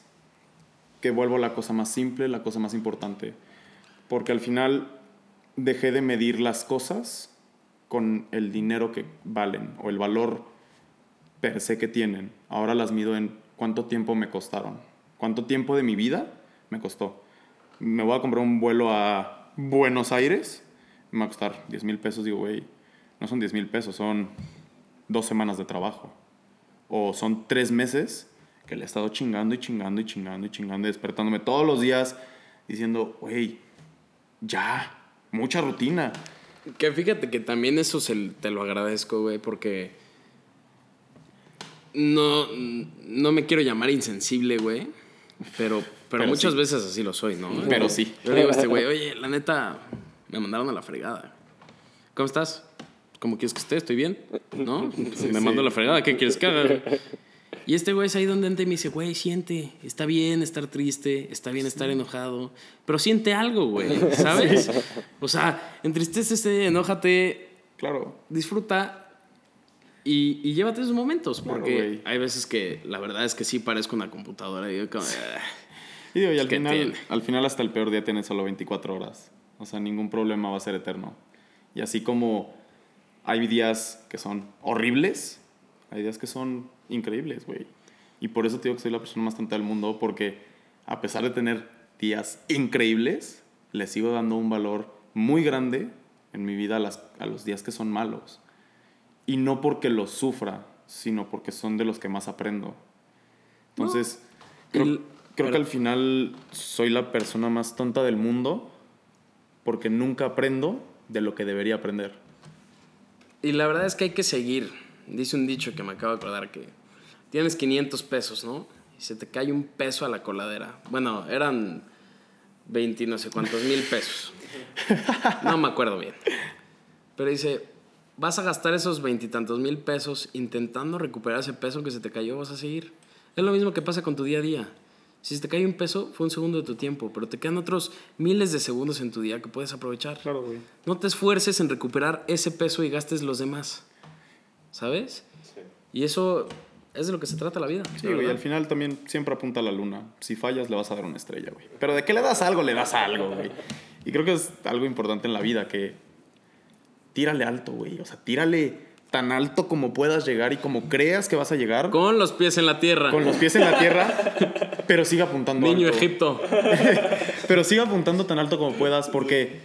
que 1.02 1.12
vuelvo 1.12 1.38
la 1.38 1.54
cosa 1.54 1.74
más 1.74 1.90
simple, 1.92 2.28
la 2.28 2.44
cosa 2.44 2.60
más 2.60 2.74
importante. 2.74 3.34
Porque 4.08 4.32
al 4.32 4.40
final 4.40 5.00
dejé 5.56 5.92
de 5.92 6.02
medir 6.02 6.40
las 6.40 6.64
cosas 6.64 7.36
con 7.88 8.28
el 8.32 8.52
dinero 8.52 8.92
que 8.92 9.06
valen 9.24 9.74
o 9.82 9.90
el 9.90 9.98
valor 9.98 10.44
per 11.46 11.62
se 11.62 11.78
que 11.78 11.88
tienen. 11.88 12.32
Ahora 12.50 12.74
las 12.74 12.92
mido 12.92 13.16
en 13.16 13.38
cuánto 13.56 13.86
tiempo 13.86 14.16
me 14.16 14.32
costaron. 14.32 14.80
¿Cuánto 15.20 15.46
tiempo 15.46 15.78
de 15.78 15.84
mi 15.84 15.96
vida 15.96 16.34
me 16.72 16.80
costó? 16.80 17.24
Me 17.78 18.02
voy 18.02 18.18
a 18.18 18.22
comprar 18.22 18.44
un 18.44 18.60
vuelo 18.60 18.90
a 18.90 19.52
Buenos 19.56 20.12
Aires. 20.12 20.64
Me 21.12 21.20
va 21.20 21.26
a 21.26 21.28
costar 21.28 21.64
10 21.68 21.84
mil 21.84 22.00
pesos. 22.00 22.26
Digo, 22.26 22.38
güey, 22.38 22.64
no 23.20 23.28
son 23.28 23.40
10 23.40 23.54
mil 23.54 23.70
pesos, 23.70 23.96
son 23.96 24.30
dos 25.08 25.28
semanas 25.28 25.60
de 25.60 25.66
trabajo. 25.66 26.12
O 26.90 27.14
son 27.14 27.48
tres 27.48 27.72
meses 27.72 28.28
que 28.66 28.76
le 28.76 28.82
he 28.82 28.86
estado 28.86 29.10
chingando 29.10 29.54
y 29.54 29.60
chingando 29.60 30.02
y 30.02 30.06
chingando 30.06 30.48
y 30.48 30.50
chingando 30.50 30.88
y 30.88 30.90
despertándome 30.90 31.38
todos 31.38 31.64
los 31.64 31.80
días 31.80 32.18
diciendo, 32.68 33.20
güey, 33.22 33.60
ya, 34.42 34.98
mucha 35.32 35.62
rutina. 35.62 36.12
Que 36.80 36.92
fíjate 36.92 37.30
que 37.30 37.40
también 37.40 37.78
eso 37.78 38.00
se, 38.00 38.32
te 38.40 38.50
lo 38.50 38.64
agradezco, 38.64 39.22
güey, 39.22 39.38
porque 39.38 40.04
no, 41.96 42.48
no 43.08 43.32
me 43.32 43.46
quiero 43.46 43.64
llamar 43.64 43.90
insensible, 43.90 44.58
güey, 44.58 44.88
pero, 45.58 45.80
pero, 45.80 45.90
Pero 46.10 46.28
muchas 46.28 46.52
sí. 46.54 46.58
veces 46.58 46.84
así 46.86 47.04
lo 47.04 47.14
soy, 47.14 47.36
¿no? 47.36 47.50
Pero 47.68 47.90
sí. 47.90 48.14
Yo 48.24 48.32
le 48.32 48.38
digo 48.40 48.50
a 48.50 48.52
este 48.54 48.68
güey, 48.68 48.86
oye, 48.86 49.16
la 49.16 49.28
neta, 49.28 49.80
me 50.30 50.40
mandaron 50.40 50.70
a 50.70 50.72
la 50.74 50.82
fregada. 50.82 51.36
¿Cómo 52.14 52.26
estás? 52.26 52.64
¿Cómo 53.20 53.38
quieres 53.38 53.54
que 53.54 53.60
esté? 53.60 53.76
¿Estoy 53.78 53.96
bien? 53.96 54.18
¿No? 54.56 54.92
Sí, 55.16 55.28
me 55.32 55.40
mando 55.42 55.62
a 55.62 55.64
la 55.66 55.72
fregada, 55.72 56.02
¿qué 56.04 56.16
quieres 56.16 56.38
que 56.38 56.46
haga? 56.46 56.82
Y 57.68 57.74
este 57.74 57.94
güey 57.94 58.06
es 58.08 58.16
ahí 58.16 58.26
donde 58.26 58.46
entra 58.48 58.62
y 58.64 58.66
me 58.68 58.72
dice, 58.72 58.90
güey, 58.90 59.16
siente, 59.16 59.72
está 59.84 60.06
bien 60.06 60.44
estar 60.44 60.68
triste, 60.68 61.30
está 61.32 61.50
bien 61.52 61.66
estar 61.66 61.90
enojado, 61.90 62.52
pero 62.86 63.00
siente 63.00 63.34
algo, 63.34 63.66
güey, 63.68 63.90
¿sabes? 64.14 64.70
O 65.20 65.28
sea, 65.28 65.80
entristecese, 65.82 66.68
enójate, 66.68 67.50
Claro. 67.78 68.20
disfruta 68.30 69.05
y, 70.06 70.40
y 70.44 70.54
llévate 70.54 70.80
esos 70.82 70.94
momentos, 70.94 71.42
Claro, 71.42 71.60
porque 71.60 71.76
güey. 71.76 72.02
hay 72.06 72.18
veces 72.18 72.46
que 72.46 72.80
la 72.86 73.00
verdad 73.00 73.26
es 73.26 73.36
que 73.36 73.44
sí 73.44 73.60
parezco 73.60 73.96
una 73.98 74.10
computadora 74.10 74.72
y 74.72 74.78
yo 74.78 74.90
como, 74.90 75.04
"Ah". 75.04 75.40
Y, 76.14 76.20
digo, 76.22 76.32
y 76.32 76.40
al, 76.40 76.48
¿Qué 76.48 76.56
final, 76.58 76.74
tiene? 76.74 76.94
al 77.10 77.22
final 77.22 77.46
hasta 77.46 77.62
el 77.64 77.72
peor 77.72 77.90
día 77.90 78.04
tiene 78.06 78.24
solo 78.24 78.44
24 78.46 78.96
horas. 78.96 79.32
O 79.58 79.66
sea, 79.66 79.80
ningún 79.82 80.10
problema 80.10 80.50
va 80.50 80.58
a 80.58 80.62
ser 80.62 80.76
eterno. 80.76 81.14
Y 81.74 81.82
así 81.82 82.02
como 82.02 82.54
hay 83.26 83.48
días 83.48 84.06
que 84.10 84.18
son 84.18 84.46
horribles, 84.62 85.42
hay 85.92 86.04
días 86.04 86.18
que 86.18 86.28
son 86.28 86.70
increíbles, 86.88 87.46
güey. 87.46 87.66
Y 88.22 88.30
por 88.30 88.46
eso 88.46 88.60
te 88.60 88.70
digo 88.70 88.76
que 88.78 88.82
soy 88.84 88.92
la 88.92 89.00
persona 89.00 89.26
más 89.26 89.36
tonta 89.36 89.56
del 89.56 89.64
mundo, 89.64 89.98
porque 90.00 90.40
a 90.86 91.02
pesar 91.02 91.24
de 91.24 91.32
tener 91.32 91.68
días 92.00 92.40
increíbles, 92.48 93.44
le 93.74 93.88
sigo 93.88 94.12
dando 94.12 94.36
un 94.36 94.50
valor 94.50 94.94
muy 95.14 95.44
grande 95.44 95.90
en 96.32 96.46
mi 96.46 96.56
vida 96.56 96.78
a, 96.78 96.80
las- 96.80 97.04
a 97.20 97.26
los 97.26 97.44
días 97.44 97.62
que 97.64 97.72
son 97.72 97.90
malos. 97.92 98.40
Y 99.26 99.38
no 99.38 99.62
porque 99.62 99.90
los 99.90 100.12
sufra, 100.12 100.66
sino 100.88 101.30
porque 101.30 101.52
son 101.52 101.78
de 101.78 101.86
los 101.86 102.00
que 102.00 102.10
más 102.10 102.28
aprendo. 102.28 102.76
Entonces, 103.70 104.22
creo, 104.72 105.02
creo 105.36 105.52
que 105.52 105.58
al 105.58 105.66
final 105.66 106.36
soy 106.52 106.90
la 106.90 107.12
persona 107.12 107.50
más 107.50 107.76
tonta 107.76 108.04
del 108.04 108.18
mundo 108.18 108.72
porque 109.64 109.90
nunca 109.90 110.26
aprendo 110.26 110.82
de 111.10 111.22
lo 111.22 111.36
que 111.36 111.46
debería 111.46 111.76
aprender. 111.76 112.14
Y 113.42 113.52
la 113.52 113.68
verdad 113.68 113.86
es 113.86 113.96
que 113.96 114.06
hay 114.06 114.10
que 114.12 114.24
seguir. 114.24 114.72
Dice 115.08 115.36
un 115.36 115.46
dicho 115.46 115.76
que 115.76 115.84
me 115.84 115.94
acabo 115.94 116.14
de 116.14 116.18
acordar 116.18 116.52
que 116.52 116.70
tienes 117.30 117.56
500 117.56 118.04
pesos, 118.04 118.46
¿no? 118.46 118.68
Y 118.98 119.02
se 119.02 119.16
te 119.16 119.28
cae 119.28 119.52
un 119.52 119.64
peso 119.64 120.06
a 120.06 120.10
la 120.10 120.24
coladera. 120.24 120.80
Bueno, 120.90 121.28
eran 121.28 121.84
20 122.68 123.08
no 123.08 123.18
sé 123.18 123.30
cuántos 123.30 123.64
mil 123.64 123.82
pesos. 123.84 124.34
No 125.44 125.58
me 125.58 125.68
acuerdo 125.68 126.00
bien. 126.00 126.16
Pero 127.16 127.30
dice, 127.30 127.66
vas 128.18 128.40
a 128.40 128.44
gastar 128.44 128.74
esos 128.74 129.02
veintitantos 129.02 129.60
mil 129.60 129.78
pesos 129.78 130.30
intentando 130.34 130.98
recuperar 130.98 131.40
ese 131.40 131.54
peso 131.54 131.84
que 131.84 131.92
se 131.92 132.00
te 132.00 132.12
cayó, 132.12 132.38
vas 132.38 132.52
a 132.52 132.58
seguir. 132.58 132.94
Es 133.36 133.44
lo 133.44 133.52
mismo 133.52 133.74
que 133.74 133.82
pasa 133.82 134.02
con 134.02 134.16
tu 134.16 134.24
día 134.24 134.40
a 134.40 134.42
día. 134.42 134.70
Si 135.22 135.36
se 135.36 135.42
te 135.42 135.48
cae 135.48 135.66
un 135.66 135.74
peso, 135.74 136.12
fue 136.14 136.26
un 136.26 136.32
segundo 136.32 136.60
de 136.60 136.64
tu 136.64 136.76
tiempo, 136.76 137.12
pero 137.12 137.28
te 137.28 137.40
quedan 137.40 137.58
otros 137.58 137.92
miles 138.18 138.52
de 138.52 138.60
segundos 138.60 139.02
en 139.02 139.12
tu 139.12 139.22
día 139.22 139.42
que 139.42 139.50
puedes 139.50 139.74
aprovechar. 139.74 140.20
Claro, 140.20 140.44
güey. 140.44 140.60
No 140.86 140.98
te 141.00 141.08
esfuerces 141.08 141.60
en 141.60 141.68
recuperar 141.68 142.24
ese 142.28 142.52
peso 142.52 142.84
y 142.84 142.90
gastes 142.90 143.24
los 143.24 143.40
demás. 143.40 143.84
¿Sabes? 144.70 145.26
Y 145.94 146.04
eso 146.04 146.48
es 146.94 147.08
de 147.08 147.14
lo 147.14 147.20
que 147.20 147.26
se 147.26 147.38
trata 147.38 147.60
la 147.60 147.68
vida. 147.68 147.84
Sí, 148.00 148.08
güey, 148.08 148.30
al 148.30 148.38
final 148.38 148.68
también 148.68 149.00
siempre 149.08 149.34
apunta 149.34 149.62
a 149.62 149.64
la 149.64 149.72
luna. 149.72 150.04
Si 150.20 150.36
fallas, 150.36 150.70
le 150.70 150.76
vas 150.76 150.92
a 150.92 150.96
dar 150.96 151.06
una 151.06 151.18
estrella, 151.18 151.52
güey. 151.52 151.68
Pero 151.80 151.96
de 151.96 152.06
que 152.06 152.14
le 152.14 152.22
das 152.22 152.42
algo, 152.42 152.62
le 152.62 152.74
das 152.74 152.94
algo, 152.94 153.30
güey. 153.34 153.50
Y 154.06 154.12
creo 154.12 154.26
que 154.26 154.34
es 154.34 154.52
algo 154.64 154.86
importante 154.86 155.28
en 155.28 155.34
la 155.34 155.42
vida, 155.42 155.68
que 155.68 155.96
tírale 157.16 157.46
alto, 157.46 157.72
güey. 157.72 158.00
O 158.02 158.06
sea, 158.06 158.18
tírale 158.18 158.78
tan 159.10 159.32
alto 159.32 159.70
como 159.70 159.94
puedas 159.94 160.26
llegar 160.26 160.52
y 160.52 160.58
como 160.58 160.90
creas 160.90 161.30
que 161.30 161.38
vas 161.38 161.50
a 161.54 161.56
llegar, 161.56 161.90
con, 161.90 162.04
Con 162.04 162.20
los 162.20 162.34
pies 162.34 162.58
en 162.58 162.66
la 162.66 162.82
tierra. 162.82 163.10
los 163.12 163.38
pies 163.38 163.56
en 163.56 163.62
la 163.62 163.80
tierra, 163.80 164.14
pero 164.86 165.06
sigue 165.06 165.22
apuntando 165.22 165.66
Niño 165.66 165.88
alto. 165.88 165.98
Egipto. 165.98 166.42
Pero 167.48 167.64
sigue 167.64 167.82
apuntando 167.82 168.26
tan 168.26 168.40
alto 168.40 168.58
como 168.58 168.74
puedas, 168.74 169.08
porque 169.08 169.60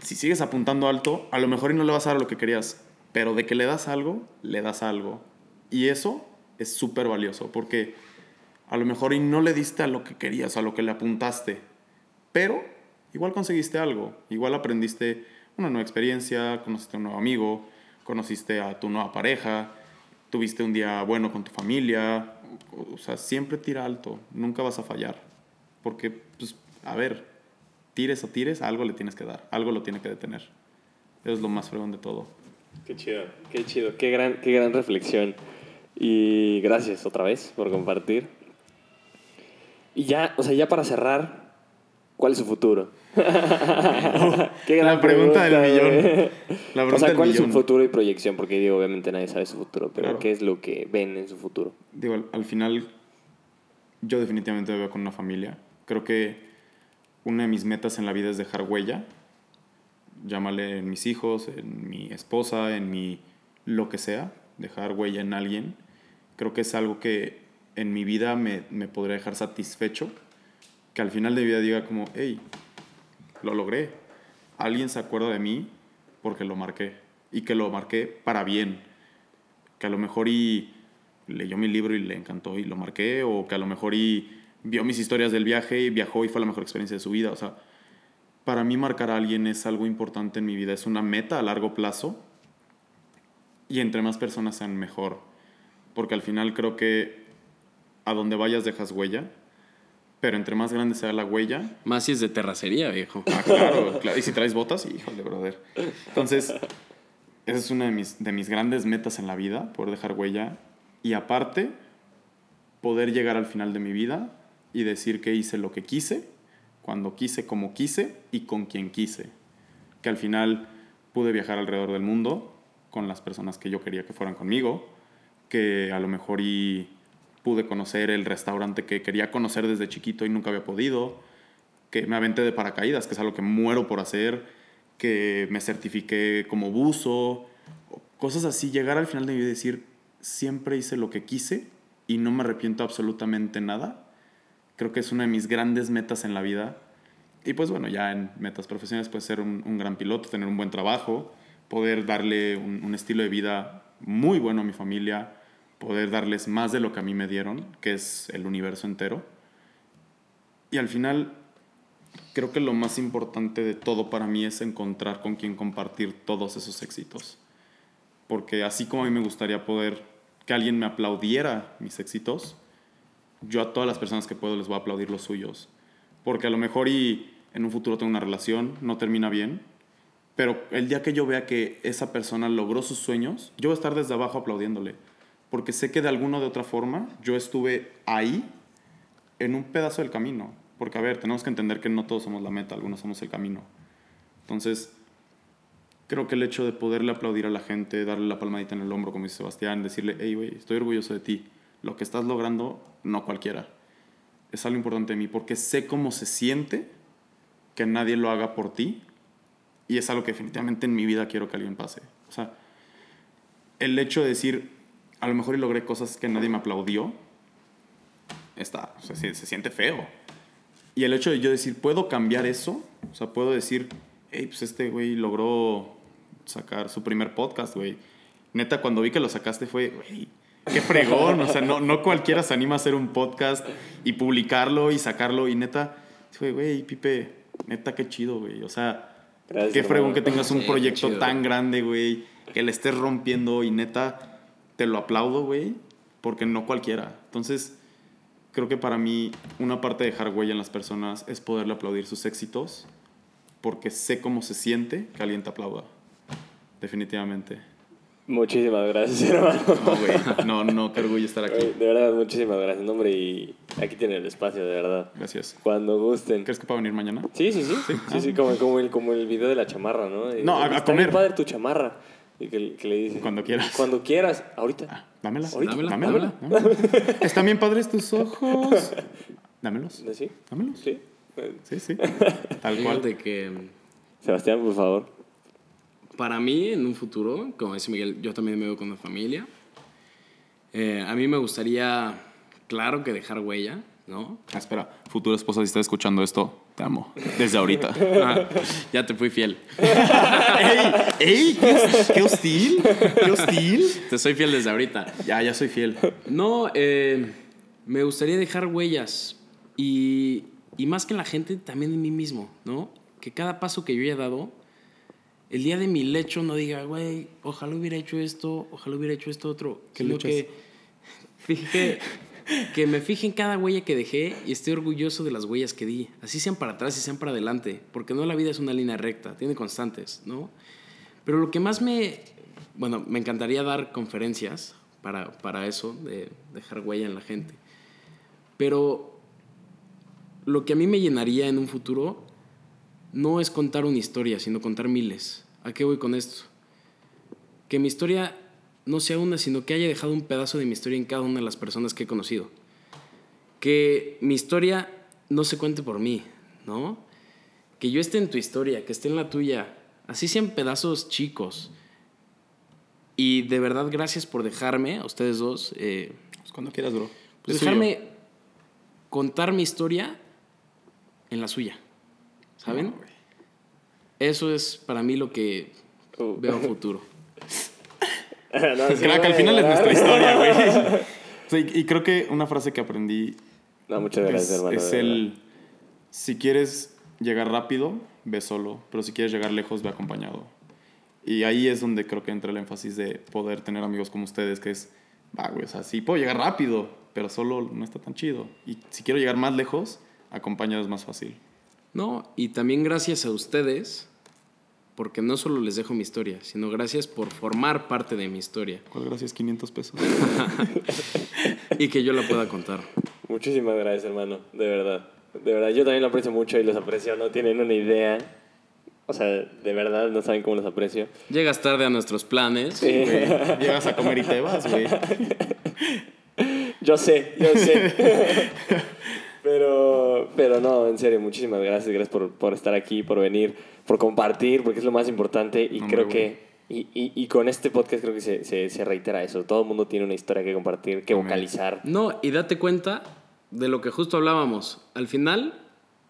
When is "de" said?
3.34-3.44, 31.90-31.98, 57.44-57.48, 71.36-71.44, 75.30-75.38, 86.96-87.00, 102.20-102.28, 107.86-107.92, 108.22-108.32, 113.72-113.78, 132.42-132.52, 139.24-139.32, 145.22-145.30, 153.22-153.30, 156.72-156.80, 163.62-163.74, 186.02-186.08, 186.40-186.46, 196.64-196.72, 201.14-201.20, 205.12-205.16, 214.22-214.28, 221.30-221.40, 250.04-250.12, 261.78-261.86, 264.64-264.70, 269.48-269.54, 315.78-315.86, 325.24-325.30, 336.04-336.30, 350.58-350.64, 351.40-351.44, 363.42-363.58, 392.96-393.16, 408.16-408.26, 414.52-414.66, 415.34-415.52, 419.26-419.72, 443.50-443.68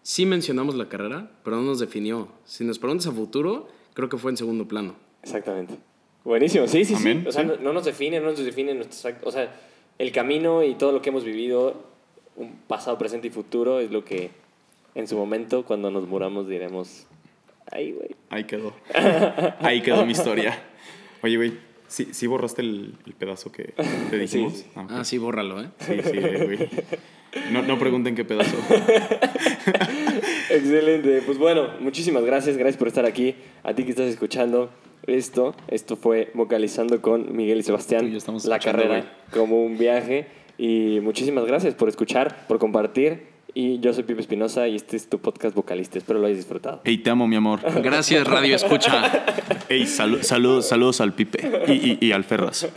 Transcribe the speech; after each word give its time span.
sí 0.01 0.25
mencionamos 0.25 0.75
la 0.75 0.89
carrera, 0.89 1.31
pero 1.45 1.55
no 1.55 1.61
nos 1.63 1.79
definió. 1.79 2.27
Si 2.43 2.65
nos 2.65 2.77
preguntas 2.77 3.07
a 3.07 3.13
futuro, 3.13 3.69
creo 3.93 4.09
que 4.09 4.17
fue 4.17 4.31
en 4.31 4.37
segundo 4.37 4.67
plano. 4.67 4.95
Exactamente. 5.23 5.75
Buenísimo, 6.25 6.67
sí, 6.67 6.83
sí, 6.83 6.95
Amén, 6.95 7.21
sí. 7.21 7.29
O 7.29 7.31
sea, 7.31 7.43
sí. 7.43 7.47
no, 7.47 7.55
no 7.55 7.71
nos 7.71 7.85
define, 7.85 8.19
no 8.19 8.31
nos 8.31 8.43
define 8.43 8.73
nuestros 8.73 9.15
O 9.23 9.31
sea, 9.31 9.55
el 9.97 10.11
camino 10.11 10.65
y 10.65 10.75
todo 10.75 10.91
lo 10.91 11.01
que 11.01 11.09
hemos 11.09 11.23
vivido, 11.23 11.75
un 12.35 12.57
pasado, 12.67 12.97
presente 12.97 13.27
y 13.27 13.31
futuro, 13.31 13.79
es 13.79 13.91
lo 13.91 14.03
que 14.03 14.31
en 14.95 15.07
su 15.07 15.15
momento, 15.15 15.63
cuando 15.63 15.89
nos 15.89 16.05
muramos, 16.05 16.49
diremos, 16.49 17.07
ay, 17.71 17.91
güey. 17.91 18.15
Ahí 18.29 18.43
quedó. 18.45 18.73
Ahí 19.59 19.81
quedó 19.81 20.05
mi 20.05 20.11
historia. 20.11 20.57
Oye, 21.21 21.37
güey, 21.37 21.53
¿sí, 21.87 22.09
sí 22.11 22.27
borraste 22.27 22.61
el, 22.61 22.95
el 23.05 23.13
pedazo 23.13 23.51
que 23.51 23.73
te 24.09 24.17
dijimos? 24.17 24.53
Sí. 24.53 24.65
Ah, 24.75 24.81
ok. 24.83 24.91
Ah, 24.91 25.03
sí, 25.03 25.17
bórralo, 25.17 25.61
¿eh? 25.61 25.69
sí, 25.79 25.95
sí, 26.03 26.19
güey. 26.19 26.69
No, 27.51 27.61
no 27.61 27.77
pregunten 27.77 28.15
qué 28.15 28.25
pedazo. 28.25 28.57
Excelente. 30.49 31.21
Pues 31.25 31.37
bueno, 31.37 31.69
muchísimas 31.79 32.23
gracias. 32.23 32.57
Gracias 32.57 32.77
por 32.77 32.87
estar 32.87 33.05
aquí. 33.05 33.35
A 33.63 33.73
ti 33.73 33.83
que 33.83 33.91
estás 33.91 34.07
escuchando 34.07 34.71
esto. 35.05 35.55
Esto 35.67 35.95
fue 35.95 36.31
Vocalizando 36.33 37.01
con 37.01 37.35
Miguel 37.35 37.59
y 37.59 37.63
Sebastián. 37.63 38.07
Y 38.07 38.11
yo 38.11 38.17
estamos 38.17 38.45
la 38.45 38.59
carrera 38.59 39.13
como 39.31 39.63
un 39.63 39.77
viaje. 39.77 40.27
Y 40.57 40.99
muchísimas 41.01 41.45
gracias 41.45 41.75
por 41.75 41.87
escuchar, 41.87 42.47
por 42.47 42.57
compartir. 42.57 43.27
Y 43.55 43.79
yo 43.79 43.93
soy 43.93 44.03
Pipe 44.03 44.21
Espinosa 44.21 44.67
y 44.67 44.75
este 44.75 44.95
es 44.95 45.09
tu 45.09 45.19
podcast 45.19 45.55
vocalista. 45.55 45.97
Espero 45.97 46.19
lo 46.19 46.27
hayas 46.27 46.37
disfrutado. 46.37 46.81
Ey, 46.83 46.99
te 46.99 47.09
amo, 47.09 47.27
mi 47.27 47.35
amor. 47.35 47.59
Gracias, 47.81 48.25
Radio 48.27 48.55
Escucha. 48.55 49.25
Ey, 49.69 49.83
salu- 49.83 50.21
saludos, 50.21 50.67
saludos 50.67 51.01
al 51.01 51.13
Pipe 51.13 51.63
y, 51.67 51.71
y, 51.71 51.97
y 52.07 52.11
al 52.11 52.23
Ferras. 52.23 52.67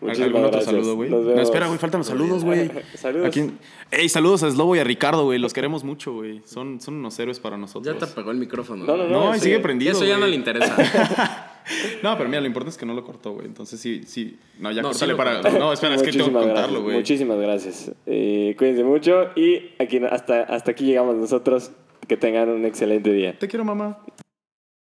Muchísimas 0.00 0.26
¿Algún 0.26 0.40
otro 0.44 0.52
gracias. 0.60 0.64
saludo, 0.74 0.96
güey? 0.96 1.10
No, 1.10 1.40
espera, 1.40 1.66
güey, 1.66 1.78
faltan 1.78 1.98
los 2.00 2.06
saludos, 2.08 2.44
güey. 2.44 2.70
Saludos. 2.94 3.26
¿A 3.28 3.30
quién? 3.30 3.58
Ey, 3.90 4.08
saludos 4.08 4.42
a 4.42 4.50
Slobo 4.50 4.74
y 4.74 4.78
a 4.78 4.84
Ricardo, 4.84 5.24
güey. 5.24 5.38
Los 5.38 5.52
queremos 5.52 5.84
mucho, 5.84 6.14
güey. 6.14 6.40
Son, 6.46 6.80
son 6.80 6.94
unos 6.94 7.18
héroes 7.18 7.38
para 7.38 7.58
nosotros. 7.58 7.94
Ya 7.94 7.98
te 7.98 8.10
apagó 8.10 8.30
el 8.30 8.38
micrófono. 8.38 8.84
No, 8.86 8.96
no, 8.96 9.06
No, 9.06 9.34
sí. 9.34 9.40
sigue 9.40 9.60
prendido. 9.60 9.92
Eso 9.92 10.04
ya 10.06 10.14
no 10.14 10.20
güey. 10.20 10.30
le 10.30 10.36
interesa. 10.36 11.46
No, 12.02 12.16
pero 12.16 12.28
mira, 12.28 12.40
lo 12.40 12.46
importante 12.46 12.70
es 12.74 12.78
que 12.78 12.86
no 12.86 12.94
lo 12.94 13.04
cortó, 13.04 13.32
güey. 13.32 13.46
Entonces 13.46 13.80
sí, 13.80 14.02
sí. 14.06 14.38
No, 14.58 14.70
ya 14.72 14.82
No, 14.82 14.88
córtale 14.90 15.12
sí 15.12 15.16
para. 15.16 15.40
cortó. 15.42 15.58
No, 15.58 15.72
espera, 15.72 15.94
es 15.94 16.02
que 16.02 16.12
tengo 16.12 16.26
que 16.26 16.32
contarlo, 16.32 16.82
güey. 16.82 16.96
Muchísimas 16.96 17.38
gracias. 17.38 17.92
Eh, 18.06 18.54
cuídense 18.58 18.84
mucho 18.84 19.30
y 19.36 19.70
aquí, 19.78 19.98
hasta, 20.10 20.42
hasta 20.42 20.70
aquí 20.70 20.84
llegamos 20.84 21.16
nosotros. 21.16 21.70
Que 22.08 22.16
tengan 22.16 22.48
un 22.48 22.64
excelente 22.64 23.12
día. 23.12 23.38
Te 23.38 23.46
quiero, 23.46 23.64
mamá. 23.64 23.98